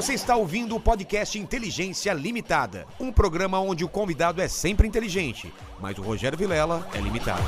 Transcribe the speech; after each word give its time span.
Você 0.00 0.14
está 0.14 0.34
ouvindo 0.34 0.74
o 0.74 0.80
podcast 0.80 1.38
Inteligência 1.38 2.14
Limitada, 2.14 2.86
um 2.98 3.12
programa 3.12 3.60
onde 3.60 3.84
o 3.84 3.88
convidado 3.88 4.40
é 4.40 4.48
sempre 4.48 4.88
inteligente, 4.88 5.52
mas 5.78 5.98
o 5.98 6.00
Rogério 6.00 6.38
Vilela 6.38 6.88
é 6.94 6.98
limitado. 6.98 7.42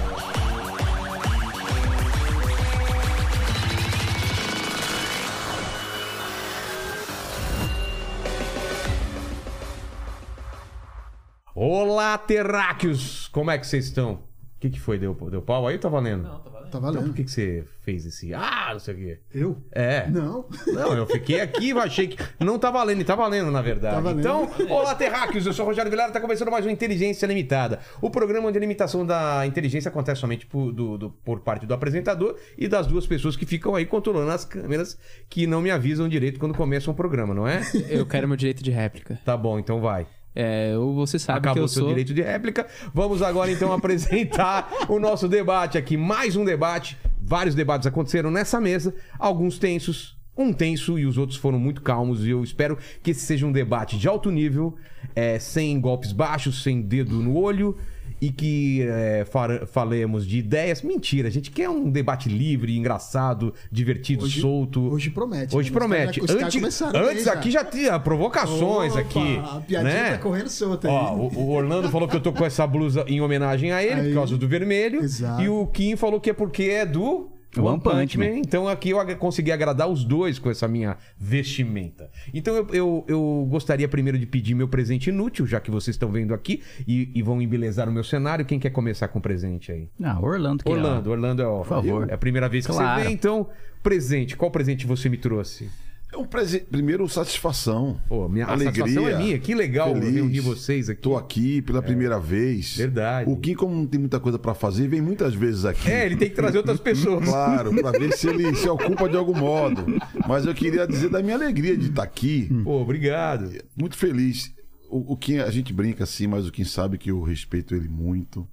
Olá, 11.54 12.18
terráqueos! 12.18 13.28
Como 13.28 13.50
é 13.50 13.56
que 13.56 13.66
vocês 13.66 13.86
estão? 13.86 14.30
O 14.62 14.64
que, 14.64 14.70
que 14.70 14.80
foi? 14.80 14.96
Deu, 14.96 15.12
deu 15.28 15.42
pau 15.42 15.66
aí? 15.66 15.76
Tá 15.76 15.88
valendo? 15.88 16.22
Não, 16.22 16.38
tá 16.38 16.48
valendo. 16.50 16.70
Tá 16.70 16.78
Então 16.78 16.80
por 16.80 16.94
valendo. 16.94 17.14
que, 17.14 17.24
que 17.24 17.30
você 17.32 17.64
fez 17.80 18.06
esse. 18.06 18.32
Ah, 18.32 18.68
não 18.72 18.78
sei 18.78 18.94
o 18.94 18.96
quê. 18.96 19.18
Eu? 19.34 19.58
É. 19.72 20.06
Não. 20.08 20.46
Não, 20.68 20.94
eu 20.96 21.04
fiquei 21.04 21.40
aqui 21.40 21.70
e 21.70 21.72
achei 21.72 22.06
que. 22.06 22.16
Não 22.38 22.60
tá 22.60 22.70
valendo, 22.70 23.00
e 23.00 23.04
tá 23.04 23.16
valendo, 23.16 23.50
na 23.50 23.60
verdade. 23.60 23.96
Tá 23.96 24.00
valendo. 24.00 24.20
Então, 24.20 24.48
olá, 24.70 24.94
terráqueos, 24.94 25.44
eu 25.46 25.52
sou 25.52 25.64
o 25.64 25.68
Rogério 25.68 25.90
Vilela, 25.90 26.12
tá 26.12 26.20
começando 26.20 26.48
mais 26.48 26.64
um 26.64 26.70
Inteligência 26.70 27.26
Limitada. 27.26 27.80
O 28.00 28.08
programa 28.08 28.46
onde 28.48 28.56
a 28.56 28.60
limitação 28.60 29.04
da 29.04 29.44
inteligência 29.46 29.88
acontece 29.88 30.20
somente 30.20 30.46
por, 30.46 30.70
do- 30.72 30.96
do- 30.96 31.10
por 31.10 31.40
parte 31.40 31.66
do 31.66 31.74
apresentador 31.74 32.36
e 32.56 32.68
das 32.68 32.86
duas 32.86 33.04
pessoas 33.04 33.36
que 33.36 33.44
ficam 33.44 33.74
aí 33.74 33.84
controlando 33.84 34.30
as 34.30 34.44
câmeras 34.44 34.96
que 35.28 35.44
não 35.44 35.60
me 35.60 35.72
avisam 35.72 36.08
direito 36.08 36.38
quando 36.38 36.54
começa 36.54 36.88
um 36.88 36.94
programa, 36.94 37.34
não 37.34 37.48
é? 37.48 37.62
Eu 37.88 38.06
quero 38.06 38.28
meu 38.28 38.36
direito 38.36 38.62
de 38.62 38.70
réplica. 38.70 39.18
Tá 39.24 39.36
bom, 39.36 39.58
então 39.58 39.80
vai. 39.80 40.06
É, 40.34 40.74
você 40.94 41.18
sabe 41.18 41.38
Acabou 41.38 41.54
que 41.54 41.60
eu 41.60 41.64
o 41.64 41.68
seu 41.68 41.80
sou. 41.80 41.88
direito 41.88 42.14
de 42.14 42.22
réplica. 42.22 42.66
Vamos 42.94 43.22
agora 43.22 43.50
então 43.50 43.72
apresentar 43.74 44.70
o 44.88 44.98
nosso 44.98 45.28
debate 45.28 45.76
aqui. 45.76 45.96
Mais 45.96 46.36
um 46.36 46.44
debate. 46.44 46.96
Vários 47.20 47.54
debates 47.54 47.86
aconteceram 47.86 48.30
nessa 48.30 48.60
mesa, 48.60 48.94
alguns 49.18 49.58
tensos. 49.58 50.16
Um 50.36 50.52
tenso 50.52 50.98
e 50.98 51.04
os 51.04 51.18
outros 51.18 51.38
foram 51.38 51.58
muito 51.58 51.82
calmos. 51.82 52.24
E 52.24 52.30
eu 52.30 52.42
espero 52.42 52.78
que 53.02 53.10
esse 53.10 53.20
seja 53.20 53.46
um 53.46 53.52
debate 53.52 53.98
de 53.98 54.08
alto 54.08 54.30
nível, 54.30 54.74
é, 55.14 55.38
sem 55.38 55.78
golpes 55.78 56.10
baixos, 56.12 56.62
sem 56.62 56.80
dedo 56.80 57.16
no 57.16 57.36
olho. 57.36 57.76
E 58.22 58.30
que 58.30 58.82
é, 58.82 59.26
falemos 59.66 60.24
de 60.24 60.38
ideias. 60.38 60.80
Mentira, 60.80 61.26
a 61.26 61.30
gente 61.30 61.50
quer 61.50 61.68
um 61.68 61.90
debate 61.90 62.28
livre, 62.28 62.76
engraçado, 62.76 63.52
divertido, 63.68 64.26
Hoje- 64.26 64.40
solto. 64.40 64.80
hoje 64.92 65.10
promete, 65.10 65.56
Hoje 65.56 65.70
né? 65.72 65.76
Promete. 65.76 66.20
Antes, 66.20 66.80
antes 66.80 67.26
aqui 67.26 67.50
já 67.50 67.64
tinha 67.64 67.98
provocações 67.98 68.92
Opa, 68.92 69.00
aqui. 69.00 69.38
A 69.42 69.60
piadinha 69.60 69.92
né? 69.92 70.10
tá 70.12 70.18
correndo 70.18 70.48
solta. 70.48 70.88
Ó, 70.88 71.16
o, 71.16 71.34
o 71.34 71.50
Orlando 71.50 71.88
falou 71.90 72.06
que 72.06 72.14
eu 72.14 72.20
tô 72.20 72.32
com 72.32 72.44
essa 72.44 72.64
blusa 72.64 73.04
em 73.08 73.20
homenagem 73.20 73.72
a 73.72 73.82
ele, 73.82 74.00
Aí. 74.00 74.08
por 74.10 74.14
causa 74.14 74.38
do 74.38 74.46
vermelho. 74.46 75.02
Exato. 75.02 75.42
E 75.42 75.48
o 75.48 75.66
Kim 75.66 75.96
falou 75.96 76.20
que 76.20 76.30
é 76.30 76.32
porque 76.32 76.62
é 76.62 76.86
do 76.86 77.28
One 77.60 77.80
Punch 77.80 78.18
Man. 78.18 78.38
Então 78.38 78.66
aqui 78.68 78.90
eu 78.90 79.16
consegui 79.16 79.52
agradar 79.52 79.88
os 79.88 80.04
dois 80.04 80.38
com 80.38 80.50
essa 80.50 80.66
minha 80.66 80.96
vestimenta. 81.18 82.10
Então 82.32 82.54
eu, 82.54 82.66
eu, 82.72 83.04
eu 83.08 83.46
gostaria 83.50 83.88
primeiro 83.88 84.18
de 84.18 84.26
pedir 84.26 84.54
meu 84.54 84.68
presente 84.68 85.10
inútil, 85.10 85.46
já 85.46 85.60
que 85.60 85.70
vocês 85.70 85.94
estão 85.94 86.10
vendo 86.10 86.32
aqui 86.34 86.62
e, 86.86 87.10
e 87.14 87.22
vão 87.22 87.42
embelezar 87.42 87.88
o 87.88 87.92
meu 87.92 88.04
cenário. 88.04 88.44
Quem 88.44 88.58
quer 88.58 88.70
começar 88.70 89.08
com 89.08 89.20
presente 89.20 89.70
aí? 89.72 89.88
Não, 89.98 90.22
Orlando 90.22 90.64
que 90.64 90.70
é. 90.70 90.74
Orlando, 90.74 91.10
Orlando 91.10 91.42
é, 91.42 91.46
ó, 91.46 91.58
Por 91.58 91.66
favor. 91.66 92.10
é 92.10 92.14
a 92.14 92.18
primeira 92.18 92.48
vez 92.48 92.66
que 92.66 92.72
Claro. 92.72 93.00
você 93.00 93.04
vem, 93.06 93.14
então 93.14 93.48
presente. 93.82 94.36
Qual 94.36 94.50
presente 94.50 94.86
você 94.86 95.08
me 95.08 95.16
trouxe? 95.16 95.68
É 96.12 96.16
um 96.18 96.26
presente. 96.26 96.66
Primeiro, 96.66 97.08
satisfação. 97.08 97.98
Pô, 98.06 98.28
minha 98.28 98.44
a 98.44 98.52
alegria. 98.52 98.84
satisfação 98.84 99.08
é 99.08 99.16
minha. 99.16 99.38
Que 99.38 99.54
legal 99.54 99.94
feliz. 99.94 100.14
reunir 100.14 100.40
vocês 100.40 100.90
aqui. 100.90 101.00
Tô 101.00 101.16
aqui 101.16 101.62
pela 101.62 101.80
primeira 101.80 102.20
vez. 102.20 102.76
Verdade. 102.76 103.30
O 103.30 103.36
Kim, 103.38 103.54
como 103.54 103.74
não 103.74 103.86
tem 103.86 103.98
muita 103.98 104.20
coisa 104.20 104.38
pra 104.38 104.52
fazer, 104.54 104.88
vem 104.88 105.00
muitas 105.00 105.34
vezes 105.34 105.64
aqui. 105.64 105.90
É, 105.90 106.04
ele 106.04 106.16
tem 106.16 106.28
que 106.28 106.36
trazer 106.36 106.58
outras 106.58 106.78
pessoas. 106.80 107.24
Claro, 107.24 107.74
pra 107.74 107.92
ver 107.92 108.12
se 108.12 108.28
ele 108.28 108.54
se 108.54 108.68
ocupa 108.68 109.08
de 109.08 109.16
algum 109.16 109.34
modo. 109.34 109.86
Mas 110.28 110.44
eu 110.44 110.54
queria 110.54 110.86
dizer 110.86 111.08
da 111.08 111.22
minha 111.22 111.34
alegria 111.34 111.76
de 111.76 111.88
estar 111.88 112.02
aqui. 112.02 112.50
Pô, 112.62 112.82
obrigado. 112.82 113.50
Muito 113.74 113.96
feliz. 113.96 114.52
O, 114.90 115.14
o 115.14 115.16
Kim, 115.16 115.38
a 115.38 115.50
gente 115.50 115.72
brinca 115.72 116.04
assim, 116.04 116.26
mas 116.26 116.46
o 116.46 116.52
Kim 116.52 116.64
sabe 116.64 116.98
que 116.98 117.10
eu 117.10 117.22
respeito 117.22 117.74
ele 117.74 117.88
muito 117.88 118.46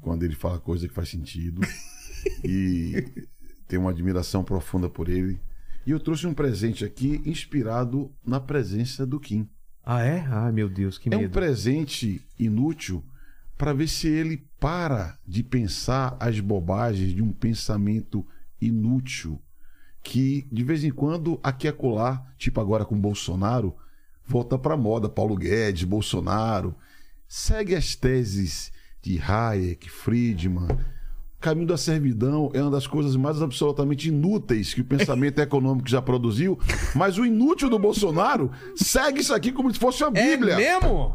quando 0.00 0.24
ele 0.24 0.34
fala 0.34 0.58
coisa 0.58 0.88
que 0.88 0.94
faz 0.94 1.08
sentido. 1.08 1.60
e 2.44 3.04
tenho 3.68 3.82
uma 3.82 3.90
admiração 3.90 4.42
profunda 4.42 4.88
por 4.88 5.08
ele. 5.08 5.38
E 5.86 5.90
eu 5.90 6.00
trouxe 6.00 6.26
um 6.26 6.34
presente 6.34 6.84
aqui 6.84 7.22
inspirado 7.24 8.12
na 8.26 8.40
presença 8.40 9.06
do 9.06 9.20
Kim. 9.20 9.48
Ah, 9.84 10.02
é? 10.02 10.26
Ai, 10.28 10.50
meu 10.50 10.68
Deus, 10.68 10.98
que 10.98 11.12
É 11.12 11.16
um 11.16 11.20
medo. 11.20 11.32
presente 11.32 12.20
inútil 12.38 13.04
para 13.56 13.72
ver 13.72 13.88
se 13.88 14.08
ele 14.08 14.44
para 14.58 15.16
de 15.26 15.42
pensar 15.42 16.16
as 16.18 16.40
bobagens 16.40 17.14
de 17.14 17.22
um 17.22 17.32
pensamento 17.32 18.26
inútil 18.60 19.40
que 20.02 20.46
de 20.52 20.62
vez 20.62 20.84
em 20.84 20.90
quando 20.90 21.38
aqui 21.42 21.66
e 21.66 21.70
acolá, 21.70 22.24
tipo 22.38 22.60
agora 22.60 22.84
com 22.84 22.98
Bolsonaro, 22.98 23.76
volta 24.24 24.56
para 24.56 24.76
moda, 24.76 25.08
Paulo 25.08 25.36
Guedes, 25.36 25.82
Bolsonaro, 25.82 26.76
segue 27.26 27.74
as 27.74 27.96
teses 27.96 28.72
de 29.02 29.20
Hayek, 29.20 29.90
Friedman. 29.90 30.68
Caminho 31.46 31.68
da 31.68 31.76
servidão 31.76 32.50
é 32.52 32.60
uma 32.60 32.72
das 32.72 32.88
coisas 32.88 33.14
mais 33.14 33.40
absolutamente 33.40 34.08
inúteis 34.08 34.74
que 34.74 34.80
o 34.80 34.84
pensamento 34.84 35.38
econômico 35.38 35.88
já 35.88 36.02
produziu, 36.02 36.58
mas 36.92 37.18
o 37.18 37.24
inútil 37.24 37.70
do 37.70 37.78
Bolsonaro 37.78 38.50
segue 38.74 39.20
isso 39.20 39.32
aqui 39.32 39.52
como 39.52 39.72
se 39.72 39.78
fosse 39.78 40.02
a 40.02 40.10
Bíblia. 40.10 40.54
É 40.54 40.56
mesmo? 40.56 41.14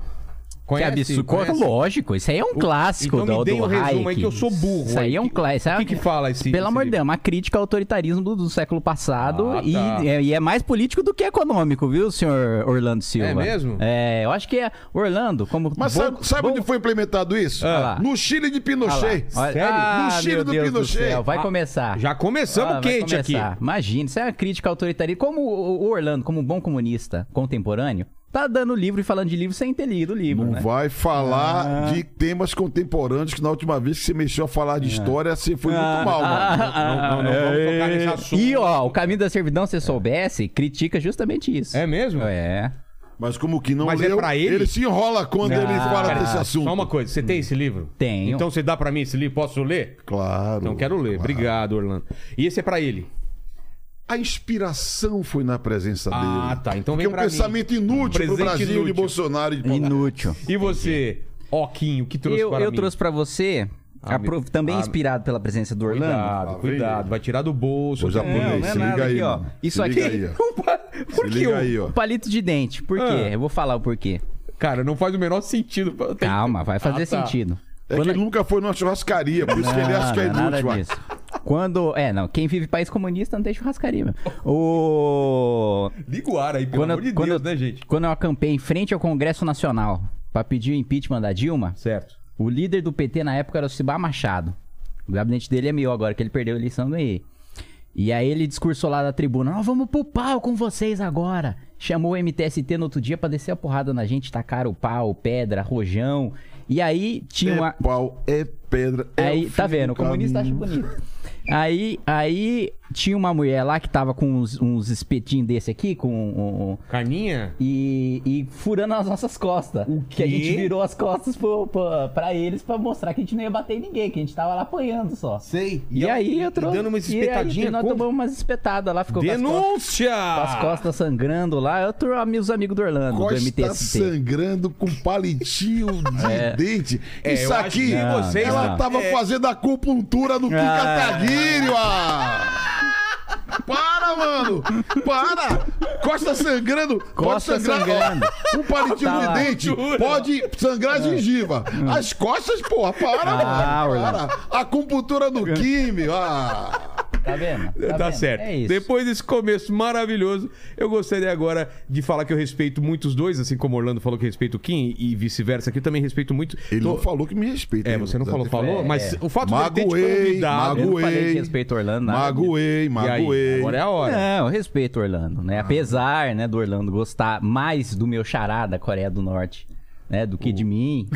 Que 0.72 0.84
Conhece? 0.84 1.00
absurdo. 1.14 1.24
Conhece? 1.26 1.64
Lógico, 1.64 2.16
isso 2.16 2.32
aí 2.32 2.38
é 2.40 2.44
um 2.46 2.54
clássico 2.54 3.16
então 3.18 3.28
me 3.28 3.36
do, 3.36 3.44
dê 3.44 3.52
do 3.52 3.58
um 3.64 3.68
resumo 3.68 3.86
aí 3.88 3.98
Hayek. 4.06 4.16
que 4.22 4.26
eu 4.26 4.32
sou 4.32 4.50
burro 4.50 4.86
Isso 4.88 5.00
aí 5.00 5.16
é 5.16 5.20
um 5.22 5.28
Que- 5.28 5.34
clássico. 5.36 5.76
o 5.76 5.78
que 5.80 5.86
que 5.86 5.96
fala 5.96 6.32
esse- 6.32 6.44
Pelo 6.50 6.56
esse 6.58 6.68
amor 6.68 6.86
de? 6.86 6.92
Deus, 6.92 7.04
uma 7.04 7.18
crítica 7.18 7.58
ao 7.58 7.64
autoritarismo 7.64 8.22
do, 8.22 8.36
do 8.36 8.50
século 8.50 8.80
passado 8.80 9.50
Ah, 9.52 9.62
e, 9.64 9.74
tá. 9.74 10.00
é, 10.06 10.22
e 10.22 10.34
é 10.34 10.40
mais 10.40 10.62
político 10.62 11.04
do 11.04 11.14
que 11.14 11.24
econômico, 11.24 11.88
viu, 11.90 12.10
senhor 12.12 12.68
Orlando 12.68 13.04
Silva? 13.04 13.28
É 13.30 13.34
mesmo? 13.36 13.78
É, 13.80 14.22
eu 14.24 14.32
acho 14.32 14.48
que 14.48 14.60
é 14.60 14.72
Orlando, 14.94 15.46
como... 15.48 15.72
Mas 15.78 15.94
bom- 15.94 16.02
sabe, 16.02 16.18
sabe 16.26 16.42
bom- 16.44 16.50
onde 16.52 16.62
foi 16.62 16.78
implementado 16.78 17.38
isso? 17.38 17.68
Ah. 17.68 17.98
No 18.02 18.16
Chile 18.16 18.50
de 18.50 18.58
Ah 18.58 18.62
Pinochet. 18.62 19.26
olha- 19.36 19.54
Sério? 19.54 19.62
Ah, 19.74 20.10
No 20.16 20.22
Chile 20.22 20.36
meu 20.36 20.44
do 20.46 20.52
Deus 20.52 20.68
Pinochet. 20.70 20.98
céu, 21.10 21.24
vai 21.24 21.38
Ah, 21.38 21.42
começar. 21.42 22.00
Já 22.00 22.16
começamos 22.16 22.76
Ah, 22.76 22.80
quente 22.82 23.16
aqui. 23.16 23.34
começar. 23.34 23.58
Imagina, 23.60 24.06
isso 24.06 24.20
é 24.20 24.24
uma 24.24 24.32
crítica 24.32 24.70
autoritarista. 24.70 25.20
Como 25.26 25.42
o 25.42 25.82
o 25.82 25.90
Orlando, 25.92 26.24
como 26.24 26.40
um 26.40 26.44
bom 26.44 26.62
comunista 26.62 27.28
contemporâneo, 27.34 28.06
tá 28.32 28.48
dando 28.48 28.74
livro 28.76 29.02
e 29.02 29.04
falando 29.04 29.28
de 29.30 29.36
livro 29.36 29.54
sem 29.54 29.74
ter 29.74 29.86
lido 29.86 30.14
o 30.14 30.16
livro, 30.16 30.46
Não 30.46 30.54
né? 30.54 30.62
vai 30.62 30.88
falar 30.90 31.66
Ah. 31.88 31.92
de 31.92 32.04
temas 32.04 32.54
contemporâneos 32.54 33.34
que 33.34 33.42
na 33.42 33.50
última 33.50 33.80
vez 33.80 34.00
que 34.00 34.06
você 34.06 34.14
mexeu 34.14 34.46
a 34.46 34.48
falar 34.48 34.80
de 34.80 34.88
história, 34.88 35.36
você 35.36 35.58
foi 35.58 35.74
Ah, 35.76 35.96
muito 35.96 36.06
mal, 36.06 36.22
mano. 36.22 36.58
Não, 36.58 37.24
não, 37.24 37.24
não 37.24 37.32
vamos 37.32 37.66
tocar 37.74 37.88
nesse 37.90 38.08
assunto. 38.08 38.40
E 38.42 38.56
ó, 38.56 38.86
o 38.86 38.90
caminho 38.90 39.20
da 39.20 39.30
servidão, 39.30 39.66
se 39.66 39.80
soubesse, 39.82 40.48
critica 40.48 41.00
justamente 41.00 41.56
isso. 41.56 41.76
É 41.76 41.86
mesmo? 41.86 42.22
É. 42.24 42.72
Mas 43.20 43.38
como 43.38 43.62
que 43.62 43.76
não 43.76 43.86
Mas 43.86 44.02
é 44.02 44.08
leu, 44.08 44.18
pra 44.18 44.36
ele? 44.36 44.66
se 44.66 44.82
enrola 44.82 45.28
quando 45.28 45.52
ele 45.52 45.62
fala 45.68 46.08
Pera, 46.08 46.20
desse 46.22 46.38
assunto. 46.38 46.64
Só 46.64 46.74
uma 46.74 46.88
coisa, 46.88 47.12
você 47.12 47.22
tem 47.22 47.38
esse 47.38 47.54
livro? 47.54 47.88
Tenho. 47.96 48.34
Então 48.34 48.50
você 48.50 48.64
dá 48.64 48.76
pra 48.76 48.92
mim 48.92 49.02
esse 49.02 49.16
livro? 49.16 49.36
Posso 49.36 49.62
ler? 49.62 49.98
Claro. 50.08 50.64
Não 50.66 50.76
quero 50.76 50.96
ler. 50.96 51.18
claro. 51.18 51.20
Obrigado, 51.32 51.74
Orlando. 51.74 52.04
E 52.36 52.48
esse 52.48 52.60
é 52.60 52.64
pra 52.64 52.82
ele? 52.82 53.06
A 54.12 54.18
inspiração 54.18 55.24
foi 55.24 55.44
na 55.44 55.58
presença 55.58 56.10
Ah, 56.14 56.50
dele. 56.50 56.62
tá. 56.64 56.78
Então 56.78 56.96
Porque 56.96 56.98
vem 56.98 57.06
é 57.06 57.10
um 57.10 57.12
pra 57.12 57.24
mim. 57.24 57.30
pensamento 57.30 57.74
inútil 57.74 58.26
pro 58.26 58.36
Presente 58.36 58.44
Brasil 58.46 58.68
de 58.68 58.74
inútil. 58.74 58.94
Bolsonaro 58.96 59.54
e 59.54 59.62
de 59.62 59.70
Inútil. 59.70 60.36
E 60.50 60.58
você, 60.58 61.22
Oquinho, 61.50 62.06
que 62.06 62.18
trouxe 62.18 62.42
Eu, 62.42 62.50
para 62.50 62.64
eu 62.66 62.72
mim? 62.72 62.76
trouxe 62.76 62.98
pra 62.98 63.10
você, 63.10 63.68
Ah, 64.04 64.16
apro- 64.16 64.42
também 64.44 64.76
ah, 64.76 64.80
inspirado 64.80 65.24
pela 65.24 65.40
presença 65.40 65.74
do 65.76 65.86
Orlando. 65.86 66.02
Cuidado, 66.14 66.50
Ah, 66.52 66.56
cuidado. 66.56 67.10
Vai 67.10 67.20
tirar 67.20 67.42
do 67.42 67.54
bolso. 67.54 68.08
Ô, 68.08 68.12
japonês, 68.12 68.44
Não, 68.44 68.60
não 68.60 68.68
é 68.68 68.72
se 68.72 68.78
nada 68.78 68.92
liga 68.92 69.06
aí, 69.06 69.12
aqui, 69.14 69.22
ó. 69.22 69.40
Isso 69.64 69.78
Se 69.78 69.82
aqui- 69.84 70.02
liga 70.02 70.08
aí, 70.08 70.26
ó. 70.26 70.74
Por 71.16 71.26
Se 71.26 71.32
que 71.32 71.38
liga 71.40 71.50
o- 71.52 71.56
aí, 71.56 71.80
ó. 71.80 71.88
Palito 71.92 72.30
de 72.30 72.42
dente. 72.42 72.84
Por 72.84 72.98
quê? 72.98 73.04
Ah. 73.06 73.30
Eu 73.30 73.40
vou 73.40 73.48
falar 73.50 73.76
o 73.76 73.80
porquê. 73.80 74.20
Cara, 74.60 74.84
não 74.84 74.96
faz 74.98 75.16
o 75.16 75.20
menor 75.20 75.40
sentido. 75.42 75.92
Tem- 76.16 76.28
Calma, 76.28 76.64
vai 76.66 76.80
fazer 76.80 77.04
Ah, 77.04 77.06
tá. 77.08 77.26
sentido. 77.26 77.58
É 77.88 77.96
que 77.96 78.02
ele 78.02 78.14
nunca 78.14 78.44
foi 78.44 78.60
numa 78.62 78.74
churrascaria, 78.74 79.46
por 79.46 79.58
isso 79.60 79.74
que 79.74 79.80
ele 79.80 79.94
acha 79.94 80.14
que 80.14 80.20
é 80.22 80.28
Nada, 80.28 80.42
nada 80.44 80.60
inútil. 80.60 80.70
ué. 80.70 80.78
disso. 80.82 81.21
Quando. 81.44 81.96
É, 81.96 82.12
não. 82.14 82.28
Quem 82.28 82.48
vive 82.48 82.68
país 82.68 82.90
comunista 82.90 83.38
não 83.38 83.44
tem 83.44 83.54
churrascaria, 83.54 84.06
meu. 84.06 84.14
O. 84.46 85.92
Liga 86.08 86.32
o 86.32 86.38
ar 86.40 86.56
aí, 86.56 86.66
pelo 86.66 86.82
Quando, 86.84 86.92
amor 86.92 87.04
de 87.04 87.14
quando, 87.14 87.30
Deus, 87.30 87.42
né, 87.42 87.56
gente? 87.56 87.86
quando 87.86 88.06
eu 88.06 88.12
acampei 88.12 88.52
em 88.52 88.58
frente 88.60 88.94
ao 88.94 89.00
Congresso 89.00 89.44
Nacional 89.46 90.04
pra 90.32 90.44
pedir 90.44 90.72
o 90.72 90.76
impeachment 90.76 91.22
da 91.22 91.34
Dilma, 91.34 91.74
Certo. 91.76 92.16
o 92.38 92.50
líder 92.50 92.82
do 92.82 92.94
PT 92.94 93.24
na 93.24 93.36
época 93.36 93.58
era 93.60 93.68
o 93.68 93.70
Cibá 93.70 93.98
Machado. 93.98 94.56
O 95.08 95.12
gabinete 95.12 95.50
dele 95.50 95.68
é 95.68 95.72
meu 95.74 95.92
agora, 95.92 96.14
que 96.14 96.22
ele 96.24 96.30
perdeu 96.30 96.56
a 96.56 96.58
eleição, 96.60 96.90
ganhei. 96.90 97.24
E 97.94 98.14
aí 98.14 98.30
ele 98.30 98.48
discursou 98.48 98.90
lá 98.90 99.04
da 99.04 99.12
tribuna, 99.12 99.52
nós 99.52 99.66
vamos 99.66 99.90
pro 99.90 100.06
pau 100.06 100.40
com 100.40 100.56
vocês 100.56 101.02
agora. 101.02 101.58
Chamou 101.78 102.14
o 102.14 102.16
MTST 102.18 102.78
no 102.78 102.86
outro 102.86 103.02
dia 103.02 103.18
pra 103.18 103.28
descer 103.28 103.52
a 103.52 103.56
porrada 103.56 103.94
na 103.94 104.06
gente, 104.06 104.32
tacaram 104.32 104.72
o 104.72 104.74
pau, 104.76 105.14
pedra, 105.14 105.62
rojão. 105.62 106.32
E 106.70 106.80
aí 106.82 107.22
tinha 107.28 107.54
uma... 107.56 107.70
É 107.70 107.84
pau, 107.84 108.24
é 108.26 108.46
pedra. 108.70 109.08
é 109.18 109.28
Aí, 109.28 109.50
tá 109.50 109.68
vendo? 109.68 109.88
do 109.88 109.94
O 109.94 109.96
comunista 109.98 110.40
acha 110.40 110.54
bonito. 110.54 110.88
Aí, 111.50 111.98
aí 112.06 112.74
tinha 112.92 113.16
uma 113.18 113.34
mulher 113.34 113.64
lá 113.64 113.80
que 113.80 113.90
tava 113.90 114.14
com 114.14 114.26
uns, 114.32 114.60
uns 114.62 114.90
espetinhos 114.90 115.48
desse 115.48 115.72
aqui, 115.72 115.96
com. 115.96 116.10
um- 116.10 116.72
um- 116.72 116.78
Carninha? 116.90 117.54
e, 117.60 118.22
e 118.26 118.48
furando 118.52 118.94
as 118.94 119.08
nossas 119.08 119.38
costas. 119.38 119.88
O 119.88 120.04
Que 120.10 120.24
a 120.24 120.26
quê? 120.28 120.32
gente 120.32 120.56
virou 120.58 120.82
as 120.82 120.94
costas 120.94 121.36
pro, 121.36 121.68
pro, 121.68 122.10
pra 122.14 122.34
eles 122.34 122.62
pra 122.62 122.78
mostrar 122.78 123.14
que 123.14 123.22
a 123.22 123.24
gente 123.24 123.36
não 123.36 123.44
ia 123.44 123.50
bater 123.50 123.78
em 123.78 123.80
ninguém, 123.80 124.10
que 124.10 124.20
a 124.20 124.22
gente 124.22 124.36
tava 124.36 124.54
lá 124.56 124.62
apanhando 124.62 125.16
só. 125.16 125.40
Sei. 125.40 125.82
E, 125.90 126.08
aí 126.10 126.40
eu 126.42 126.50
e 126.50 126.52
trouxe. 126.52 126.78
dando 126.78 126.88
uma 126.88 126.98
e 126.98 127.02
aí 127.02 127.08
espetadinha. 127.20 127.72
nós 127.72 127.82
como? 127.82 127.94
tomamos 127.94 128.14
umas 128.14 128.32
espetadas 128.34 128.94
lá, 128.94 129.04
ficou 129.04 129.24
com 129.24 129.30
as 129.32 129.42
costas, 129.42 129.54
Denúncia! 129.62 130.10
com 130.12 130.42
as 130.42 130.56
costas 130.62 130.96
sangrando 130.96 131.60
lá. 131.60 131.82
Eu 131.82 131.94
trouxe 131.94 132.38
os 132.40 132.50
amigos 132.52 132.76
do 132.76 132.82
Orlando, 132.84 133.18
do 133.18 133.22
Costa 133.24 133.40
MTST. 133.40 134.00
sangrando 134.00 134.70
com 134.70 134.88
palitinho 135.04 135.88
de 136.12 136.26
É. 136.32 136.56
dente. 136.56 137.02
É, 137.24 137.34
Isso 137.34 137.52
eu 137.52 137.56
aqui, 137.58 137.94
Não, 137.94 138.24
vocês. 138.24 138.48
ela 138.48 138.70
não. 138.70 138.78
tava 138.78 139.02
É, 139.02 139.12
fazendo 139.12 139.46
acupuntura 139.48 140.38
no 140.40 140.48
Ah. 140.48 140.50
Kataguiri, 140.52 141.68
ah! 141.76 142.81
Para, 143.66 144.16
mano! 144.16 144.64
Para! 145.06 145.66
Costa 146.04 146.34
sangrando! 146.36 147.00
Costa 147.16 147.54
pode 147.54 147.66
sangrar, 147.66 148.00
sangrando. 148.12 148.28
um 148.58 148.64
palitinho 148.64 149.12
Tá 149.12 149.20
no 149.22 149.26
lá. 149.28 149.34
dente 149.34 149.70
pode 149.98 150.44
sangrar 150.58 150.96
a 150.96 151.02
gengiva. 151.02 151.64
As 151.96 152.14
costas, 152.14 152.62
porra, 152.62 152.94
para, 152.94 153.32
Ah, 153.32 153.86
mano! 153.88 154.28
Para! 154.50 154.60
Acupuntura 154.62 155.30
no 155.30 155.44
Kim, 155.54 155.96
ah! 156.12 156.72
Tá 157.24 157.36
vendo? 157.36 157.72
Tá, 157.98 157.98
vendo? 158.10 158.14
certo. 158.14 158.42
É 158.42 158.56
isso. 158.56 158.68
Depois 158.70 159.06
desse 159.06 159.24
começo 159.24 159.74
maravilhoso, 159.74 160.50
eu 160.78 160.90
gostaria 160.90 161.32
agora 161.32 161.70
de 161.90 162.02
falar 162.02 162.26
que 162.26 162.34
eu 162.34 162.38
respeito 162.38 162.82
muito 162.82 163.06
os 163.08 163.16
dois, 163.16 163.40
assim 163.40 163.56
como 163.58 163.76
o 163.76 163.80
Orlando 163.80 164.00
falou 164.02 164.18
que 164.18 164.26
respeita 164.26 164.58
o 164.58 164.60
Kim 164.60 164.96
e 164.98 165.16
vice-versa, 165.16 165.70
aqui 165.70 165.80
eu 165.80 165.84
também 165.84 166.02
respeito 166.02 166.34
muito. 166.34 166.58
Ele 166.72 166.82
Tô- 166.82 166.90
não 166.90 166.98
falou 166.98 167.28
que 167.28 167.36
me 167.36 167.46
respeita. 167.50 167.90
É, 167.90 167.94
hein, 167.94 168.00
você 168.00 168.18
não 168.18 168.26
falou, 168.26 168.46
falou, 168.46 168.82
É. 168.82 168.84
mas 168.84 169.16
o 169.22 169.30
fato 169.30 169.50
de 169.50 169.56
ele 169.56 169.70
ter 169.70 169.82
te 169.82 169.86
Magoei, 169.88 170.26
convidado. 170.26 170.80
Eu 170.80 170.86
não 170.86 170.94
falei 170.94 171.16
magoei. 171.16 171.34
que 171.34 171.40
respeito 171.40 171.74
o 171.74 171.78
Orlando, 171.78 172.06
nada 172.08 172.20
Magoei, 172.20 172.82
aí, 172.84 172.90
magoei. 172.90 173.60
agora 173.60 173.78
é 173.78 173.82
a 173.82 173.90
hora. 173.90 174.12
Não, 174.18 174.46
eu 174.48 174.52
respeito 174.52 175.00
o 175.00 175.04
Orlando, 175.04 175.42
né? 175.44 175.60
Apesar, 175.60 176.34
né, 176.36 176.48
do 176.48 176.58
Orlando 176.58 176.92
gostar 176.92 177.42
mais 177.42 177.96
do 177.96 178.08
meu 178.08 178.24
xará 178.24 178.66
da 178.66 178.80
Coreia 178.80 179.10
do 179.10 179.22
Norte, 179.22 179.68
né, 180.10 180.26
do 180.26 180.38
que 180.38 180.52
de 180.52 180.64
mim. 180.64 181.08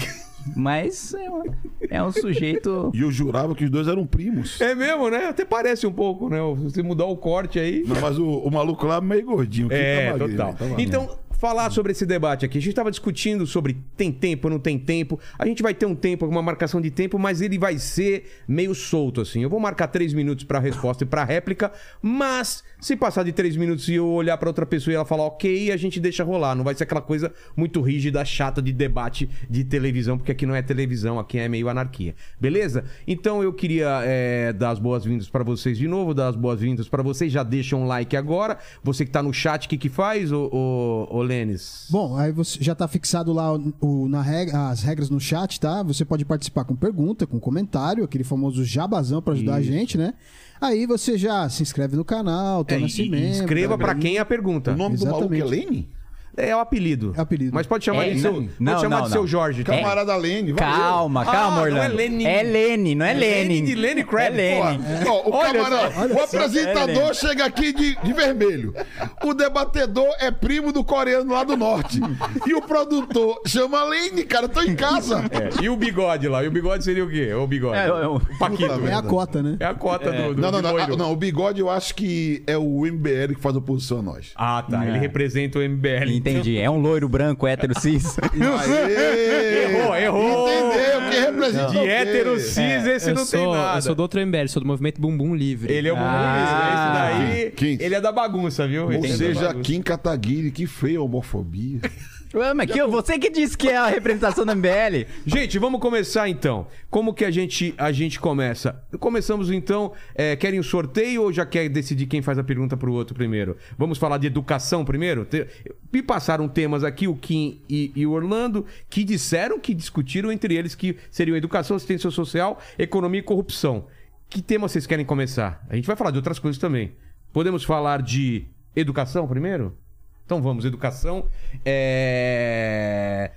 Mas 0.55 1.13
é 1.13 1.29
um, 1.29 1.43
é 1.89 2.03
um 2.03 2.11
sujeito. 2.11 2.91
E 2.93 3.01
eu 3.01 3.11
jurava 3.11 3.55
que 3.55 3.63
os 3.63 3.69
dois 3.69 3.87
eram 3.87 4.05
primos. 4.05 4.59
É 4.59 4.75
mesmo, 4.75 5.09
né? 5.09 5.27
Até 5.27 5.45
parece 5.45 5.87
um 5.87 5.91
pouco, 5.91 6.29
né? 6.29 6.37
Se 6.57 6.63
você 6.63 6.83
mudar 6.83 7.05
o 7.05 7.15
corte 7.15 7.59
aí. 7.59 7.83
Não, 7.87 7.99
mas 8.01 8.19
o, 8.19 8.27
o 8.27 8.51
maluco 8.51 8.85
lá 8.85 8.97
é 8.97 9.01
meio 9.01 9.25
gordinho. 9.25 9.69
que 9.69 9.75
É, 9.75 10.11
tá 10.11 10.17
magrinho, 10.17 10.37
total. 10.37 10.53
Tá 10.53 10.65
então, 10.81 11.09
falar 11.39 11.69
sobre 11.69 11.91
esse 11.91 12.05
debate 12.05 12.45
aqui. 12.45 12.57
A 12.57 12.61
gente 12.61 12.71
estava 12.71 12.89
discutindo 12.89 13.45
sobre 13.45 13.77
tem 13.95 14.11
tempo, 14.11 14.49
não 14.49 14.59
tem 14.59 14.77
tempo. 14.77 15.19
A 15.37 15.45
gente 15.45 15.61
vai 15.61 15.73
ter 15.73 15.85
um 15.85 15.95
tempo, 15.95 16.25
uma 16.25 16.41
marcação 16.41 16.81
de 16.81 16.89
tempo, 16.89 17.19
mas 17.19 17.41
ele 17.41 17.57
vai 17.57 17.77
ser 17.77 18.25
meio 18.47 18.73
solto, 18.73 19.21
assim. 19.21 19.43
Eu 19.43 19.49
vou 19.49 19.59
marcar 19.59 19.87
três 19.87 20.13
minutos 20.13 20.43
para 20.45 20.59
resposta 20.59 21.03
e 21.03 21.07
para 21.07 21.23
réplica, 21.23 21.71
mas 22.01 22.63
se 22.79 22.95
passar 22.95 23.23
de 23.23 23.31
três 23.31 23.55
minutos 23.55 23.87
e 23.89 23.95
eu 23.95 24.07
olhar 24.07 24.37
para 24.37 24.49
outra 24.49 24.65
pessoa 24.65 24.91
e 24.91 24.95
ela 24.95 25.05
falar 25.05 25.23
ok, 25.25 25.71
a 25.71 25.77
gente 25.77 25.99
deixa 25.99 26.23
rolar. 26.23 26.55
Não 26.55 26.63
vai 26.63 26.75
ser 26.75 26.83
aquela 26.83 27.01
coisa 27.01 27.33
muito 27.55 27.81
rígida, 27.81 28.23
chata 28.23 28.61
de 28.61 28.71
debate 28.71 29.29
de 29.49 29.63
televisão, 29.63 30.17
porque 30.17 30.31
aqui 30.31 30.45
não 30.45 30.55
é 30.55 30.61
televisão, 30.61 31.19
aqui 31.19 31.37
é 31.37 31.47
meio 31.47 31.69
anarquia. 31.69 32.15
Beleza? 32.39 32.85
Então 33.07 33.43
eu 33.43 33.53
queria 33.53 34.01
é, 34.03 34.53
dar 34.53 34.71
as 34.71 34.79
boas-vindas 34.79 35.29
para 35.29 35.43
vocês 35.43 35.77
de 35.77 35.87
novo, 35.87 36.13
dar 36.13 36.27
as 36.27 36.35
boas-vindas 36.35 36.87
para 36.87 37.03
vocês. 37.03 37.31
Já 37.31 37.43
deixa 37.43 37.75
um 37.75 37.85
like 37.85 38.15
agora. 38.15 38.57
Você 38.83 39.05
que 39.05 39.11
tá 39.11 39.21
no 39.21 39.33
chat, 39.33 39.65
o 39.65 39.69
que 39.69 39.77
que 39.77 39.89
faz, 39.89 40.31
ô, 40.31 40.49
ô, 40.51 41.17
ô 41.17 41.24
Lênis? 41.25 41.87
Bom, 41.89 42.15
aí 42.17 42.31
você 42.31 42.57
já 42.61 42.73
tá 42.75 42.87
fixado 42.87 43.33
lá 43.33 43.53
o, 43.53 43.73
o- 43.81 44.07
na 44.07 44.21
regra, 44.21 44.69
as 44.69 44.81
regras 44.83 45.09
no 45.09 45.19
chat, 45.19 45.59
tá? 45.59 45.83
Você 45.83 46.05
pode 46.05 46.23
participar 46.23 46.63
com 46.63 46.75
pergunta, 46.75 47.27
com 47.27 47.39
comentário, 47.39 48.03
aquele 48.03 48.23
famoso 48.23 48.63
jabazão 48.63 49.21
pra 49.21 49.33
ajudar 49.33 49.55
a 49.55 49.61
gente, 49.61 49.97
né? 49.97 50.13
Aí 50.61 50.85
você 50.85 51.17
já 51.17 51.49
se 51.49 51.61
inscreve 51.61 51.95
no 51.97 52.05
canal, 52.05 52.61
É, 52.61 52.63
torna-se 52.63 53.03
e 53.03 53.09
membro. 53.09 53.27
escreva 53.43 53.77
tá? 53.77 53.83
para 53.85 53.95
quem 53.95 54.15
é 54.17 54.19
a 54.19 54.25
pergunta. 54.25 54.71
O 54.71 54.77
nome 54.77 54.95
do 54.97 55.05
maluco 55.05 55.33
é 55.33 55.37
Exatamente. 55.37 55.65
Lene? 55.65 55.89
É 56.37 56.55
o 56.55 56.59
apelido. 56.59 57.13
É 57.15 57.19
o 57.19 57.21
apelido. 57.21 57.51
Mas 57.53 57.65
pode 57.65 57.85
chamar 57.85 58.05
É, 58.07 58.11
de 58.11 58.19
seu, 58.19 58.33
não, 58.33 58.41
pode 58.43 58.53
não, 58.59 58.79
chamar 58.79 58.95
não, 58.97 59.03
de 59.05 59.11
seu 59.11 59.21
não. 59.21 59.27
Jorge. 59.27 59.63
tá? 59.63 59.75
Camarada 59.75 60.15
Lene. 60.15 60.51
valeu. 60.53 60.75
Calma, 60.75 61.21
Ah, 61.21 61.25
calma, 61.25 61.55
não 61.57 61.63
Orlando. 61.63 61.85
é 61.85 61.87
Lenin. 61.95 62.25
É 62.25 62.43
Lene, 62.43 62.95
não 62.95 63.05
é 63.05 63.13
Lenny 63.13 63.47
Lene. 63.55 63.61
de 63.67 63.75
Lenny 63.75 64.03
Kravitz. 64.03 64.39
É 64.39 64.59
Lene. 64.61 64.83
ó, 65.07 65.29
o, 65.29 65.33
Olha 65.33 65.53
camarada- 65.53 66.13
o 66.13 66.19
apresentador 66.23 67.09
É, 67.11 67.13
chega 67.13 67.45
aqui 67.45 67.71
de, 67.73 67.95
de 68.01 68.13
vermelho. 68.13 68.73
O 69.23 69.33
debatedor 69.33 70.07
é 70.19 70.29
primo 70.31 70.71
do 70.71 70.83
coreano 70.83 71.31
lá 71.33 71.43
do 71.43 71.55
norte. 71.55 71.99
E 72.45 72.53
o 72.53 72.61
produtor 72.61 73.41
chama 73.45 73.83
Lene, 73.85 74.23
cara. 74.23 74.47
Tô 74.49 74.61
em 74.61 74.75
casa. 74.75 75.23
É, 75.31 75.63
E 75.63 75.69
o 75.69 75.75
bigode 75.75 76.27
lá? 76.27 76.43
E 76.43 76.47
o 76.47 76.51
bigode 76.51 76.83
seria 76.83 77.03
o 77.05 77.09
quê? 77.09 77.33
O 77.33 77.47
bigode. 77.47 77.77
É, 77.77 77.87
é 77.87 78.07
o- 78.07 78.15
O 78.17 78.37
Paquito. 78.39 78.87
É 78.87 78.93
a 78.93 79.01
cota, 79.01 79.41
né? 79.41 79.57
É 79.59 79.65
a 79.65 79.73
cota 79.73 80.11
do, 80.11 80.33
do 80.35 80.41
Não, 80.41 80.51
não, 80.51 80.61
não, 80.61 80.97
não. 80.97 81.11
O 81.11 81.15
bigode 81.15 81.59
eu 81.61 81.69
acho 81.69 81.95
que 81.95 82.43
é 82.45 82.57
o 82.57 82.85
MBL 82.85 83.35
que 83.35 83.41
faz 83.41 83.55
oposição 83.55 83.99
a 83.99 84.01
nós. 84.01 84.31
Ah, 84.35 84.63
tá. 84.69 84.85
Ele 84.85 84.97
É. 84.97 84.99
representa 84.99 85.59
o 85.59 85.61
MBL. 85.61 86.24
Entendi. 86.29 86.57
É 86.57 86.69
um 86.69 86.77
loiro 86.79 87.07
branco, 87.07 87.45
hétero 87.47 87.79
cis. 87.79 88.17
Errou, 88.33 89.95
errou. 89.95 90.49
Entendeu? 90.49 91.09
Que 91.09 91.19
representa 91.19 91.67
De 91.71 91.77
o 91.77 91.81
quê? 91.81 91.87
hétero 91.87 92.39
cis, 92.39 92.85
esse 92.85 93.09
eu 93.11 93.15
não 93.15 93.25
sou, 93.25 93.39
tem 93.39 93.51
nada. 93.51 93.77
Eu 93.77 93.81
sou 93.81 93.95
do 93.95 94.01
outro 94.01 94.25
MBL, 94.25 94.47
sou 94.47 94.61
do 94.61 94.67
movimento 94.67 94.99
Bumbum 95.01 95.35
Livre. 95.35 95.71
Ele 95.73 95.87
é 95.87 95.93
o 95.93 95.95
Ah. 95.97 96.01
ah, 96.03 97.21
Esse 97.21 97.33
daí, 97.33 97.51
Quem? 97.51 97.77
ele 97.79 97.95
é 97.95 98.01
da 98.01 98.11
bagunça, 98.11 98.67
viu? 98.67 98.85
Ou 98.85 98.91
Esse 98.93 99.07
é 99.07 99.17
seja. 99.17 99.53
Kim 99.55 99.81
Kataguiri, 99.81 100.51
que 100.51 100.65
feia 100.67 101.01
homofobia. 101.01 101.79
Mas 102.55 102.71
que, 102.71 102.83
você 102.85 103.17
que 103.17 103.29
disse 103.29 103.57
que 103.57 103.69
é 103.69 103.77
a 103.77 103.87
representação 103.87 104.45
da 104.45 104.55
MBL. 104.55 105.07
Gente, 105.25 105.57
vamos 105.57 105.79
começar 105.79 106.27
então. 106.27 106.67
Como 106.89 107.13
que 107.13 107.23
a 107.23 107.31
gente, 107.31 107.73
a 107.77 107.91
gente 107.91 108.19
começa? 108.19 108.83
Começamos 108.99 109.51
então. 109.51 109.93
é, 110.13 110.35
querem 110.35 110.59
o 110.59 110.63
sorteio 110.63 111.23
ou 111.23 111.31
já 111.31 111.45
quer 111.45 111.69
decidir 111.69 112.07
quem 112.07 112.21
faz 112.21 112.37
a 112.37 112.43
pergunta 112.43 112.75
pro 112.75 112.93
outro 112.93 113.15
primeiro? 113.15 113.57
Vamos 113.77 113.97
falar 113.97 114.17
de 114.17 114.27
educação 114.27 114.83
primeiro? 114.83 115.27
Me 115.91 116.01
passaram 116.01 116.47
temas 116.47 116.83
aqui, 116.83 117.07
o 117.07 117.15
Kim 117.15 117.61
e, 117.69 117.91
e 117.95 118.05
o 118.05 118.11
Orlando, 118.11 118.65
que 118.89 119.03
disseram 119.03 119.59
que 119.59 119.73
discutiram 119.73 120.31
entre 120.31 120.55
eles 120.55 120.75
que 120.75 120.97
seriam 121.09 121.37
educação, 121.37 121.77
assistência 121.77 122.09
social, 122.11 122.59
economia 122.77 123.19
e 123.19 123.23
corrupção. 123.23 123.87
Que 124.29 124.41
tema 124.41 124.67
vocês 124.67 124.85
querem 124.85 125.05
começar? 125.05 125.65
A 125.69 125.75
gente 125.75 125.87
vai 125.87 125.95
falar 125.95 126.11
de 126.11 126.17
outras 126.17 126.39
coisas 126.39 126.59
também. 126.59 126.93
Podemos 127.31 127.63
falar 127.63 128.01
de 128.01 128.45
educação 128.75 129.27
primeiro? 129.27 129.77
Então 130.25 130.41
vamos, 130.41 130.65
educação. 130.65 131.29
É... 131.63 133.31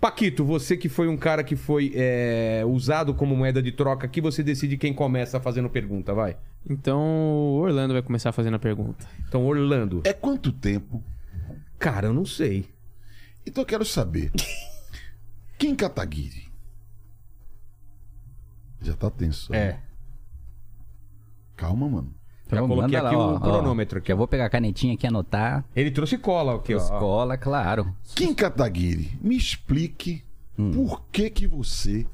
Paquito, 0.00 0.44
você 0.44 0.76
que 0.76 0.88
foi 0.88 1.08
um 1.08 1.16
cara 1.16 1.44
que 1.44 1.54
foi 1.54 1.92
é, 1.94 2.62
usado 2.66 3.12
como 3.12 3.36
moeda 3.36 3.62
de 3.62 3.70
troca 3.70 4.06
aqui, 4.06 4.18
você 4.18 4.42
decide 4.42 4.78
quem 4.78 4.94
começa 4.94 5.38
fazendo 5.38 5.68
pergunta, 5.68 6.14
vai. 6.14 6.38
Então 6.68 6.98
o 7.00 7.58
Orlando 7.58 7.92
vai 7.92 8.02
começar 8.02 8.32
fazendo 8.32 8.54
a 8.54 8.58
pergunta. 8.58 9.06
Então, 9.28 9.44
Orlando. 9.44 10.00
É 10.04 10.14
quanto 10.14 10.52
tempo? 10.52 11.04
Cara, 11.78 12.06
eu 12.06 12.14
não 12.14 12.24
sei. 12.24 12.66
Então 13.46 13.62
eu 13.62 13.66
quero 13.66 13.84
saber. 13.84 14.30
Kim 15.58 15.74
Kataguiri. 15.74 16.50
Já 18.80 18.94
tá 18.94 19.10
tenso. 19.10 19.54
É. 19.54 19.72
né? 19.72 19.82
Calma, 21.56 21.88
mano. 21.88 22.14
Já 22.50 22.56
Então, 22.56 22.68
coloquei 22.68 22.96
manda 22.98 23.08
aqui 23.08 23.16
lá, 23.16 23.26
o 23.26 23.32
ó, 23.32 23.36
ó, 23.36 23.40
cronômetro 23.40 23.98
aqui, 23.98 24.06
Que 24.06 24.12
eu 24.12 24.16
vou 24.16 24.26
pegar 24.28 24.46
a 24.46 24.50
canetinha 24.50 24.94
aqui 24.94 25.06
e 25.06 25.08
anotar. 25.08 25.64
Ele 25.74 25.90
trouxe 25.90 26.18
cola 26.18 26.56
aqui, 26.56 26.74
ó. 26.74 26.78
Escola, 26.78 27.36
claro. 27.36 27.94
Kim 28.14 28.34
Kataguiri, 28.34 29.16
me 29.22 29.36
explique 29.36 30.22
Hum. 30.58 30.72
por 30.72 31.02
que 31.10 31.30
que 31.30 31.46
você 31.46 32.06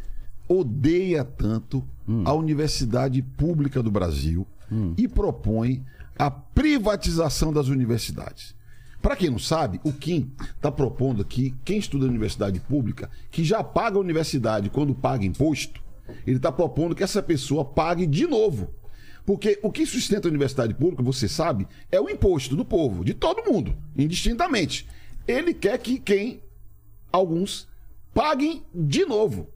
odeia 0.48 1.24
tanto 1.24 1.82
Hum. 2.08 2.22
a 2.24 2.32
Universidade 2.32 3.20
Pública 3.20 3.82
do 3.82 3.90
Brasil 3.90 4.46
e 4.96 5.06
propõe 5.08 5.84
a 6.18 6.28
privatização 6.30 7.52
das 7.52 7.68
universidades. 7.68 8.54
Para 9.00 9.14
quem 9.14 9.30
não 9.30 9.38
sabe, 9.38 9.80
o 9.84 9.92
Kim 9.92 10.32
está 10.56 10.70
propondo 10.72 11.22
aqui, 11.22 11.54
quem 11.64 11.78
estuda 11.78 12.04
na 12.06 12.10
universidade 12.10 12.58
pública, 12.58 13.08
que 13.30 13.44
já 13.44 13.62
paga 13.62 13.96
a 13.96 14.00
universidade 14.00 14.68
quando 14.70 14.92
paga 14.94 15.24
imposto, 15.24 15.80
ele 16.26 16.36
está 16.38 16.50
propondo 16.50 16.94
que 16.96 17.04
essa 17.04 17.22
pessoa 17.22 17.64
pague 17.64 18.06
de 18.06 18.26
novo. 18.26 18.68
Porque 19.26 19.58
o 19.62 19.72
que 19.72 19.84
sustenta 19.84 20.28
a 20.28 20.30
universidade 20.30 20.72
pública, 20.72 21.02
você 21.02 21.28
sabe, 21.28 21.66
é 21.90 22.00
o 22.00 22.08
imposto 22.08 22.54
do 22.54 22.64
povo, 22.64 23.04
de 23.04 23.12
todo 23.12 23.42
mundo, 23.50 23.76
indistintamente. 23.98 24.88
Ele 25.26 25.52
quer 25.52 25.76
que 25.78 25.98
quem, 25.98 26.40
alguns, 27.12 27.66
paguem 28.14 28.64
de 28.72 29.04
novo. 29.04 29.50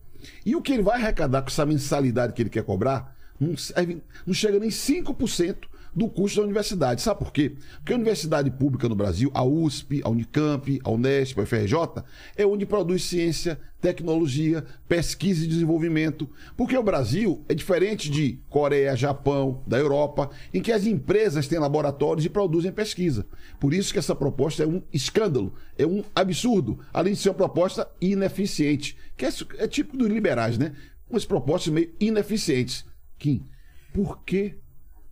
E 0.45 0.57
o 0.57 0.61
que 0.61 0.73
ele 0.73 0.83
vai 0.83 1.01
arrecadar 1.01 1.43
com 1.43 1.49
essa 1.49 1.65
mensalidade 1.65 2.33
que 2.33 2.43
ele 2.43 2.51
quer 2.51 2.65
cobrar 2.65 3.17
não, 3.39 3.57
serve- 3.57 4.03
não 4.27 4.35
chega 4.35 4.59
nem 4.59 4.69
5% 4.71 5.57
do 5.95 6.09
custo 6.09 6.41
da 6.41 6.45
universidade. 6.45 7.03
Sabe 7.03 7.21
por 7.21 7.33
quê? 7.33 7.57
Porque 7.77 7.93
a 7.93 7.97
universidade 7.97 8.51
pública 8.51 8.89
no 8.89 8.95
Brasil, 8.95 9.31
a 9.35 9.45
USP, 9.45 10.01
a 10.05 10.09
Unicamp, 10.09 10.81
a 10.85 10.91
Unesp, 10.91 11.39
a 11.39 11.43
UFRJ, 11.43 12.05
é 12.37 12.47
onde 12.47 12.67
produz 12.67 13.05
ciência, 13.05 13.59
tecnologia, 13.81 14.65
pesquisa 14.89 15.45
e 15.45 15.49
desenvolvimento. 15.49 16.29
Porque 16.57 16.77
o 16.77 16.83
Brasil 16.83 17.45
é 17.49 17.55
diferente 17.55 18.11
de 18.11 18.39
Coreia, 18.49 18.97
Japão, 18.97 19.63
da 19.67 19.79
Europa, 19.79 20.31
em 20.53 20.61
que 20.61 20.73
as 20.73 20.87
empresas 20.87 21.49
têm 21.49 21.59
laboratórios 21.59 22.25
e 22.25 22.31
produzem 22.31 22.73
pesquisa. 22.73 23.27
Por 23.59 23.75
isso 23.75 23.93
que 23.93 23.99
essa 23.99 24.15
proposta 24.15 24.63
é 24.63 24.67
um 24.67 24.83
escândalo, 24.93 25.55
é 25.77 25.87
um 25.87 26.05
absurdo, 26.15 26.79
além 26.93 27.15
de 27.15 27.19
ser 27.19 27.31
uma 27.31 27.35
proposta 27.35 27.89
ineficiente, 28.01 28.97
que 29.17 29.25
é, 29.25 29.31
é 29.59 29.67
típico 29.67 29.97
dos 29.97 30.09
liberais, 30.09 30.59
né? 30.59 30.73
Umas 31.09 31.25
propostas 31.25 31.73
meio 31.73 31.93
ineficientes. 31.99 32.85
Kim, 33.19 33.45
por 33.93 34.23
que 34.25 34.55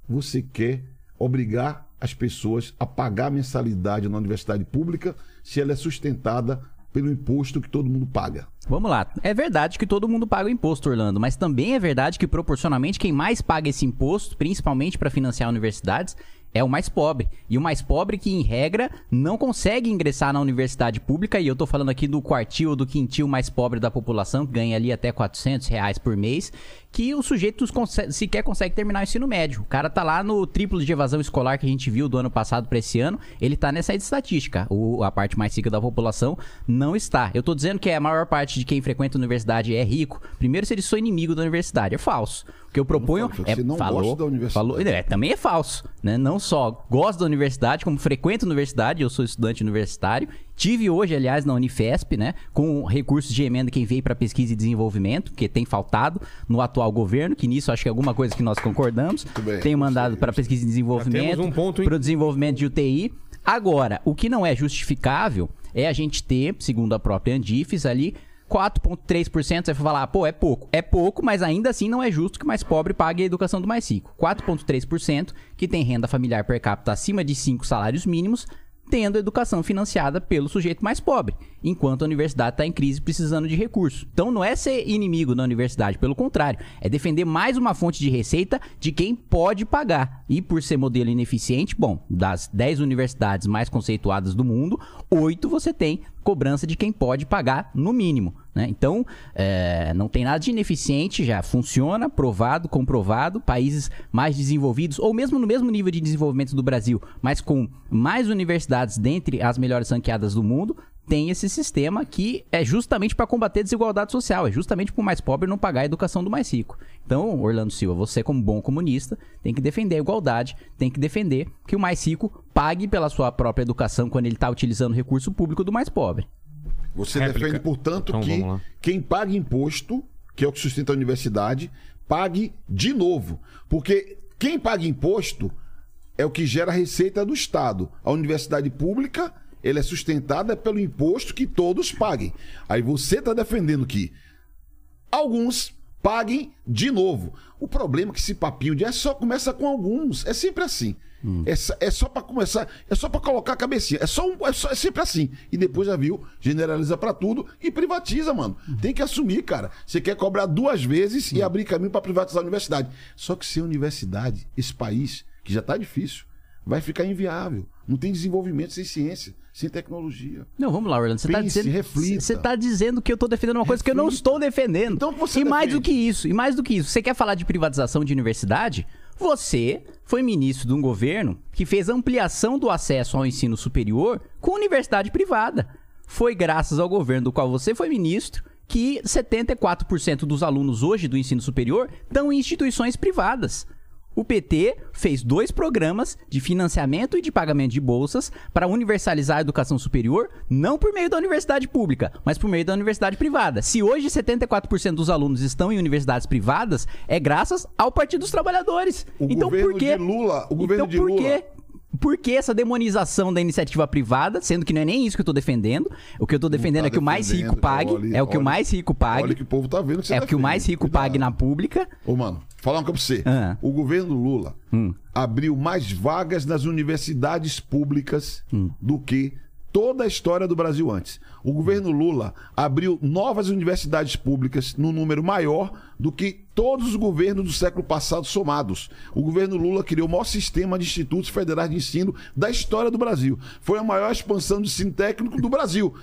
você 0.08 0.42
quer 0.42 0.84
obrigar 1.18 1.86
as 2.00 2.14
pessoas 2.14 2.74
a 2.78 2.86
pagar 2.86 3.30
mensalidade 3.30 4.08
na 4.08 4.18
universidade 4.18 4.64
pública 4.64 5.16
se 5.42 5.60
ela 5.60 5.72
é 5.72 5.76
sustentada 5.76 6.60
pelo 6.92 7.10
imposto 7.10 7.60
que 7.60 7.68
todo 7.68 7.90
mundo 7.90 8.06
paga? 8.06 8.46
Vamos 8.68 8.90
lá. 8.90 9.10
É 9.22 9.34
verdade 9.34 9.78
que 9.78 9.86
todo 9.86 10.08
mundo 10.08 10.26
paga 10.26 10.48
o 10.48 10.52
imposto, 10.52 10.88
Orlando, 10.88 11.20
mas 11.20 11.36
também 11.36 11.74
é 11.74 11.78
verdade 11.78 12.18
que 12.18 12.26
proporcionalmente 12.26 12.98
quem 12.98 13.12
mais 13.12 13.40
paga 13.40 13.68
esse 13.68 13.84
imposto, 13.84 14.36
principalmente 14.36 14.98
para 14.98 15.10
financiar 15.10 15.48
universidades, 15.48 16.16
é 16.52 16.64
o 16.64 16.68
mais 16.68 16.88
pobre. 16.88 17.28
E 17.48 17.58
o 17.58 17.60
mais 17.60 17.82
pobre 17.82 18.16
que, 18.16 18.32
em 18.32 18.42
regra, 18.42 18.90
não 19.10 19.36
consegue 19.36 19.90
ingressar 19.90 20.32
na 20.32 20.40
universidade 20.40 20.98
pública. 21.00 21.38
E 21.40 21.46
eu 21.46 21.56
tô 21.56 21.66
falando 21.66 21.90
aqui 21.90 22.06
do 22.06 22.22
quartil 22.22 22.70
ou 22.70 22.76
do 22.76 22.86
quintil 22.86 23.28
mais 23.28 23.50
pobre 23.50 23.78
da 23.78 23.90
população, 23.90 24.46
que 24.46 24.52
ganha 24.52 24.76
ali 24.76 24.92
até 24.92 25.12
400 25.12 25.68
reais 25.68 25.98
por 25.98 26.16
mês, 26.16 26.52
que 26.90 27.14
o 27.14 27.22
sujeito 27.22 27.70
conse- 27.72 28.10
sequer 28.10 28.42
consegue 28.42 28.74
terminar 28.74 29.00
o 29.00 29.02
ensino 29.02 29.26
médio. 29.26 29.60
O 29.62 29.64
cara 29.64 29.88
tá 29.90 30.02
lá 30.02 30.22
no 30.24 30.46
triplo 30.46 30.82
de 30.84 30.90
evasão 30.90 31.20
escolar 31.20 31.58
que 31.58 31.66
a 31.66 31.68
gente 31.68 31.90
viu 31.90 32.08
do 32.08 32.16
ano 32.18 32.30
passado 32.30 32.66
para 32.66 32.78
esse 32.78 32.98
ano, 32.98 33.18
ele 33.40 33.56
tá 33.56 33.70
nessa 33.70 33.94
estatística. 33.94 34.66
O, 34.70 35.04
a 35.04 35.12
parte 35.12 35.38
mais 35.38 35.54
rica 35.56 35.70
da 35.70 35.80
população 35.80 36.36
não 36.66 36.96
está. 36.96 37.30
Eu 37.34 37.42
tô 37.42 37.54
dizendo 37.54 37.78
que 37.78 37.90
a 37.90 38.00
maior 38.00 38.26
parte 38.26 38.58
de 38.58 38.64
quem 38.64 38.80
frequenta 38.80 39.16
a 39.16 39.20
universidade 39.20 39.74
é 39.76 39.84
rico. 39.84 40.20
Primeiro, 40.38 40.66
se 40.66 40.74
eles 40.74 40.86
são 40.86 40.98
inimigo 40.98 41.34
da 41.34 41.42
universidade. 41.42 41.94
É 41.94 41.98
falso. 41.98 42.44
O 42.68 42.72
que 42.72 42.80
eu 42.80 42.84
proponho 42.84 43.28
falou, 43.28 43.46
é. 43.46 43.54
você 43.54 43.62
não 43.62 43.76
gosta 43.76 44.16
da 44.16 44.24
universidade. 44.24 44.52
falou- 44.52 44.80
é, 44.80 45.02
também 45.02 45.32
é 45.32 45.36
falso, 45.36 45.84
né? 46.02 46.18
Não 46.18 46.38
só 46.38 46.86
gosto 46.90 47.20
da 47.20 47.26
universidade, 47.26 47.84
como 47.84 47.98
frequento 47.98 48.44
a 48.44 48.48
universidade, 48.48 49.02
eu 49.02 49.10
sou 49.10 49.24
estudante 49.24 49.62
universitário. 49.62 50.28
Tive 50.58 50.90
hoje, 50.90 51.14
aliás, 51.14 51.44
na 51.44 51.54
Unifesp, 51.54 52.16
né, 52.16 52.34
com 52.52 52.84
recursos 52.84 53.32
de 53.32 53.44
emenda 53.44 53.70
quem 53.70 53.84
veio 53.84 54.02
para 54.02 54.12
pesquisa 54.16 54.52
e 54.52 54.56
desenvolvimento, 54.56 55.32
que 55.32 55.48
tem 55.48 55.64
faltado 55.64 56.20
no 56.48 56.60
atual 56.60 56.90
governo, 56.90 57.36
que 57.36 57.46
nisso 57.46 57.70
acho 57.70 57.84
que 57.84 57.88
é 57.88 57.90
alguma 57.90 58.12
coisa 58.12 58.34
que 58.34 58.42
nós 58.42 58.58
concordamos. 58.58 59.24
bem, 59.40 59.60
Tenho 59.60 59.74
eu 59.74 59.78
mandado 59.78 60.16
para 60.16 60.32
pesquisa 60.32 60.64
e 60.64 60.66
desenvolvimento, 60.66 61.40
um 61.42 61.52
para 61.52 61.94
o 61.94 61.98
desenvolvimento 61.98 62.56
de 62.56 62.66
UTI. 62.66 63.12
Agora, 63.44 64.00
o 64.04 64.16
que 64.16 64.28
não 64.28 64.44
é 64.44 64.54
justificável 64.56 65.48
é 65.72 65.86
a 65.86 65.92
gente 65.92 66.24
ter, 66.24 66.56
segundo 66.58 66.92
a 66.92 66.98
própria 66.98 67.36
Andifes 67.36 67.86
ali, 67.86 68.16
4,3%. 68.50 69.66
Você 69.66 69.72
vai 69.72 69.82
falar, 69.82 70.06
pô, 70.08 70.26
é 70.26 70.32
pouco. 70.32 70.68
É 70.72 70.82
pouco, 70.82 71.24
mas 71.24 71.40
ainda 71.40 71.70
assim 71.70 71.88
não 71.88 72.02
é 72.02 72.10
justo 72.10 72.36
que 72.38 72.44
o 72.44 72.48
mais 72.48 72.64
pobre 72.64 72.92
pague 72.92 73.22
a 73.22 73.26
educação 73.26 73.60
do 73.60 73.68
mais 73.68 73.88
rico. 73.88 74.12
4,3% 74.18 75.32
que 75.56 75.68
tem 75.68 75.84
renda 75.84 76.08
familiar 76.08 76.44
per 76.44 76.60
capita 76.60 76.92
acima 76.92 77.22
de 77.22 77.34
5 77.34 77.64
salários 77.64 78.04
mínimos, 78.04 78.46
tendo 78.88 79.18
educação 79.18 79.62
financiada 79.62 80.20
pelo 80.20 80.48
sujeito 80.48 80.82
mais 80.82 81.00
pobre, 81.00 81.34
enquanto 81.62 82.02
a 82.02 82.04
universidade 82.04 82.54
está 82.54 82.66
em 82.66 82.72
crise 82.72 83.00
precisando 83.00 83.48
de 83.48 83.56
recursos. 83.56 84.06
Então 84.12 84.30
não 84.30 84.44
é 84.44 84.54
ser 84.54 84.88
inimigo 84.88 85.34
da 85.34 85.42
universidade, 85.42 85.98
pelo 85.98 86.14
contrário, 86.14 86.60
é 86.80 86.88
defender 86.88 87.24
mais 87.24 87.56
uma 87.56 87.74
fonte 87.74 87.98
de 87.98 88.10
receita 88.10 88.60
de 88.78 88.92
quem 88.92 89.14
pode 89.14 89.64
pagar. 89.64 90.24
E 90.28 90.42
por 90.42 90.62
ser 90.62 90.76
modelo 90.76 91.10
ineficiente, 91.10 91.74
bom, 91.76 92.04
das 92.08 92.48
10 92.52 92.80
universidades 92.80 93.46
mais 93.46 93.68
conceituadas 93.68 94.34
do 94.34 94.44
mundo, 94.44 94.78
8 95.10 95.48
você 95.48 95.72
tem 95.72 96.00
cobrança 96.28 96.66
de 96.66 96.76
quem 96.76 96.92
pode 96.92 97.24
pagar 97.24 97.70
no 97.74 97.90
mínimo. 97.90 98.34
Né? 98.54 98.66
Então, 98.68 99.06
é, 99.34 99.94
não 99.94 100.08
tem 100.08 100.24
nada 100.24 100.38
de 100.38 100.50
ineficiente, 100.50 101.24
já 101.24 101.42
funciona, 101.42 102.10
provado, 102.10 102.68
comprovado. 102.68 103.40
Países 103.40 103.90
mais 104.12 104.36
desenvolvidos, 104.36 104.98
ou 104.98 105.14
mesmo 105.14 105.38
no 105.38 105.46
mesmo 105.46 105.70
nível 105.70 105.90
de 105.90 106.00
desenvolvimento 106.00 106.54
do 106.54 106.62
Brasil, 106.62 107.00
mas 107.22 107.40
com 107.40 107.66
mais 107.88 108.28
universidades 108.28 108.98
dentre 108.98 109.40
as 109.40 109.56
melhores 109.56 109.88
ranqueadas 109.88 110.34
do 110.34 110.42
mundo, 110.42 110.76
tem 111.08 111.30
esse 111.30 111.48
sistema 111.48 112.04
que 112.04 112.44
é 112.52 112.64
justamente 112.64 113.16
para 113.16 113.26
combater 113.26 113.60
a 113.60 113.62
desigualdade 113.62 114.12
social, 114.12 114.46
é 114.46 114.52
justamente 114.52 114.92
para 114.92 115.00
o 115.00 115.04
mais 115.04 115.20
pobre 115.20 115.48
não 115.48 115.56
pagar 115.56 115.80
a 115.80 115.84
educação 115.86 116.22
do 116.22 116.30
mais 116.30 116.52
rico. 116.52 116.78
Então, 117.04 117.40
Orlando 117.40 117.72
Silva, 117.72 117.94
você 117.94 118.22
como 118.22 118.42
bom 118.42 118.60
comunista, 118.60 119.18
tem 119.42 119.54
que 119.54 119.60
defender 119.60 119.96
a 119.96 119.98
igualdade, 119.98 120.54
tem 120.76 120.90
que 120.90 121.00
defender 121.00 121.48
que 121.66 121.74
o 121.74 121.80
mais 121.80 122.06
rico 122.06 122.44
pague 122.52 122.86
pela 122.86 123.08
sua 123.08 123.32
própria 123.32 123.62
educação 123.62 124.10
quando 124.10 124.26
ele 124.26 124.34
está 124.34 124.50
utilizando 124.50 124.92
o 124.92 124.96
recurso 124.96 125.32
público 125.32 125.64
do 125.64 125.72
mais 125.72 125.88
pobre. 125.88 126.28
Você 126.94 127.18
Réplica. 127.18 127.46
defende, 127.46 127.60
portanto, 127.60 128.10
Então, 128.10 128.20
que 128.20 128.90
quem 128.90 129.00
paga 129.00 129.34
imposto, 129.34 130.04
que 130.36 130.44
é 130.44 130.48
o 130.48 130.52
que 130.52 130.60
sustenta 130.60 130.92
a 130.92 130.96
universidade, 130.96 131.70
pague 132.06 132.52
de 132.68 132.92
novo. 132.92 133.40
Porque 133.68 134.18
quem 134.38 134.58
paga 134.58 134.84
imposto 134.84 135.50
é 136.16 136.26
o 136.26 136.30
que 136.30 136.44
gera 136.44 136.72
receita 136.72 137.24
do 137.24 137.32
Estado. 137.32 137.90
A 138.02 138.10
universidade 138.10 138.68
pública, 138.68 139.32
ela 139.62 139.78
é 139.78 139.82
sustentada 139.82 140.56
pelo 140.56 140.78
imposto 140.78 141.34
que 141.34 141.46
todos 141.46 141.92
paguem. 141.92 142.32
Aí 142.68 142.80
você 142.82 143.18
está 143.18 143.32
defendendo 143.34 143.86
que 143.86 144.12
alguns 145.10 145.72
paguem 146.02 146.52
de 146.66 146.90
novo. 146.90 147.34
O 147.58 147.66
problema 147.66 148.12
é 148.12 148.14
que 148.14 148.20
esse 148.20 148.34
papinho 148.34 148.74
de 148.74 148.84
é 148.84 148.92
só 148.92 149.14
começa 149.14 149.52
com 149.52 149.66
alguns. 149.66 150.24
É 150.26 150.32
sempre 150.32 150.64
assim. 150.64 150.94
É, 151.46 151.56
só- 151.56 151.74
é 151.80 151.90
só 151.90 152.08
para 152.08 152.22
começar, 152.22 152.68
é 152.88 152.94
só 152.94 153.08
para 153.08 153.20
colocar 153.20 153.54
a 153.54 153.56
cabecinha. 153.56 153.98
É 154.00 154.06
só, 154.06 154.24
um, 154.24 154.36
é 154.46 154.52
só- 154.52 154.70
é 154.70 154.74
sempre 154.76 155.02
assim. 155.02 155.28
E 155.50 155.56
depois 155.56 155.88
já 155.88 155.96
viu, 155.96 156.24
generaliza 156.38 156.96
para 156.96 157.12
tudo 157.12 157.44
e 157.60 157.72
privatiza, 157.72 158.32
mano. 158.32 158.56
Tem 158.80 158.94
que 158.94 159.02
assumir, 159.02 159.42
cara. 159.42 159.72
Você 159.84 160.00
quer 160.00 160.14
cobrar 160.14 160.46
duas 160.46 160.84
vezes 160.84 161.32
e 161.32 161.42
abrir 161.42 161.64
caminho 161.64 161.90
para 161.90 162.00
privatizar 162.00 162.38
a 162.40 162.42
universidade. 162.44 162.88
Só 163.16 163.34
que 163.34 163.44
sem 163.44 163.60
universidade, 163.60 164.46
esse 164.56 164.72
país, 164.72 165.24
que 165.42 165.52
já 165.52 165.60
tá 165.60 165.76
difícil, 165.76 166.24
vai 166.64 166.80
ficar 166.80 167.04
inviável. 167.04 167.66
Não 167.86 167.96
tem 167.96 168.12
desenvolvimento 168.12 168.72
sem 168.72 168.84
ciência, 168.84 169.34
sem 169.58 169.68
tecnologia. 169.68 170.46
Não, 170.56 170.70
vamos 170.70 170.88
lá, 170.88 170.98
Orlando. 170.98 171.20
Você 171.20 171.26
está 171.26 171.40
dizendo, 171.42 171.68
reflita. 171.68 172.20
você 172.20 172.36
tá 172.36 172.54
dizendo 172.54 173.02
que 173.02 173.10
eu 173.10 173.14
estou 173.14 173.28
defendendo 173.28 173.56
uma 173.56 173.66
coisa 173.66 173.82
que 173.82 173.90
eu 173.90 173.94
não 173.94 174.04
Reflita. 174.04 174.18
estou 174.20 174.38
defendendo. 174.38 174.94
Então 174.94 175.10
você 175.10 175.40
e 175.40 175.44
mais 175.44 175.72
do 175.72 175.80
defende. 175.80 176.00
que 176.00 176.08
isso, 176.08 176.28
e 176.28 176.32
mais 176.32 176.54
do 176.54 176.62
que 176.62 176.74
isso, 176.76 176.88
você 176.90 177.02
quer 177.02 177.14
falar 177.14 177.34
de 177.34 177.44
privatização 177.44 178.04
de 178.04 178.12
universidade? 178.12 178.86
Você 179.18 179.82
foi 180.04 180.22
ministro 180.22 180.68
de 180.68 180.72
um 180.72 180.80
governo 180.80 181.36
que 181.52 181.66
fez 181.66 181.88
ampliação 181.88 182.56
do 182.56 182.70
acesso 182.70 183.16
ao 183.16 183.26
ensino 183.26 183.56
superior 183.56 184.20
com 184.40 184.52
universidade 184.52 185.10
privada. 185.10 185.68
Foi 186.06 186.36
graças 186.36 186.78
ao 186.78 186.88
governo 186.88 187.24
do 187.24 187.32
qual 187.32 187.50
você 187.50 187.74
foi 187.74 187.88
ministro 187.88 188.44
que 188.68 189.00
74% 189.02 190.20
dos 190.20 190.44
alunos 190.44 190.84
hoje 190.84 191.08
do 191.08 191.16
ensino 191.18 191.40
superior 191.40 191.90
estão 192.06 192.32
em 192.32 192.38
instituições 192.38 192.94
privadas. 192.94 193.66
O 194.18 194.24
PT 194.24 194.76
fez 194.92 195.22
dois 195.22 195.52
programas 195.52 196.18
de 196.28 196.40
financiamento 196.40 197.16
e 197.16 197.22
de 197.22 197.30
pagamento 197.30 197.70
de 197.70 197.80
bolsas 197.80 198.32
para 198.52 198.66
universalizar 198.66 199.38
a 199.38 199.40
educação 199.42 199.78
superior, 199.78 200.28
não 200.50 200.76
por 200.76 200.92
meio 200.92 201.08
da 201.08 201.16
universidade 201.16 201.68
pública, 201.68 202.12
mas 202.24 202.36
por 202.36 202.50
meio 202.50 202.64
da 202.64 202.72
universidade 202.74 203.16
privada. 203.16 203.62
Se 203.62 203.80
hoje 203.80 204.08
74% 204.08 204.96
dos 204.96 205.08
alunos 205.08 205.40
estão 205.40 205.70
em 205.70 205.78
universidades 205.78 206.26
privadas, 206.26 206.84
é 207.06 207.20
graças 207.20 207.64
ao 207.78 207.92
Partido 207.92 208.22
dos 208.22 208.32
Trabalhadores. 208.32 209.06
O 209.20 209.26
então 209.30 209.48
governo 209.50 209.70
por 209.70 209.78
quê? 209.78 209.94
Lula- 209.94 210.48
o 210.50 210.54
governo 210.56 210.74
então, 210.84 210.86
de 210.88 210.96
por 210.96 211.10
Lula- 211.10 211.22
quê? 211.22 211.44
Por 211.98 212.18
que 212.18 212.32
essa 212.36 212.52
demonização 212.54 213.32
da 213.32 213.40
iniciativa 213.40 213.86
privada, 213.86 214.40
sendo 214.42 214.64
que 214.64 214.72
não 214.74 214.82
é 214.82 214.84
nem 214.84 215.06
isso 215.06 215.16
que 215.16 215.22
eu 215.22 215.24
tô 215.24 215.32
defendendo? 215.32 215.90
O 216.20 216.26
que 216.26 216.34
eu 216.34 216.38
tô 216.38 216.48
defendendo 216.48 216.82
tá 216.82 216.88
é 216.88 216.90
que 216.90 216.98
o 216.98 217.02
mais 217.02 217.30
rico 217.30 217.56
pague, 217.56 217.92
olha, 217.92 218.16
é 218.16 218.22
o 218.22 218.26
que 218.26 218.36
o 218.36 218.40
olha. 218.40 218.44
mais 218.44 218.70
rico 218.70 218.94
pague, 218.94 219.22
Olha 219.22 219.34
que 219.34 219.42
o 219.42 219.46
povo 219.46 219.66
tá 219.68 219.80
vendo 219.80 220.02
que 220.02 220.08
você 220.08 220.14
é 220.14 220.18
o 220.20 220.26
que 220.26 220.34
o 220.34 220.38
mais 220.38 220.66
rico 220.66 220.82
Cuidado. 220.82 221.02
pague 221.02 221.18
na 221.18 221.30
pública. 221.32 221.88
Ô, 222.04 222.14
mano, 222.14 222.42
falar 222.58 222.78
uma 222.80 222.84
coisa 222.84 222.98
pra 222.98 223.16
você. 223.16 223.22
Ah. 223.26 223.56
O 223.62 223.72
governo 223.72 224.14
Lula 224.14 224.54
Hum. 224.72 224.94
abriu 225.14 225.56
mais 225.56 225.90
vagas 225.90 226.44
nas 226.44 226.64
universidades 226.64 227.58
públicas 227.58 228.42
Hum. 228.52 228.70
do 228.80 228.98
que 228.98 229.32
toda 229.72 230.04
a 230.04 230.06
história 230.06 230.46
do 230.46 230.54
Brasil 230.54 230.90
antes. 230.90 231.18
O 231.48 231.52
governo 231.54 231.90
Lula 231.90 232.34
abriu 232.54 232.98
novas 233.00 233.48
universidades 233.48 234.16
públicas 234.16 234.76
num 234.76 234.92
número 234.92 235.24
maior 235.24 235.72
do 235.98 236.12
que 236.12 236.44
todos 236.54 236.88
os 236.88 236.94
governos 236.94 237.46
do 237.46 237.52
século 237.54 237.82
passado 237.82 238.26
somados. 238.26 238.90
O 239.14 239.22
governo 239.22 239.56
Lula 239.56 239.82
criou 239.82 240.06
o 240.06 240.10
maior 240.10 240.24
sistema 240.24 240.78
de 240.78 240.84
institutos 240.84 241.30
federais 241.30 241.70
de 241.70 241.76
ensino 241.76 242.14
da 242.36 242.50
história 242.50 242.90
do 242.90 242.98
Brasil. 242.98 243.38
Foi 243.62 243.78
a 243.78 243.82
maior 243.82 244.12
expansão 244.12 244.60
de 244.60 244.68
ensino 244.68 244.92
técnico 244.92 245.40
do 245.40 245.48
Brasil. 245.48 245.94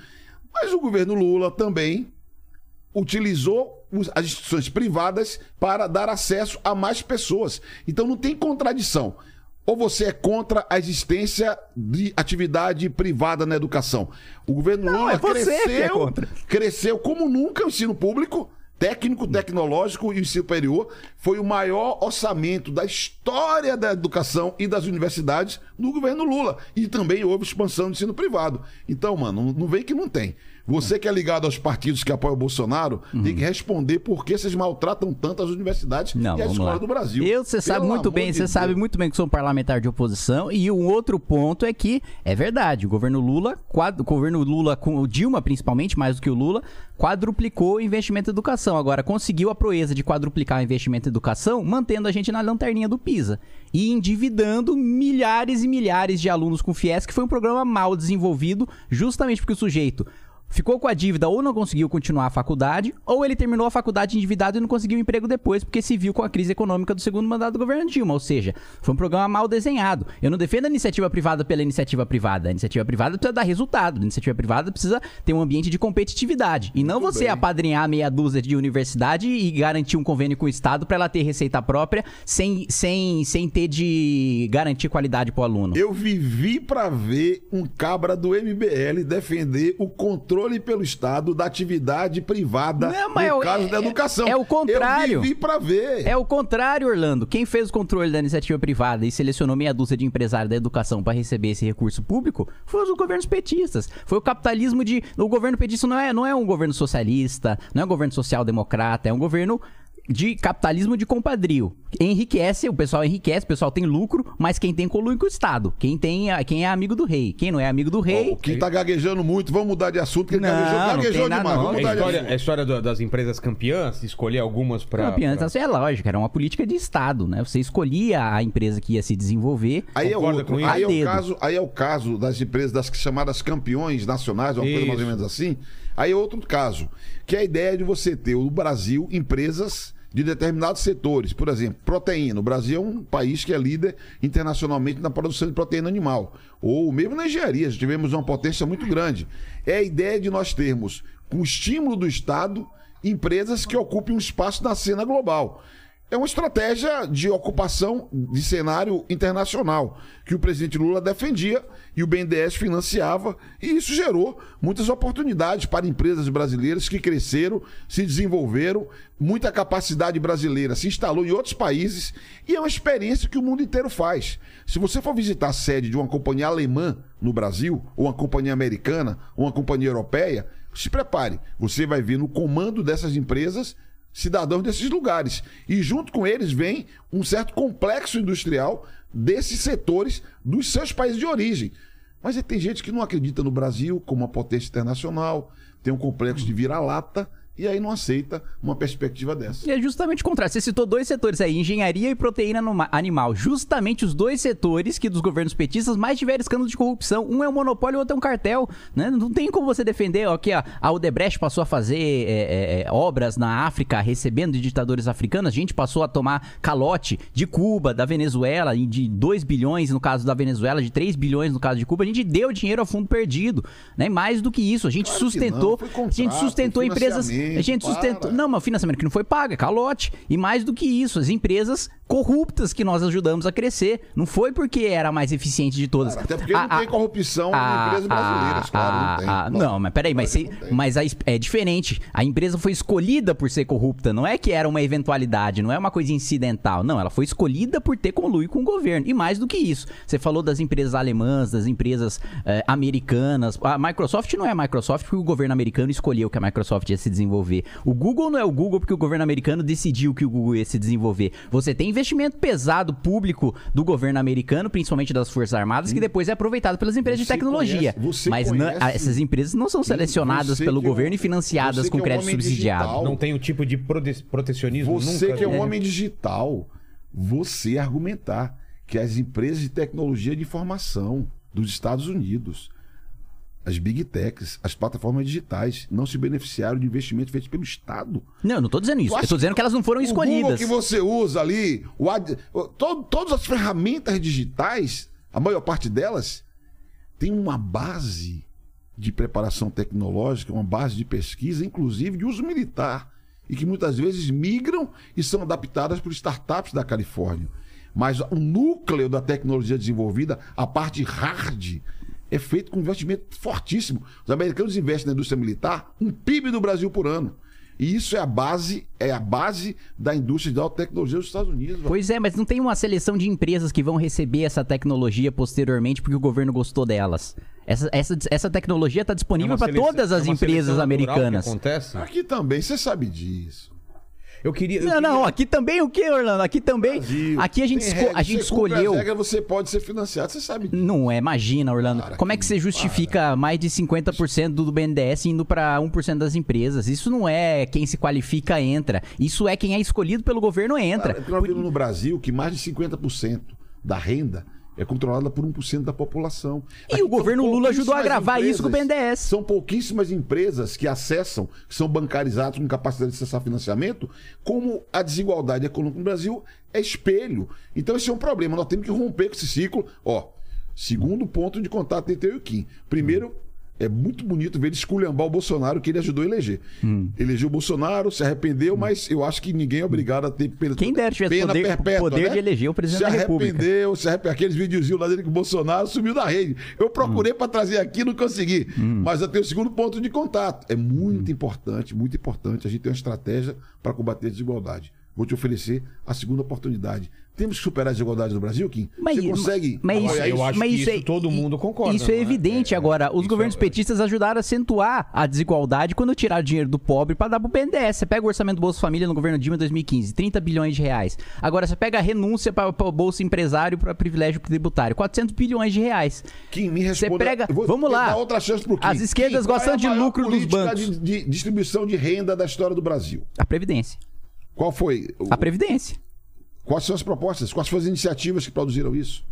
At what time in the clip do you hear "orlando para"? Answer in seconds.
341.74-342.16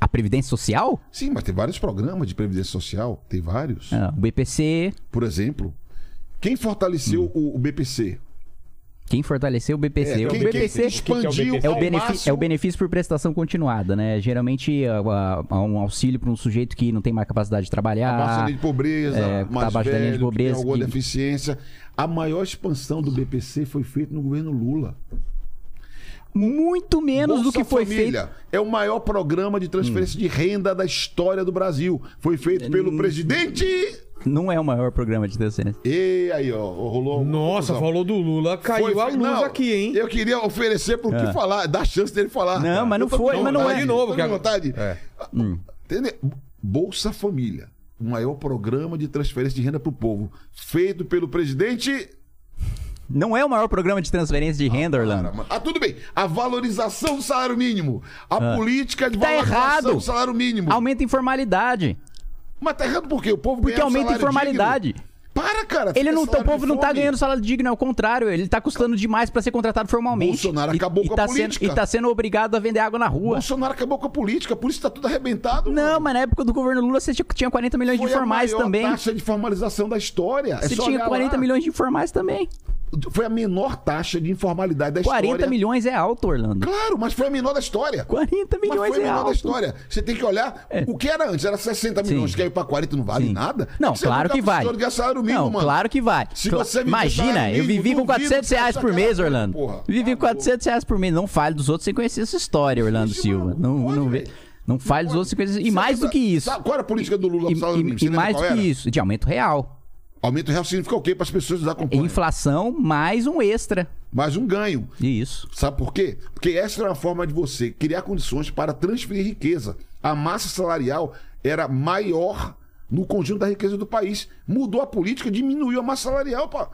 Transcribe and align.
A 0.00 0.08
Previdência 0.08 0.48
Social? 0.48 0.98
Sim, 1.12 1.30
mas 1.30 1.44
tem 1.44 1.54
vários 1.54 1.78
programas 1.78 2.26
de 2.26 2.34
previdência 2.34 2.72
social. 2.72 3.22
Tem 3.28 3.40
vários. 3.40 3.92
Ah, 3.92 4.12
o 4.16 4.20
BPC. 4.20 4.92
Por 5.12 5.22
exemplo, 5.22 5.74
quem 6.40 6.56
fortaleceu 6.56 7.30
o, 7.34 7.54
o 7.54 7.58
BPC? 7.58 8.18
Quem 9.06 9.22
fortaleceu 9.24 9.74
o 9.76 9.78
BPC? 9.78 10.22
É, 10.22 10.26
o 10.26 10.30
quem- 10.30 10.38
BPC 10.40 10.86
expandiu 10.86 11.56
É 11.62 11.68
o, 11.68 11.92
máximo- 11.92 12.30
é 12.30 12.32
o 12.32 12.36
benefício 12.36 12.78
por 12.78 12.88
prestação 12.88 13.34
continuada, 13.34 13.94
né? 13.96 14.20
Geralmente 14.20 14.84
é 14.84 14.86
é 14.86 15.54
um 15.54 15.78
auxílio 15.78 16.18
para 16.18 16.30
um 16.30 16.36
sujeito 16.36 16.76
que 16.76 16.92
não 16.92 17.02
tem 17.02 17.12
mais 17.12 17.26
capacidade 17.26 17.64
de 17.64 17.70
trabalhar. 17.70 18.14
abaixo 18.14 18.38
da 18.38 18.44
linha 18.46 18.56
de 18.56 18.62
pobreza, 18.62 19.18
é, 19.18 19.44
tá 19.44 19.50
mais 19.50 19.66
abaixo 19.68 19.90
da 19.90 19.98
linha 19.98 20.12
de 20.12 20.16
velho, 20.18 20.24
pobreza, 20.26 20.48
que 20.50 20.54
tem 20.54 20.70
alguma 20.70 20.78
que- 20.78 20.84
deficiência. 20.92 21.58
A 22.02 22.06
maior 22.06 22.42
expansão 22.42 23.02
do 23.02 23.10
BPC 23.10 23.66
foi 23.66 23.82
feita 23.82 24.14
no 24.14 24.22
governo 24.22 24.50
Lula. 24.50 24.96
Muito 26.32 27.02
menos 27.02 27.38
do 27.38 27.44
Bolsa 27.44 27.58
que 27.58 27.64
foi 27.64 27.84
Família 27.84 28.26
feito. 28.26 28.36
é 28.52 28.60
o 28.60 28.64
maior 28.70 29.00
programa 29.00 29.58
de 29.58 29.68
transferência 29.68 30.18
de 30.18 30.28
renda 30.28 30.74
da 30.74 30.84
história 30.84 31.44
do 31.44 31.50
Brasil. 31.50 32.00
Foi 32.20 32.36
feito 32.36 32.68
Hum. 32.68 32.70
pelo 32.70 32.96
presidente. 32.96 33.66
Não 34.24 34.52
é 34.52 34.60
o 34.60 34.64
maior 34.64 34.92
programa 34.92 35.26
de 35.26 35.36
transferência. 35.36 35.80
E 35.84 36.30
aí, 36.32 36.52
ó, 36.52 36.58
rolou. 36.70 37.24
Nossa, 37.24 37.72
confusão. 37.72 37.80
falou 37.80 38.04
do 38.04 38.14
Lula, 38.14 38.56
caiu 38.58 38.92
Foi- 38.92 39.02
a 39.02 39.06
luz 39.06 39.16
não, 39.16 39.44
aqui, 39.44 39.72
hein? 39.72 39.92
Eu 39.96 40.06
queria 40.08 40.38
oferecer 40.44 40.98
pro 40.98 41.10
que 41.10 41.32
falar, 41.32 41.66
dar 41.66 41.84
chance 41.86 42.14
dele 42.14 42.28
falar. 42.28 42.64
É. 42.64 42.76
Não, 42.76 42.86
mas 42.86 43.00
não 43.00 43.08
foi, 43.08 43.40
mas 43.40 43.52
não 43.52 43.68
é. 43.70 43.78
De 43.80 43.84
novo, 43.86 44.14
que 44.14 44.26
vontade. 44.26 44.72
É. 44.76 44.96
Entendeu? 45.84 46.12
Bolsa 46.62 47.12
Família, 47.12 47.68
o 48.00 48.04
maior 48.04 48.34
programa 48.34 48.96
de 48.96 49.06
transferência 49.08 49.54
de 49.56 49.62
renda 49.62 49.78
pro 49.78 49.92
povo, 49.92 50.32
feito 50.52 51.04
pelo 51.04 51.28
presidente. 51.28 52.08
Não 53.12 53.36
é 53.36 53.44
o 53.44 53.48
maior 53.48 53.66
programa 53.68 54.00
de 54.00 54.10
transferência 54.10 54.54
de 54.64 54.68
renda, 54.68 54.96
Orlando. 54.98 55.30
Cara, 55.32 55.46
Ah, 55.50 55.58
tudo 55.60 55.80
bem. 55.80 55.96
A 56.14 56.26
valorização 56.26 57.16
do 57.16 57.22
salário 57.22 57.56
mínimo. 57.56 58.02
A 58.30 58.54
política 58.56 59.10
de 59.10 59.18
Tá 59.18 59.26
valorização 59.26 59.94
do 59.96 60.00
salário 60.00 60.32
mínimo. 60.32 60.72
Aumenta 60.72 61.02
a 61.02 61.04
informalidade. 61.04 61.98
Mas 62.60 62.74
tá 62.76 62.84
errado 62.86 63.08
por 63.08 63.22
quê? 63.22 63.32
O 63.32 63.38
povo 63.38 63.62
Porque 63.62 63.80
um 63.80 63.84
aumenta 63.84 64.12
a 64.12 64.16
informalidade. 64.16 64.92
digno. 64.92 65.09
Para, 65.32 65.64
cara. 65.64 65.92
Ele 65.94 66.10
não, 66.10 66.24
o 66.24 66.26
povo 66.26 66.60
de 66.60 66.66
não 66.66 66.76
tá 66.76 66.92
ganhando 66.92 67.16
salário 67.16 67.40
digno, 67.40 67.68
é 67.68 67.72
o 67.72 67.76
contrário. 67.76 68.28
Ele 68.28 68.48
tá 68.48 68.60
custando 68.60 68.96
demais 68.96 69.30
pra 69.30 69.40
ser 69.40 69.50
contratado 69.52 69.88
formalmente. 69.88 70.32
Bolsonaro 70.42 70.74
E- 70.74 70.76
acabou 70.76 71.04
e 71.04 71.08
com 71.08 71.14
a 71.14 71.16
tá 71.16 71.26
política. 71.26 71.64
Sendo, 71.64 71.72
e 71.72 71.74
tá 71.74 71.86
sendo 71.86 72.08
obrigado 72.08 72.56
a 72.56 72.58
vender 72.58 72.80
água 72.80 72.98
na 72.98 73.06
rua. 73.06 73.34
Bolsonaro 73.34 73.72
acabou 73.72 73.96
com 73.98 74.06
a 74.06 74.10
política, 74.10 74.56
por 74.56 74.70
isso 74.70 74.80
tá 74.80 74.90
tudo 74.90 75.06
arrebentado. 75.06 75.70
Não, 75.70 75.82
mano. 75.84 76.00
mas 76.00 76.14
na 76.14 76.20
época 76.20 76.44
do 76.44 76.52
governo 76.52 76.80
Lula 76.80 76.98
você 77.00 77.14
tinha- 77.14 77.26
tinha 77.34 77.50
40 77.50 77.78
milhões 77.78 77.98
de 77.98 78.04
Foi 78.04 78.10
informais 78.12 78.52
a 78.52 78.56
maior 78.56 78.64
também. 78.66 78.82
taxa 78.82 79.14
de 79.14 79.20
formalização 79.20 79.88
da 79.88 79.96
história. 79.96 80.54
É 80.62 80.68
Você 80.68 80.74
tinha 80.74 80.86
olhar 80.96 81.06
40 81.08 81.36
lá. 81.36 81.40
milhões 81.40 81.62
de 81.62 81.68
informais 81.68 82.10
também. 82.10 82.48
Foi 83.12 83.24
a 83.24 83.28
menor 83.28 83.76
taxa 83.76 84.20
de 84.20 84.30
informalidade 84.32 84.96
da 84.96 85.02
40 85.02 85.26
história. 85.34 85.46
milhões 85.50 85.86
é 85.86 85.94
alto, 85.94 86.26
Orlando. 86.26 86.66
Claro, 86.66 86.98
mas 86.98 87.12
foi 87.12 87.28
a 87.28 87.30
menor 87.30 87.52
da 87.52 87.60
história. 87.60 88.04
40 88.04 88.58
Mas 88.58 88.68
milhões 88.68 88.88
foi 88.88 88.98
a 88.98 89.00
é 89.00 89.04
menor 89.04 89.14
da 89.14 89.20
alto. 89.22 89.34
história. 89.34 89.74
Você 89.88 90.02
tem 90.02 90.16
que 90.16 90.24
olhar 90.24 90.66
o 90.88 90.96
que 90.98 91.08
era 91.08 91.30
antes. 91.30 91.44
Era 91.44 91.56
60 91.56 92.02
milhões, 92.02 92.32
Sim. 92.32 92.36
caiu 92.38 92.50
pra 92.50 92.64
40 92.64 92.96
não 92.96 93.04
vale 93.04 93.26
Sim. 93.28 93.32
nada. 93.32 93.68
Não, 93.78 93.94
Você 93.94 94.06
claro 94.06 94.28
que 94.30 94.42
vale. 94.42 94.66
mínimo, 94.68 95.22
Não, 95.22 95.50
mano. 95.50 95.64
claro 95.64 95.88
que 95.88 96.00
vai. 96.00 96.26
Se 96.34 96.50
Cla- 96.50 96.64
você 96.64 96.80
Imagina, 96.80 97.32
salário 97.34 97.56
eu 97.58 97.64
mínimo, 97.64 97.82
vivi 97.82 97.94
com 97.94 98.00
duvido 98.02 98.06
400 98.06 98.48
que 98.48 98.54
reais 98.56 98.74
por 98.76 98.82
cara- 98.82 98.94
mês, 98.94 99.18
Orlando. 99.20 99.52
Porra, 99.52 99.82
Vivi 99.86 100.10
com 100.16 100.20
tá 100.22 100.26
400 100.34 100.66
reais 100.66 100.84
por 100.84 100.98
mês. 100.98 101.14
Não 101.14 101.26
fale 101.28 101.54
dos 101.54 101.68
outros 101.68 101.84
sem 101.84 101.94
conhecer 101.94 102.22
essa 102.22 102.36
história, 102.36 102.84
Orlando 102.84 103.14
Silva. 103.14 103.44
mano, 103.46 103.56
Não, 103.58 103.78
não 103.78 103.88
não, 103.92 104.04
pode, 104.06 104.08
vê- 104.24 104.24
não 104.66 104.78
fale 104.80 105.06
dos 105.06 105.14
outros 105.14 105.30
sem 105.30 105.36
conhecer. 105.36 105.60
E 105.60 105.64
Você 105.66 105.70
mais 105.70 105.98
do 106.00 106.06
lembra- 106.06 106.10
que 106.10 106.18
isso. 106.18 106.50
Sabe 106.50 106.62
qual 106.64 106.74
era 106.74 106.82
a 106.82 106.84
política 106.84 107.16
do 107.16 107.28
Lula 107.28 107.50
E, 107.52 107.54
mínimo? 107.54 107.96
e- 108.00 108.04
e 108.06 108.10
mais 108.10 108.36
do 108.36 108.42
que 108.42 108.54
isso, 108.60 108.90
de 108.90 108.98
aumento 108.98 109.26
real. 109.28 109.79
Aumento 110.22 110.52
real 110.52 110.64
significa 110.64 110.94
o 110.94 111.00
quê? 111.00 111.14
Para 111.14 111.24
as 111.24 111.30
pessoas 111.30 111.66
acompanham. 111.66 112.04
Inflação 112.04 112.70
mais 112.70 113.26
um 113.26 113.40
extra. 113.40 113.88
Mais 114.12 114.36
um 114.36 114.46
ganho. 114.46 114.86
Isso. 115.00 115.48
Sabe 115.54 115.78
por 115.78 115.94
quê? 115.94 116.18
Porque 116.34 116.50
essa 116.50 116.80
era 116.80 116.90
uma 116.90 116.94
forma 116.94 117.26
de 117.26 117.32
você 117.32 117.70
criar 117.70 118.02
condições 118.02 118.50
para 118.50 118.74
transferir 118.74 119.24
riqueza. 119.24 119.76
A 120.02 120.14
massa 120.14 120.48
salarial 120.48 121.14
era 121.42 121.66
maior 121.66 122.54
no 122.90 123.06
conjunto 123.06 123.40
da 123.40 123.48
riqueza 123.48 123.78
do 123.78 123.86
país. 123.86 124.28
Mudou 124.46 124.82
a 124.82 124.86
política, 124.86 125.30
diminuiu 125.30 125.80
a 125.80 125.82
massa 125.82 126.10
salarial. 126.10 126.48
Pá. 126.48 126.68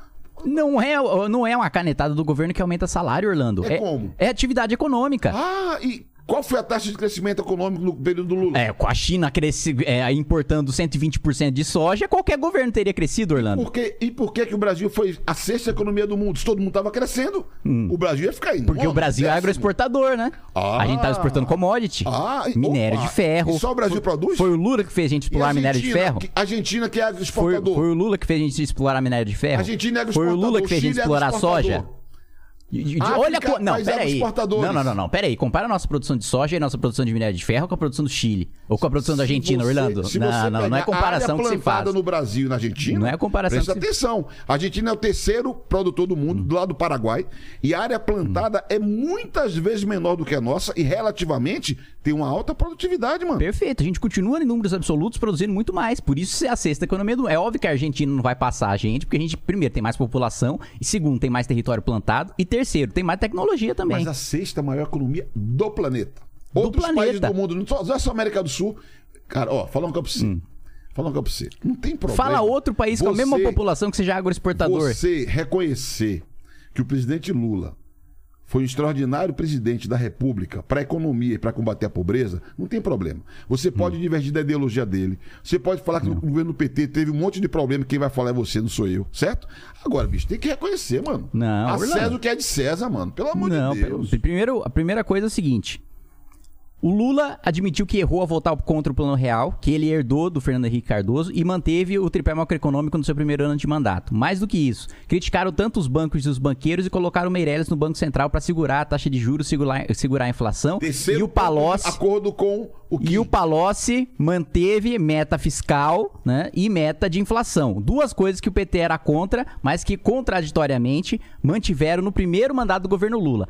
Não 0.44 0.80
é, 0.80 0.96
não 1.28 1.46
é 1.46 1.56
uma 1.56 1.70
canetada 1.70 2.14
do 2.14 2.24
governo 2.24 2.52
que 2.52 2.61
aumenta 2.61 2.87
salário, 2.88 3.28
Orlando. 3.28 3.64
É 3.64 3.78
como? 3.78 4.12
É 4.18 4.28
atividade 4.28 4.74
econômica. 4.74 5.32
Ah, 5.35 5.78
e 5.80 6.04
qual 6.27 6.43
foi 6.43 6.59
a 6.59 6.62
taxa 6.62 6.91
de 6.91 6.97
crescimento 6.97 7.41
econômico 7.43 7.83
no 7.85 7.95
período 7.95 8.29
do 8.29 8.35
Lula? 8.35 8.59
É, 8.59 8.73
com 8.73 8.89
a 8.89 8.95
China 8.95 9.31
cresce, 9.31 9.77
é, 9.85 10.11
importando 10.12 10.73
120% 10.73 11.51
de 11.53 11.65
soja, 11.65 12.09
qualquer 12.09 12.37
governo 12.37 12.73
teria 12.73 12.93
crescido, 12.93 13.35
Orlando. 13.35 13.62
Por 13.62 13.71
quê? 13.73 13.97
E 14.01 14.11
por 14.11 14.33
que, 14.33 14.45
que 14.47 14.55
o 14.55 14.59
Brasil 14.59 14.91
foi 14.91 15.17
a 15.27 15.35
sexta 15.35 15.71
economia 15.71 16.07
do 16.07 16.17
mundo? 16.17 16.39
Se 16.39 16.45
todo 16.45 16.59
mundo 16.59 16.69
estava 16.69 16.91
crescendo, 16.91 17.47
o 17.65 17.97
Brasil 17.97 18.27
ia 18.27 18.33
ficar. 18.33 18.55
Hum. 18.57 18.65
Porque 18.65 18.87
o 18.87 18.93
Brasil 18.93 19.27
é 19.29 19.31
agroexportador, 19.31 20.17
né? 20.17 20.33
Ah. 20.55 20.83
a 20.83 20.87
gente 20.87 21.01
tá 21.01 21.11
exportando 21.11 21.47
commodity. 21.47 22.05
Ah, 22.07 22.45
minério 22.57 22.99
opa, 22.99 23.07
de 23.07 23.12
ferro. 23.15 23.55
e 23.55 23.59
só 23.59 23.71
o 23.73 23.75
Brasil 23.75 23.95
Foi- 23.97 24.03
produz? 24.03 24.39
Foi 24.39 24.51
o 24.51 24.57
Lula 24.57 24.83
que 24.83 24.93
fez 24.93 25.07
a 25.07 25.15
gente 25.15 25.25
explorar 25.25 25.55
minério 25.55 25.81
de 25.81 25.93
ferro. 25.93 26.19
Que, 26.19 26.31
Argentina, 26.35 26.89
que 26.89 26.99
é 26.99 27.03
Foi, 27.03 27.09
agroexportador. 27.11 27.75
foi 27.75 27.89
o 27.91 27.95
Lula 27.95 28.19
que 28.19 28.27
fez 28.27 28.41
a 28.41 28.45
gente 28.45 28.62
explorar 28.62 29.01
minério 29.01 29.27
de 29.27 29.37
ferro. 29.37 29.59
Argentina 29.61 30.01
é 30.01 30.07
Foi 30.12 30.27
o 30.27 30.31
agroexportador. 30.31 30.47
Lula 30.51 30.62
que 30.62 30.69
fez 30.69 30.83
a 30.83 30.87
gente 30.87 30.99
é 30.99 31.01
explorar 31.01 31.27
agroexportador. 31.29 31.62
soja. 31.83 31.97
De- 32.68 32.83
de- 32.83 33.00
África, 33.00 33.20
olha, 33.20 33.40
co- 33.40 33.59
não, 33.61 33.74
peraí. 33.85 34.18
Não, 34.18 34.72
não, 34.72 34.83
não, 34.85 34.94
não, 34.94 35.09
peraí. 35.09 35.37
Compara 35.37 35.66
a 35.66 35.68
nossa 35.68 35.87
produção 35.87 36.16
de 36.16 36.24
soja 36.24 36.55
e 36.55 36.59
a 36.59 36.61
nossa 36.61 36.76
produção 36.76 37.05
de 37.05 37.12
minério 37.12 37.37
de 37.37 37.44
ferro 37.44 37.68
com 37.68 37.74
a 37.74 37.76
produção 37.79 38.05
do 38.05 38.09
Chile. 38.11 38.50
Ou 38.68 38.76
com 38.76 38.87
a 38.88 38.90
produção 38.90 39.16
da 39.16 39.24
Se 39.24 39.31
Argentina, 39.33 39.62
você- 39.62 39.68
Orlando. 39.68 40.02
Não, 40.18 40.50
não, 40.50 40.68
não 40.68 40.76
é 40.76 40.83
comparação 40.83 41.37
a 41.38 41.42
que 41.42 41.48
se 41.50 41.59
faz. 41.59 41.94
no 41.94 42.02
Brasil 42.02 42.46
e 42.46 42.48
na 42.48 42.57
Argentina. 42.57 42.98
Não 42.98 43.07
é 43.07 43.16
comparação 43.16 43.57
Presta 43.59 43.72
se- 43.72 43.79
atenção. 43.79 44.26
A 44.48 44.55
Argentina 44.55 44.90
é 44.90 44.92
o 44.92 44.96
terceiro 44.96 45.55
produtor 45.55 46.09
do 46.09 46.16
mundo, 46.16 46.42
do 46.42 46.55
lado 46.57 46.68
do 46.70 46.74
Paraguai. 46.74 47.24
E 47.62 47.72
a 47.72 47.81
área 47.81 48.00
plantada 48.00 48.64
é 48.68 48.81
muitas 48.81 49.57
vezes 49.57 49.85
menor 49.85 50.16
do 50.16 50.24
que 50.24 50.35
a 50.35 50.40
nossa 50.40 50.72
e 50.76 50.83
relativamente 50.83 51.79
tem 52.02 52.12
uma 52.12 52.29
alta 52.29 52.52
produtividade, 52.55 53.24
mano. 53.24 53.38
Perfeito, 53.38 53.83
a 53.83 53.87
gente 53.87 54.00
continua 54.00 54.40
em 54.40 54.44
números 54.44 54.74
absolutos 54.74 55.18
produzindo 55.18 55.52
muito 55.52 55.72
mais. 55.72 56.00
Por 56.00 56.18
isso 56.18 56.44
é 56.44 56.48
a 56.48 56.57
sexta 56.57 56.85
economia 56.85 57.16
do. 57.16 57.29
É 57.29 57.38
óbvio 57.38 57.61
que 57.61 57.66
a 57.66 57.70
Argentina 57.70 58.12
não 58.12 58.22
vai 58.22 58.35
passar 58.35 58.70
a 58.70 58.76
gente, 58.76 59.07
porque 59.07 59.16
a 59.16 59.20
gente, 59.20 59.37
primeiro, 59.37 59.72
tem 59.72 59.83
mais 59.83 59.96
população, 59.96 60.59
e 60.81 60.85
segundo, 60.85 61.18
tem 61.20 61.31
mais 61.31 61.46
território 61.46 61.83
plantado, 61.83 62.33
e 62.37 62.44
terceiro, 62.44 62.56
tem 62.92 63.05
mais 63.05 63.19
tecnologia 63.21 63.75
também. 63.75 63.99
Mas 63.99 64.07
a 64.09 64.14
sexta 64.14 64.62
maior 64.62 64.85
economia 64.85 65.29
do 65.35 65.71
planeta. 65.71 66.23
Outros 66.55 66.85
planeta. 66.85 67.01
países 67.03 67.21
do 67.21 67.35
mundo, 67.35 67.55
não 67.55 67.66
só, 67.66 67.85
não 67.85 67.95
é 67.95 67.99
só 67.99 68.11
América 68.11 68.42
do 68.42 68.49
Sul. 68.49 68.77
Cara, 69.29 69.53
ó, 69.53 69.66
fala 69.66 69.90
pra 69.92 70.01
você. 70.01 70.21
Fala 70.95 71.09
uma 71.09 71.12
coisa 71.12 71.23
pra 71.23 71.31
você. 71.33 71.49
Não 71.62 71.75
tem 71.75 71.95
problema. 71.97 72.14
Hum. 72.14 72.16
Fala 72.33 72.40
outro 72.40 72.73
país 72.73 73.01
com 73.03 73.09
a 73.11 73.14
mesma 73.14 73.37
Você- 73.37 73.42
população 73.45 73.90
que 73.90 73.97
seja 73.99 74.14
agroexportador. 74.14 74.81
Você 74.95 75.27
reconhecer 75.27 76.23
que 76.73 76.81
o 76.81 76.85
presidente 76.87 77.33
Lula 77.33 77.77
foi 78.46 78.62
um 78.62 78.64
extraordinário 78.64 79.35
presidente 79.35 79.88
da 79.88 79.96
República 79.96 80.62
para 80.62 80.80
a 80.80 80.82
economia 80.82 81.35
e 81.35 81.38
para 81.38 81.52
combater 81.52 81.87
a 81.87 81.90
pobreza, 81.90 82.40
não 82.56 82.66
tem 82.66 82.80
problema. 82.80 83.20
Você 83.48 83.68
Hum. 83.68 83.72
pode 83.72 83.98
divergir 84.00 84.32
da 84.32 84.40
ideologia 84.40 84.87
dele. 84.87 85.18
Você 85.42 85.59
pode 85.59 85.82
falar 85.82 86.00
que 86.00 86.09
no 86.09 86.14
governo 86.14 86.52
do 86.52 86.54
PT 86.54 86.87
teve 86.88 87.11
um 87.11 87.14
monte 87.14 87.40
de 87.40 87.48
problema, 87.48 87.85
quem 87.85 87.98
vai 87.98 88.09
falar 88.09 88.30
é 88.30 88.32
você, 88.32 88.61
não 88.61 88.68
sou 88.68 88.87
eu, 88.87 89.06
certo? 89.12 89.48
Agora, 89.85 90.06
bicho, 90.06 90.26
tem 90.26 90.38
que 90.38 90.48
reconhecer, 90.48 91.02
mano. 91.02 91.28
Não, 91.32 91.68
a 91.68 91.72
Orlando. 91.74 91.92
César 91.92 92.14
o 92.14 92.18
que 92.18 92.28
é 92.28 92.37
de 92.37 92.42
César, 92.44 92.88
mano. 92.88 93.11
Pelo 93.12 93.30
amor 93.30 93.48
Não, 93.50 93.74
de 93.74 93.82
Deus. 93.85 94.11
primeiro, 94.11 94.62
a 94.64 94.70
primeira 94.70 95.02
coisa 95.02 95.26
é 95.26 95.28
o 95.28 95.30
seguinte. 95.30 95.82
O 96.87 96.90
Lula 96.94 97.40
admitiu 97.42 97.85
que 97.85 97.99
errou 97.99 98.20
ao 98.20 98.29
votar 98.29 98.57
contra 98.59 98.92
o 98.92 98.94
Plano 98.94 99.16
Real, 99.16 99.59
que 99.61 99.72
ele 99.72 99.90
herdou 99.90 100.31
do 100.31 100.40
Fernando 100.40 100.66
Henrique 100.66 100.87
Cardoso 100.87 101.33
e 101.35 101.42
manteve 101.42 101.99
o 101.99 102.09
tripé 102.09 102.33
macroeconômico 102.33 102.96
no 102.96 103.03
seu 103.03 103.12
primeiro 103.12 103.42
ano 103.42 103.57
de 103.57 103.66
mandato. 103.66 104.14
Mais 104.14 104.38
do 104.38 104.46
que 104.46 104.57
isso, 104.57 104.87
criticaram 105.09 105.51
tanto 105.51 105.81
os 105.81 105.88
bancos 105.88 106.25
e 106.25 106.29
os 106.29 106.38
banqueiros 106.38 106.87
e 106.87 106.90
colocaram 106.90 107.29
o 107.29 107.33
Meirelles 107.33 107.68
no 107.68 107.75
Banco 107.75 107.99
Central 107.99 108.31
para 108.31 108.40
segurar 108.40 108.83
a 108.83 108.85
taxa 108.85 109.11
de 109.11 109.18
juros, 109.18 109.49
segurar, 109.49 109.85
segurar 109.96 110.27
a 110.27 110.29
inflação. 110.29 110.79
Terceiro 110.79 111.18
e 111.18 111.22
o 111.25 111.29
Palocci 111.29 111.88
acordo 111.88 112.33
com 112.33 112.70
o 112.88 113.01
que 113.01 113.14
e 113.14 113.18
o 113.18 113.27
Palocci 113.27 114.09
manteve 114.16 114.96
meta 114.96 115.38
fiscal 115.38 116.20
né, 116.25 116.51
e 116.55 116.68
meta 116.68 117.11
de 117.11 117.20
inflação. 117.20 117.83
Duas 117.83 118.12
coisas 118.12 118.40
que 118.40 118.49
o 118.49 118.53
PT 118.53 118.79
era 118.79 118.96
contra, 118.96 119.44
mas 119.61 119.83
que 119.83 119.96
contraditoriamente 119.96 121.20
mantiveram 121.42 122.01
no 122.01 122.12
primeiro 122.12 122.55
mandato 122.55 122.85
do 122.85 122.88
governo 122.88 123.18
Lula. 123.18 123.49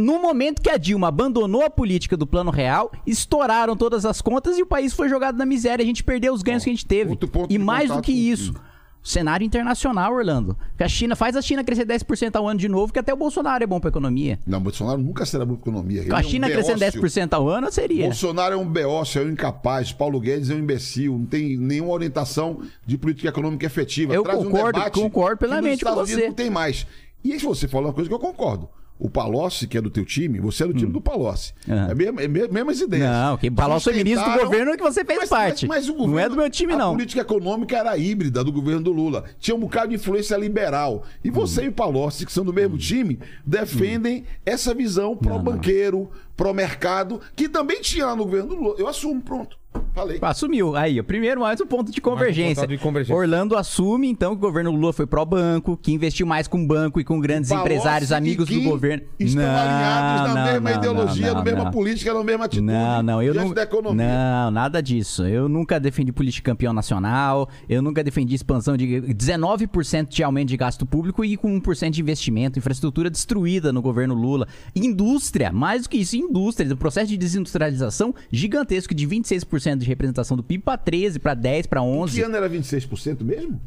No 0.00 0.20
momento 0.20 0.62
que 0.62 0.70
a 0.70 0.76
Dilma 0.76 1.08
abandonou 1.08 1.62
a 1.62 1.70
política 1.70 2.16
do 2.16 2.26
Plano 2.26 2.50
Real, 2.50 2.90
estouraram 3.06 3.76
todas 3.76 4.04
as 4.04 4.20
contas 4.20 4.56
e 4.58 4.62
o 4.62 4.66
país 4.66 4.92
foi 4.92 5.08
jogado 5.08 5.36
na 5.36 5.44
miséria. 5.46 5.82
A 5.82 5.86
gente 5.86 6.02
perdeu 6.02 6.32
os 6.32 6.42
ganhos 6.42 6.64
que 6.64 6.70
a 6.70 6.72
gente 6.72 6.86
teve. 6.86 7.16
E 7.48 7.58
mais 7.58 7.90
do 7.90 8.00
que 8.00 8.12
com 8.12 8.18
o 8.18 8.20
isso, 8.22 8.54
cenário 9.02 9.44
internacional, 9.44 10.12
Orlando. 10.14 10.56
Que 10.76 10.84
a 10.84 10.88
China 10.88 11.14
faz 11.16 11.36
a 11.36 11.42
China 11.42 11.62
crescer 11.64 11.86
10% 11.86 12.34
ao 12.36 12.48
ano 12.48 12.58
de 12.58 12.68
novo, 12.68 12.92
que 12.92 12.98
até 12.98 13.12
o 13.12 13.16
Bolsonaro 13.16 13.62
é 13.62 13.66
bom 13.66 13.78
pra 13.80 13.88
economia. 13.90 14.38
Não, 14.46 14.60
Bolsonaro 14.60 14.98
nunca 15.00 15.24
será 15.26 15.44
bom 15.44 15.54
para 15.54 15.62
economia. 15.70 16.00
Ele 16.00 16.10
Com 16.10 16.16
a 16.16 16.20
é 16.20 16.24
um 16.24 16.28
China 16.28 16.50
crescendo 16.50 16.78
beócio. 16.78 17.00
10% 17.00 17.32
ao 17.34 17.48
ano, 17.48 17.70
seria. 17.70 18.04
Bolsonaro 18.04 18.54
é 18.54 18.58
um 18.58 18.66
beócio, 18.66 19.20
é 19.20 19.24
um 19.24 19.30
incapaz. 19.30 19.92
Paulo 19.92 20.18
Guedes 20.20 20.50
é 20.50 20.54
um 20.54 20.58
imbecil. 20.58 21.16
Não 21.18 21.26
tem 21.26 21.56
nenhuma 21.56 21.92
orientação 21.92 22.60
de 22.86 22.96
política 22.96 23.28
econômica 23.28 23.66
efetiva. 23.66 24.14
Eu 24.14 24.22
Traz 24.22 24.38
um 24.40 24.44
concordo- 24.44 24.78
debate 24.78 24.94
concordo 25.00 25.36
que 25.38 25.44
nos 25.44 25.50
plenamente 25.50 25.84
com 25.84 25.90
Estados 25.90 26.10
Unidos 26.10 26.22
você. 26.22 26.28
Não 26.28 26.34
tem 26.34 26.50
mais. 26.50 26.86
E 27.22 27.32
aí 27.32 27.38
você 27.38 27.68
falou 27.68 27.88
uma 27.88 27.94
coisa 27.94 28.08
que 28.08 28.14
eu 28.14 28.18
concordo. 28.18 28.68
O 29.02 29.08
Palocci, 29.08 29.66
que 29.66 29.78
é 29.78 29.80
do 29.80 29.88
teu 29.88 30.04
time, 30.04 30.38
você 30.40 30.62
é 30.62 30.66
do 30.66 30.74
time 30.74 30.92
do 30.92 31.00
Palocci. 31.00 31.54
Hum. 31.66 31.72
Aham. 31.72 31.90
É, 31.90 31.94
mesmo, 31.94 32.20
é 32.20 32.28
me- 32.28 32.48
mesmas 32.48 32.80
ideias. 32.82 33.08
Não, 33.10 33.38
que 33.38 33.50
Palocci 33.50 33.84
foi 33.84 33.94
ministro 33.94 34.30
do 34.30 34.38
governo 34.44 34.76
que 34.76 34.82
você 34.82 35.02
fez 35.04 35.26
parte. 35.28 35.66
o 35.66 36.06
Não 36.06 36.18
é 36.18 36.28
do 36.28 36.36
meu 36.36 36.50
time, 36.50 36.74
a 36.74 36.76
não. 36.76 36.92
política 36.92 37.22
econômica 37.22 37.78
era 37.78 37.96
híbrida 37.96 38.44
do 38.44 38.52
governo 38.52 38.82
do 38.82 38.92
Lula. 38.92 39.24
Tinha 39.38 39.54
um 39.56 39.60
bocado 39.60 39.88
de 39.88 39.94
influência 39.94 40.36
liberal. 40.36 41.02
E 41.24 41.30
você 41.30 41.64
e 41.64 41.68
o 41.68 41.72
Palocci, 41.72 42.26
que 42.26 42.32
são 42.32 42.44
do 42.44 42.52
mesmo 42.52 42.76
time, 42.76 43.18
defendem 43.44 44.24
essa 44.44 44.74
visão 44.74 45.16
pró-banqueiro, 45.16 46.10
pró-mercado, 46.36 47.20
que 47.34 47.48
também 47.48 47.80
tinha 47.80 48.04
lá 48.06 48.14
no 48.16 48.24
governo 48.24 48.48
do 48.50 48.54
Lula. 48.56 48.74
Eu 48.78 48.86
assumo, 48.86 49.22
pronto. 49.22 49.56
Falei. 49.92 50.18
Assumiu. 50.22 50.76
Aí, 50.76 51.00
ó, 51.00 51.02
primeiro 51.02 51.40
mais 51.40 51.60
um 51.60 51.66
ponto 51.66 51.90
de 51.90 52.00
convergência. 52.00 52.62
ponto 52.62 52.70
de 52.70 52.78
convergência. 52.78 53.14
Orlando 53.14 53.56
assume, 53.56 54.08
então, 54.08 54.32
que 54.32 54.38
o 54.38 54.40
governo 54.40 54.70
Lula 54.70 54.92
foi 54.92 55.06
pró-banco, 55.06 55.76
que 55.76 55.92
investiu 55.92 56.26
mais 56.26 56.46
com 56.46 56.64
banco 56.64 57.00
e 57.00 57.04
com 57.04 57.20
grandes 57.20 57.50
Palocci 57.50 57.66
empresários, 57.66 58.12
amigos 58.12 58.48
do 58.48 58.62
governo. 58.62 59.04
Estão 59.18 59.42
alinhados 59.42 60.22
na 60.22 60.34
não, 60.34 60.52
mesma 60.52 60.70
não, 60.70 60.78
ideologia, 60.78 61.26
não, 61.26 61.34
na 61.34 61.42
mesma 61.42 61.64
não. 61.64 61.70
política, 61.70 62.14
na 62.14 62.24
mesma 62.24 62.44
atitude. 62.44 62.66
Não, 62.66 63.02
não, 63.02 63.22
eu 63.22 63.34
não. 63.34 63.52
da 63.52 63.62
economia. 63.62 64.06
Não, 64.06 64.50
nada 64.50 64.80
disso. 64.80 65.26
Eu 65.26 65.48
nunca 65.48 65.78
defendi 65.80 66.12
política 66.12 66.50
campeão 66.50 66.72
nacional, 66.72 67.48
eu 67.68 67.82
nunca 67.82 68.02
defendi 68.02 68.34
expansão 68.34 68.76
de 68.76 68.86
19% 68.86 70.08
de 70.08 70.22
aumento 70.22 70.48
de 70.48 70.56
gasto 70.56 70.86
público 70.86 71.24
e 71.24 71.36
com 71.36 71.60
1% 71.60 71.90
de 71.90 72.00
investimento, 72.00 72.58
infraestrutura 72.58 73.10
destruída 73.10 73.72
no 73.72 73.82
governo 73.82 74.14
Lula. 74.14 74.46
Indústria, 74.74 75.52
mais 75.52 75.82
do 75.82 75.88
que 75.88 75.98
isso, 75.98 76.16
indústria, 76.16 76.72
o 76.72 76.76
processo 76.76 77.08
de 77.08 77.16
desindustrialização 77.16 78.14
gigantesco 78.30 78.94
de 78.94 79.06
26% 79.06 79.59
de 79.80 79.86
representação 79.86 80.36
do 80.36 80.42
PIB 80.42 80.64
para 80.64 80.78
13, 80.78 81.18
para 81.18 81.34
10, 81.34 81.66
para 81.66 81.82
11. 81.82 82.14
Que 82.18 82.22
ano 82.24 82.36
era 82.36 82.48
26% 82.48 83.22
mesmo? 83.22 83.60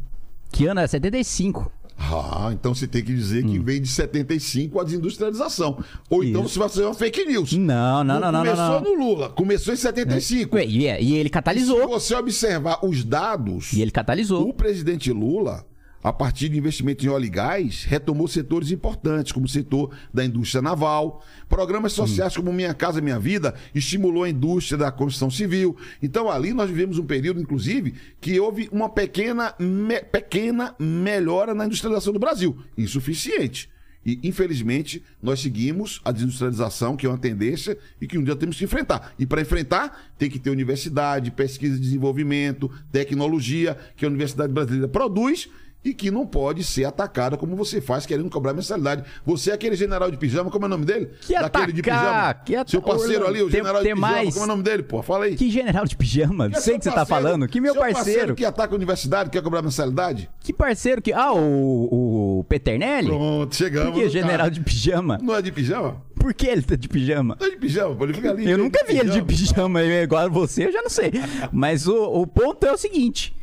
Que 0.52 0.66
ano 0.68 0.80
era 0.80 0.88
75. 0.88 1.72
Ah, 1.98 2.50
então 2.52 2.74
você 2.74 2.88
tem 2.88 3.04
que 3.04 3.14
dizer 3.14 3.46
que 3.46 3.60
vem 3.60 3.80
de 3.82 3.88
75 3.88 4.80
a 4.80 4.84
desindustrialização. 4.84 5.84
Ou 6.10 6.24
então 6.24 6.42
Hum. 6.42 6.46
Isso. 6.46 6.54
você 6.54 6.60
vai 6.60 6.70
fazer 6.70 6.86
uma 6.86 6.94
fake 6.94 7.26
news. 7.26 7.54
Não, 7.54 8.04
não, 8.04 8.20
não, 8.20 8.32
não, 8.32 8.40
Começou 8.40 8.66
não, 8.66 8.82
não. 8.82 8.98
no 8.98 9.04
Lula, 9.06 9.30
começou 9.30 9.74
em 9.74 9.78
75. 9.78 10.56
Ué, 10.56 10.66
E, 10.66 10.80
e 10.86 11.16
ele 11.16 11.30
Se 11.30 11.30
catalisou. 11.30 11.88
você 11.88 12.16
observar 12.16 12.84
os 12.84 13.04
dados, 13.04 13.72
E 13.74 13.82
ele 13.82 13.92
catalisou. 13.92 14.50
o 14.50 14.54
presidente 14.54 15.12
Lula, 15.12 15.66
a 16.04 16.12
partir 16.12 16.50
de 16.50 16.58
investimentos 16.58 17.06
em 17.06 17.08
óleo 17.08 17.26
e 17.26 17.30
gás, 17.30 17.86
retomou 17.86 18.28
setores 18.28 18.72
importantes, 18.72 19.32
como 19.32 19.46
o 19.46 19.50
setor 19.50 19.96
da 20.13 20.26
indústria 20.26 20.62
naval. 20.62 21.24
Programas 21.48 21.94
sociais 21.94 22.36
como 22.36 22.52
Minha 22.52 22.74
Casa 22.74 23.00
Minha 23.00 23.18
Vida 23.18 23.56
estimulou 23.74 24.24
a 24.24 24.30
indústria 24.30 24.78
da 24.78 24.92
construção 24.92 25.32
civil. 25.32 25.78
Então, 26.02 26.30
ali 26.30 26.54
nós 26.54 26.70
vivemos 26.70 26.98
um 26.98 27.06
período, 27.06 27.39
inclusive, 27.39 27.94
que 28.20 28.38
houve 28.38 28.68
uma 28.70 28.89
pequena, 28.89 29.56
me- 29.58 30.02
pequena 30.02 30.76
melhora 30.78 31.54
na 31.54 31.66
industrialização 31.66 32.12
do 32.12 32.20
Brasil. 32.20 32.58
Insuficiente. 32.78 33.70
E, 34.06 34.20
infelizmente, 34.24 35.02
nós 35.22 35.39
seguimos 35.39 36.02
a 36.04 36.12
desindustrialização, 36.12 36.98
que 36.98 37.06
é 37.06 37.10
uma 37.10 37.18
tendência 37.18 37.78
e 38.02 38.06
que 38.06 38.18
um 38.18 38.24
dia 38.26 38.36
temos 38.36 38.58
que 38.58 38.66
enfrentar. 38.66 39.13
E 39.18 39.26
para 39.26 39.39
enfrentar, 39.39 40.12
tem 40.18 40.30
que 40.30 40.38
ter 40.38 40.50
universidade, 40.50 41.32
pesquisa 41.32 41.78
e 41.78 41.80
desenvolvimento, 41.80 42.70
tecnologia, 42.92 43.78
que 43.96 44.04
a 44.04 44.10
Universidade 44.10 44.52
Brasileira 44.52 44.89
produz 44.89 45.48
e 45.84 45.93
que 45.93 46.10
não 46.10 46.26
pode 46.26 46.63
ser 46.63 46.86
atacada 46.86 47.36
como 47.36 47.56
você 47.56 47.82
faz 47.82 48.06
querendo 48.06 48.30
cobrar 48.30 48.54
mensalidade. 48.54 49.04
Você 49.26 49.52
é 49.52 49.54
aquele 49.54 49.76
general 49.76 50.10
de 50.10 50.17
pijama, 50.17 50.50
como 50.50 50.65
é 50.65 50.67
o 50.67 50.69
nome 50.69 50.86
dele? 50.86 51.10
Que 51.22 51.34
Daquele 51.34 51.74
de 51.74 51.82
atacar, 51.82 52.02
pijama. 52.06 52.34
que 52.46 52.56
ata- 52.56 52.72
Seu 52.72 52.82
parceiro 52.82 53.28
ali, 53.28 53.41
o 53.41 53.50
Tem- 53.50 53.60
general 53.60 53.82
tem 53.82 53.93
de 53.93 54.00
pijama, 54.02 54.13
mais. 54.13 54.30
como 54.34 54.41
é 54.41 54.43
o 54.46 54.48
nome 54.48 54.63
dele, 54.63 54.84
pô? 54.84 55.02
Fala 55.04 55.26
aí. 55.26 55.36
Que 55.36 55.50
general 55.50 55.86
de 55.86 55.96
pijama? 55.98 56.48
Não 56.50 56.60
sei 56.62 56.76
o 56.76 56.78
que 56.78 56.84
você 56.86 56.89
tá 56.89 56.96
parceiro? 57.06 57.24
falando. 57.24 57.48
Que 57.48 57.60
meu 57.60 57.74
Seu 57.74 57.82
parceiro. 57.82 58.36
que 58.36 58.46
ataca 58.46 58.74
a 58.74 58.76
universidade, 58.78 59.30
quer 59.30 59.41
cobrar 59.41 59.62
mensalidade? 59.62 60.30
Que 60.39 60.54
parceiro 60.54 61.02
que. 61.02 61.12
Ah, 61.12 61.34
o, 61.34 62.39
o 62.39 62.43
Peternelli? 62.46 63.08
Pronto, 63.08 63.56
chegamos. 63.56 63.91
Por 63.93 64.02
que 64.04 64.10
general 64.10 64.38
cara. 64.38 64.52
de 64.52 64.62
pijama? 64.62 65.19
Não 65.22 65.36
é 65.36 65.41
de 65.41 65.52
pijama? 65.52 66.02
Por 66.15 66.34
que 66.34 66.48
ele 66.48 66.62
tá 66.62 66.76
de 66.76 66.88
pijama? 66.88 67.36
Não 67.39 67.46
é 67.48 67.50
de 67.50 67.58
pijama, 67.58 67.96
pô. 67.96 68.06
Ele 68.06 68.13
fica 68.13 68.32
ali. 68.32 68.50
Eu 68.50 68.58
de 68.58 68.63
nunca 68.63 68.84
vi 68.88 68.98
ele 68.98 69.10
de 69.10 69.22
pijama. 69.22 69.54
pijama 69.54 69.84
igual 69.84 70.30
você, 70.32 70.65
eu 70.67 70.72
já 70.72 70.82
não 70.82 70.89
sei. 70.89 71.12
Mas 71.52 71.88
o, 71.88 71.96
o 72.22 72.26
ponto 72.26 72.65
é 72.65 72.72
o 72.72 72.78
seguinte: 72.78 73.36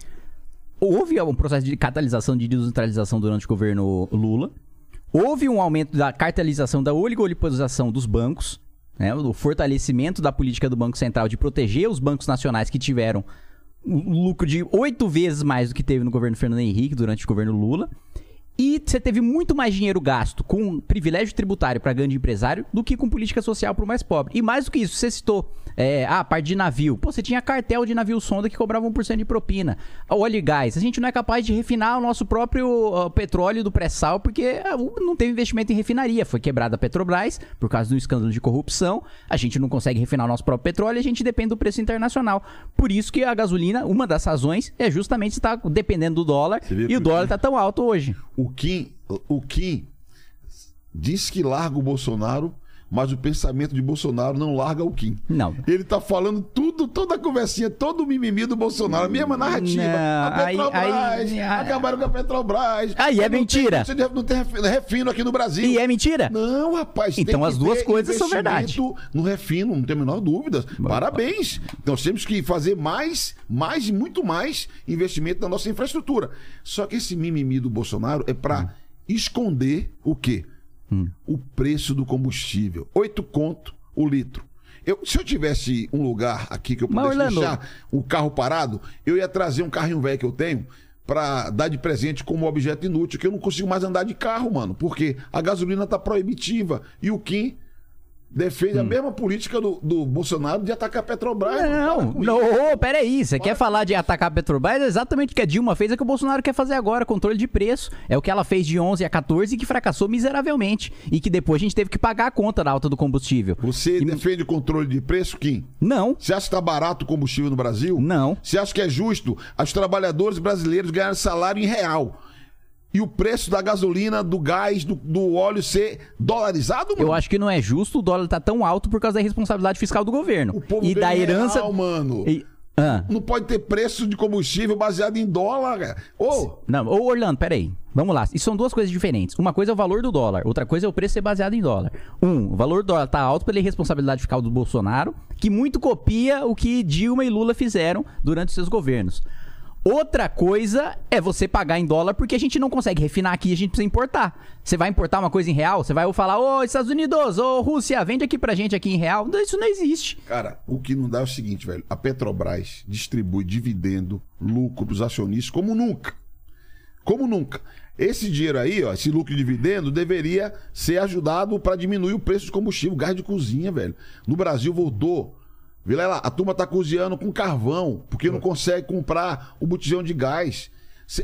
houve 0.81 1.21
um 1.21 1.35
processo 1.35 1.66
de 1.66 1.77
catalisação 1.77 2.37
de 2.37 2.49
desindustrialização 2.49 3.21
durante 3.21 3.45
o 3.45 3.49
governo 3.49 4.09
Lula. 4.11 4.51
Houve 5.12 5.49
um 5.49 5.61
aumento 5.61 5.97
da 5.97 6.12
cartelização 6.12 6.83
da 6.83 6.93
oligopolização 6.93 7.93
dos 7.93 8.07
bancos, 8.07 8.61
né, 8.99 9.14
o 9.14 9.33
fortalecimento 9.33 10.23
da 10.23 10.33
política 10.33 10.69
do 10.69 10.77
Banco 10.77 10.97
Central 10.97 11.29
de 11.29 11.37
proteger 11.37 11.88
os 11.88 11.99
bancos 11.99 12.27
nacionais 12.27 12.71
que 12.71 12.79
tiveram 12.79 13.25
um 13.85 14.25
lucro 14.25 14.47
de 14.47 14.64
oito 14.73 15.09
vezes 15.09 15.43
mais 15.43 15.71
do 15.71 15.75
que 15.75 15.83
teve 15.83 16.05
no 16.05 16.11
governo 16.11 16.37
Fernando 16.37 16.61
Henrique 16.61 16.95
durante 16.95 17.25
o 17.25 17.29
governo 17.29 17.53
Lula. 17.53 17.88
E 18.61 18.79
você 18.85 19.01
teve 19.01 19.23
muito 19.23 19.55
mais 19.55 19.75
dinheiro 19.75 19.99
gasto 19.99 20.44
com 20.44 20.79
privilégio 20.81 21.35
tributário 21.35 21.81
para 21.81 21.94
grande 21.94 22.16
empresário 22.16 22.66
do 22.70 22.85
que 22.85 22.94
com 22.94 23.09
política 23.09 23.40
social 23.40 23.75
para 23.75 23.87
o 23.87 23.88
mais 23.88 24.03
pobre. 24.03 24.38
E 24.38 24.42
mais 24.42 24.66
do 24.66 24.70
que 24.70 24.81
isso, 24.81 24.96
você 24.96 25.11
citou 25.11 25.51
é, 25.75 26.05
ah, 26.05 26.20
a 26.20 26.25
parte 26.25 26.44
de 26.44 26.55
navio. 26.55 26.99
Pô, 26.99 27.11
você 27.11 27.23
tinha 27.23 27.40
cartel 27.40 27.87
de 27.87 27.94
navio 27.94 28.20
sonda 28.20 28.51
que 28.51 28.57
cobrava 28.59 28.87
1% 28.87 29.16
de 29.16 29.25
propina. 29.25 29.79
Óleo 30.11 30.37
e 30.37 30.42
gás. 30.42 30.77
A 30.77 30.81
gente 30.81 31.01
não 31.01 31.09
é 31.09 31.12
capaz 31.12 31.46
de 31.46 31.55
refinar 31.55 31.96
o 31.96 32.03
nosso 32.03 32.27
próprio 32.27 32.94
ah, 32.94 33.09
petróleo 33.09 33.64
do 33.64 33.73
pré-sal 33.73 34.20
porque 34.20 34.61
ah, 34.62 34.77
não 34.77 35.16
teve 35.16 35.33
investimento 35.33 35.73
em 35.73 35.77
refinaria. 35.77 36.27
Foi 36.27 36.38
quebrada 36.38 36.75
a 36.75 36.79
Petrobras 36.79 37.40
por 37.59 37.70
causa 37.70 37.88
do 37.88 37.96
escândalo 37.96 38.31
de 38.31 38.42
corrupção. 38.42 39.03
A 39.31 39.38
gente 39.38 39.59
não 39.59 39.70
consegue 39.70 39.99
refinar 39.99 40.27
o 40.27 40.29
nosso 40.29 40.44
próprio 40.44 40.64
petróleo 40.64 40.99
e 40.99 41.01
a 41.01 41.03
gente 41.03 41.25
depende 41.25 41.49
do 41.49 41.57
preço 41.57 41.81
internacional. 41.81 42.42
Por 42.77 42.92
isso 42.92 43.11
que 43.11 43.25
a 43.25 43.33
gasolina, 43.33 43.87
uma 43.87 44.07
das 44.07 44.23
razões, 44.23 44.70
é 44.79 44.90
justamente 44.90 45.33
estar 45.33 45.57
dependendo 45.64 46.16
do 46.16 46.25
dólar. 46.27 46.61
E 46.70 46.94
o 46.94 47.01
dólar 47.01 47.25
está 47.25 47.38
tão 47.38 47.57
alto 47.57 47.83
hoje. 47.83 48.14
O 48.37 48.50
Kim, 48.51 48.93
o 49.29 49.41
Kim 49.41 49.87
diz 50.93 51.31
que 51.31 51.43
larga 51.43 51.79
o 51.79 51.83
Bolsonaro, 51.83 52.55
mas 52.90 53.12
o 53.12 53.16
pensamento 53.16 53.74
de 53.74 53.81
Bolsonaro 53.81 54.37
não 54.37 54.55
larga 54.57 54.83
o 54.83 54.90
Kim. 54.90 55.16
Não. 55.29 55.55
Ele 55.66 55.85
tá 55.85 56.00
falando 56.00 56.42
tudo, 56.42 56.88
toda 56.88 57.14
a 57.14 57.18
conversinha, 57.18 57.70
todo 57.70 58.03
o 58.03 58.07
mimimi 58.07 58.46
do 58.46 58.57
Bolsonaro, 58.57 59.05
a 59.07 59.09
mesma 59.09 59.37
narrativa. 59.37 59.83
Não, 59.83 59.92
a 59.98 60.44
aí- 60.46 60.57
Petrobras, 60.57 61.33
aí- 61.33 61.40
acabaram 61.40 61.98
com 61.98 62.05
a 62.05 62.09
Petrobras. 62.09 62.94
Aí 62.98 63.20
é 63.20 63.22
Não 63.22 63.31
tem- 63.31 63.40
mentira. 63.40 63.85
Você 63.85 63.94
não 63.94 64.24
tem 64.24 64.37
ref- 64.38 64.61
refino 64.61 65.11
aqui 65.11 65.22
no 65.22 65.31
Brasil. 65.31 65.64
E 65.64 65.79
é 65.79 65.87
mentira? 65.87 66.29
Não, 66.33 66.74
rapaz. 66.74 67.14
tem 67.14 67.22
Então 67.22 67.44
as 67.44 67.57
duas 67.57 67.83
coisas 67.83 68.16
são 68.16 68.29
verdade. 68.29 68.76
No 69.14 69.22
refino, 69.22 69.76
não 69.76 69.83
tem 69.85 69.94
a 69.94 69.98
menor 69.98 70.20
dúvida. 70.20 70.64
Parabéns. 70.83 71.61
Nós 71.87 72.03
temos 72.03 72.24
que 72.26 72.42
fazer 72.42 72.74
mais, 72.76 73.37
mais 73.48 73.88
e 73.88 73.92
muito 73.92 74.24
mais 74.24 74.68
investimento 74.88 75.40
na 75.40 75.48
nossa 75.48 75.68
infraestrutura. 75.70 76.31
Só 76.64 76.87
que 76.87 76.96
esse 76.96 77.14
mimimi 77.14 77.61
do 77.61 77.70
Bolsonaro 77.70 78.24
é 78.26 78.33
Hum. 78.33 78.35
para 78.35 78.74
esconder 79.09 79.90
o 80.05 80.14
quê? 80.14 80.44
O 81.26 81.38
preço 81.38 81.94
do 81.94 82.05
combustível. 82.05 82.88
Oito 82.94 83.22
conto 83.22 83.74
o 83.94 84.09
litro. 84.09 84.44
Eu, 84.85 85.00
se 85.05 85.18
eu 85.18 85.24
tivesse 85.24 85.88
um 85.92 86.03
lugar 86.03 86.46
aqui 86.50 86.74
que 86.74 86.83
eu 86.83 86.88
Mas, 86.90 87.12
pudesse 87.12 87.20
Orlando- 87.37 87.40
deixar 87.40 87.68
o 87.92 88.03
carro 88.03 88.31
parado, 88.31 88.81
eu 89.05 89.16
ia 89.16 89.29
trazer 89.29 89.62
um 89.62 89.70
carrinho 89.70 90.00
velho 90.00 90.18
que 90.18 90.24
eu 90.24 90.33
tenho 90.33 90.66
pra 91.07 91.50
dar 91.50 91.68
de 91.68 91.76
presente 91.76 92.24
como 92.24 92.46
objeto 92.46 92.87
inútil, 92.87 93.18
que 93.18 93.26
eu 93.26 93.31
não 93.33 93.38
consigo 93.38 93.68
mais 93.68 93.85
andar 93.85 94.05
de 94.05 94.14
carro, 94.14 94.50
mano, 94.53 94.74
porque 94.74 95.16
a 95.33 95.40
gasolina 95.40 95.87
tá 95.87 95.98
proibitiva 95.98 96.83
e 97.03 97.11
o 97.11 97.18
Kim 97.18 97.57
defende 98.31 98.79
Hum. 98.79 98.81
a 98.81 98.85
mesma 98.85 99.11
política 99.12 99.61
do, 99.61 99.81
do 99.83 100.07
Bolsonaro 100.07 100.62
de 100.62 100.71
atacar 100.73 101.01
a 101.01 101.07
Petrobras. 101.07 101.61
Não, 101.69 102.12
Para 102.12 102.25
não, 102.25 102.43
isso. 102.43 102.73
ô, 102.75 102.79
peraí, 102.79 103.25
você 103.25 103.38
quer 103.40 103.55
falar 103.57 103.85
de 103.85 103.95
atacar 103.95 104.29
a 104.29 104.31
Petrobras? 104.31 104.81
É 104.83 104.87
exatamente 104.87 105.33
o 105.33 105.35
que 105.37 105.43
a 105.43 105.47
Dilma 105.47 105.75
fez, 105.75 105.90
é 105.90 105.95
o 105.95 105.97
que 105.97 106.03
o 106.03 106.07
Bolsonaro 106.07 106.43
quer 106.43 106.55
fazer 106.55 106.75
agora, 106.75 107.05
controle 107.05 107.37
de 107.37 107.49
preço. 107.49 107.90
É 108.09 108.16
o 108.16 108.23
que 108.23 108.31
ela 108.31 108.45
fez 108.45 108.66
de 108.66 108.79
11 108.79 109.05
a 109.05 109.11
14 109.11 109.55
e 109.55 109.59
que 109.59 109.66
fracassou 109.66 110.09
miseravelmente. 110.09 110.93
E 111.11 111.21
que 111.21 111.29
depois 111.29 111.61
a 111.61 111.64
gente 111.64 111.75
teve 111.75 111.90
que 111.90 111.99
pagar 111.99 112.27
a 112.27 112.31
conta 112.31 112.62
da 112.62 112.71
alta 112.71 112.88
do 112.88 112.97
combustível. 112.97 113.57
Você 113.61 113.99
E- 113.99 114.05
defende 114.05 114.43
o 114.43 114.47
controle 114.47 114.87
de 114.87 115.01
preço, 115.01 115.37
Kim? 115.37 115.64
Não, 115.81 116.16
Você 116.19 116.33
acha 116.33 116.47
que 116.47 116.55
tá 116.55 116.61
barato 116.61 117.05
o 117.05 117.09
combustível 117.09 117.51
no 117.51 117.57
Brasil? 117.57 117.99
Não. 118.01 118.37
Você 118.43 118.59
acha 118.59 118.73
que 118.73 118.81
é 118.81 118.88
justo 118.88 119.37
os 119.61 119.73
trabalhadores 119.73 120.38
brasileiros 120.38 120.90
ganharem 120.90 121.14
salário 121.14 121.62
em 121.62 121.66
real? 121.66 122.21
E 122.92 123.00
o 123.00 123.07
preço 123.07 123.50
da 123.50 123.62
gasolina, 123.62 124.22
do 124.22 124.38
gás, 124.38 124.85
do, 124.85 124.94
do 124.96 125.35
óleo 125.35 125.62
ser 125.62 125.98
dolarizado, 126.18 126.94
mano? 126.96 127.09
eu 127.09 127.12
acho 127.12 127.31
que 127.31 127.38
não 127.38 127.48
é 127.48 127.61
justo 127.62 128.00
o 128.00 128.03
dólar 128.03 128.26
tá 128.26 128.40
tão 128.40 128.64
alto 128.64 128.90
por 128.90 129.00
causa 129.00 129.18
da 129.18 129.22
responsabilidade 129.22 129.79
fiscal 129.79 130.05
do 130.05 130.11
governo. 130.11 130.55
O 130.57 130.61
povo 130.61 130.85
e 130.85 130.94
da 130.94 131.14
herança. 131.16 131.61
real, 131.61 131.72
mano. 131.72 132.24
E- 132.29 132.44
Ah. 132.76 133.05
Não 133.11 133.20
pode 133.20 133.44
ter 133.44 133.59
preço 133.59 134.07
de 134.07 134.16
combustível 134.16 134.74
baseado 134.74 135.18
em 135.18 135.26
dólar. 135.26 136.03
Ô, 136.18 136.53
Não, 136.66 136.87
ô 136.87 137.05
Orlando, 137.11 137.37
peraí. 137.37 137.70
Vamos 137.94 138.14
lá. 138.14 138.24
Isso 138.33 138.44
são 138.44 138.57
duas 138.57 138.72
coisas 138.72 138.90
diferentes. 138.90 139.37
Uma 139.38 139.53
coisa 139.53 139.72
é 139.72 139.74
o 139.74 139.76
valor 139.76 140.00
do 140.00 140.11
dólar, 140.11 140.42
outra 140.46 140.64
coisa 140.64 140.87
é 140.87 140.88
o 140.88 140.92
preço 140.92 141.14
ser 141.14 141.20
baseado 141.20 141.53
em 141.55 141.61
dólar. 141.61 141.92
Um, 142.22 142.53
o 142.53 142.57
valor 142.57 142.83
do 142.83 142.87
dólar 142.87 143.07
tá 143.09 143.20
alto 143.20 143.44
pela 143.44 143.59
irresponsabilidade 143.59 144.22
fiscal 144.22 144.40
do 144.40 144.50
Bolsonaro, 144.50 145.14
que 145.37 145.50
muito 145.50 145.79
copia 145.79 146.46
o 146.46 146.55
que 146.55 146.83
Dilma 146.83 147.24
e 147.24 147.29
Lula 147.29 147.53
fizeram 147.53 148.05
durante 148.24 148.53
seus 148.53 148.68
governos. 148.68 149.22
Outra 149.83 150.29
coisa 150.29 150.99
é 151.11 151.23
você 151.23 151.49
pagar 151.49 151.79
em 151.79 151.87
dólar 151.87 152.12
porque 152.12 152.35
a 152.35 152.38
gente 152.38 152.59
não 152.59 152.69
consegue 152.69 153.01
refinar 153.01 153.33
aqui, 153.33 153.51
a 153.51 153.57
gente 153.57 153.71
precisa 153.71 153.87
importar. 153.87 154.38
Você 154.62 154.77
vai 154.77 154.90
importar 154.90 155.19
uma 155.21 155.31
coisa 155.31 155.51
em 155.51 155.55
real? 155.55 155.83
Você 155.83 155.95
vai 155.95 156.11
falar, 156.12 156.38
ô 156.38 156.62
Estados 156.62 156.90
Unidos, 156.90 157.38
ô 157.38 157.62
Rússia, 157.62 158.05
vende 158.05 158.23
aqui 158.23 158.38
pra 158.38 158.55
gente 158.55 158.77
aqui 158.77 158.90
em 158.90 158.99
real. 158.99 159.27
Isso 159.37 159.57
não 159.57 159.66
existe. 159.66 160.16
cara, 160.27 160.61
o 160.66 160.79
que 160.79 160.95
não 160.95 161.09
dá 161.09 161.21
é 161.21 161.23
o 161.23 161.27
seguinte, 161.27 161.66
velho. 161.66 161.83
A 161.88 161.97
Petrobras 161.97 162.85
distribui 162.87 163.43
dividendo, 163.43 164.21
lucro 164.38 164.85
pros 164.85 165.01
acionistas 165.01 165.51
como 165.51 165.75
nunca. 165.75 166.12
Como 167.03 167.27
nunca. 167.27 167.62
Esse 167.97 168.31
dinheiro 168.31 168.59
aí, 168.59 168.85
ó, 168.85 168.93
esse 168.93 169.11
lucro 169.11 169.35
de 169.35 169.38
dividendo, 169.38 169.90
deveria 169.90 170.53
ser 170.75 170.99
ajudado 170.99 171.59
para 171.59 171.77
diminuir 171.77 172.12
o 172.12 172.19
preço 172.19 172.45
de 172.45 172.53
combustível, 172.53 172.97
gás 172.97 173.16
de 173.16 173.23
cozinha, 173.23 173.73
velho. 173.73 173.95
No 174.27 174.37
Brasil 174.37 174.75
voltou. 174.75 175.39
Vilela, 175.85 176.16
a 176.19 176.31
turma 176.31 176.55
tá 176.55 176.66
cozinhando 176.66 177.16
com 177.16 177.33
carvão, 177.33 178.05
porque 178.11 178.31
não 178.31 178.40
consegue 178.40 178.87
comprar 178.87 179.57
o 179.61 179.66
botijão 179.66 180.03
de 180.03 180.12
gás. 180.14 180.71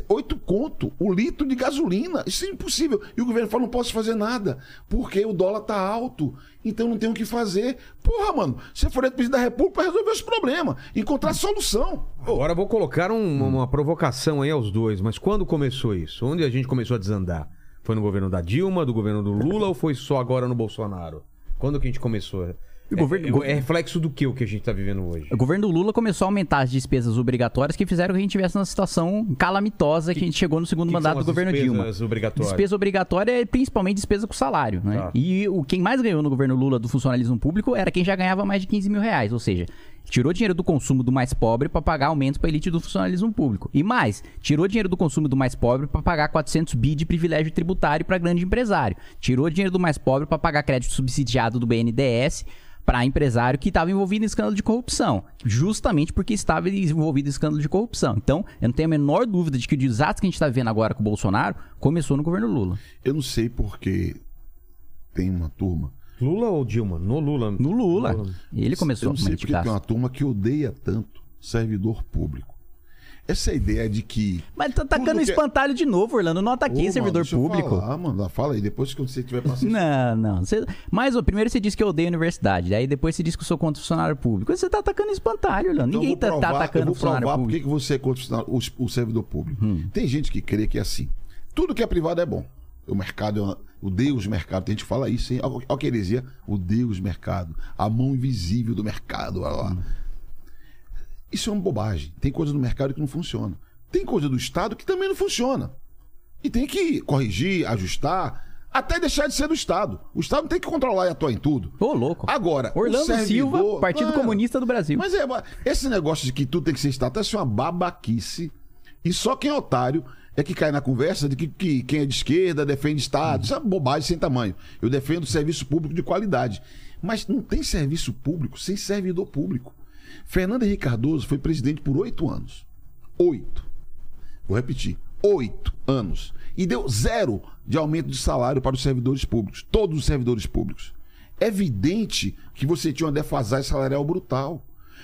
Oito 0.09 0.35
conto 0.35 0.91
o 0.99 1.13
litro 1.13 1.47
de 1.47 1.55
gasolina. 1.55 2.21
Isso 2.27 2.43
é 2.43 2.49
impossível. 2.49 3.01
E 3.15 3.21
o 3.21 3.25
governo 3.25 3.47
fala: 3.49 3.63
não 3.63 3.69
posso 3.69 3.93
fazer 3.93 4.15
nada, 4.15 4.57
porque 4.89 5.25
o 5.25 5.31
dólar 5.31 5.61
tá 5.61 5.79
alto. 5.79 6.33
Então 6.65 6.89
não 6.89 6.97
tem 6.97 7.09
o 7.09 7.13
que 7.13 7.23
fazer. 7.23 7.77
Porra, 8.03 8.33
mano, 8.33 8.57
se 8.73 8.89
for 8.89 9.01
presidente 9.03 9.29
da 9.31 9.37
República 9.37 9.75
para 9.75 9.83
resolver 9.91 10.11
os 10.11 10.21
problemas, 10.21 10.75
encontrar 10.93 11.33
solução. 11.33 12.05
Agora 12.21 12.53
vou 12.53 12.67
colocar 12.67 13.11
um- 13.11 13.41
uma 13.47 13.65
provocação 13.67 14.41
aí 14.41 14.51
aos 14.51 14.71
dois, 14.71 14.99
mas 14.99 15.17
quando 15.17 15.45
começou 15.45 15.95
isso? 15.95 16.25
Onde 16.25 16.43
a 16.43 16.49
gente 16.49 16.67
começou 16.67 16.95
a 16.95 16.99
desandar? 16.99 17.47
Foi 17.81 17.95
no 17.95 18.01
governo 18.01 18.29
da 18.29 18.41
Dilma, 18.41 18.85
do 18.85 18.93
governo 18.93 19.23
do 19.23 19.31
Lula 19.31 19.67
ou 19.69 19.73
foi 19.73 19.95
só 19.95 20.17
agora 20.19 20.49
no 20.49 20.55
Bolsonaro? 20.55 21.23
Quando 21.57 21.79
que 21.79 21.87
a 21.87 21.89
gente 21.89 22.01
começou? 22.01 22.53
O 22.91 22.95
governo- 22.95 23.43
é, 23.43 23.51
é 23.51 23.53
reflexo 23.55 23.99
do 23.99 24.09
que 24.09 24.25
o 24.25 24.33
que 24.33 24.43
a 24.43 24.47
gente 24.47 24.61
tá 24.63 24.71
vivendo 24.71 25.03
hoje? 25.05 25.27
O 25.31 25.37
governo 25.37 25.67
do 25.67 25.73
Lula 25.73 25.91
começou 25.91 26.25
a 26.25 26.27
aumentar 26.29 26.59
as 26.59 26.71
despesas 26.71 27.17
obrigatórias 27.17 27.75
que 27.75 27.85
fizeram 27.85 28.13
que 28.13 28.19
a 28.19 28.21
gente 28.21 28.31
tivesse 28.31 28.57
uma 28.57 28.65
situação 28.65 29.25
calamitosa 29.37 30.13
que, 30.13 30.19
a 30.21 30.23
gente 30.23 30.37
chegou 30.37 30.59
no 30.59 30.65
segundo 30.65 30.87
que 30.87 30.93
mandato 30.93 31.15
são 31.15 31.23
do 31.23 31.25
governo 31.25 31.51
Dilma. 31.51 31.79
despesas 31.79 32.01
obrigatórias? 32.01 32.47
Despesa 32.47 32.75
obrigatória 32.75 33.41
é 33.41 33.45
principalmente 33.45 33.95
despesa 33.95 34.25
com 34.27 34.33
salário, 34.33 34.81
né? 34.83 34.97
Tá. 34.97 35.11
E 35.13 35.47
o 35.49 35.63
quem 35.63 35.81
mais 35.81 36.01
ganhou 36.01 36.21
no 36.23 36.29
governo 36.29 36.55
Lula 36.55 36.79
do 36.79 36.87
funcionalismo 36.87 37.37
público 37.37 37.75
era 37.75 37.91
quem 37.91 38.03
já 38.05 38.15
ganhava 38.15 38.45
mais 38.45 38.61
de 38.61 38.67
15 38.67 38.89
mil 38.89 39.01
reais, 39.01 39.33
ou 39.33 39.39
seja, 39.39 39.65
tirou 40.09 40.33
dinheiro 40.33 40.53
do 40.53 40.63
consumo 40.63 41.03
do 41.03 41.11
mais 41.11 41.33
pobre 41.33 41.69
para 41.69 41.81
pagar 41.81 42.07
aumentos 42.07 42.37
para 42.37 42.49
elite 42.49 42.71
do 42.71 42.79
funcionalismo 42.79 43.31
público. 43.31 43.69
E 43.73 43.83
mais, 43.83 44.23
tirou 44.41 44.67
dinheiro 44.67 44.89
do 44.89 44.97
consumo 44.97 45.27
do 45.27 45.35
mais 45.35 45.55
pobre 45.55 45.87
para 45.87 46.01
pagar 46.01 46.29
400 46.29 46.73
bi 46.73 46.95
de 46.95 47.05
privilégio 47.05 47.51
tributário 47.51 48.05
para 48.05 48.17
grande 48.17 48.43
empresário. 48.43 48.97
Tirou 49.19 49.49
dinheiro 49.49 49.71
do 49.71 49.79
mais 49.79 49.97
pobre 49.97 50.27
para 50.27 50.37
pagar 50.37 50.63
crédito 50.63 50.93
subsidiado 50.93 51.59
do 51.59 51.67
BNDES 51.67 52.45
para 52.87 53.03
empresário 53.03 53.59
que 53.59 53.67
estava 53.67 53.91
envolvido 53.91 54.23
em 54.23 54.25
escândalo 54.25 54.55
de 54.55 54.63
corrupção, 54.63 55.25
justamente 55.43 56.13
porque 56.13 56.33
estava 56.33 56.69
envolvido 56.69 57.27
em 57.27 57.29
escândalo 57.29 57.61
de 57.61 57.67
corrupção. 57.67 58.15
Então, 58.15 58.45
eu 58.61 58.69
não 58.69 58.73
tenho 58.73 58.87
a 58.87 58.89
menor 58.89 59.25
dúvida 59.25 59.57
de 59.57 59.67
que 59.67 59.75
o 59.75 59.77
desastre 59.77 60.21
que 60.21 60.27
a 60.27 60.29
gente 60.29 60.35
está 60.35 60.47
vendo 60.47 60.69
agora 60.69 60.93
com 60.93 61.01
o 61.01 61.03
Bolsonaro 61.03 61.57
começou 61.81 62.15
no 62.15 62.23
governo 62.23 62.47
Lula. 62.47 62.79
Eu 63.03 63.13
não 63.13 63.21
sei 63.21 63.49
porque 63.49 64.15
tem 65.13 65.29
uma 65.29 65.49
turma. 65.49 65.91
Lula 66.21 66.47
ou 66.49 66.65
Dilma? 66.65 66.97
No 66.99 67.19
Lula. 67.19 67.51
No 67.51 67.71
Lula. 67.71 68.15
Ele 68.53 68.73
Eu 68.73 68.77
começou 68.77 69.09
não 69.09 69.13
a 69.15 69.17
sei 69.17 69.35
porque 69.37 69.53
tem 69.53 69.71
uma 69.71 69.79
turma 69.79 70.09
que 70.09 70.23
odeia 70.23 70.73
tanto 70.83 71.21
servidor 71.39 72.03
público. 72.03 72.55
Essa 73.29 73.53
ideia 73.53 73.89
de 73.89 74.01
que. 74.01 74.41
Mas 74.55 74.73
tá 74.73 74.83
atacando 74.83 75.15
que 75.15 75.29
é- 75.29 75.33
espantalho 75.33 75.73
de 75.73 75.85
novo, 75.85 76.15
Orlando. 76.15 76.41
Não 76.41 76.53
ataquei 76.53 76.77
Ô, 76.77 76.81
mano, 76.83 76.93
servidor 76.93 77.23
deixa 77.23 77.35
eu 77.35 77.41
público. 77.41 77.69
Falar, 77.71 77.97
mano, 77.97 78.29
fala 78.29 78.53
aí, 78.53 78.61
depois 78.61 78.93
que 78.93 79.01
você 79.01 79.21
tiver 79.21 79.41
passando. 79.41 79.69
Não, 79.69 80.15
não. 80.15 80.45
Você... 80.45 80.65
Mas, 80.89 81.13
ó, 81.13 81.21
primeiro 81.21 81.49
você 81.49 81.59
disse 81.59 81.75
que 81.75 81.83
eu 81.83 81.89
odeio 81.89 82.07
a 82.07 82.11
universidade. 82.11 82.69
Daí 82.69 82.87
depois 82.87 83.17
você 83.17 83.23
disse 83.23 83.37
que 83.37 83.43
eu 83.43 83.47
sou 83.47 83.57
contra 83.57 83.79
o 83.79 83.83
funcionário 83.83 84.15
público. 84.15 84.55
Você 84.55 84.69
tá 84.69 84.79
atacando 84.79 85.09
o 85.09 85.11
espantalho, 85.11 85.71
Orlando. 85.71 85.89
Então, 85.89 85.99
eu 85.99 86.03
Ninguém 86.03 86.17
tá, 86.17 86.27
tá 86.27 86.37
provar- 86.39 86.55
atacando 86.55 86.79
eu 86.79 86.83
o 86.83 86.85
vou 86.85 86.95
funcionário 86.95 87.25
provar 87.27 87.37
por 87.37 87.47
que 87.49 87.59
público. 87.59 87.67
que 87.67 87.73
você 87.85 87.93
é 87.95 87.99
contra 87.99 88.11
o 88.11 88.23
funcionário- 88.23 88.53
o, 88.79 88.85
o 88.85 88.89
servidor 88.89 89.23
público. 89.23 89.65
Hum. 89.65 89.83
Tem 89.91 90.07
gente 90.07 90.31
que 90.31 90.41
crê 90.41 90.65
que 90.65 90.77
é 90.77 90.81
assim. 90.81 91.09
Tudo 91.53 91.75
que 91.75 91.83
é 91.83 91.87
privado 91.87 92.21
é 92.21 92.25
bom. 92.25 92.45
O 92.87 92.95
mercado, 92.95 93.39
é 93.39 93.43
uma- 93.43 93.57
o 93.81 93.89
Deus 93.89 94.25
mercado, 94.25 94.63
tem 94.63 94.73
gente 94.73 94.83
que 94.83 94.87
fala 94.89 95.09
isso, 95.09 95.33
hein? 95.33 95.39
Olha 95.43 95.65
olha 95.67 95.77
que 95.77 95.85
heresia. 95.87 96.23
O 96.47 96.57
Deus 96.57 96.99
mercado. 96.99 97.55
A 97.77 97.89
mão 97.89 98.15
invisível 98.15 98.73
do 98.73 98.83
mercado. 98.83 99.41
Olha 99.41 99.55
lá. 99.55 99.71
Hum. 99.73 99.83
Isso 101.31 101.49
é 101.49 101.53
uma 101.53 101.61
bobagem. 101.61 102.13
Tem 102.21 102.31
coisa 102.31 102.53
no 102.53 102.59
mercado 102.59 102.93
que 102.93 102.99
não 102.99 103.07
funciona. 103.07 103.55
Tem 103.91 104.05
coisa 104.05 104.29
do 104.29 104.35
Estado 104.37 104.75
que 104.75 104.85
também 104.85 105.07
não 105.09 105.15
funciona. 105.15 105.71
E 106.43 106.49
tem 106.49 106.65
que 106.67 107.01
corrigir, 107.01 107.67
ajustar, 107.67 108.45
até 108.71 108.99
deixar 108.99 109.27
de 109.27 109.33
ser 109.33 109.47
do 109.47 109.53
Estado. 109.53 109.99
O 110.13 110.19
Estado 110.19 110.43
não 110.43 110.49
tem 110.49 110.59
que 110.59 110.67
controlar 110.67 111.07
e 111.07 111.09
atuar 111.09 111.31
em 111.31 111.37
tudo. 111.37 111.73
Ô, 111.79 111.93
louco. 111.93 112.25
Agora, 112.29 112.71
o 112.75 112.79
Orlando 112.79 113.05
servidor- 113.05 113.25
Silva, 113.59 113.79
Partido 113.81 114.09
Mano, 114.09 114.19
Comunista 114.19 114.59
do 114.59 114.65
Brasil. 114.65 114.97
Mas 114.97 115.13
é, 115.13 115.25
esse 115.65 115.89
negócio 115.89 116.25
de 116.25 116.31
que 116.31 116.45
tudo 116.45 116.65
tem 116.65 116.73
que 116.73 116.79
ser 116.79 116.89
estatal 116.89 117.23
é 117.23 117.35
uma 117.37 117.45
babaquice. 117.45 118.51
E 119.03 119.11
só 119.13 119.35
quem 119.35 119.49
é 119.49 119.53
otário 119.53 120.03
é 120.37 120.43
que 120.43 120.53
cai 120.53 120.71
na 120.71 120.79
conversa 120.79 121.27
de 121.27 121.35
que, 121.35 121.47
que 121.47 121.81
quem 121.81 122.01
é 122.01 122.05
de 122.05 122.13
esquerda 122.13 122.63
defende 122.63 123.01
Estado. 123.01 123.43
Isso 123.43 123.55
é 123.55 123.59
bobagem 123.59 124.07
sem 124.07 124.17
tamanho. 124.19 124.55
Eu 124.79 124.87
defendo 124.87 125.25
serviço 125.25 125.65
público 125.65 125.95
de 125.95 126.03
qualidade. 126.03 126.61
Mas 127.01 127.27
não 127.27 127.41
tem 127.41 127.63
serviço 127.63 128.13
público 128.13 128.59
sem 128.59 128.77
servidor 128.77 129.25
público. 129.25 129.73
Fernando 130.27 130.61
Henrique 130.61 130.83
Cardoso 130.83 131.27
foi 131.27 131.39
presidente 131.39 131.81
por 131.81 131.97
oito 131.97 132.29
anos. 132.29 132.67
Oito. 133.17 133.65
Vou 134.47 134.55
repetir. 134.55 134.95
Oito 135.23 135.73
anos. 135.87 136.35
E 136.55 136.67
deu 136.67 136.87
zero 136.87 137.41
de 137.65 137.75
aumento 137.79 138.09
de 138.09 138.17
salário 138.17 138.61
para 138.61 138.75
os 138.75 138.83
servidores 138.83 139.25
públicos. 139.25 139.65
Todos 139.71 139.97
os 139.97 140.05
servidores 140.05 140.45
públicos. 140.45 140.93
É 141.39 141.47
evidente 141.47 142.37
que 142.53 142.67
você 142.67 142.93
tinha 142.93 143.07
uma 143.07 143.13
defasagem 143.13 143.67
salarial 143.67 144.05
brutal. 144.05 144.63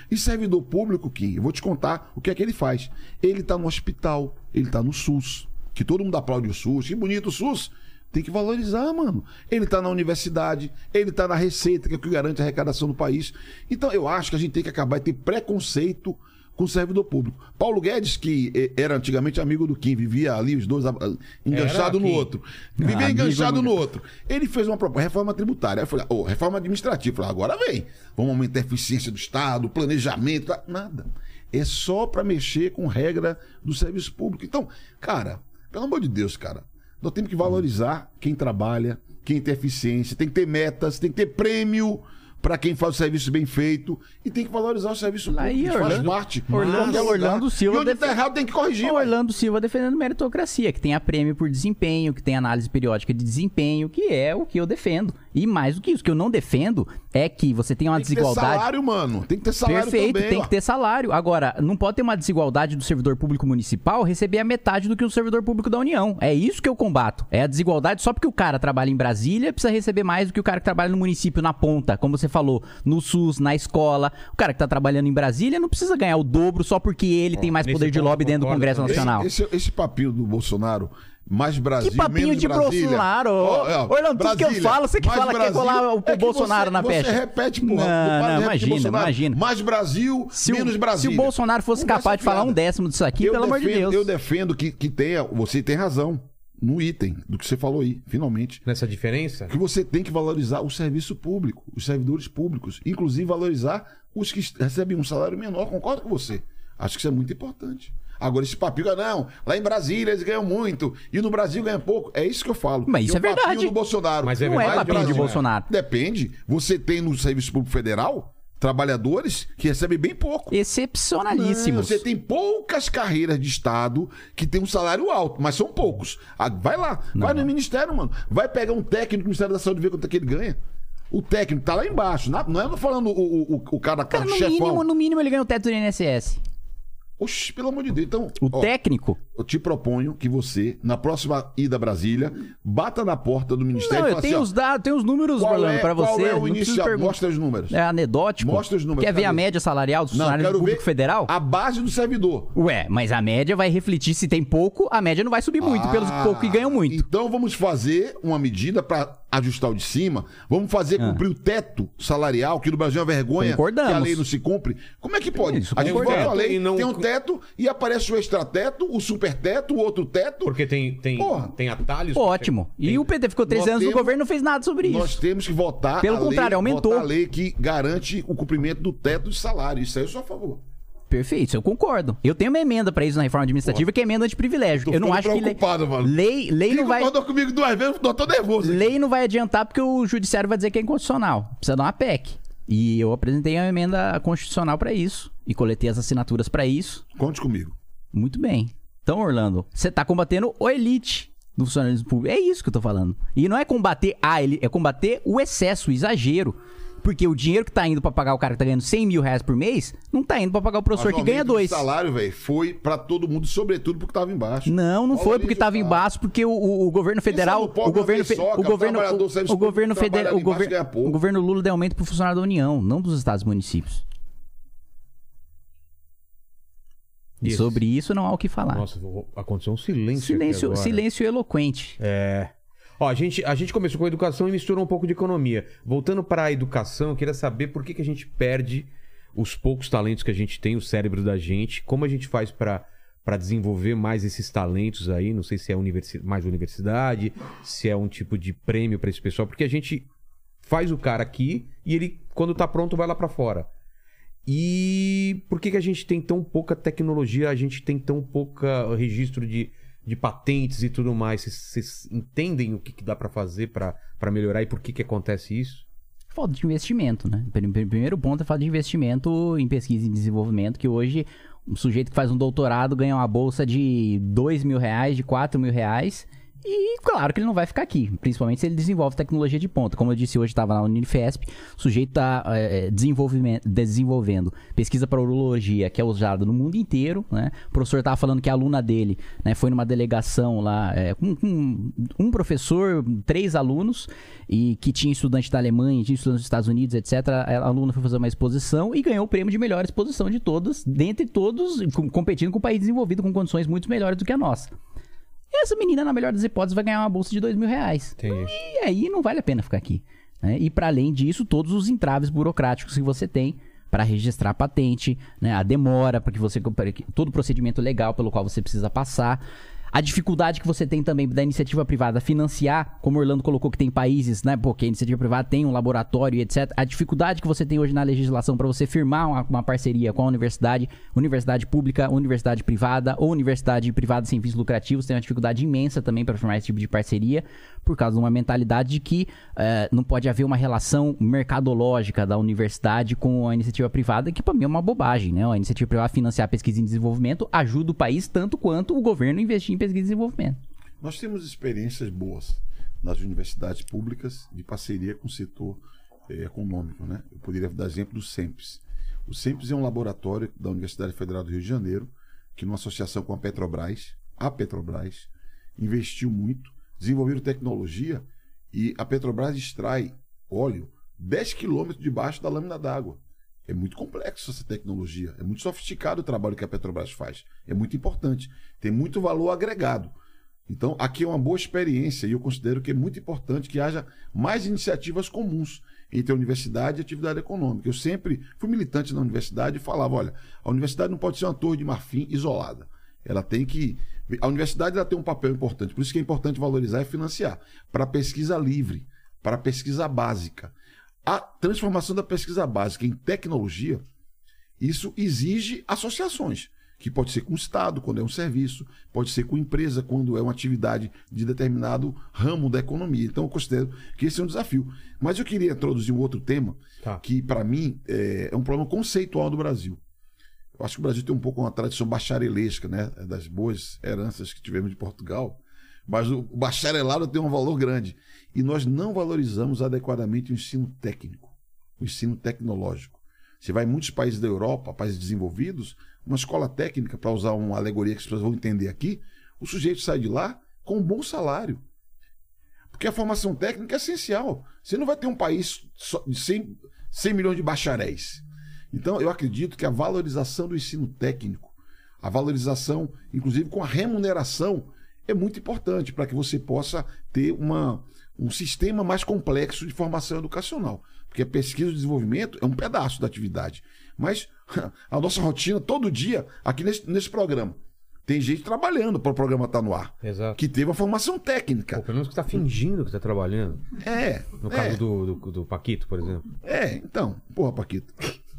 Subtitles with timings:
[0.09, 2.89] E servidor público, Kim, eu vou te contar o que é que ele faz.
[3.21, 6.95] Ele está no hospital, ele está no SUS, que todo mundo aplaude o SUS, que
[6.95, 7.71] bonito o SUS.
[8.11, 9.25] Tem que valorizar, mano.
[9.49, 12.87] Ele está na universidade, ele está na receita, que é o que garante a arrecadação
[12.87, 13.33] do país.
[13.69, 16.15] Então eu acho que a gente tem que acabar de ter preconceito
[16.55, 17.37] com o servidor público.
[17.57, 20.93] Paulo Guedes, que eh, era antigamente amigo do Kim, vivia ali, os dois ah,
[21.45, 22.41] enganchados no outro.
[22.75, 24.01] Vivia Ah, enganchado no outro.
[24.29, 25.81] Ele fez uma proposta, reforma tributária.
[25.81, 27.13] Aí eu falei, ô, reforma administrativa.
[27.13, 27.85] Eu falei, agora vem.
[28.15, 30.63] Vamos aumentar a eficiência do Estado, planejamento, tá?
[30.67, 31.05] nada.
[31.51, 34.45] É só para mexer com regra do serviço público.
[34.45, 34.67] Então,
[34.99, 35.39] cara,
[35.71, 36.63] pelo amor de Deus, cara,
[37.01, 41.15] nós temos que valorizar quem trabalha, quem tem eficiência, tem que ter metas, tem que
[41.15, 42.01] ter prêmio
[42.43, 45.47] para quem faz o serviço bem feito e tem que valorizar o serviço público.
[45.47, 46.43] Aí, Isso faz Orlando- parte.
[46.51, 47.03] Orlando- lugar.
[47.05, 48.91] Orlando Silva E onde deve- tá errado tem que corrigir.
[48.91, 53.23] Orlando Silva defendendo meritocracia, que tem a prêmio por desempenho, que tem análise periódica de
[53.23, 55.13] desempenho, que é o que eu defendo.
[55.33, 57.97] E mais do que isso, o que eu não defendo é que você tenha uma
[57.97, 58.57] Tem que ter desigualdade.
[58.57, 59.25] salário, mano.
[59.27, 60.29] Tem que ter salário Perfeito, também.
[60.29, 60.43] tem ó.
[60.43, 61.11] que ter salário.
[61.11, 65.03] Agora, não pode ter uma desigualdade do servidor público municipal receber a metade do que
[65.03, 66.17] o servidor público da União.
[66.21, 67.25] É isso que eu combato.
[67.31, 70.39] É a desigualdade só porque o cara trabalha em Brasília precisa receber mais do que
[70.39, 74.11] o cara que trabalha no município na ponta, como você falou, no SUS, na escola.
[74.31, 77.37] O cara que tá trabalhando em Brasília não precisa ganhar o dobro só porque ele
[77.37, 78.95] tem mais poder de lobby dentro do Congresso também.
[78.95, 79.25] Nacional.
[79.25, 80.89] Esse, esse, esse papinho do Bolsonaro,
[81.29, 82.87] mais Brasil, Que papinho menos de Brasília.
[82.87, 83.29] Bolsonaro?
[83.31, 86.03] Ó, ó, Orlando, tudo que eu Brasília, falo, você que fala que quer colar o
[86.05, 87.11] é Bolsonaro você, na você pecha.
[87.11, 87.85] repete, porra.
[87.87, 89.35] Não, não, imagina, imagina.
[89.35, 91.13] Mais Brasil, Se o, menos se Brasília.
[91.17, 93.65] o Bolsonaro fosse Conversa capaz de falar um décimo disso aqui, Eu pelo amor de
[93.65, 93.93] defendo- Deus.
[93.95, 96.19] Eu defendo que, que tenha, você tem razão
[96.61, 98.61] no item do que você falou aí, finalmente.
[98.65, 99.47] Nessa diferença?
[99.47, 104.39] Que você tem que valorizar o serviço público, os servidores públicos, inclusive valorizar os que
[104.59, 105.65] recebem um salário menor.
[105.67, 106.41] Concordo com você.
[106.77, 107.93] Acho que isso é muito importante.
[108.23, 112.09] Agora, esse papinho, não, lá em Brasília eles ganham muito e no Brasil ganham pouco.
[112.13, 112.85] É isso que eu falo.
[112.87, 113.65] Mas isso E é o papinho verdade.
[113.65, 114.25] do Bolsonaro.
[114.25, 115.15] Mas é Não é verdade, papinho de é.
[115.15, 115.65] Bolsonaro.
[115.69, 116.31] Depende.
[116.47, 120.55] Você tem no Serviço Público Federal trabalhadores que recebem bem pouco.
[120.55, 121.67] Excepcionalíssimos.
[121.81, 126.17] Não, você tem poucas carreiras de Estado que tem um salário alto, mas são poucos.
[126.39, 128.09] Ah, vai lá, vai no Ministério, mano.
[128.31, 130.57] Vai pegar um técnico do Ministério da Saúde e ver quanto é que ele ganha.
[131.11, 132.31] O técnico tá lá embaixo.
[132.31, 134.49] Não é falando o, o, o, cara, Cara, o no chefão.
[134.49, 136.39] mínimo, no mínimo ele ganha o teto do INSS.
[137.23, 138.07] Oxi, pelo amor de Deus.
[138.07, 139.17] Então, O ó, técnico.
[139.37, 142.31] eu te proponho que você, na próxima ida a Brasília,
[142.63, 145.53] bata na porta do Ministério Não, eu tenho assim, os dados, tenho os números, qual
[145.53, 146.23] Orlando, é, pra qual você.
[146.23, 146.97] é o não inicial?
[146.99, 147.71] Mostra os números.
[147.73, 148.51] É anedótico.
[148.51, 151.25] Mostra os números, Quer ver a média salarial dos Não, funcionários quero do público federal?
[151.29, 152.51] a base do servidor.
[152.55, 155.87] Ué, mas a média vai refletir se tem pouco, a média não vai subir muito,
[155.89, 156.95] pelos Ah, pouco que ganham muito.
[156.95, 159.05] Então vamos fazer uma medida para
[159.37, 160.25] ajustar o de cima.
[160.49, 163.57] Vamos fazer cumprir o teto salarial, que no Brasil é uma vergonha Ah.
[163.57, 163.91] Concordamos.
[163.91, 164.75] que a lei não se cumpre.
[164.99, 165.59] Como é que pode?
[165.59, 166.31] Isso, a gente vota concordamos.
[166.33, 170.05] a lei, E não- tem um teto e aparece o extrateto, o superteto, o outro
[170.05, 170.45] teto.
[170.45, 171.47] Porque tem, tem, Porra.
[171.55, 172.15] tem atalhos.
[172.17, 172.69] Ótimo.
[172.77, 174.63] E Tem- o PT ficou três Nós anos no temos- governo e não fez nada
[174.63, 174.97] sobre isso.
[174.99, 176.91] Nós temos que votar Pelo a lei, contrário, aumentou.
[176.91, 179.81] votar a lei que garante o cumprimento do teto de salário.
[179.81, 180.59] Isso aí eu sou a favor.
[181.13, 182.17] Perfeito, eu concordo.
[182.23, 184.85] Eu tenho uma emenda pra isso na reforma administrativa, que é emenda de privilégio.
[184.87, 186.07] Tô Eu não acho que lei, preocupado, mano.
[186.07, 188.71] lei, lei Quem não vai concordou comigo duas vezes, eu tô nervoso.
[188.71, 191.51] lei não vai adiantar porque o judiciário vai dizer que é inconstitucional.
[191.59, 192.33] Precisa dar uma PEC.
[192.67, 197.05] E eu apresentei uma emenda constitucional pra isso e coletei as assinaturas pra isso.
[197.15, 197.77] Conte comigo.
[198.11, 198.71] Muito bem.
[199.03, 202.35] Então, Orlando, você tá combatendo o elite do funcionalismo público.
[202.35, 203.15] É isso que eu tô falando.
[203.35, 206.55] E não é combater a elite, é combater o excesso, o exagero.
[207.03, 209.21] Porque o dinheiro que tá indo pra pagar o cara que tá ganhando 100 mil
[209.21, 211.69] reais por mês, não tá indo pra pagar o professor Mas que o ganha dois.
[211.69, 214.71] salário, velho, foi pra todo mundo, sobretudo porque tava embaixo.
[214.71, 217.91] Não, não Olha foi porque que tava embaixo, porque o, o- o governo federal, o
[217.91, 220.41] governo, fe- soca, o governo, o o, o governo federal, o
[220.85, 221.09] pouco.
[221.09, 224.05] o governo Lula deu aumento pro funcionário da União, não dos estados e municípios.
[227.41, 227.57] E Isso.
[227.57, 228.75] sobre isso não há o que falar.
[228.75, 228.97] Nossa,
[229.35, 230.13] aconteceu um silêncio.
[230.35, 230.81] aqui silêncio, agora.
[230.81, 231.97] silêncio eloquente.
[231.99, 232.49] É.
[232.99, 235.65] Ó, a gente, a gente começou com a educação e misturou um pouco de economia.
[235.85, 238.87] Voltando para a educação, eu queria saber por que, que a gente perde
[239.35, 242.51] os poucos talentos que a gente tem, o cérebro da gente, como a gente faz
[242.51, 242.85] para
[243.23, 247.31] para desenvolver mais esses talentos aí, não sei se é universi mais universidade,
[247.63, 250.05] se é um tipo de prêmio para esse pessoal, porque a gente
[250.59, 253.65] faz o cara aqui e ele quando tá pronto vai lá para fora.
[254.45, 258.93] E por que, que a gente tem tão pouca tecnologia, a gente tem tão pouca
[258.95, 259.71] registro de,
[260.05, 261.41] de patentes e tudo mais?
[261.41, 263.95] Vocês- entendem o que, que dá pra fazer pra
[264.31, 265.85] melhorar e por que, que acontece isso?
[266.29, 267.45] Falta de investimento, né?
[267.51, 271.25] Prim- prim- Primeiro ponto é falta de investimento em pesquisa e desenvolvimento, que hoje
[271.67, 275.59] um sujeito que faz um doutorado ganha uma bolsa de 2 mil reais, de 4
[275.59, 276.27] mil reais.
[276.65, 279.97] E claro que ele não vai ficar aqui, principalmente se ele desenvolve tecnologia de ponta.
[279.97, 281.45] Como eu disse hoje, estava no Unifesp,
[281.77, 282.43] o sujeito está
[283.65, 287.25] desenvolvendo pesquisa para urologia, que é usada no mundo inteiro.
[287.31, 287.51] Né?
[287.67, 291.35] O professor estava falando que a aluna dele né, foi numa delegação lá, é, com,
[291.35, 294.07] com um professor, três alunos,
[294.47, 297.27] e que tinha estudante da Alemanha, tinha estudante dos Estados Unidos, etc.
[297.27, 300.83] A aluna foi fazer uma exposição e ganhou o prêmio de melhor exposição de todas,
[300.85, 304.37] dentre todos, com- competindo com um país desenvolvido com condições muito melhores do que a
[304.37, 304.69] nossa.
[305.55, 308.13] Essa menina, na melhor das hipóteses, vai ganhar uma bolsa de dois mil reais.
[308.17, 308.51] Entendi.
[308.51, 310.01] E aí não vale a pena ficar aqui.
[310.41, 310.57] né?
[310.57, 313.55] E para além disso, todos os entraves burocráticos que você tem
[313.89, 315.53] para registrar a patente, né?
[315.53, 316.59] A demora para que você
[317.13, 319.45] todo o procedimento legal pelo qual você precisa passar.
[319.93, 323.91] A dificuldade que você tem também da iniciativa privada financiar, como Orlando colocou que tem
[323.91, 326.71] países, né, pô, que a iniciativa privada tem um laboratório e etc.
[326.75, 330.23] A dificuldade que você tem hoje na legislação para você firmar uma, uma parceria com
[330.23, 335.63] a universidade, universidade pública, universidade privada ou universidade privada sem fins lucrativos, tem uma dificuldade
[335.63, 337.43] imensa também para firmar esse tipo de parceria,
[337.85, 342.35] por causa de uma mentalidade de que eh, não pode haver uma relação mercadológica da
[342.35, 345.47] universidade com a iniciativa privada, que para mim é uma bobagem, né?
[345.47, 349.75] A iniciativa privada financiar pesquisa e desenvolvimento ajuda o país tanto quanto o governo investir
[349.75, 350.69] em pesquisa e desenvolvimento.
[351.01, 352.61] Nós temos experiências boas
[353.01, 355.77] nas universidades públicas de parceria com o setor
[356.29, 357.05] eh, econômico.
[357.05, 357.21] Né?
[357.31, 358.79] Eu poderia dar exemplo do SEMPES.
[359.27, 362.09] O SEMPES é um laboratório da Universidade Federal do Rio de Janeiro,
[362.55, 365.27] que, numa associação com a Petrobras, a Petrobras,
[365.77, 368.23] investiu muito, desenvolveram tecnologia
[368.71, 370.13] e a Petrobras extrai
[370.49, 373.17] óleo 10 quilômetros debaixo da lâmina d'água.
[373.67, 377.45] É muito complexo essa tecnologia, é muito sofisticado o trabalho que a Petrobras faz.
[377.65, 378.49] É muito importante,
[378.79, 380.11] tem muito valor agregado.
[380.69, 384.05] Então, aqui é uma boa experiência e eu considero que é muito importante que haja
[384.33, 387.87] mais iniciativas comuns entre a universidade e a atividade econômica.
[387.87, 390.33] Eu sempre fui militante na universidade e falava: olha,
[390.63, 392.87] a universidade não pode ser uma torre de marfim isolada.
[393.25, 393.97] Ela tem que.
[394.39, 397.59] A universidade ela tem um papel importante, por isso que é importante valorizar e financiar
[397.91, 399.05] para pesquisa livre,
[399.41, 400.73] para pesquisa básica.
[401.25, 404.01] A transformação da pesquisa básica em tecnologia,
[404.79, 406.69] isso exige associações,
[406.99, 410.37] que pode ser com o Estado, quando é um serviço, pode ser com empresa, quando
[410.37, 413.25] é uma atividade de determinado ramo da economia.
[413.25, 414.91] Então, eu considero que esse é um desafio.
[415.21, 417.19] Mas eu queria introduzir um outro tema, Tá.
[417.19, 419.97] que, para mim, é, é um problema conceitual do Brasil.
[420.77, 423.09] Eu acho que o Brasil tem um pouco uma tradição bacharelesca, né?
[423.27, 425.59] Das boas heranças que tivemos de Portugal.
[426.07, 428.15] Mas o bacharelado tem um valor grande.
[428.53, 431.49] E nós não valorizamos adequadamente o ensino técnico,
[431.99, 433.19] o ensino tecnológico.
[433.59, 435.95] Você vai em muitos países da Europa, países desenvolvidos,
[436.25, 439.21] uma escola técnica, para usar uma alegoria que as pessoas vão entender aqui,
[439.59, 441.81] o sujeito sai de lá com um bom salário.
[442.91, 444.65] Porque a formação técnica é essencial.
[444.83, 445.87] Você não vai ter um país
[446.27, 446.77] de 100,
[447.09, 448.43] 100 milhões de bacharéis.
[448.93, 451.73] Então, eu acredito que a valorização do ensino técnico,
[452.21, 454.91] a valorização, inclusive com a remuneração,
[455.27, 458.03] é muito importante para que você possa ter uma,
[458.37, 461.03] um sistema mais complexo de formação educacional.
[461.27, 463.83] Porque a pesquisa e desenvolvimento é um pedaço da atividade.
[464.17, 464.47] Mas
[465.09, 467.75] a nossa rotina, todo dia, aqui nesse, nesse programa,
[468.25, 470.15] tem gente trabalhando para o programa estar no ar.
[470.23, 470.55] Exato.
[470.55, 471.97] Que teve a formação técnica.
[471.97, 473.79] Pô, pelo menos que tá fingindo que tá trabalhando.
[474.05, 474.43] É.
[474.61, 474.75] No é.
[474.75, 476.43] caso do, do, do Paquito, por exemplo.
[476.61, 478.13] É, então, porra, Paquito.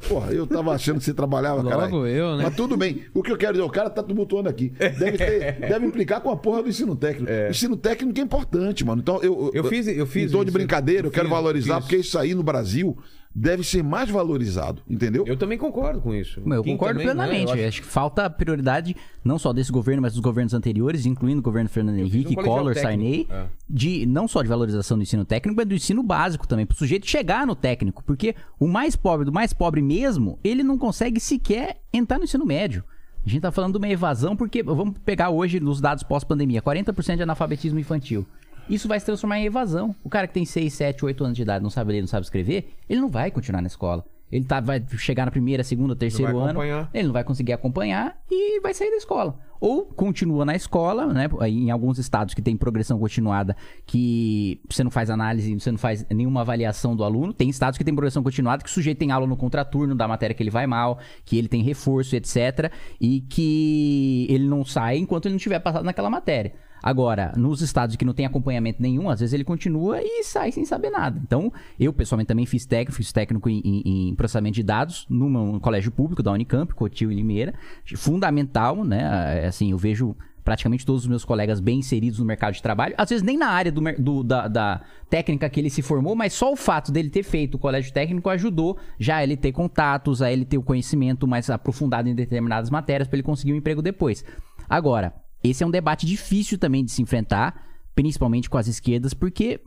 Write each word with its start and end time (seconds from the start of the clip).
Porra, 0.08 0.32
eu 0.32 0.46
tava 0.46 0.72
achando 0.72 0.98
que 0.98 1.04
você 1.04 1.14
trabalhava, 1.14 1.56
Logo 1.62 1.68
caralho. 1.70 2.06
eu, 2.06 2.36
né? 2.36 2.44
Mas 2.44 2.54
tudo 2.56 2.76
bem. 2.76 3.02
O 3.14 3.22
que 3.22 3.32
eu 3.32 3.36
quero 3.36 3.52
dizer, 3.54 3.64
o 3.64 3.70
cara 3.70 3.88
tá 3.88 4.02
tumultuando 4.02 4.48
aqui. 4.48 4.70
Deve, 4.78 5.12
ter- 5.18 5.52
deve 5.66 5.86
implicar 5.86 6.20
com 6.20 6.30
a 6.30 6.36
porra 6.36 6.62
do 6.62 6.68
ensino 6.68 6.94
técnico. 6.94 7.32
O 7.32 7.50
ensino 7.50 7.76
técnico 7.76 8.18
é 8.18 8.22
importante, 8.22 8.84
mano. 8.84 9.00
Então, 9.00 9.20
eu. 9.22 9.50
Eu 9.54 9.64
fiz- 9.64 9.86
eu 9.88 10.06
fiz 10.06 10.30
Em 10.30 10.32
tom 10.36 10.44
de 10.44 10.50
brincadeira, 10.50 11.02
eu, 11.02 11.06
Eu 11.06 11.10
quero 11.10 11.26
fiz- 11.26 11.34
valorizar, 11.34 11.74
fiz. 11.76 11.84
porque 11.84 11.96
isso 11.96 12.18
aí 12.18 12.34
no 12.34 12.42
Brasil 12.42 12.96
deve 13.34 13.64
ser 13.64 13.82
mais 13.82 14.08
valorizado, 14.08 14.80
entendeu? 14.88 15.24
Eu 15.26 15.36
também 15.36 15.58
concordo 15.58 16.00
com 16.00 16.14
isso. 16.14 16.40
Eu 16.40 16.62
Kim 16.62 16.72
concordo 16.72 17.00
também, 17.00 17.06
né? 17.06 17.12
plenamente. 17.14 17.48
Eu 17.48 17.54
acho- 17.58 17.68
acho... 17.68 17.82
que 17.82 17.88
falta 17.88 18.30
prioridade, 18.30 18.94
não 19.24 19.38
só 19.38 19.52
desse 19.52 19.72
governo, 19.72 20.02
mas 20.02 20.12
dos 20.12 20.20
governos 20.22 20.54
anteriores, 20.54 21.04
incluindo 21.04 21.40
o 21.40 21.42
governo 21.42 21.68
Fernando 21.68 21.96
um 21.96 21.98
Henrique, 22.00 22.34
colegial 22.34 22.58
Collor. 22.58 22.74
Sarney, 22.76 23.26
É. 23.30 23.46
de 23.68 24.06
não 24.06 24.28
só 24.28 24.40
de 24.42 24.48
valorização 24.48 24.96
do 24.96 25.02
ensino 25.02 25.24
técnico, 25.24 25.56
mas 25.56 25.66
do 25.66 25.74
ensino 25.74 26.02
básico 26.02 26.46
também, 26.46 26.64
para 26.64 26.74
o 26.74 26.78
sujeito 26.78 27.06
chegar 27.08 27.44
no 27.46 27.56
técnico. 27.56 28.04
Porque 28.04 28.36
o 28.60 28.68
mais 28.68 28.94
pobre 28.94 29.24
do 29.24 29.32
mais 29.32 29.52
pobre 29.52 29.82
mesmo, 29.82 30.38
ele 30.44 30.62
não 30.62 30.78
consegue 30.78 31.18
sequer 31.18 31.78
entrar 31.92 32.18
no 32.18 32.24
ensino 32.24 32.46
médio. 32.46 32.84
A 33.26 33.28
gente 33.28 33.40
tá 33.40 33.50
falando 33.50 33.72
de 33.72 33.78
uma 33.78 33.88
evasão, 33.88 34.36
porque 34.36 34.62
vamos 34.62 34.98
pegar 35.04 35.30
hoje 35.30 35.58
nos 35.58 35.80
dados 35.80 36.02
pós-pandemia, 36.04 36.60
40% 36.60 37.16
de 37.16 37.22
analfabetismo 37.22 37.78
infantil. 37.80 38.26
Isso 38.68 38.88
vai 38.88 38.98
se 38.98 39.06
transformar 39.06 39.38
em 39.38 39.46
evasão. 39.46 39.94
O 40.02 40.08
cara 40.08 40.26
que 40.26 40.34
tem 40.34 40.44
6, 40.44 40.72
7, 40.72 41.04
8 41.04 41.24
anos 41.24 41.36
de 41.36 41.42
idade, 41.42 41.62
não 41.62 41.70
sabe 41.70 41.92
ler, 41.92 42.00
não 42.00 42.08
sabe 42.08 42.24
escrever, 42.24 42.74
ele 42.88 43.00
não 43.00 43.08
vai 43.08 43.30
continuar 43.30 43.60
na 43.60 43.66
escola. 43.66 44.04
Ele 44.32 44.44
tá, 44.44 44.58
vai 44.58 44.82
chegar 44.98 45.26
na 45.26 45.30
primeira, 45.30 45.62
segunda, 45.62 45.94
terceiro 45.94 46.36
ano, 46.38 46.50
acompanhar. 46.50 46.90
ele 46.92 47.06
não 47.06 47.12
vai 47.12 47.22
conseguir 47.22 47.52
acompanhar 47.52 48.18
e 48.28 48.60
vai 48.60 48.74
sair 48.74 48.90
da 48.90 48.96
escola. 48.96 49.38
Ou 49.60 49.84
continua 49.84 50.44
na 50.44 50.56
escola, 50.56 51.06
né? 51.06 51.28
Em 51.46 51.70
alguns 51.70 51.98
estados 51.98 52.34
que 52.34 52.42
tem 52.42 52.56
progressão 52.56 52.98
continuada, 52.98 53.56
que 53.86 54.60
você 54.68 54.82
não 54.82 54.90
faz 54.90 55.08
análise, 55.08 55.54
você 55.54 55.70
não 55.70 55.78
faz 55.78 56.04
nenhuma 56.10 56.40
avaliação 56.40 56.96
do 56.96 57.04
aluno. 57.04 57.32
Tem 57.32 57.48
estados 57.48 57.78
que 57.78 57.84
tem 57.84 57.94
progressão 57.94 58.24
continuada, 58.24 58.64
que 58.64 58.68
o 58.68 58.72
sujeito 58.72 58.98
tem 58.98 59.12
aula 59.12 59.26
no 59.26 59.36
contraturno 59.36 59.94
da 59.94 60.08
matéria 60.08 60.34
que 60.34 60.42
ele 60.42 60.50
vai 60.50 60.66
mal, 60.66 60.98
que 61.24 61.38
ele 61.38 61.46
tem 61.46 61.62
reforço, 61.62 62.16
etc. 62.16 62.72
E 63.00 63.20
que 63.20 64.26
ele 64.28 64.48
não 64.48 64.64
sai 64.64 64.98
enquanto 64.98 65.26
ele 65.26 65.34
não 65.34 65.38
tiver 65.38 65.60
passado 65.60 65.84
naquela 65.84 66.10
matéria. 66.10 66.54
Agora, 66.86 67.32
nos 67.34 67.62
estados 67.62 67.96
que 67.96 68.04
não 68.04 68.12
tem 68.12 68.26
acompanhamento 68.26 68.82
nenhum, 68.82 69.08
às 69.08 69.20
vezes 69.20 69.32
ele 69.32 69.42
continua 69.42 70.02
e 70.02 70.22
sai 70.22 70.52
sem 70.52 70.66
saber 70.66 70.90
nada. 70.90 71.18
Então, 71.22 71.50
eu 71.80 71.94
pessoalmente 71.94 72.28
também 72.28 72.44
fiz 72.44 72.66
técnico, 72.66 72.92
fiz 72.94 73.10
técnico 73.10 73.48
em, 73.48 73.62
em- 73.64 74.14
processamento 74.14 74.56
de 74.56 74.62
dados 74.62 75.06
numa- 75.08 75.40
num 75.42 75.58
colégio 75.58 75.90
público 75.90 76.22
da 76.22 76.30
Unicamp, 76.30 76.74
Cotil 76.74 77.10
e 77.10 77.14
Limeira. 77.14 77.54
Fundamental, 77.96 78.84
né? 78.84 79.02
Ah, 79.04 79.48
Assim, 79.48 79.70
eu 79.70 79.78
vejo 79.78 80.14
praticamente 80.44 80.84
todos 80.84 81.04
os 81.04 81.08
meus 81.08 81.24
colegas 81.24 81.58
bem 81.58 81.78
inseridos 81.78 82.18
no 82.18 82.24
mercado 82.26 82.52
de 82.52 82.60
trabalho. 82.60 82.94
Às 82.98 83.08
vezes 83.08 83.22
nem 83.24 83.38
na 83.38 83.46
área 83.46 83.72
do, 83.72 83.80
do- 83.98 84.22
da, 84.22 84.46
da 84.46 84.82
técnica 85.08 85.48
que 85.48 85.58
ele 85.58 85.70
se 85.70 85.80
formou, 85.80 86.14
mas 86.14 86.34
só 86.34 86.52
o 86.52 86.56
fato 86.56 86.92
dele 86.92 87.08
ter 87.08 87.22
feito 87.22 87.54
o 87.54 87.58
colégio 87.58 87.94
técnico 87.94 88.28
ajudou 88.28 88.76
já 88.98 89.22
ele 89.22 89.38
ter 89.38 89.52
contatos, 89.52 90.20
a 90.20 90.30
ele 90.30 90.44
ter 90.44 90.58
o 90.58 90.62
conhecimento 90.62 91.26
mais 91.26 91.48
aprofundado 91.48 92.10
em 92.10 92.14
determinadas 92.14 92.68
matérias 92.68 93.08
para 93.08 93.16
ele 93.16 93.22
conseguir 93.22 93.54
um 93.54 93.56
emprego 93.56 93.80
depois. 93.80 94.22
Agora, 94.68 95.14
esse 95.44 95.62
é 95.62 95.66
um 95.66 95.70
debate 95.70 96.06
difícil 96.06 96.56
também 96.56 96.82
de 96.82 96.90
se 96.90 97.02
enfrentar, 97.02 97.62
principalmente 97.94 98.48
com 98.48 98.56
as 98.56 98.66
esquerdas, 98.66 99.12
porque 99.12 99.60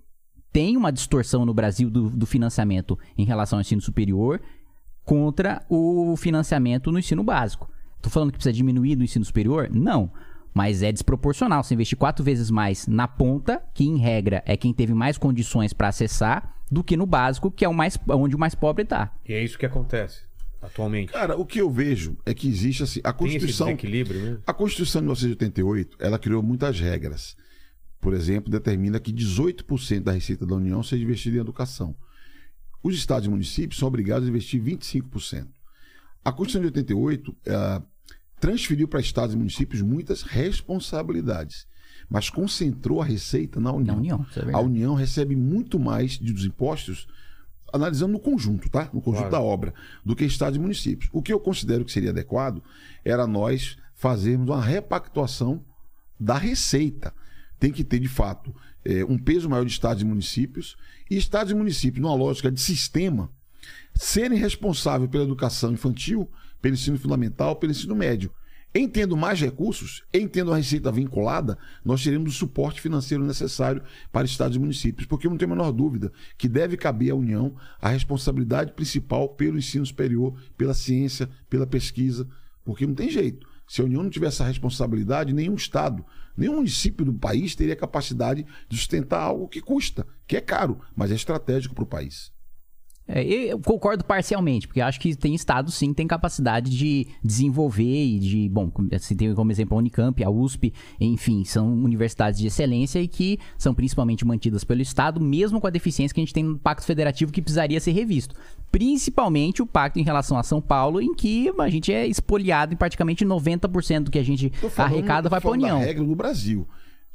tem 0.52 0.76
uma 0.76 0.92
distorção 0.92 1.46
no 1.46 1.54
Brasil 1.54 1.88
do, 1.88 2.10
do 2.10 2.26
financiamento 2.26 2.98
em 3.16 3.24
relação 3.24 3.58
ao 3.58 3.62
ensino 3.62 3.80
superior 3.80 4.42
contra 5.04 5.64
o 5.70 6.16
financiamento 6.18 6.92
no 6.92 6.98
ensino 6.98 7.24
básico. 7.24 7.70
Tô 8.02 8.10
falando 8.10 8.32
que 8.32 8.38
precisa 8.38 8.54
diminuir 8.54 8.96
do 8.96 9.04
ensino 9.04 9.24
superior? 9.24 9.70
Não. 9.72 10.12
Mas 10.54 10.82
é 10.82 10.92
desproporcional. 10.92 11.64
Você 11.64 11.76
investir 11.76 11.98
quatro 11.98 12.26
vezes 12.26 12.50
mais 12.50 12.88
na 12.88 13.08
ponta, 13.08 13.64
que 13.74 13.86
em 13.86 13.98
regra 13.98 14.42
é 14.46 14.58
quem 14.58 14.74
teve 14.74 14.96
mais 14.96 15.18
condições 15.18 15.74
para 15.74 15.90
acessar, 15.90 16.56
do 16.72 16.84
que 16.84 16.98
no 16.98 17.06
básico, 17.06 17.52
que 17.52 17.64
é 17.64 17.70
o 17.70 17.74
mais, 17.74 17.98
onde 18.10 18.36
o 18.36 18.40
mais 18.40 18.56
pobre 18.56 18.84
tá. 18.84 19.14
E 19.28 19.34
é 19.34 19.44
isso 19.44 19.58
que 19.58 19.66
acontece 19.66 20.27
atualmente. 20.68 21.12
Cara, 21.12 21.36
o 21.38 21.46
que 21.46 21.60
eu 21.60 21.70
vejo 21.70 22.18
é 22.26 22.34
que 22.34 22.48
existe 22.48 22.84
assim, 22.84 23.00
a 23.04 23.12
Tem 23.12 23.28
esse 23.28 23.40
Constituição. 23.48 23.68
mesmo. 23.68 24.42
A 24.46 24.54
Constituição 24.54 25.02
de 25.02 25.06
1988, 25.08 25.98
ela 26.00 26.18
criou 26.20 26.42
muitas 26.44 26.80
regras. 26.80 27.36
Por 28.00 28.14
exemplo, 28.14 28.52
determina 28.52 29.00
que 29.00 29.12
18% 29.12 30.02
da 30.02 30.12
receita 30.12 30.46
da 30.46 30.56
União 30.56 30.84
seja 30.84 31.04
investida 31.04 31.38
em 31.38 31.42
educação. 31.42 31.96
Os 32.84 32.96
estados 32.96 33.26
e 33.26 33.30
municípios 33.30 33.80
são 33.80 33.88
obrigados 33.88 34.28
a 34.28 34.30
investir 34.30 34.62
25%. 34.62 35.48
A 36.24 36.32
Constituição 36.32 36.62
de 36.62 36.68
88 36.68 37.36
eh, 37.46 37.82
transferiu 38.40 38.88
para 38.88 39.00
estados 39.00 39.34
e 39.34 39.38
municípios 39.38 39.82
muitas 39.82 40.22
responsabilidades, 40.22 41.66
mas 42.10 42.30
concentrou 42.30 43.02
a 43.02 43.06
receita 43.06 43.60
na 43.60 43.72
União. 43.72 43.96
Na 43.96 44.00
União, 44.00 44.26
é 44.48 44.54
a. 44.54 44.60
União 44.60 44.94
recebe 44.94 45.36
muito 45.36 45.80
mais 45.80 46.12
de- 46.20 46.32
dos 46.34 46.46
impostos, 46.46 47.08
analisando 47.74 48.14
no 48.14 48.20
conjunto, 48.20 48.70
tá? 48.70 48.90
No 48.94 49.02
conjunto 49.02 49.30
Claro. 49.30 49.32
da 49.32 49.42
obra, 49.42 49.74
do 50.06 50.16
que 50.16 50.24
estados 50.26 50.58
e 50.58 50.60
municípios. 50.60 51.10
O 51.14 51.22
que 51.22 51.32
eu 51.34 51.40
considero 51.40 51.84
que 51.86 51.92
seria 51.92 52.10
adequado 52.12 52.64
era 53.04 53.26
nós 53.28 53.78
fazermos 53.96 54.50
uma 54.50 54.62
repactuação 54.62 55.64
da 56.20 56.38
receita. 56.38 57.14
Tem 57.60 57.72
que 57.72 57.84
ter, 57.84 58.00
de 58.00 58.08
fato, 58.08 58.54
eh, 58.86 59.04
um 59.06 59.18
peso 59.18 59.50
maior 59.50 59.66
de 59.66 59.72
estados 59.72 60.02
e 60.02 60.06
municípios, 60.06 60.76
e 61.10 61.18
estados 61.18 61.52
e 61.52 61.56
municípios, 61.56 62.02
numa 62.02 62.16
lógica 62.16 62.52
de 62.52 62.60
sistema, 62.62 63.30
serem 63.94 64.38
responsáveis 64.38 65.10
pela 65.10 65.24
educação 65.24 65.72
infantil, 65.72 66.30
pelo 66.62 66.76
ensino 66.76 66.98
fundamental, 66.98 67.56
pelo 67.56 67.72
ensino 67.72 67.96
médio. 67.96 68.32
Em 68.78 68.88
tendo 68.88 69.18
mais 69.18 69.42
recursos, 69.42 70.04
em 70.14 70.28
tendo 70.28 70.54
a 70.54 70.56
receita 70.56 70.92
vinculada, 70.92 71.58
nós 71.84 72.04
teremos 72.04 72.36
o 72.36 72.38
suporte 72.38 72.80
financeiro 72.80 73.26
necessário 73.26 73.82
para 74.12 74.28
estados 74.28 74.56
e 74.56 74.60
municípios, 74.60 75.08
porque 75.08 75.26
eu 75.26 75.32
não 75.32 75.38
tenho 75.40 75.52
a 75.52 75.56
menor 75.56 75.72
dúvida 75.72 76.12
que 76.38 76.48
deve 76.48 76.78
caber 76.78 77.10
à 77.10 77.16
União 77.16 77.56
a 77.82 77.90
responsabilidade 77.90 78.74
principal 78.74 79.30
pelo 79.30 79.58
ensino 79.58 79.84
superior, 79.84 80.40
pela 80.56 80.76
ciência, 80.76 81.28
pela 81.50 81.66
pesquisa, 81.66 82.30
porque 82.64 82.86
não 82.86 82.94
tem 82.94 83.10
jeito. 83.10 83.48
Se 83.68 83.82
a 83.82 83.84
União 83.84 84.04
não 84.04 84.12
tiver 84.12 84.28
essa 84.28 84.46
responsabilidade, 84.46 85.34
nenhum 85.34 85.56
Estado, 85.56 86.06
nenhum 86.38 86.58
município 86.58 87.04
do 87.04 87.16
país 87.16 87.56
teria 87.56 87.76
capacidade 87.76 88.46
de 88.70 88.78
sustentar 88.78 89.22
algo 89.22 89.48
que 89.48 89.60
custa, 89.60 90.06
que 90.28 90.38
é 90.38 90.42
caro, 90.42 90.80
mas 90.96 91.10
é 91.10 91.16
estratégico 91.16 91.74
para 91.74 91.84
o 91.84 91.88
país. 91.88 92.32
É, 93.08 93.24
eu 93.24 93.60
concordo 93.60 94.04
parcialmente, 94.04 94.68
porque 94.68 94.82
acho 94.82 95.00
que 95.00 95.16
tem 95.16 95.34
estados 95.34 95.76
sim 95.76 95.90
que 95.90 95.96
tem 95.96 96.08
capacidade 96.08 96.70
de 96.70 97.08
desenvolver 97.24 98.06
e 98.06 98.20
de, 98.20 98.50
bom, 98.50 98.70
se 99.00 99.16
tem 99.16 99.34
como 99.34 99.52
exemplo 99.52 99.78
a 99.78 99.80
Unicamp, 99.80 100.22
a 100.24 100.30
USP, 100.30 100.74
enfim, 101.00 101.46
são 101.46 101.74
universidades 101.74 102.40
de 102.40 102.48
excelência 102.48 103.00
e 103.00 103.08
que 103.08 103.40
são 103.58 103.74
principalmente 103.74 104.26
mantidas 104.26 104.64
pelo 104.64 104.82
estado, 104.82 105.22
mesmo 105.22 105.62
com 105.62 105.68
a 105.68 105.70
deficiência 105.70 106.14
que 106.14 106.20
a 106.20 106.24
gente 106.24 106.34
tem 106.34 106.44
no 106.44 106.60
Pacto 106.60 106.86
Federativo 106.86 107.32
que 107.32 107.42
precisaria 107.42 107.80
ser 107.80 107.92
revisto. 107.92 108.36
Principalmente 108.70 109.62
o 109.62 109.66
pacto 109.66 110.00
em 110.00 110.04
relação 110.04 110.38
a 110.38 110.44
São 110.44 110.60
Paulo, 110.60 111.02
em 111.02 111.14
que 111.14 111.50
a 111.58 111.70
gente 111.70 111.94
é 111.94 112.06
espoliado 112.06 112.74
em 112.74 112.78
praticamente 112.78 113.26
90% 113.26 114.04
do 114.04 114.12
que 114.12 114.20
a 114.20 114.24
gente 114.24 114.52
arrecada 114.76 115.30
vai 115.30 115.40
para 115.40 115.50
a 115.50 115.54
União. 115.54 115.80
regra 115.80 116.04
do 116.04 116.16
Brasil. 116.16 116.68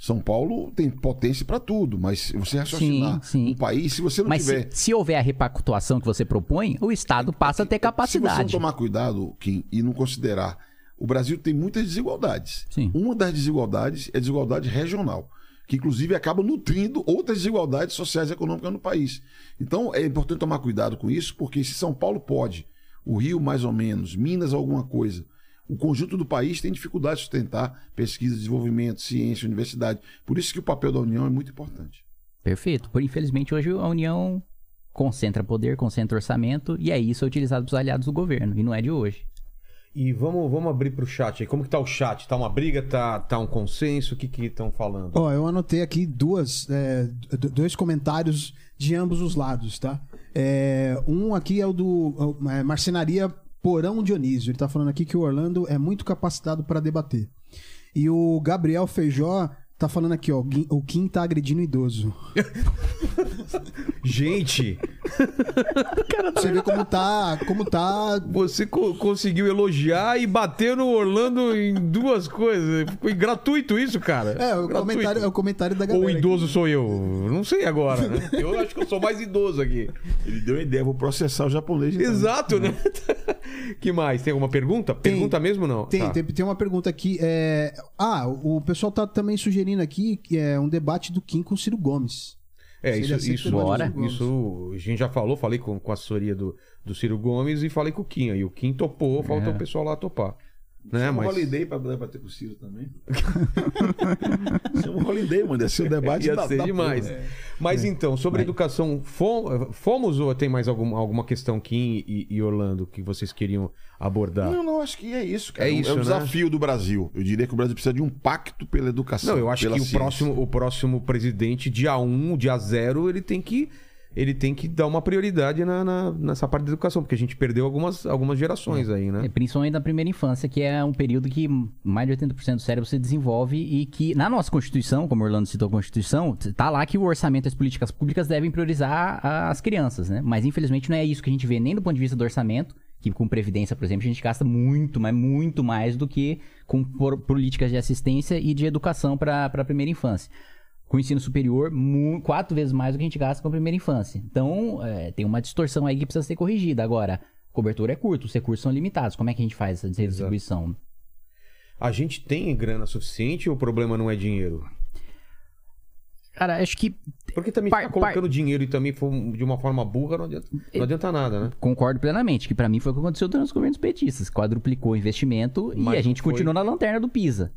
São 0.03 0.18
Paulo 0.18 0.72
tem 0.74 0.90
potência 0.90 1.44
para 1.44 1.61
tudo, 1.61 1.96
mas 1.96 2.18
se 2.18 2.36
você 2.36 2.59
raciocinar 2.59 3.22
Sim, 3.22 3.46
sim. 3.46 3.50
um 3.53 3.55
país, 3.55 3.92
se 3.92 4.03
você 4.03 4.20
não 4.20 4.28
Mas 4.30 4.42
se, 4.42 4.48
tiver. 4.53 4.68
se 4.72 4.92
houver 4.92 5.14
a 5.14 5.20
repactuação 5.20 6.00
que 6.00 6.07
você 6.07 6.24
propõe, 6.24 6.76
o 6.80 6.90
Estado 6.90 7.32
passa 7.32 7.62
a 7.62 7.66
ter 7.66 7.76
Se 7.76 7.78
você 7.78 7.86
não 7.86 7.92
capacidade. 7.92 8.50
tomar 8.50 8.72
cuidado, 8.72 9.32
Kim, 9.38 9.62
e 9.70 9.80
não 9.80 9.92
considerar, 9.92 10.59
o 10.98 11.07
Brasil 11.07 11.38
tem 11.38 11.55
muitas 11.55 11.84
desigualdades. 11.84 12.66
Sim. 12.68 12.90
Uma 12.92 13.14
das 13.14 13.32
desigualdades 13.32 14.11
é 14.12 14.16
a 14.16 14.20
desigualdade 14.20 14.68
regional, 14.68 15.30
que 15.68 15.76
inclusive 15.76 16.16
acaba 16.16 16.42
nutrindo 16.42 17.05
outras 17.07 17.38
desigualdades 17.38 17.94
sociais 17.94 18.28
e 18.28 18.32
econômicas 18.32 18.72
no 18.72 18.80
país. 18.80 19.22
Então 19.61 19.94
é 19.94 20.05
importante 20.05 20.40
tomar 20.40 20.59
cuidado 20.59 20.96
com 20.96 21.09
isso, 21.09 21.36
porque 21.36 21.62
se 21.62 21.74
São 21.74 21.94
Paulo 21.94 22.18
pode, 22.18 22.66
o 23.07 23.18
Rio 23.18 23.38
mais 23.38 23.62
ou 23.62 23.72
menos, 23.72 24.16
Minas 24.16 24.53
alguma 24.53 24.82
coisa, 24.82 25.24
o 25.73 25.77
conjunto 25.77 26.18
do 26.18 26.27
país 26.27 26.61
tem 26.61 26.70
dificuldade 26.70 27.16
de 27.16 27.20
sustentar 27.23 27.83
pesquisa, 27.97 28.37
desenvolvimento, 28.37 29.01
ciência, 29.01 29.47
universidade. 29.47 30.01
Por 30.27 30.37
isso 30.37 30.53
que 30.53 30.59
o 30.59 30.62
papel 30.62 30.93
da 30.93 31.01
União 31.01 31.25
é 31.25 31.31
muito 31.31 31.51
importante. 31.51 32.05
Perfeito. 32.45 32.91
Por 32.91 33.03
infelizmente, 33.03 33.55
hoje 33.55 33.70
a 33.70 33.89
União 33.89 34.43
concentra 34.93 35.43
poder, 35.43 35.75
concentra 35.79 36.16
orçamento, 36.16 36.77
e 36.79 36.93
aí 36.93 37.09
isso 37.09 37.25
é 37.25 37.29
utilizado 37.29 37.64
pelos 37.64 37.79
aliados 37.79 38.05
do 38.05 38.12
governo, 38.12 38.59
e 38.59 38.62
não 38.62 38.75
é 38.75 38.83
de 38.83 38.91
hoje. 38.91 39.27
E 39.95 40.12
vamos, 40.12 40.51
vamos 40.51 40.68
abrir 40.68 40.91
pro 40.91 41.07
chat 41.07 41.43
aí. 41.43 41.47
Como 41.47 41.62
que 41.62 41.70
tá 41.70 41.79
o 41.79 41.87
chat? 41.87 42.29
Tá 42.29 42.37
uma 42.37 42.51
briga? 42.51 42.83
Tá, 42.83 43.18
tá 43.20 43.39
um 43.39 43.47
consenso? 43.47 44.14
O 44.14 44.16
que 44.16 44.29
que 44.29 44.45
estão 44.45 44.70
falando? 44.70 45.12
Ó, 45.14 45.33
eu 45.33 45.47
anotei 45.47 45.81
aqui 45.81 46.05
duas, 46.05 46.68
é, 46.68 47.09
dois 47.51 47.75
comentários 47.75 48.55
de 48.77 48.95
ambos 48.95 49.23
os 49.23 49.35
lados, 49.35 49.79
tá? 49.79 50.01
É, 50.35 51.03
um 51.07 51.35
aqui 51.35 51.61
é 51.61 51.66
o 51.66 51.73
do 51.73 52.37
é, 52.51 52.62
Marcenaria 52.62 53.33
Porão 53.62 54.02
Dionísio. 54.02 54.50
Ele 54.50 54.58
tá 54.58 54.68
falando 54.68 54.88
aqui 54.88 55.04
que 55.04 55.16
o 55.16 55.20
Orlando 55.20 55.66
é 55.68 55.78
muito 55.78 56.04
capacitado 56.04 56.64
para 56.64 56.80
debater. 56.80 57.30
E 57.94 58.10
o 58.10 58.40
Gabriel 58.40 58.86
Feijó 58.86 59.50
tá 59.83 59.89
falando 59.89 60.12
aqui, 60.12 60.30
ó, 60.33 60.43
o 60.70 60.83
Kim 60.83 61.09
tá 61.09 61.22
agredindo 61.22 61.61
o 61.61 61.64
idoso. 61.64 62.14
Gente, 64.05 64.78
Você 66.35 66.51
vê 66.53 66.62
como 66.62 66.85
tá, 66.85 67.39
como 67.47 67.64
tá 67.64 68.18
você 68.30 68.66
co- 68.66 68.95
conseguiu 68.95 69.47
elogiar 69.47 70.18
e 70.20 70.26
bater 70.26 70.76
no 70.76 70.89
Orlando 70.89 71.57
em 71.57 71.74
duas 71.74 72.26
coisas. 72.28 72.87
Foi 73.01 73.14
gratuito 73.14 73.78
isso, 73.78 74.01
cara. 74.01 74.30
É, 74.33 74.55
o 74.57 74.66
Gratuito. 74.66 74.74
comentário, 74.93 75.22
é 75.22 75.26
o 75.26 75.33
comentário 75.33 75.76
da 75.76 75.87
galera. 75.87 76.05
Ou 76.05 76.09
aqui. 76.11 76.18
idoso 76.18 76.49
sou 76.49 76.66
eu? 76.68 76.85
Não 77.30 77.45
sei 77.45 77.64
agora, 77.64 78.09
né? 78.09 78.28
Eu 78.33 78.59
acho 78.61 78.74
que 78.74 78.83
eu 78.83 78.87
sou 78.87 79.01
mais 79.01 79.20
idoso 79.20 79.62
aqui. 79.62 79.89
Ele 80.26 80.41
deu 80.41 80.57
uma 80.57 80.62
ideia, 80.62 80.83
vou 80.85 80.95
processar 80.95 81.47
o 81.47 81.51
japonês. 81.51 81.95
então. 81.95 82.11
Exato, 82.11 82.59
né? 82.61 82.74
que 83.80 83.93
mais? 83.93 84.20
Tem 84.22 84.33
alguma 84.33 84.49
pergunta? 84.49 84.95
Tem. 84.95 85.12
Pergunta 85.12 85.39
mesmo 85.39 85.62
ou 85.62 85.68
não? 85.68 85.85
Tem, 85.87 86.01
Tá. 86.01 86.11
tem, 86.11 86.24
tem 86.24 86.45
uma 86.45 86.57
pergunta 86.57 86.91
aqui. 86.91 87.18
é, 87.20 87.72
Ah, 87.97 88.26
o 88.26 88.61
pessoal 88.61 88.91
tá 88.91 89.07
também 89.07 89.37
sugerindo 89.37 89.72
aqui 89.81 90.16
que 90.16 90.37
é 90.39 90.59
um 90.59 90.68
debate 90.68 91.12
do 91.12 91.20
Kim 91.23 91.43
com 91.43 91.55
o 91.55 91.59
Ciro 91.59 91.77
Gomes. 91.77 92.37
É, 92.83 92.99
isso, 92.99 93.14
isso, 93.14 93.57
usar. 93.57 93.93
isso 94.05 94.70
a 94.75 94.79
gente 94.79 94.99
já 94.99 95.09
falou, 95.09 95.37
falei 95.37 95.59
com, 95.59 95.79
com 95.79 95.91
a 95.93 95.95
assessoria 95.95 96.35
do, 96.35 96.57
do 96.85 96.95
Ciro 96.95 97.16
Gomes 97.16 97.62
e 97.62 97.68
falei 97.68 97.93
com 97.93 98.03
o 98.03 98.05
Kim. 98.05 98.31
Aí 98.31 98.43
o 98.45 98.51
Kim 98.51 98.73
topou, 98.73 99.23
faltou 99.23 99.53
É. 99.53 99.55
o 99.55 99.59
pessoal 99.59 99.85
lá 99.85 99.95
topar. 99.95 100.37
Né? 100.91 101.07
Chama 101.07 101.22
Mas... 101.22 101.35
Holiday 101.37 101.64
pra 101.66 101.78
debater 101.78 102.20
com 102.20 102.26
o 102.26 102.30
Ciro 102.30 102.55
também. 102.57 102.89
Chama 104.83 104.97
o 105.03 105.09
Holiday, 105.09 105.43
mano. 105.45 105.64
Esse 105.64 105.83
é 105.83 105.87
o 105.87 105.89
debate 105.89 106.26
Ia 106.26 106.37
da- 106.37 106.49
ser 106.49 106.59
da 106.59 106.64
demais. 106.64 107.09
porra. 107.09 107.20
Mas 107.61 107.85
então, 107.85 108.16
sobre 108.16 108.39
Mas- 108.41 108.45
educação, 108.45 109.01
fom- 109.05 109.70
fomos 109.72 110.18
ou 110.20 110.35
tem 110.35 110.49
mais 110.49 110.68
alguma, 110.68 110.99
alguma 110.99 111.24
questão, 111.24 111.61
Kim 111.61 112.05
e, 112.07 112.26
e 112.28 112.43
Orlando, 112.43 112.87
que 112.87 113.03
vocês 113.03 113.33
queriam 113.33 113.70
abordar? 113.99 114.51
Não, 114.51 114.62
não, 114.64 114.80
acho 114.83 114.99
que 114.99 115.12
é 115.14 115.24
isso, 115.24 115.53
cara. 115.53 115.68
É 115.68 115.72
isso, 115.72 115.91
é 115.91 115.93
o 115.93 115.97
né? 115.97 116.03
desafio 116.03 116.51
do 116.51 116.59
Brasil. 116.59 117.11
Eu 117.14 117.22
diria 117.22 117.47
que 117.47 117.55
o 117.55 117.57
Brasil 117.57 117.74
precisa 117.74 117.93
de 117.95 118.03
um 118.03 118.09
pacto 118.11 118.66
pela 118.66 118.89
educação. 118.89 119.35
Não, 119.35 119.41
eu 119.41 119.49
acho 119.51 119.68
que 119.68 119.80
o 119.80 119.91
próximo, 119.91 120.43
o 120.43 120.47
próximo 120.47 121.01
presidente, 121.01 121.70
dia 121.70 121.97
1, 121.97 122.37
dia 122.37 122.59
0, 122.59 123.09
ele 123.09 123.20
tem 123.22 123.41
que. 123.41 123.68
Ele 124.14 124.34
tem 124.34 124.54
que 124.54 124.68
dar 124.68 124.86
uma 124.86 125.00
prioridade 125.00 125.64
na, 125.64 125.82
na- 125.82 126.12
nessa 126.12 126.46
parte 126.46 126.64
da 126.64 126.70
educação, 126.72 127.02
porque 127.02 127.14
a 127.14 127.18
gente 127.18 127.34
perdeu 127.36 127.64
algumas, 127.64 128.04
algumas 128.04 128.38
gerações 128.38 128.88
aí, 128.90 129.08
É, 129.08 129.12
né? 129.12 129.28
principalmente 129.28 129.72
na 129.72 129.80
primeira 129.80 130.10
infância, 130.10 130.48
que 130.48 130.60
é 130.60 130.84
um 130.84 130.92
período 130.92 131.28
que 131.28 131.48
mais 131.82 132.06
de 132.06 132.12
80% 132.16 132.54
do 132.56 132.60
cérebro 132.60 132.86
se 132.88 132.98
desenvolve 132.98 133.56
e 133.56 133.86
que, 133.86 134.14
na 134.14 134.28
nossa 134.28 134.50
Constituição, 134.50 135.08
como 135.08 135.22
o 135.22 135.26
Orlando 135.26 135.46
citou 135.48 135.68
a 135.68 135.70
Constituição, 135.70 136.36
tá 136.56 136.68
lá 136.68 136.84
que 136.84 136.98
o 136.98 137.02
orçamento 137.02 137.46
e 137.46 137.48
as 137.48 137.54
políticas 137.54 137.90
públicas 137.90 138.28
devem 138.28 138.50
priorizar 138.50 139.20
as 139.24 139.60
crianças, 139.60 140.08
né? 140.10 140.20
Mas, 140.22 140.44
infelizmente, 140.44 140.90
não 140.90 140.96
é 140.96 141.04
isso 141.04 141.22
que 141.22 141.30
a 141.30 141.32
gente 141.32 141.46
vê 141.46 141.58
nem 141.58 141.74
do 141.74 141.80
ponto 141.80 141.94
de 141.94 142.00
vista 142.00 142.16
do 142.16 142.22
orçamento, 142.24 142.74
que 143.00 143.10
com 143.10 143.26
Previdência, 143.26 143.74
por 143.74 143.84
exemplo, 143.84 144.04
a 144.04 144.06
gente 144.08 144.22
gasta 144.22 144.44
muito, 144.44 145.00
mas 145.00 145.12
muito 145.14 145.64
mais 145.64 145.96
do 145.96 146.06
que 146.06 146.38
com 146.66 146.84
políticas 146.84 147.70
de 147.70 147.76
assistência 147.76 148.38
e 148.38 148.54
de 148.54 148.64
educação 148.66 149.16
para 149.16 149.46
a 149.46 149.64
primeira 149.64 149.90
infância. 149.90 150.30
Com 150.93 150.99
o 150.99 151.01
ensino 151.01 151.18
superior, 151.18 151.72
quatro 152.22 152.55
vezes 152.55 152.70
mais 152.70 152.95
do 152.95 152.99
que 152.99 153.03
a 153.05 153.07
gente 153.07 153.18
gasta 153.18 153.40
com 153.40 153.49
a 153.49 153.51
primeira 153.51 153.74
infância. 153.74 154.18
Então, 154.18 154.84
é, 154.84 155.11
tem 155.11 155.24
uma 155.24 155.40
distorção 155.40 155.86
aí 155.86 155.97
que 155.97 156.05
precisa 156.05 156.22
ser 156.22 156.36
corrigida. 156.36 156.84
Agora, 156.84 157.18
cobertura 157.51 157.95
é 157.95 157.97
curta, 157.97 158.26
os 158.26 158.32
recursos 158.34 158.62
são 158.62 158.70
limitados. 158.70 159.16
Como 159.16 159.30
é 159.30 159.32
que 159.32 159.40
a 159.40 159.45
gente 159.45 159.55
faz 159.55 159.82
essa 159.82 159.99
redistribuição? 160.03 160.76
A 161.80 161.90
gente 161.90 162.22
tem 162.22 162.55
grana 162.55 162.84
suficiente 162.84 163.49
ou 163.49 163.57
o 163.57 163.59
problema 163.59 163.97
não 163.97 164.11
é 164.11 164.14
dinheiro? 164.14 164.66
Cara, 166.34 166.59
acho 166.62 166.76
que 166.76 166.95
Porque 167.34 167.51
também 167.51 167.70
Par- 167.70 167.90
colocando 167.90 168.28
dinheiro 168.28 168.62
e 168.62 168.66
também 168.66 168.93
de 169.34 169.43
uma 169.43 169.59
forma 169.59 169.82
burra 169.86 170.18
não 170.18 170.24
adianta, 170.26 170.47
não 170.74 170.82
adianta 170.82 171.11
nada, 171.11 171.40
né? 171.45 171.51
concordo 171.59 172.01
plenamente, 172.01 172.47
que 172.47 172.55
pra 172.55 172.68
mim 172.68 172.80
foi 172.80 172.93
o 172.93 172.95
que 172.95 173.01
aconteceu 173.01 173.28
durante 173.28 173.47
os 173.47 173.53
governos 173.53 173.78
petistas. 173.78 174.28
Quadruplicou 174.28 174.93
o 174.93 174.97
investimento 174.97 175.72
Mas 175.74 175.95
e 175.95 175.97
a 175.97 176.03
gente 176.03 176.20
foi- 176.20 176.32
continuou 176.32 176.53
na 176.53 176.61
lanterna 176.61 177.01
do 177.01 177.09
PISA. 177.09 177.51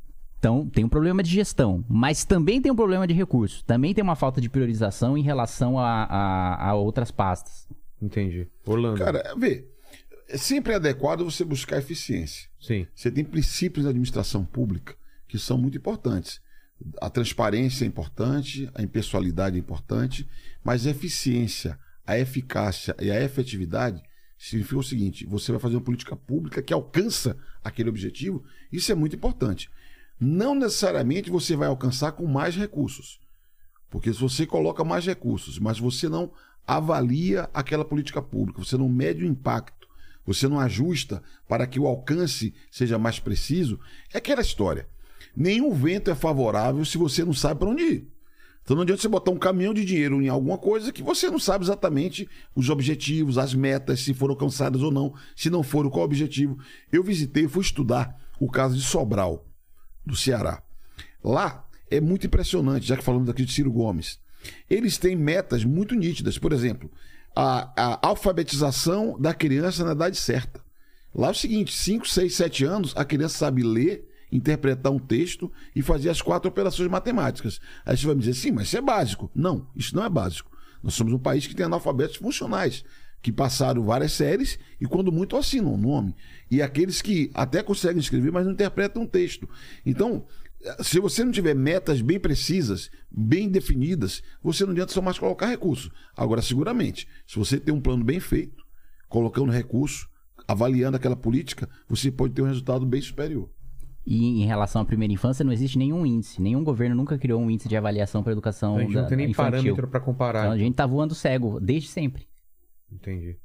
Então, 0.46 0.70
tem 0.70 0.86
um 0.86 0.90
problema 0.90 1.24
de 1.24 1.32
gestão, 1.32 1.84
mas 1.90 2.24
também 2.24 2.62
tem 2.62 2.72
um 2.72 2.76
problema 2.76 3.08
de 3.08 3.16
recursos. 3.16 3.64
Também 3.64 3.96
tem 3.96 4.04
uma 4.04 4.16
falta 4.16 4.40
de 4.40 4.48
priorização 4.48 5.18
em 5.18 5.24
relação 5.24 5.80
a, 5.80 6.04
a- 6.04 6.70
a 6.70 6.76
outras 6.76 7.10
pastas. 7.10 7.68
Entendi. 8.00 8.48
Orlando. 8.64 9.00
Cara, 9.00 9.34
vê, 9.36 9.68
é 10.30 10.38
sempre 10.38 10.76
adequado 10.76 11.24
você 11.26 11.44
buscar 11.44 11.80
eficiência. 11.80 12.48
Sim. 12.62 12.86
Você 12.94 13.10
tem 13.10 13.24
princípios 13.26 13.86
da 13.86 13.90
administração 13.90 14.46
pública 14.46 14.96
que 15.28 15.40
são 15.40 15.58
muito 15.58 15.80
importantes. 15.80 16.40
A 17.02 17.10
transparência 17.10 17.84
é 17.84 17.88
importante, 17.88 18.70
a 18.76 18.84
impessoalidade 18.84 19.56
é 19.56 19.60
importante, 19.60 20.30
mas 20.64 20.86
a 20.86 20.92
eficiência, 20.92 21.76
a 22.06 22.20
eficácia 22.20 22.96
e 23.00 23.10
a 23.10 23.20
efetividade 23.20 24.00
significa 24.38 24.78
o 24.78 24.84
seguinte: 24.84 25.26
você 25.26 25.52
vai 25.52 25.60
fazer 25.60 25.76
uma 25.76 25.82
política 25.82 26.16
pública 26.16 26.62
que 26.62 26.72
alcança 26.74 27.36
aquele 27.64 27.90
objetivo, 27.90 28.44
isso 28.72 28.92
é 28.92 28.96
muito 28.96 29.16
importante. 29.16 29.72
Não 30.20 30.56
necessariamente 30.56 31.30
você 31.30 31.56
vai 31.56 31.68
alcançar 31.68 32.14
com 32.14 32.26
mais 32.26 32.56
recursos. 32.56 33.20
Porque 33.90 34.14
se 34.14 34.20
você 34.20 34.46
coloca 34.46 34.84
mais 34.84 35.06
recursos, 35.06 35.60
mas 35.60 35.80
você 35.80 36.08
não 36.10 36.32
avalia 36.66 37.50
aquela 37.54 37.86
política 37.86 38.22
pública, 38.22 38.64
você 38.64 38.78
não 38.78 38.90
mede 38.90 39.24
o 39.24 39.28
impacto, 39.28 39.88
você 40.26 40.48
não 40.48 40.60
ajusta 40.60 41.22
para 41.48 41.68
que 41.68 41.80
o 41.80 41.86
alcance 41.86 42.54
seja 42.72 42.98
mais 42.98 43.20
preciso, 43.20 43.80
é 44.14 44.18
aquela 44.18 44.42
história. 44.42 44.88
Nenhum 45.36 45.74
vento 45.74 46.10
é 46.10 46.16
favorável 46.16 46.84
se 46.86 46.98
você 46.98 47.24
não 47.24 47.34
sabe 47.34 47.60
para 47.60 47.70
onde 47.70 47.84
ir. 47.84 48.16
Então 48.64 48.76
não 48.76 48.82
adianta 48.82 49.02
você 49.02 49.08
botar 49.08 49.30
um 49.30 49.38
caminhão 49.38 49.76
de 49.76 49.86
dinheiro 49.86 50.20
em 50.22 50.28
alguma 50.28 50.58
coisa 50.58 50.92
que 50.92 51.04
você 51.04 51.30
não 51.30 51.38
sabe 51.38 51.64
exatamente 51.64 52.28
os 52.56 52.70
objetivos, 52.70 53.38
as 53.38 53.54
metas, 53.54 54.00
se 54.00 54.12
foram 54.12 54.34
alcançadas 54.34 54.82
ou 54.82 54.92
não. 54.92 55.14
Se 55.36 55.52
não 55.52 55.62
foram, 55.62 55.92
qual 55.92 56.02
o 56.02 56.06
objetivo? 56.06 56.58
Eu 56.92 57.04
visitei, 57.04 57.48
fui 57.48 57.62
estudar 57.62 58.20
o 58.40 58.50
caso 58.50 58.76
de 58.76 58.82
Sobral, 58.82 59.46
do 60.06 60.16
Ceará. 60.16 60.62
Lá 61.24 61.66
é 61.90 62.00
muito 62.00 62.28
impressionante, 62.28 62.86
já 62.86 62.98
que 62.98 63.04
falamos 63.04 63.30
aqui 63.30 63.44
de 63.44 63.52
Ciro 63.52 63.72
Gomes. 63.72 64.20
Eles 64.70 64.98
têm 64.98 65.16
metas 65.16 65.64
muito 65.64 65.96
nítidas. 65.96 66.38
Por 66.38 66.54
exemplo, 66.54 66.92
a, 67.36 67.72
a 67.76 68.08
alfabetização 68.08 69.20
da 69.20 69.34
criança 69.34 69.84
na 69.84 69.94
idade 69.94 70.18
certa. 70.18 70.64
Lá 71.14 71.28
é 71.28 71.32
o 71.32 71.36
seguinte: 71.36 71.74
5, 71.74 72.08
6, 72.08 72.36
7 72.36 72.66
anos, 72.66 72.94
a 72.96 73.04
criança 73.04 73.38
sabe 73.38 73.64
ler, 73.64 74.08
interpretar 74.32 74.92
um 74.92 75.00
texto 75.00 75.52
e 75.76 75.82
fazer 75.82 76.10
as 76.10 76.22
quatro 76.22 76.50
operações 76.50 76.90
matemáticas. 76.90 77.60
Aí 77.86 77.98
você 77.98 78.06
vai 78.06 78.16
me 78.16 78.22
dizer, 78.22 78.34
sim, 78.34 78.52
mas 78.52 78.68
isso 78.68 78.78
é 78.78 78.82
básico. 78.82 79.32
Não, 79.34 79.68
isso 79.76 79.96
não 79.96 80.04
é 80.04 80.10
básico. 80.10 80.52
Nós 80.84 80.94
somos 80.94 81.14
um 81.14 81.20
país 81.20 81.48
que 81.48 81.56
tem 81.56 81.66
analfabetos 81.66 82.18
funcionais, 82.18 82.84
que 83.26 83.32
passaram 83.32 83.84
várias 83.84 84.12
séries 84.12 84.60
e, 84.80 84.86
quando 84.86 85.12
muito, 85.12 85.36
assinam 85.36 85.74
o 85.74 85.78
nome. 85.78 86.16
E 86.52 86.62
aqueles 86.62 87.02
que 87.02 87.32
até 87.34 87.64
conseguem 87.64 88.00
escrever, 88.00 88.32
mas 88.32 88.46
não 88.46 88.54
interpretam 88.54 89.02
um 89.02 89.08
texto. 89.08 89.50
Então, 89.84 90.28
se 90.84 91.00
você 91.00 91.26
não 91.26 91.32
tiver 91.32 91.56
metas 91.56 92.02
bem 92.02 92.20
precisas, 92.20 92.92
bem 93.10 93.50
definidas, 93.50 94.22
você 94.44 94.64
não 94.64 94.74
adianta 94.74 94.94
só 94.94 95.02
mais 95.02 95.18
colocar 95.18 95.48
recurso. 95.48 95.92
Agora, 96.16 96.40
seguramente, 96.40 97.08
se 97.26 97.40
você 97.40 97.60
tem 97.60 97.74
um 97.74 97.82
plano 97.82 98.04
bem 98.04 98.20
feito, 98.20 98.64
colocando 99.10 99.52
recurso, 99.52 100.08
avaliando 100.48 100.96
aquela 100.96 101.16
política, 101.16 101.68
você 101.90 102.12
pode 102.12 102.36
ter 102.36 102.44
um 102.44 102.48
resultado 102.48 102.86
bem 102.86 103.02
superior. 103.02 103.50
E 104.06 104.44
em 104.44 104.46
relação 104.46 104.84
à 104.84 104.86
primeira 104.86 105.12
infância, 105.12 105.44
não 105.44 105.52
existe 105.52 105.80
nenhum 105.80 106.06
índice. 106.06 106.40
Nenhum 106.40 106.64
governo 106.64 106.96
nunca 106.96 107.18
criou 107.18 107.42
um 107.42 107.50
índice 107.50 107.68
de 107.68 107.76
avaliação 107.76 108.22
para 108.22 108.34
educação 108.34 108.78
A 108.78 108.82
gente 108.82 108.94
da, 108.94 109.02
não 109.02 109.08
tem 109.10 109.18
nem 109.18 109.32
infantil. 109.32 109.52
parâmetro 109.62 109.88
pra 109.88 110.00
comparar. 110.00 110.42
Então 110.42 110.52
a 110.52 110.58
gente 110.60 110.76
tá 110.76 110.86
voando 110.86 111.16
cego, 111.16 111.60
desde 111.60 111.90
sempre. 111.90 112.28
Entendi. 112.92 113.38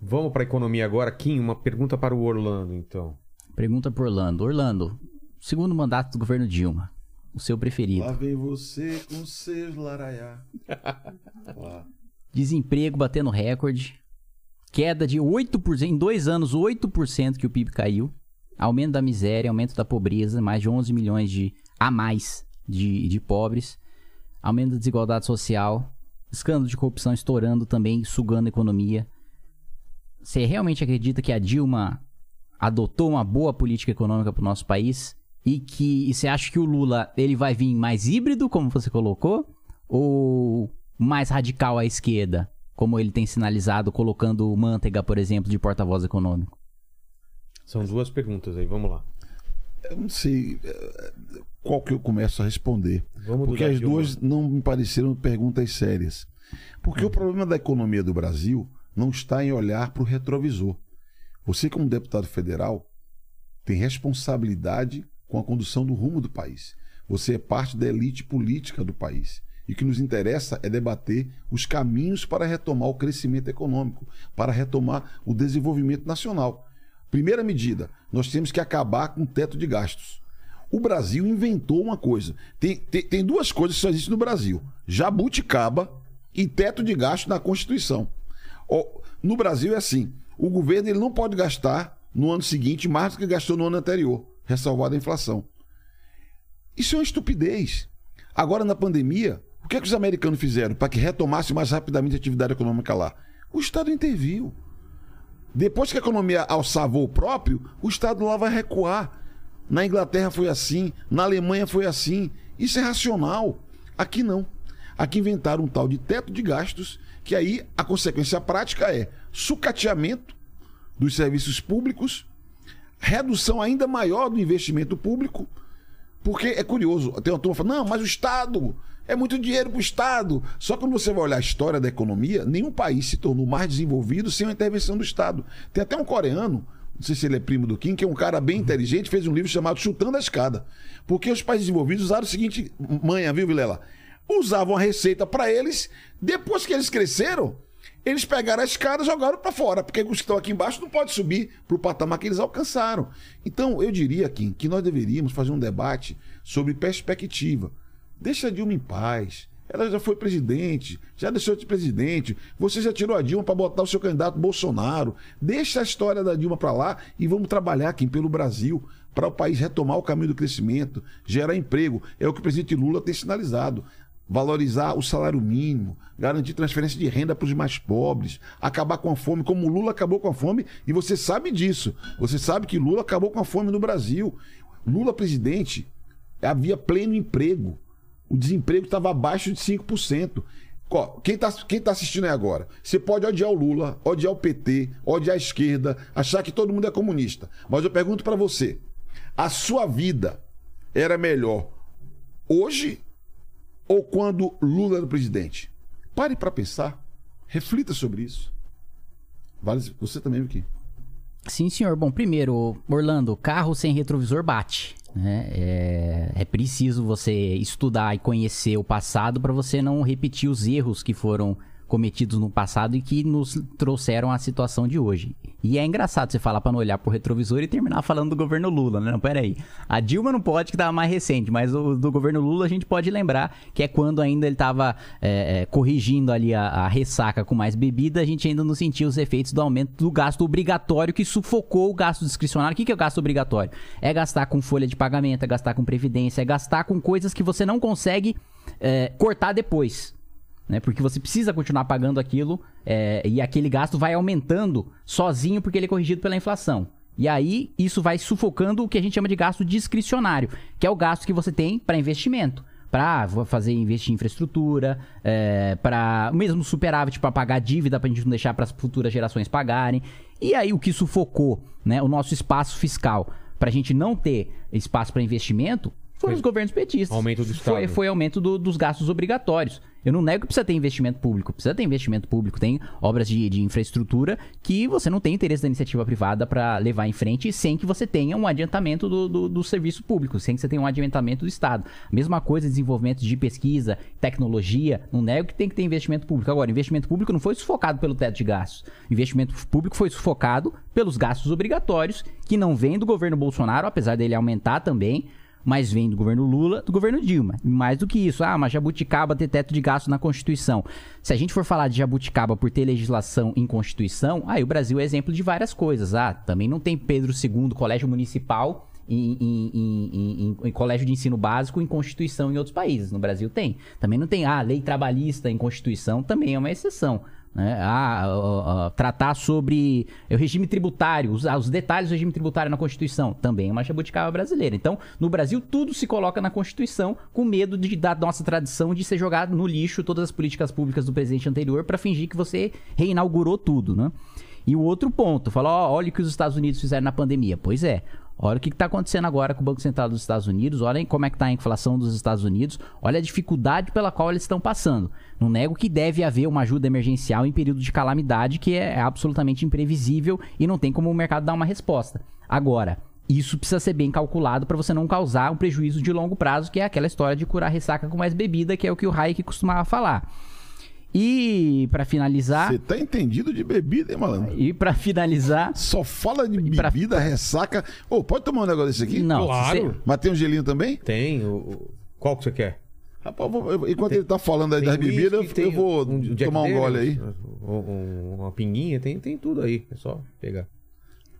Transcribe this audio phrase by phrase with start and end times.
[0.00, 1.10] Vamos pra economia agora.
[1.10, 3.18] Kim, uma pergunta para o Orlando, então.
[3.54, 4.44] Pergunta por Orlando.
[4.44, 5.00] Orlando,
[5.40, 6.90] segundo mandato do governo Dilma,
[7.32, 8.04] o seu preferido.
[8.04, 10.42] Lá vem você com seus laraiá.
[12.32, 13.98] Desemprego batendo recorde.
[14.70, 18.12] Queda de 8%, em dois anos, 8% que o PIB caiu.
[18.58, 23.20] Aumento da miséria, aumento da pobreza, mais de 11 milhões de a mais de, de
[23.20, 23.78] pobres.
[24.42, 25.95] Aumento da desigualdade social.
[26.30, 29.06] Escândalo de corrupção estourando também, sugando a economia.
[30.22, 32.02] Você realmente acredita que a Dilma
[32.58, 35.16] adotou uma boa política econômica para o nosso país?
[35.44, 38.90] E que e você acha que o Lula ele vai vir mais híbrido, como você
[38.90, 39.48] colocou?
[39.88, 40.68] Ou
[40.98, 46.58] mais radical à esquerda, como ele tem sinalizado, colocando manteiga, por exemplo, de porta-voz econômico?
[47.64, 49.04] São duas perguntas aí, vamos lá.
[49.88, 50.60] Eu não sei
[51.66, 53.04] qual que eu começo a responder.
[53.26, 56.26] Vamos Porque as duas não me pareceram perguntas sérias.
[56.80, 60.76] Porque o problema da economia do Brasil não está em olhar para o retrovisor.
[61.44, 62.88] Você, como deputado federal,
[63.64, 66.76] tem responsabilidade com a condução do rumo do país.
[67.08, 69.42] Você é parte da elite política do país.
[69.68, 74.06] E o que nos interessa é debater os caminhos para retomar o crescimento econômico,
[74.36, 76.68] para retomar o desenvolvimento nacional.
[77.10, 80.22] Primeira medida, nós temos que acabar com o teto de gastos.
[80.70, 82.34] O Brasil inventou uma coisa.
[82.58, 85.90] Tem, tem, tem duas coisas que só existem no Brasil: jabuticaba
[86.34, 88.08] e teto de gasto na Constituição.
[89.22, 93.18] No Brasil é assim: o governo ele não pode gastar no ano seguinte mais do
[93.18, 95.44] que gastou no ano anterior, ressalvada a inflação.
[96.76, 97.88] Isso é uma estupidez.
[98.34, 102.14] Agora, na pandemia, o que, é que os americanos fizeram para que retomasse mais rapidamente
[102.14, 103.14] a atividade econômica lá?
[103.52, 104.54] O Estado interviu.
[105.54, 109.25] Depois que a economia alçar voo próprio, o Estado lá vai recuar.
[109.68, 112.30] Na Inglaterra foi assim, na Alemanha foi assim.
[112.58, 113.58] Isso é racional.
[113.96, 114.46] Aqui não.
[114.96, 120.34] Aqui inventaram um tal de teto de gastos, que aí a consequência prática é sucateamento
[120.98, 122.26] dos serviços públicos,
[122.98, 125.46] redução ainda maior do investimento público,
[126.22, 128.74] porque é curioso, tem uma turma falando, não, mas o Estado,
[129.06, 130.42] é muito dinheiro para o Estado.
[130.58, 133.68] Só que quando você vai olhar a história da economia, nenhum país se tornou mais
[133.68, 135.44] desenvolvido sem a intervenção do Estado.
[135.72, 136.66] Tem até um coreano,
[136.98, 139.26] não sei se ele é primo do Kim, que é um cara bem inteligente, fez
[139.26, 140.66] um livro chamado Chutando a Escada.
[141.06, 142.72] Porque os países desenvolvidos usaram o seguinte
[143.02, 143.80] manha, viu, Vilela?
[144.28, 145.90] Usavam a receita para eles,
[146.20, 147.56] depois que eles cresceram,
[148.04, 150.88] eles pegaram a escada e jogaram para fora, porque os que estão aqui embaixo não
[150.88, 153.08] podem subir para o patamar que eles alcançaram.
[153.44, 157.70] Então, eu diria, Kim, que nós deveríamos fazer um debate sobre perspectiva.
[158.20, 159.48] Deixa a Dilma em paz.
[159.68, 162.36] Ela já foi presidente, já deixou de presidente.
[162.58, 165.16] Você já tirou a Dilma para botar o seu candidato Bolsonaro.
[165.40, 168.82] Deixa a história da Dilma para lá e vamos trabalhar aqui pelo Brasil
[169.14, 172.02] para o país retomar o caminho do crescimento, gerar emprego.
[172.20, 173.82] É o que o presidente Lula tem sinalizado.
[174.28, 179.14] Valorizar o salário mínimo, garantir transferência de renda para os mais pobres, acabar com a
[179.14, 181.94] fome, como Lula acabou com a fome, e você sabe disso.
[182.18, 184.36] Você sabe que Lula acabou com a fome no Brasil.
[184.84, 185.88] Lula presidente,
[186.42, 187.78] havia pleno emprego.
[188.28, 190.42] O desemprego estava abaixo de 5%.
[190.88, 192.68] Ó, Quem está quem tá assistindo aí agora?
[192.82, 196.86] Você pode odiar o Lula, odiar o PT, odiar a esquerda, achar que todo mundo
[196.86, 197.50] é comunista.
[197.68, 198.78] Mas eu pergunto para você:
[199.36, 200.40] a sua vida
[200.94, 201.68] era melhor
[202.48, 203.00] hoje
[203.88, 205.70] ou quando Lula era presidente?
[206.14, 207.04] Pare para pensar.
[207.46, 208.52] Reflita sobre isso.
[209.62, 210.64] Vale você também, Vicky.
[211.46, 211.94] Sim, senhor.
[211.96, 214.96] Bom, primeiro, Orlando, carro sem retrovisor bate.
[215.16, 215.48] Né?
[215.50, 221.02] É, é preciso você estudar e conhecer o passado para você não repetir os erros
[221.02, 221.56] que foram
[221.86, 225.34] cometidos no passado e que nos trouxeram à situação de hoje.
[225.62, 228.68] E é engraçado você falar pra não olhar pro retrovisor e terminar falando do governo
[228.68, 229.10] Lula, né?
[229.10, 229.56] Não, peraí.
[229.88, 232.86] A Dilma não pode, que tava mais recente, mas o do governo Lula a gente
[232.86, 237.44] pode lembrar que é quando ainda ele tava é, é, corrigindo ali a, a ressaca
[237.44, 241.12] com mais bebida, a gente ainda não sentia os efeitos do aumento do gasto obrigatório
[241.12, 242.74] que sufocou o gasto discricionário.
[242.74, 243.70] O que, que é o gasto obrigatório?
[244.00, 247.42] É gastar com folha de pagamento, é gastar com previdência, é gastar com coisas que
[247.42, 248.36] você não consegue
[248.80, 250.15] é, cortar depois
[250.68, 250.80] né?
[250.80, 255.86] Porque você precisa continuar pagando aquilo é, e aquele gasto vai aumentando sozinho porque ele
[255.86, 256.88] é corrigido pela inflação.
[257.18, 260.90] E aí isso vai sufocando o que a gente chama de gasto discricionário, que é
[260.90, 262.64] o gasto que você tem para investimento.
[262.90, 268.22] Para fazer investir em infraestrutura, é, para mesmo superávit para pagar dívida para a gente
[268.24, 270.02] não deixar para as futuras gerações pagarem.
[270.40, 274.52] E aí o que sufocou né, o nosso espaço fiscal para a gente não ter
[274.72, 277.14] espaço para investimento foram os governos petistas.
[277.14, 277.74] Aumento do Estado.
[277.74, 279.82] Foi, foi aumento do- dos gastos obrigatórios.
[280.06, 281.52] Eu não nego que precisa ter investimento público.
[281.52, 282.60] Precisa ter investimento público.
[282.60, 287.08] Tem obras de, de infraestrutura que você não tem interesse da iniciativa privada para levar
[287.08, 290.60] em frente sem que você tenha um adiantamento do, do, do serviço público, sem que
[290.60, 291.84] você tenha um adiantamento do Estado.
[292.12, 295.00] Mesma coisa, desenvolvimento de pesquisa, tecnologia.
[295.10, 296.52] Não nego que tem que ter investimento público.
[296.52, 298.84] Agora, investimento público não foi sufocado pelo teto de gastos.
[299.10, 304.36] Investimento público foi sufocado pelos gastos obrigatórios que não vêm do governo Bolsonaro, apesar dele
[304.36, 305.26] aumentar também
[305.66, 307.56] mas vem do governo Lula, do governo Dilma.
[307.64, 310.84] Mais do que isso, ah, mas Jabuticaba ter teto de gasto na Constituição.
[311.20, 315.00] Se a gente for falar de Jabuticaba por ter legislação em Constituição, aí o Brasil
[315.00, 316.14] é exemplo de várias coisas.
[316.14, 321.36] Ah, também não tem Pedro II, colégio municipal em- em- em- em colégio de ensino
[321.36, 323.10] básico em Constituição em outros países.
[323.10, 323.76] No Brasil tem.
[323.98, 327.22] Também não tem, ah, lei trabalhista em Constituição, também é uma exceção.
[327.56, 327.74] Né?
[327.80, 333.70] Ah, tratar sobre o regime tributário, os, os detalhes do regime tributário na Constituição, também
[333.70, 334.76] é uma jabuticaba brasileira.
[334.76, 339.02] Então, no Brasil, tudo se coloca na Constituição com medo de, da nossa tradição de
[339.02, 342.72] ser jogado no lixo todas as políticas públicas do presidente anterior para fingir que você
[342.94, 344.12] reinaugurou tudo, né?
[344.66, 347.56] E o outro ponto, falar, ó, olha o que os Estados Unidos fizeram na pandemia.
[347.56, 348.02] Pois é,
[348.38, 351.26] olha o que está acontecendo agora com o Banco Central dos Estados Unidos, olha como
[351.26, 354.60] é que está a inflação dos Estados Unidos, olha a dificuldade pela qual eles estão
[354.60, 355.10] passando.
[355.40, 359.64] Não nego que deve haver uma ajuda emergencial em período de calamidade que é absolutamente
[359.64, 362.20] imprevisível e não tem como o mercado dar uma resposta.
[362.48, 366.70] Agora, isso precisa ser bem calculado para você não causar um prejuízo de longo prazo,
[366.70, 369.12] que é aquela história de curar ressaca com mais bebida, que é o que o
[369.12, 370.30] Hayek costumava falar.
[371.18, 374.54] E para finalizar, Você tá entendido de bebida, hein, malandro?
[374.58, 377.82] e para finalizar, Só fala de pra- bebida, ressaca.
[378.10, 379.20] Ô, pode tomar um negócio desse aqui?
[379.22, 379.96] não, Claro.
[380.04, 380.96] Mas tem um gelinho também?
[380.96, 381.42] Tem.
[381.42, 382.80] O, Qual que você quer?
[383.24, 386.62] Rapaz, vou- enquanto ele tá falando aí Tem das bebidas, eu, tem vou um tomar
[386.62, 387.20] um gole aí.
[387.62, 389.86] Um- um- uma pinguinha, tem, tem tudo aí.
[389.90, 390.66] É só pegar.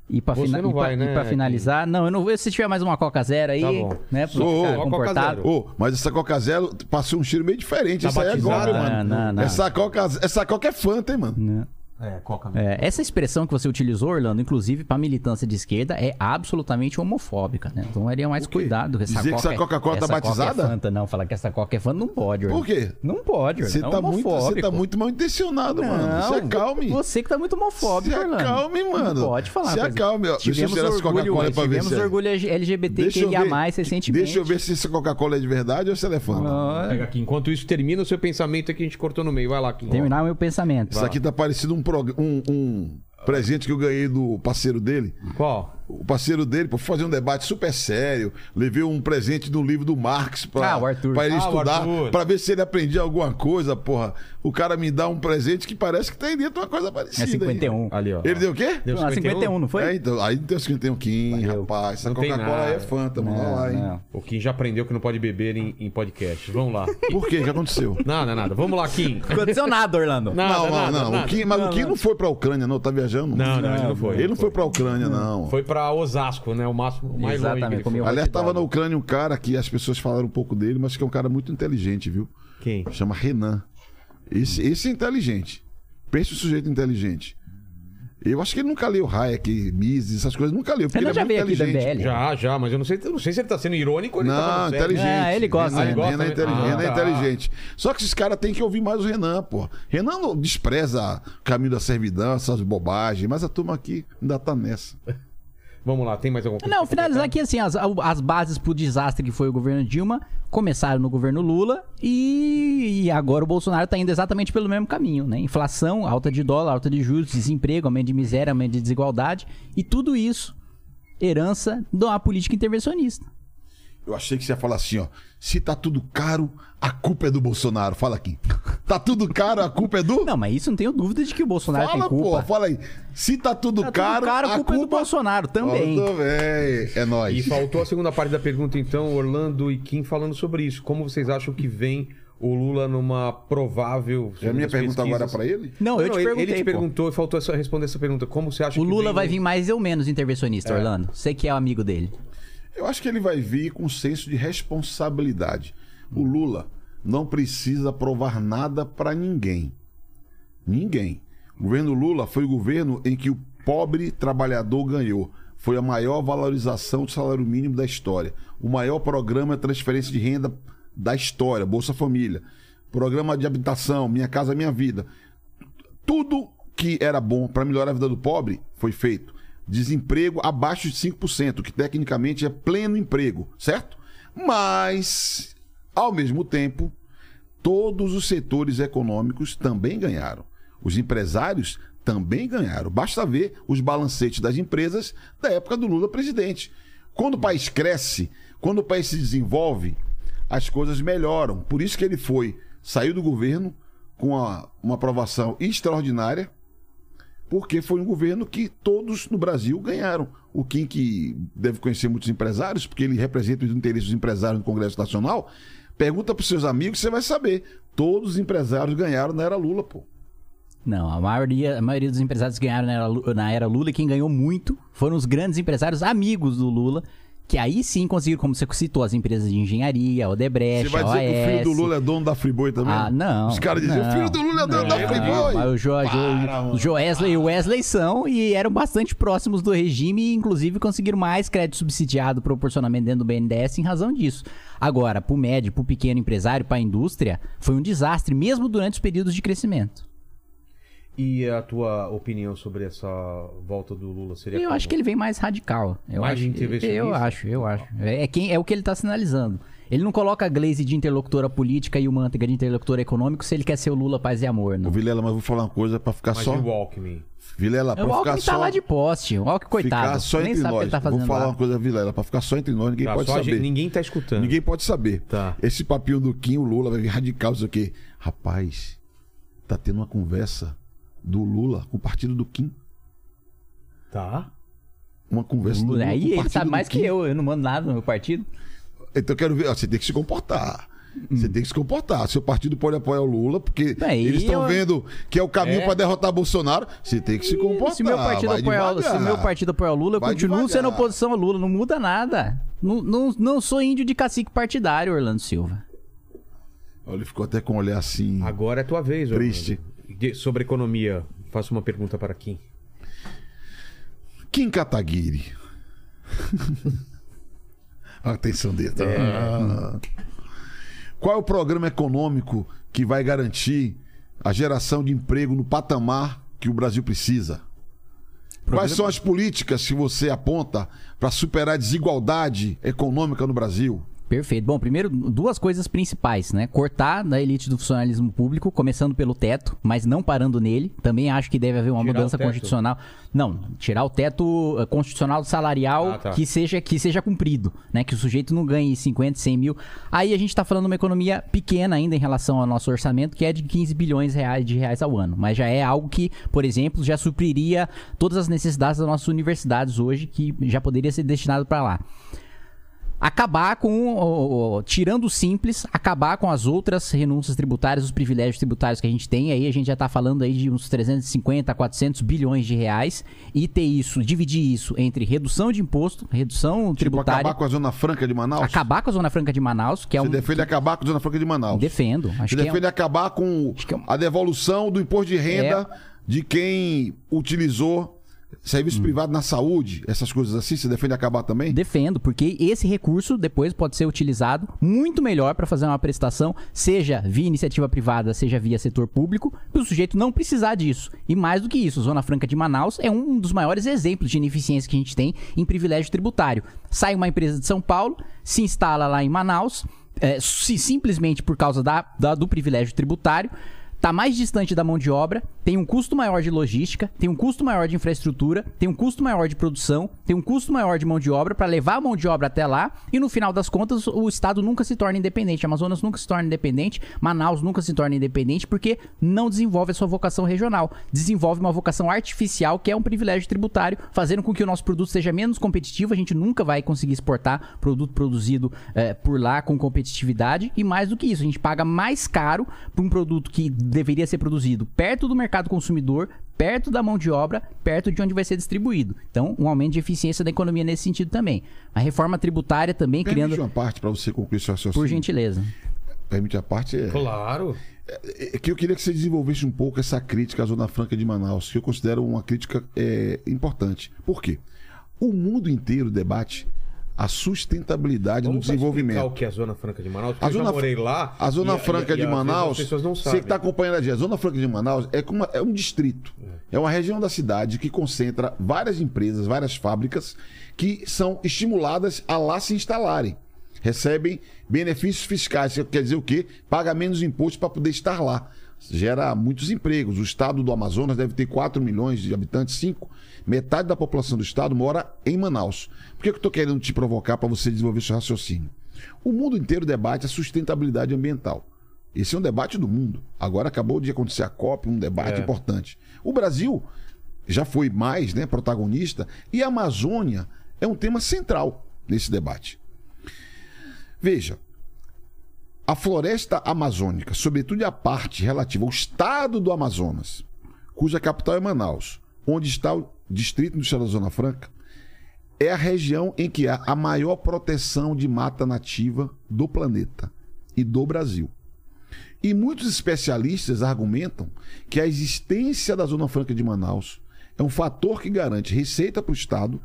[0.08, 2.36] E pra, Você fina- não né, finalizar, não, eu não vou.
[2.38, 3.88] Se tiver mais uma Coca Zero aí, Tá bom.
[4.10, 4.26] né?
[4.28, 5.46] Pra ficar comportado.
[5.48, 8.02] Ô, mas essa Coca Zero passou um cheiro meio diferente.
[8.02, 8.72] Tá Isso aí é batizada?
[8.72, 9.04] golpe, mano.
[9.08, 9.42] Não, não, não.
[9.42, 11.34] Essa, Coca, essa Coca é Fanta, hein, mano?
[11.36, 11.66] Né?
[11.98, 16.14] É, coca É, essa expressão que você utilizou, Orlando, inclusive pra militância de esquerda, é
[16.20, 17.86] absolutamente homofóbica, né?
[17.88, 18.58] Então haria mais Por quê?
[18.58, 19.02] cuidado.
[19.02, 20.62] Essa Dizer que essa é- Coca-Cola tá essa Coca batizada?
[20.62, 22.62] É Fanta, não, falar que essa Coca é Fanta não pode, Orlando.
[22.62, 22.92] Por quê?
[23.02, 23.72] Não pode, Orlando.
[23.80, 26.22] Você é tá, muito, você tá muito mal intencionado, mano.
[26.22, 26.88] Se Não, acalme.
[26.88, 28.42] Você que tá muito homofóbico, Se Orlando.
[28.42, 29.14] acalme, mano.
[29.14, 29.72] Não pode falar.
[29.72, 30.32] Se acalme, ó.
[30.36, 32.02] Deixa eu Tivemos orgulho, Coca-Cola pra ver tivemos se é.
[32.02, 34.12] orgulho LGBTQIA+, recentemente.
[34.12, 36.46] deixa eu ver se essa Coca-Cola é de verdade ou se ela é Fanta.
[36.48, 37.20] Ah, Pega aqui.
[37.20, 39.48] Enquanto isso, termina o seu pensamento aqui, a gente cortou no meio.
[39.48, 39.86] Vai lá, Kim.
[39.88, 40.92] Terminar o meu pensamento.
[40.92, 45.14] Isso aqui tá parecendo um, um- um presente que eu ganhei do parceiro dele.
[45.36, 45.84] Qual?
[45.88, 48.32] O parceiro dele, foi fazer um debate super sério.
[48.54, 50.80] Levei um presente do livro do Marx pra, Ah,
[51.24, 54.14] ele Ah, estudar, pra ver se ele aprendia alguma coisa, porra.
[54.42, 57.22] O cara me dá um presente que parece que tem dentro uma coisa parecida.
[57.22, 57.30] É aí.
[57.32, 57.88] 51.
[57.90, 58.20] Ali, ó.
[58.24, 58.80] Ele deu o quê?
[58.84, 59.82] Deu Ah, 51, não foi?
[59.82, 62.00] É, então, aí tem o 51 Kim, rapaz.
[62.00, 62.80] Essa Não tem Coca-Cola aí é nada.
[62.80, 63.38] Fanta, mano.
[63.38, 63.78] Olha lá, hein?
[63.80, 64.00] Não.
[64.12, 66.50] O Kim já aprendeu que não pode beber em, em podcast.
[66.52, 66.86] Vamos lá.
[67.10, 67.38] Por quê?
[67.38, 67.96] O que aconteceu?
[68.04, 68.54] Nada, nada.
[68.54, 69.20] Vamos lá, Kim.
[69.26, 70.32] Não aconteceu nada, Orlando.
[70.32, 71.10] Nada, não, não, nada, não.
[71.10, 71.24] nada.
[71.24, 72.78] O Kim, mas o Kim não foi pra Ucrânia, não.
[72.78, 73.34] Tá viajando?
[73.34, 74.14] Não, não, ele não foi.
[74.14, 75.48] Ele não foi pra Ucrânia, não.
[75.50, 76.66] Foi pra Osasco, né?
[76.66, 78.56] O máximo, o mais Exatamente, longe Aliás, hot tava dog.
[78.56, 81.10] na Ucrânia um cara que as pessoas falaram um pouco dele, mas que é um
[81.10, 82.28] cara muito inteligente, viu?
[82.60, 82.84] Quem?
[82.90, 83.62] Chama Renan.
[84.30, 85.64] Esse, esse é inteligente.
[86.10, 87.36] Pense o sujeito inteligente.
[88.24, 90.52] Eu acho que ele nunca leu Hayek, Mises, essas coisas.
[90.52, 91.94] Nunca leu, porque Renan ele é já muito veio aqui da inteligente.
[91.98, 92.02] MBL.
[92.02, 94.22] Já, já, mas eu não sei, eu não sei se ele tá sendo irônico ou
[94.24, 94.84] ele tá Não, falando sério.
[94.86, 95.06] inteligente.
[95.26, 96.92] É, ele gosta, Renan, ele gosta Renan é Ah, Renan é tá.
[96.92, 97.50] inteligente.
[97.76, 99.68] Só que esses caras têm que ouvir mais o Renan, pô.
[99.88, 104.56] Renan não despreza o caminho da servidão, essas bobagens, mas a turma aqui ainda tá
[104.56, 104.96] nessa.
[105.86, 106.74] Vamos lá, tem mais alguma coisa?
[106.74, 110.20] Não, finalizar aqui assim, as, as bases pro desastre que foi o governo Dilma
[110.50, 115.28] começaram no governo Lula e, e agora o Bolsonaro tá indo exatamente pelo mesmo caminho,
[115.28, 115.38] né?
[115.38, 119.84] Inflação, alta de dólar, alta de juros, desemprego, aumento de miséria, aumento de desigualdade e
[119.84, 120.56] tudo isso
[121.20, 123.24] herança de uma política intervencionista.
[124.04, 125.06] Eu achei que você ia falar assim, ó.
[125.38, 127.94] Se tá tudo caro, a culpa é do Bolsonaro.
[127.94, 128.38] Fala aqui.
[128.86, 130.24] Tá tudo caro, a culpa é do.
[130.24, 132.40] Não, mas isso não tenho dúvida de que o Bolsonaro fala, tem culpa.
[132.40, 132.78] pô, fala aí.
[133.14, 135.98] Se tá tudo Tá tudo caro, caro, a culpa é do Bolsonaro também.
[136.00, 136.88] Ó, também.
[136.94, 137.36] É nóis.
[137.36, 140.82] E faltou a segunda parte da pergunta, então, Orlando e Kim falando sobre isso.
[140.82, 142.08] Como vocês acham que vem
[142.38, 144.32] o Lula numa provável.
[144.42, 145.32] É a minha pergunta agora pesquisas?
[145.36, 145.72] pra ele?
[145.80, 146.64] Não, eu te ele- perguntei, Ele te pô.
[146.70, 148.26] perguntou e faltou essa- responder essa pergunta.
[148.26, 150.76] Como você acha O que Lula vem vai um- vir mais ou menos intervencionista, É.
[150.76, 151.08] Orlando.
[151.12, 152.12] Você que é amigo dele.
[152.76, 155.74] Eu acho que ele vai vir com senso de responsabilidade.
[156.14, 156.70] O Lula
[157.04, 159.72] não precisa provar nada pra ninguém.
[160.66, 161.20] Ninguém.
[161.58, 165.30] O governo Lula foi o governo em que o pobre trabalhador ganhou.
[165.56, 168.34] Foi a maior valorização do salário mínimo da história.
[168.60, 170.56] O maior programa de transferência de renda
[170.94, 172.42] da história, Bolsa Família.
[172.92, 175.06] Programa de habitação, Minha Casa Minha Vida.
[176.04, 179.34] Tudo que era bom para melhorar a vida do pobre foi feito.
[179.66, 183.98] Desemprego abaixo de 5%, que tecnicamente é pleno emprego, certo?
[184.34, 185.55] Mas,
[185.96, 186.92] ao mesmo tempo,
[187.62, 190.44] todos os setores econômicos também ganharam.
[190.80, 192.88] Os empresários também ganharam.
[192.88, 196.70] Basta ver os balancetes das empresas da época do Lula presidente.
[197.12, 198.30] Quando o país cresce,
[198.60, 199.96] quando o país se desenvolve,
[200.48, 201.60] as coisas melhoram.
[201.62, 203.74] Por isso que ele foi, saiu do governo
[204.16, 206.48] com a- uma aprovação extraordinária,
[207.48, 210.28] porque foi um governo que todos no Brasil ganharam.
[210.52, 214.64] O Kim, que deve conhecer muitos empresários, porque ele representa os interesses dos empresários no
[214.64, 215.50] Congresso Nacional,
[215.96, 217.64] pergunta para seus amigos, você vai saber.
[217.94, 220.02] Todos os empresários ganharam na era Lula, pô.
[220.84, 224.06] Não, a maioria, a maioria dos empresários ganharam na era, na era Lula e quem
[224.06, 227.02] ganhou muito foram os grandes empresários amigos do Lula,
[227.48, 231.20] que aí sim conseguiram, como você citou, as empresas de engenharia, Odebrecht, Você vai dizer
[231.20, 231.82] que o filho do.
[231.82, 232.92] Lula é dono da Friboi também?
[232.92, 233.48] Ah, não.
[233.48, 235.54] Os caras diziam, o filho do Lula é dono da Friboi.
[235.54, 239.70] Mas o, jo, Para, jo, Joesley e o Wesley são e eram bastante próximos do
[239.70, 244.42] regime e inclusive conseguiram mais crédito subsidiado proporcionalmente dentro do BNDES em razão disso.
[244.80, 249.34] Agora, pro médio, pro pequeno empresário, pra indústria, foi um desastre, mesmo durante os períodos
[249.34, 250.06] de crescimento.
[251.18, 253.08] E a tua opinião sobre essa
[253.66, 254.74] volta do Lula seria Eu como?
[254.74, 255.96] acho que ele vem mais radical.
[256.08, 256.86] Eu Mais acho, intervencionista?
[256.98, 257.84] Eu acho, eu acho.
[258.00, 259.58] É, é quem, é o que ele tá sinalizando.
[259.90, 263.54] Ele não coloca a Glaze de interlocutora política e o Manteiga de interlocutor econômico se
[263.54, 264.90] ele quer ser o Lula paz e amor, Ô, não.
[264.90, 266.54] Vilela, mas vou falar uma coisa pra ficar Mas só.
[266.58, 267.22] o Alckmin?
[267.56, 268.52] Vilela, O pra ficar Alckmin só.
[268.52, 269.38] tá lá de poste.
[269.38, 270.06] O Alckmin, coitado.
[270.08, 270.82] Ficar só nem entre sabe o que nós.
[270.82, 271.46] ele tá fazendo vou falar lá.
[271.46, 273.44] uma coisa, Vilela, pra ficar só entre nós, ninguém Tá, pode saber.
[273.44, 274.42] gente- ninguém tá escutando.
[274.42, 275.22] Ninguém pode saber.
[275.22, 275.56] Tá.
[275.62, 277.92] Esse papinho do Kim, o Lula vai vir radical, não sei o quê.
[278.18, 278.98] Rapaz,
[279.68, 280.76] tá tendo uma conversa
[281.26, 282.72] do Lula com o partido do Kim.
[284.12, 284.50] Tá.
[285.30, 287.04] Uma conversa do Lula com o Aí ele sabe do mais que Kim.
[287.04, 287.26] eu.
[287.26, 288.46] Eu não mando nada no meu partido.
[289.14, 290.88] Então eu quero ver, ó, você tem que se comportar.
[291.30, 292.28] Você tem que se comportar.
[292.28, 295.48] Seu partido pode apoiar o Lula, porque Bem, eles estão eu- vendo que é o
[295.48, 295.84] caminho É.
[295.84, 296.86] pra derrotar Bolsonaro.
[297.02, 297.94] Você tem que se comportar.
[297.96, 299.18] Se meu partido apoiar, devagar.
[299.18, 300.70] se meu partido apoiar o Lula, eu Vai continuo devagar.
[300.76, 301.58] sendo oposição ao Lula.
[301.58, 302.60] Não muda nada.
[302.82, 305.82] Não, não, não sou índio de cacique partidário, Orlando Silva.
[307.06, 308.42] Olha, Ele ficou até com um olhar assim.
[308.42, 309.48] Agora é tua vez, Orlando.
[309.50, 309.80] Triste.
[310.18, 312.58] De- Sobre economia, faço uma pergunta para Kim.
[314.50, 315.52] Kim Kataguiri.
[318.22, 318.94] a atenção dele.
[319.00, 319.98] Ah.
[321.20, 323.96] Qual é o programa econômico que vai garantir
[324.42, 327.62] a geração de emprego no patamar que o Brasil precisa?
[328.68, 330.88] Quais são as políticas que você aponta
[331.20, 334.02] para superar a desigualdade econômica no Brasil?
[334.28, 334.64] Perfeito.
[334.64, 336.66] Bom, primeiro, duas coisas principais, né?
[336.66, 340.92] Cortar da elite do funcionalismo público, começando pelo teto, mas não parando nele.
[341.00, 342.98] Também acho que deve haver uma Tirar mudança constitucional.
[343.32, 346.30] Não, tirar o teto eh, constitucional salarial Ah, tá.
[346.30, 348.02] que, seja, que seja cumprido, né?
[348.02, 349.76] Que o sujeito não ganhe 50, 100 mil.
[350.10, 353.36] Aí a gente tá falando de uma economia pequena ainda em relação ao nosso orçamento,
[353.36, 355.36] que é de 15 bilhões de reais ao ano.
[355.38, 360.00] Mas já é algo que, por exemplo, já supriria todas as necessidades das nossas universidades
[360.00, 362.00] hoje, que já poderia ser destinado para lá
[363.20, 369.06] acabar com, tirando o simples, acabar com as outras renúncias tributárias, os privilégios tributários que
[369.06, 372.20] a gente tem, aí a gente já tá falando aí de uns 350 a 400
[372.20, 377.40] bilhões de reais, e ter isso, dividir isso entre redução de imposto, redução Tipo, tributária,
[377.40, 378.62] acabar com a Zona Franca de Manaus?
[378.62, 380.30] acabar com a Zona Franca de Manaus, que é Você um...
[380.30, 381.78] defende acabar com a Zona Franca de Manaus?
[381.80, 382.28] Defendo.
[382.38, 385.36] Acho Você que é um- defende acabar com é um- a devolução do imposto de
[385.36, 385.96] renda É.
[386.26, 388.15] de quem utilizou
[388.62, 390.76] serviço privado na saúde, essas coisas assim?
[390.76, 391.72] Você defende acabar também?
[391.72, 397.22] Defendo, porque esse recurso depois pode ser utilizado muito melhor para fazer uma prestação, seja
[397.26, 401.10] via iniciativa privada, seja via setor público, para o sujeito não precisar disso.
[401.28, 404.36] E mais do que isso, Zona Franca de Manaus é um dos maiores exemplos de
[404.38, 406.62] ineficiência que a gente tem em privilégio tributário.
[406.90, 409.84] Sai uma empresa de São Paulo, se instala lá em Manaus,
[410.20, 413.50] é, se- simplesmente por causa da, da- do privilégio tributário,
[414.00, 417.34] tá mais distante da mão de obra, tem um custo maior de logística, tem um
[417.34, 421.04] custo maior de infraestrutura, tem um custo maior de produção, tem um custo maior de
[421.04, 422.92] mão de obra para levar a mão de obra até lá.
[423.12, 426.44] E no final das contas o estado nunca se torna independente, Amazonas nunca se torna
[426.44, 431.72] independente, Manaus nunca se torna independente porque não desenvolve a sua vocação regional, desenvolve uma
[431.72, 435.58] vocação artificial que é um privilégio tributário, fazendo com que o nosso produto seja menos
[435.58, 440.70] competitivo, a gente nunca vai conseguir exportar produto produzido eh, por lá com competitividade.
[440.76, 442.64] E mais do que isso, a gente paga mais caro
[442.94, 447.30] por um produto que deveria ser produzido perto do mercado consumidor, perto da mão de
[447.30, 449.16] obra, perto de onde vai ser distribuído.
[449.30, 451.62] Então, um aumento de eficiência da economia nesse sentido também.
[451.94, 453.60] A reforma tributária também Permite criando.
[453.60, 455.02] uma parte para você concluir seu raciocínio.
[455.02, 455.62] Por gentileza.
[456.28, 456.96] Permite a parte.
[456.96, 457.08] É...
[457.08, 457.76] Claro.
[458.08, 461.24] É que eu queria que você desenvolvesse um pouco essa crítica à Zona Franca de
[461.24, 464.12] Manaus, que eu considero uma crítica é, importante.
[464.24, 464.58] Por quê?
[465.18, 466.68] O mundo inteiro debate
[467.16, 469.24] a sustentabilidade Vamos do desenvolvimento.
[469.24, 470.32] o que é a Zona Franca de Manaus?
[470.34, 471.34] porque A eu zona, já morei lá.
[471.38, 473.40] a zona e- Franca e- e de vezes Manaus, As pessoas não você sabem.
[473.40, 476.34] que está acompanhando a gente, a Zona Franca de Manaus é, como, é um distrito.
[476.70, 480.36] É uma região da cidade que concentra várias empresas, várias fábricas
[480.76, 483.36] que são estimuladas a lá se instalarem.
[483.80, 486.46] Recebem benefícios fiscais, quer dizer o quê?
[486.68, 488.50] Paga menos imposto para poder estar lá.
[488.90, 490.18] Gera muitos empregos.
[490.18, 493.08] O estado do Amazonas deve ter 4 milhões de habitantes, 5.
[493.46, 495.88] Metade da população do estado mora em Manaus.
[496.26, 498.68] Que eu estou querendo te provocar para você desenvolver seu raciocínio?
[499.22, 501.64] O mundo inteiro debate a sustentabilidade ambiental.
[502.12, 503.22] Esse é um debate do mundo.
[503.38, 505.42] Agora acabou de acontecer a COP, um debate É.
[505.44, 505.96] importante.
[506.24, 506.82] O Brasil
[507.46, 510.48] já foi mais né, protagonista e a Amazônia
[510.80, 512.80] é um tema central nesse debate.
[514.20, 514.58] Veja,
[515.86, 520.44] a floresta amazônica, sobretudo a parte relativa ao estado do Amazonas,
[520.92, 524.74] cuja capital é Manaus, onde está o distrito industrial da Zona Franca,
[525.58, 530.30] é a região em que há a maior proteção de mata nativa do planeta
[530.76, 531.50] e do Brasil.
[532.42, 534.50] E muitos especialistas argumentam
[534.88, 537.20] que a existência da Zona Franca de Manaus
[537.58, 539.80] é um fator que garante receita para o Estado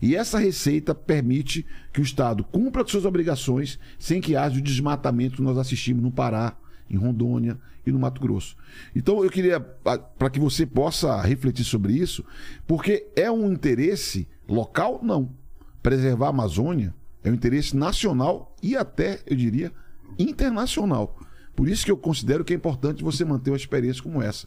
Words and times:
e 0.00 0.16
essa 0.16 0.38
receita 0.38 0.94
permite 0.94 1.66
que 1.92 2.00
o 2.00 2.02
Estado 2.02 2.42
cumpra 2.44 2.86
suas 2.86 3.04
obrigações 3.04 3.78
sem 3.98 4.20
que 4.20 4.34
haja 4.34 4.58
o 4.58 4.62
desmatamento 4.62 5.36
que 5.36 5.42
nós 5.42 5.58
assistimos 5.58 6.02
no 6.02 6.10
Pará, 6.10 6.56
em 6.88 6.96
Rondônia 6.96 7.58
e 7.86 7.92
no 7.92 7.98
Mato 7.98 8.20
Grosso. 8.20 8.56
Então 8.94 9.22
eu 9.22 9.30
queria, 9.30 9.60
para 9.60 10.30
que 10.30 10.40
você 10.40 10.66
possa 10.66 11.20
refletir 11.20 11.64
sobre 11.64 11.92
isso, 11.92 12.24
porque 12.66 13.06
é 13.14 13.30
um 13.30 13.52
interesse 13.52 14.26
local? 14.52 15.00
Não. 15.02 15.30
Preservar 15.82 16.26
a 16.26 16.30
Amazônia 16.30 16.94
é 17.22 17.30
um 17.30 17.34
interesse 17.34 17.76
nacional 17.76 18.54
e 18.62 18.76
até, 18.76 19.20
eu 19.26 19.36
diria, 19.36 19.72
internacional. 20.18 21.18
Por 21.54 21.68
isso 21.68 21.84
que 21.84 21.90
eu 21.90 21.96
considero 21.96 22.44
que 22.44 22.52
é 22.52 22.56
importante 22.56 23.02
você 23.02 23.24
manter 23.24 23.50
uma 23.50 23.56
experiência 23.56 24.02
como 24.02 24.22
essa. 24.22 24.46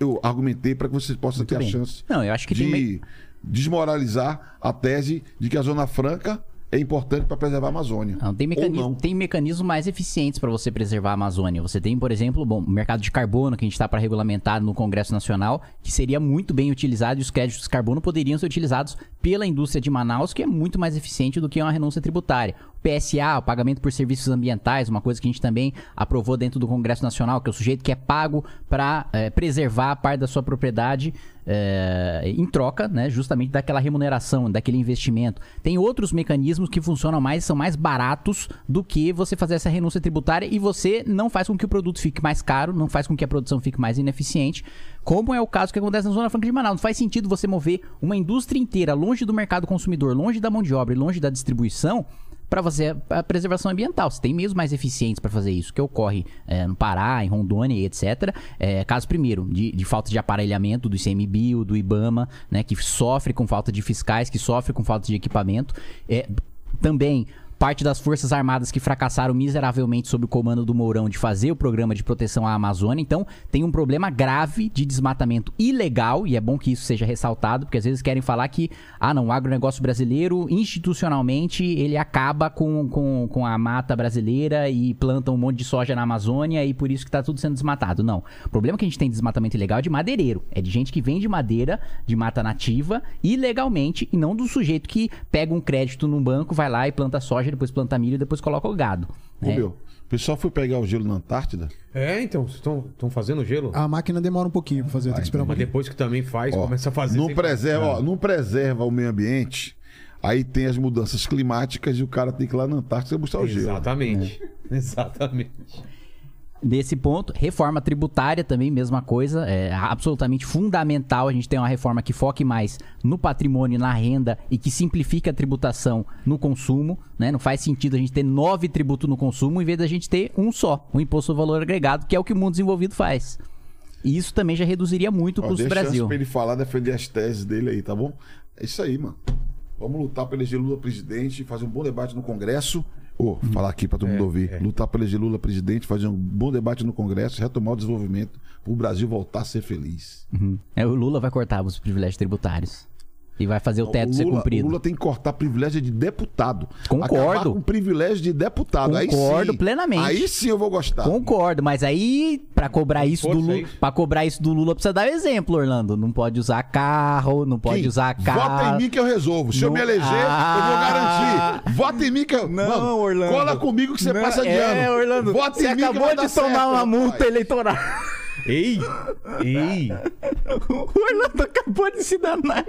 Eu 0.00 0.18
argumentei 0.22 0.74
para 0.74 0.88
que 0.88 0.94
você 0.94 1.14
possa 1.14 1.44
ter 1.44 1.58
bem. 1.58 1.68
a 1.68 1.70
chance 1.70 2.02
Não, 2.08 2.24
eu 2.24 2.32
acho 2.32 2.48
que 2.48 2.54
de 2.54 2.70
tem 2.70 3.00
desmoralizar 3.42 4.56
a 4.58 4.72
tese 4.72 5.22
de 5.38 5.50
que 5.50 5.58
a 5.58 5.62
Zona 5.62 5.86
Franca 5.86 6.42
é 6.74 6.80
importante 6.80 7.26
para 7.26 7.36
preservar 7.36 7.68
a 7.68 7.70
Amazônia. 7.70 8.18
Não, 8.20 8.34
tem, 8.34 8.46
mecanismo, 8.46 8.82
não. 8.82 8.94
tem 8.94 9.14
mecanismos 9.14 9.64
mais 9.64 9.86
eficientes 9.86 10.40
para 10.40 10.50
você 10.50 10.72
preservar 10.72 11.10
a 11.10 11.12
Amazônia. 11.14 11.62
Você 11.62 11.80
tem, 11.80 11.96
por 11.96 12.10
exemplo, 12.10 12.44
bom, 12.44 12.58
o 12.58 12.68
mercado 12.68 13.00
de 13.00 13.12
carbono 13.12 13.56
que 13.56 13.64
a 13.64 13.66
gente 13.66 13.74
está 13.74 13.88
para 13.88 14.00
regulamentar 14.00 14.60
no 14.60 14.74
Congresso 14.74 15.12
Nacional, 15.12 15.62
que 15.82 15.92
seria 15.92 16.18
muito 16.18 16.52
bem 16.52 16.72
utilizado 16.72 17.20
e 17.20 17.22
os 17.22 17.30
créditos 17.30 17.62
de 17.62 17.68
carbono 17.68 18.00
poderiam 18.00 18.36
ser 18.38 18.46
utilizados 18.46 18.96
pela 19.22 19.46
indústria 19.46 19.80
de 19.80 19.88
Manaus, 19.88 20.32
que 20.32 20.42
é 20.42 20.46
muito 20.46 20.78
mais 20.78 20.96
eficiente 20.96 21.40
do 21.40 21.48
que 21.48 21.62
uma 21.62 21.70
renúncia 21.70 22.02
tributária. 22.02 22.56
PSA, 22.84 23.38
o 23.38 23.42
pagamento 23.42 23.80
por 23.80 23.90
serviços 23.90 24.28
ambientais, 24.28 24.90
uma 24.90 25.00
coisa 25.00 25.20
que 25.20 25.26
a 25.26 25.30
gente 25.30 25.40
também 25.40 25.72
aprovou 25.96 26.36
dentro 26.36 26.60
do 26.60 26.68
Congresso 26.68 27.02
Nacional, 27.02 27.40
que 27.40 27.48
é 27.48 27.52
o 27.52 27.54
sujeito 27.54 27.82
que 27.82 27.90
é 27.90 27.96
pago 27.96 28.44
para 28.68 29.06
preservar 29.34 29.92
a 29.92 29.96
parte 29.96 30.20
da 30.20 30.26
sua 30.26 30.42
propriedade 30.42 31.14
é, 31.46 32.22
em 32.24 32.46
troca, 32.46 32.88
né, 32.88 33.10
justamente 33.10 33.50
daquela 33.50 33.80
remuneração, 33.80 34.50
daquele 34.50 34.78
investimento. 34.78 35.40
Tem 35.62 35.76
outros 35.78 36.12
mecanismos 36.12 36.68
que 36.68 36.80
funcionam 36.80 37.20
mais, 37.20 37.44
são 37.44 37.54
mais 37.54 37.76
baratos 37.76 38.48
do 38.68 38.82
que 38.82 39.12
você 39.12 39.36
fazer 39.36 39.54
essa 39.54 39.68
renúncia 39.68 40.00
tributária 40.00 40.46
e 40.50 40.58
você 40.58 41.04
não 41.06 41.28
faz 41.28 41.46
com 41.46 41.56
que 41.56 41.64
o 41.64 41.68
produto 41.68 42.00
fique 42.00 42.22
mais 42.22 42.40
caro, 42.40 42.72
não 42.72 42.88
faz 42.88 43.06
com 43.06 43.16
que 43.16 43.24
a 43.24 43.28
produção 43.28 43.60
fique 43.60 43.80
mais 43.80 43.98
ineficiente, 43.98 44.64
como 45.02 45.34
é 45.34 45.40
o 45.40 45.46
caso 45.46 45.72
que 45.72 45.78
acontece 45.78 46.08
na 46.08 46.14
Zona 46.14 46.30
Franca 46.30 46.46
de 46.46 46.52
Manaus. 46.52 46.74
Não 46.74 46.78
faz 46.78 46.96
sentido 46.96 47.28
você 47.28 47.46
mover 47.46 47.80
uma 48.00 48.16
indústria 48.16 48.58
inteira 48.58 48.94
longe 48.94 49.24
do 49.24 49.34
mercado 49.34 49.66
consumidor, 49.66 50.16
longe 50.16 50.40
da 50.40 50.50
mão 50.50 50.62
de 50.62 50.74
obra 50.74 50.94
e 50.94 50.98
longe 50.98 51.20
da 51.20 51.30
distribuição 51.30 52.06
para 52.54 52.62
fazer 52.62 52.96
a 53.10 53.20
preservação 53.20 53.72
ambiental. 53.72 54.08
Você 54.08 54.20
tem 54.20 54.32
meios 54.32 54.54
mais 54.54 54.72
eficientes 54.72 55.18
para 55.18 55.28
fazer 55.28 55.50
isso, 55.50 55.74
que 55.74 55.80
ocorre 55.80 56.24
é, 56.46 56.64
no 56.68 56.76
Pará, 56.76 57.24
em 57.24 57.28
Rondônia 57.28 57.74
e 57.74 57.84
etc. 57.84 58.32
É, 58.60 58.84
caso 58.84 59.08
primeiro, 59.08 59.44
de, 59.50 59.72
de 59.72 59.84
falta 59.84 60.08
de 60.08 60.16
aparelhamento 60.16 60.88
do 60.88 60.94
ICMBio, 60.94 61.64
do 61.64 61.76
IBAMA, 61.76 62.28
né, 62.48 62.62
que 62.62 62.76
sofre 62.76 63.32
com 63.32 63.44
falta 63.44 63.72
de 63.72 63.82
fiscais, 63.82 64.30
que 64.30 64.38
sofre 64.38 64.72
com 64.72 64.84
falta 64.84 65.04
de 65.08 65.16
equipamento. 65.16 65.74
É, 66.08 66.28
também 66.80 67.26
parte 67.64 67.82
das 67.82 67.98
Forças 67.98 68.30
Armadas 68.30 68.70
que 68.70 68.78
fracassaram 68.78 69.32
miseravelmente 69.32 70.06
sob 70.06 70.26
o 70.26 70.28
comando 70.28 70.66
do 70.66 70.74
Mourão 70.74 71.08
de 71.08 71.16
fazer 71.16 71.50
o 71.50 71.56
programa 71.56 71.94
de 71.94 72.04
proteção 72.04 72.46
à 72.46 72.52
Amazônia. 72.52 73.00
Então, 73.00 73.26
tem 73.50 73.64
um 73.64 73.72
problema 73.72 74.10
grave 74.10 74.68
de 74.68 74.84
desmatamento 74.84 75.50
ilegal, 75.58 76.26
e 76.26 76.36
é 76.36 76.40
bom 76.42 76.58
que 76.58 76.72
isso 76.72 76.82
seja 76.82 77.06
ressaltado, 77.06 77.64
porque 77.64 77.78
às 77.78 77.84
vezes 77.84 78.02
querem 78.02 78.20
falar 78.20 78.46
que, 78.48 78.68
ah, 79.00 79.14
não, 79.14 79.28
o 79.28 79.32
agronegócio 79.32 79.80
brasileiro, 79.80 80.46
institucionalmente, 80.50 81.64
ele 81.64 81.96
acaba 81.96 82.50
com, 82.50 82.86
com, 82.86 83.26
com 83.28 83.46
a 83.46 83.56
mata 83.56 83.96
brasileira 83.96 84.68
e 84.68 84.92
planta 84.92 85.32
um 85.32 85.36
monte 85.38 85.56
de 85.56 85.64
soja 85.64 85.94
na 85.94 86.02
Amazônia 86.02 86.62
e 86.66 86.74
por 86.74 86.90
isso 86.90 87.06
que 87.06 87.10
tá 87.10 87.22
tudo 87.22 87.40
sendo 87.40 87.54
desmatado. 87.54 88.02
Não. 88.02 88.22
O 88.44 88.50
problema 88.50 88.76
que 88.76 88.84
a 88.84 88.88
gente 88.88 88.98
tem 88.98 89.08
de 89.08 89.14
desmatamento 89.14 89.56
ilegal 89.56 89.78
é 89.78 89.82
de 89.82 89.88
madeireiro. 89.88 90.44
É 90.50 90.60
de 90.60 90.70
gente 90.70 90.92
que 90.92 91.00
vende 91.00 91.26
madeira 91.26 91.80
de 92.04 92.14
mata 92.14 92.42
nativa 92.42 93.02
ilegalmente 93.22 94.06
e 94.12 94.18
não 94.18 94.36
do 94.36 94.46
sujeito 94.46 94.86
que 94.86 95.08
pega 95.32 95.54
um 95.54 95.62
crédito 95.62 96.06
num 96.06 96.22
banco, 96.22 96.54
vai 96.54 96.68
lá 96.68 96.86
e 96.86 96.92
planta 96.92 97.18
soja, 97.22 97.53
depois 97.54 97.70
planta 97.70 97.98
milho 97.98 98.14
e 98.14 98.18
depois 98.18 98.40
coloca 98.40 98.68
o 98.68 98.74
gado. 98.74 99.08
Ô, 99.40 99.46
né? 99.46 99.56
meu, 99.56 99.68
o 99.68 100.08
pessoal 100.08 100.36
foi 100.36 100.50
pegar 100.50 100.78
o 100.78 100.86
gelo 100.86 101.04
na 101.04 101.14
Antártida. 101.14 101.68
É, 101.94 102.20
então, 102.22 102.42
vocês 102.46 102.56
estão 102.56 103.10
fazendo 103.10 103.44
gelo? 103.44 103.70
A 103.74 103.88
máquina 103.88 104.20
demora 104.20 104.48
um 104.48 104.50
pouquinho 104.50 104.84
pra 104.84 104.92
fazer, 104.92 105.10
tem 105.10 105.18
que 105.20 105.24
esperar 105.24 105.42
um 105.42 105.46
Mas 105.46 105.54
pouquinho. 105.56 105.66
depois 105.66 105.88
que 105.88 105.96
também 105.96 106.22
faz, 106.22 106.54
Ó, 106.54 106.62
começa 106.64 106.88
a 106.88 106.92
fazer. 106.92 107.16
não 107.18 107.26
sem- 107.26 107.34
preserva, 107.34 107.86
ó, 107.86 108.02
não 108.02 108.16
preserva 108.16 108.84
o 108.84 108.90
meio 108.90 109.08
ambiente. 109.08 109.76
Aí 110.22 110.42
tem 110.42 110.66
as 110.66 110.78
mudanças 110.78 111.26
climáticas 111.26 111.98
e 111.98 112.02
o 112.02 112.08
cara 112.08 112.32
tem 112.32 112.46
que 112.46 112.54
ir 112.54 112.56
lá 112.56 112.66
na 112.66 112.76
Antártida 112.76 113.18
buscar 113.18 113.40
o 113.40 113.46
gelo. 113.46 113.60
Exatamente. 113.70 114.40
Exatamente. 114.70 115.50
Desse 116.62 116.96
ponto, 116.96 117.32
reforma 117.36 117.80
tributária 117.80 118.42
também, 118.42 118.70
mesma 118.70 119.02
coisa, 119.02 119.44
é 119.46 119.70
absolutamente 119.72 120.46
fundamental 120.46 121.28
a 121.28 121.32
gente 121.32 121.48
ter 121.48 121.58
uma 121.58 121.68
reforma 121.68 122.00
que 122.00 122.12
foque 122.12 122.42
mais 122.42 122.78
no 123.02 123.18
patrimônio, 123.18 123.78
na 123.78 123.92
renda 123.92 124.38
e 124.50 124.56
que 124.56 124.70
simplifique 124.70 125.28
a 125.28 125.32
tributação 125.32 126.06
no 126.24 126.38
consumo, 126.38 126.98
né? 127.18 127.30
Não 127.30 127.38
faz 127.38 127.60
sentido 127.60 127.96
a 127.96 127.98
gente 127.98 128.12
ter 128.12 128.22
nove 128.22 128.66
tributos 128.66 129.08
no 129.08 129.16
consumo 129.16 129.60
em 129.60 129.64
vez 129.64 129.76
da 129.76 129.86
gente 129.86 130.08
ter 130.08 130.32
um 130.38 130.50
só, 130.50 130.88
o 130.90 131.00
imposto 131.00 131.32
ao 131.32 131.36
valor 131.36 131.60
agregado, 131.60 132.06
que 132.06 132.16
é 132.16 132.18
o 132.18 132.24
que 132.24 132.32
o 132.32 132.36
mundo 132.36 132.52
desenvolvido 132.52 132.94
faz. 132.94 133.38
E 134.02 134.16
isso 134.16 134.32
também 134.32 134.56
já 134.56 134.64
reduziria 134.64 135.10
muito 135.10 135.40
o 135.40 135.42
custo 135.42 135.64
do 135.64 135.68
Brasil. 135.68 136.06
pra 136.06 136.14
ele 136.14 136.24
falar, 136.24 136.54
defender 136.54 136.92
as 136.92 137.08
teses 137.08 137.44
dele 137.44 137.70
aí, 137.70 137.82
tá 137.82 137.94
bom? 137.94 138.12
É 138.56 138.64
isso 138.64 138.80
aí, 138.82 138.96
mano. 138.96 139.16
Vamos 139.78 140.00
lutar 140.00 140.26
para 140.26 140.36
eleger 140.36 140.58
Lula 140.58 140.78
presidente, 140.78 141.44
fazer 141.44 141.64
um 141.64 141.68
bom 141.68 141.82
debate 141.82 142.14
no 142.14 142.22
Congresso. 142.22 142.84
Ô, 143.16 143.36
falar 143.52 143.68
aqui 143.68 143.86
pra 143.86 143.98
todo 143.98 144.08
mundo 144.10 144.24
ouvir. 144.24 144.52
é. 144.52 144.58
Lutar 144.58 144.86
para 144.88 145.00
eleger 145.00 145.20
Lula 145.20 145.38
presidente, 145.38 145.86
fazer 145.86 146.06
um 146.08 146.16
bom 146.16 146.50
debate 146.50 146.84
no 146.84 146.92
Congresso, 146.92 147.40
retomar 147.40 147.74
o 147.74 147.76
desenvolvimento, 147.76 148.40
pro 148.62 148.74
Brasil 148.74 149.06
voltar 149.06 149.40
a 149.40 149.44
ser 149.44 149.62
feliz. 149.62 150.26
Uhum. 150.32 150.58
É, 150.74 150.84
o 150.86 150.94
Lula 150.94 151.20
vai 151.20 151.30
cortar 151.30 151.62
os 151.62 151.78
privilégios 151.78 152.16
tributários. 152.16 152.88
E 153.38 153.46
vai 153.48 153.58
fazer 153.58 153.82
o 153.82 153.88
teto 153.88 154.14
ser 154.14 154.22
Lula, 154.24 154.36
cumprido. 154.36 154.64
o 154.64 154.68
Lula 154.68 154.80
tem 154.80 154.92
que 154.92 154.98
cortar 155.00 155.32
privilégio 155.32 155.80
de 155.80 155.90
deputado. 155.90 156.68
Concordo. 156.88 157.20
Acabar 157.20 157.44
com 157.44 157.60
privilégio 157.60 158.22
de 158.22 158.32
deputado. 158.32 158.96
aí 158.96 159.08
Concordo 159.08 159.50
sim, 159.52 159.58
plenamente. 159.58 160.02
Aí 160.04 160.28
sim 160.28 160.48
eu 160.50 160.56
vou 160.56 160.70
gostar. 160.70 161.02
Concordo, 161.02 161.60
mas 161.60 161.82
aí, 161.82 162.40
pra 162.54 162.68
cobrar 162.68 163.04
isso 163.06 163.26
do 163.28 163.34
Lula, 163.40 163.54
é 163.54 163.58
isso? 163.62 163.76
pra 163.80 163.90
cobrar 163.90 164.24
isso 164.24 164.40
do 164.40 164.52
Lula, 164.52 164.72
precisa 164.74 164.92
dar 164.92 165.08
exemplo, 165.08 165.56
Orlando. 165.56 165.96
Não 165.96 166.12
pode 166.12 166.38
usar 166.38 166.62
carro, 166.62 167.44
não 167.44 167.58
pode 167.58 167.82
Kim, 167.82 167.88
usar 167.88 168.14
carro. 168.14 168.40
Vota 168.40 168.68
em 168.68 168.82
mim 168.84 168.88
que 168.90 168.98
eu 169.00 169.04
resolvo. 169.04 169.52
Se 169.52 169.62
eu 169.64 169.68
Não- 169.68 169.74
me 169.74 169.80
eleger, 169.82 170.04
Ah. 170.28 170.56
eu 170.56 170.64
vou 170.64 170.80
garantir. 170.80 171.72
Vota 171.76 172.06
em 172.06 172.10
mim 172.12 172.24
que 172.24 172.34
eu. 172.36 172.48
Não, 172.48 172.68
Mano, 172.68 172.98
Orlando. 172.98 173.32
Cola 173.32 173.56
comigo 173.56 173.94
que 173.94 174.02
você 174.04 174.12
Não, 174.12 174.22
passa 174.22 174.42
de 174.42 174.48
é, 174.48 174.84
ano. 174.86 174.96
Orlando, 174.96 175.32
Vota 175.32 175.58
você 175.58 175.66
em 175.66 175.70
mim 175.70 175.76
que 175.78 175.82
acabou 175.84 176.02
vai 176.02 176.10
de 176.10 176.22
dar 176.22 176.28
tomar 176.30 176.48
certo, 176.54 176.68
uma 176.70 176.86
multa 176.86 177.10
rapaz. 177.14 177.30
eleitoral. 177.30 177.76
Ei! 178.46 178.78
Ei! 179.42 179.90
O 180.68 181.00
Orlando 181.00 181.42
acabou 181.42 181.90
de 181.90 182.02
se 182.04 182.18
danar. 182.18 182.64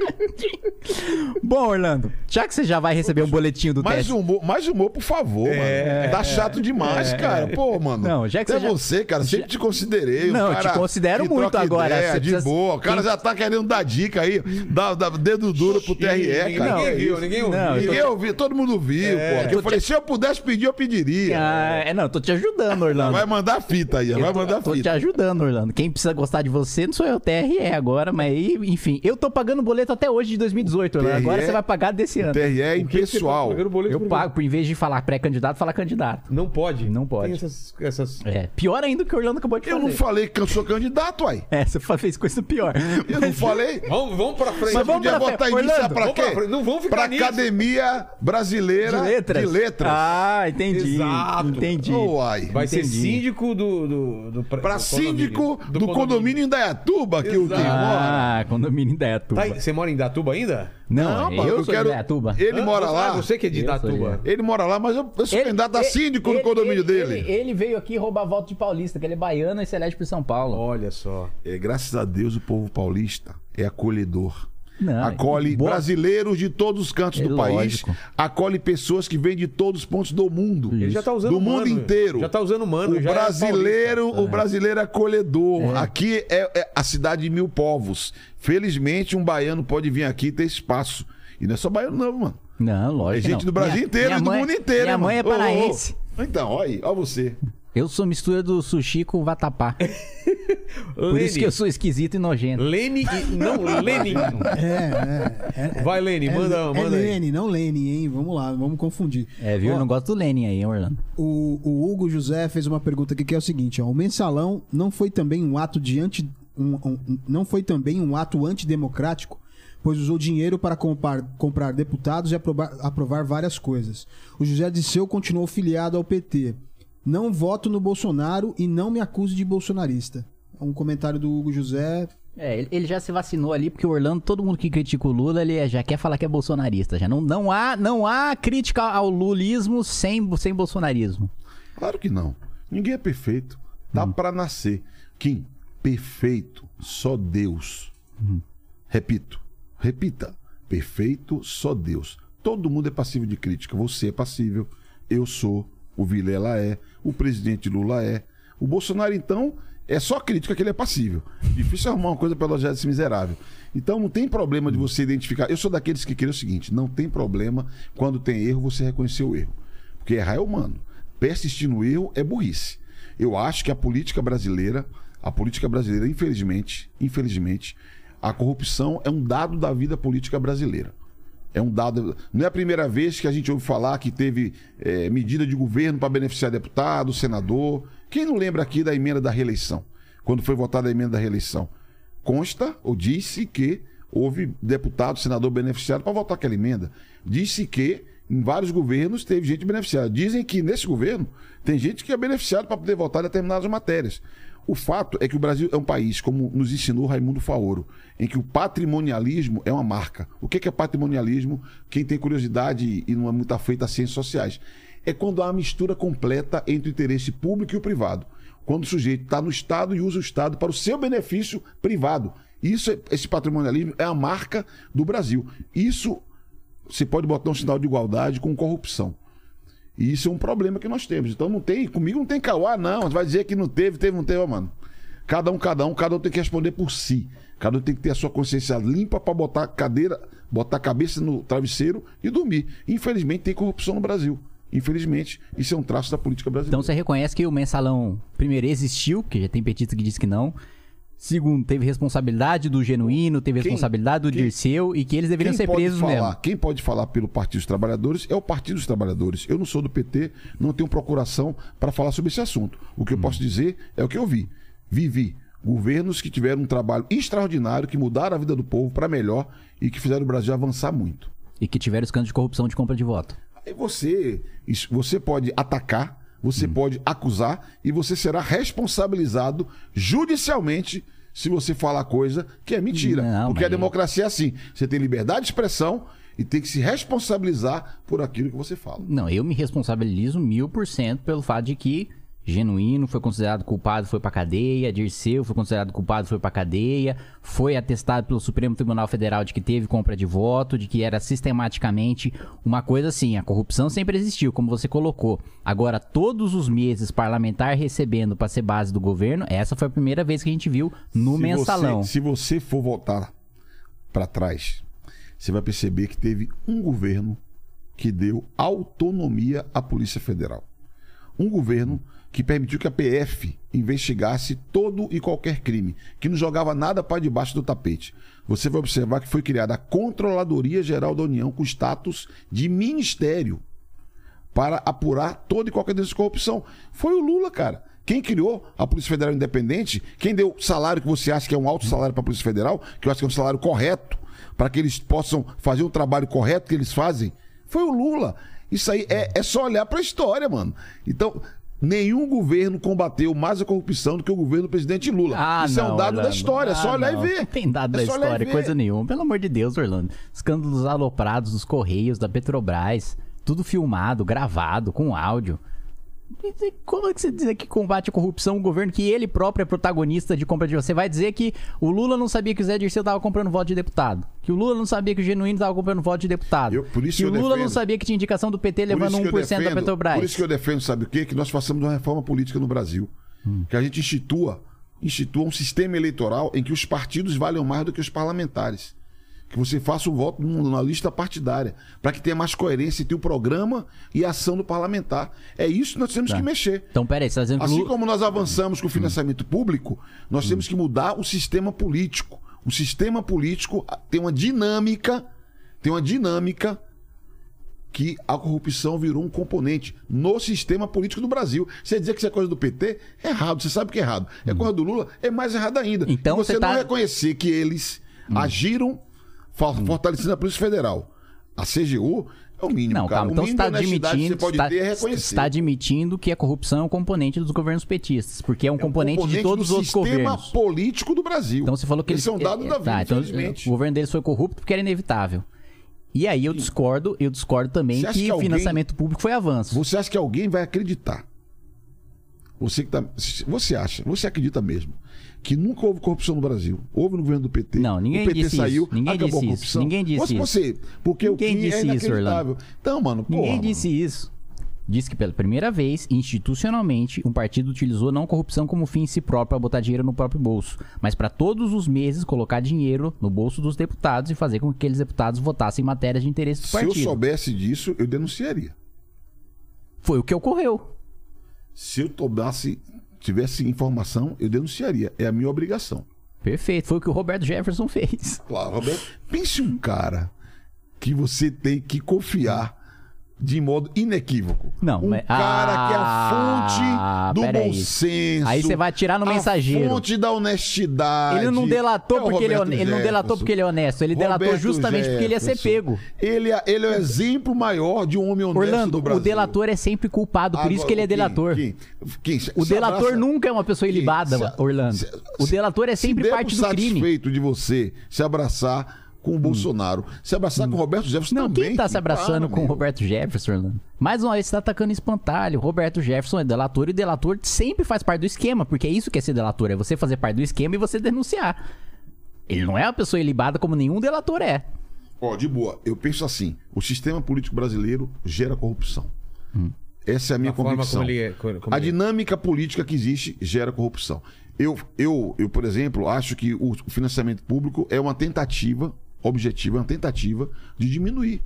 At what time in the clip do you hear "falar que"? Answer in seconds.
135.98-136.26, 183.64-184.12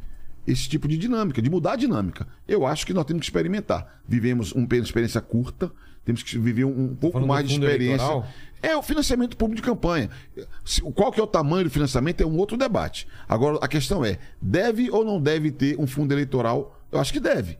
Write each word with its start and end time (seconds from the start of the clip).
esse 0.45 0.67
tipo 0.67 0.87
de 0.87 0.97
dinâmica, 0.97 1.41
de 1.41 1.49
mudar 1.49 1.73
a 1.73 1.75
dinâmica. 1.75 2.27
Eu 2.47 2.65
acho 2.65 2.85
que 2.85 2.93
nós 2.93 3.05
temos 3.05 3.21
que 3.21 3.25
experimentar. 3.27 4.01
Vivemos 4.07 4.51
uma 4.51 4.67
experiência 4.71 5.21
curta, 5.21 5.71
temos 6.03 6.23
que 6.23 6.37
viver 6.37 6.65
um, 6.65 6.95
pouco 6.95 7.13
falando 7.13 7.27
mais 7.27 7.47
de 7.47 7.53
experiência. 7.53 8.03
eleitoral? 8.03 8.27
É 8.61 8.75
o 8.75 8.81
financiamento 8.81 9.37
público 9.37 9.61
de 9.61 9.67
campanha. 9.67 10.09
Qual 10.93 11.11
que 11.11 11.19
é 11.19 11.23
o 11.23 11.27
tamanho 11.27 11.65
do 11.65 11.69
financiamento 11.69 12.21
é 12.21 12.25
um 12.25 12.37
outro 12.37 12.57
debate. 12.57 13.07
Agora, 13.27 13.57
a 13.61 13.67
questão 13.67 14.03
é, 14.03 14.17
deve 14.41 14.89
ou 14.89 15.05
não 15.05 15.21
deve 15.21 15.51
ter 15.51 15.79
um 15.79 15.87
fundo 15.87 16.13
eleitoral? 16.13 16.81
Eu 16.91 16.99
acho 16.99 17.13
que 17.13 17.19
deve. 17.19 17.57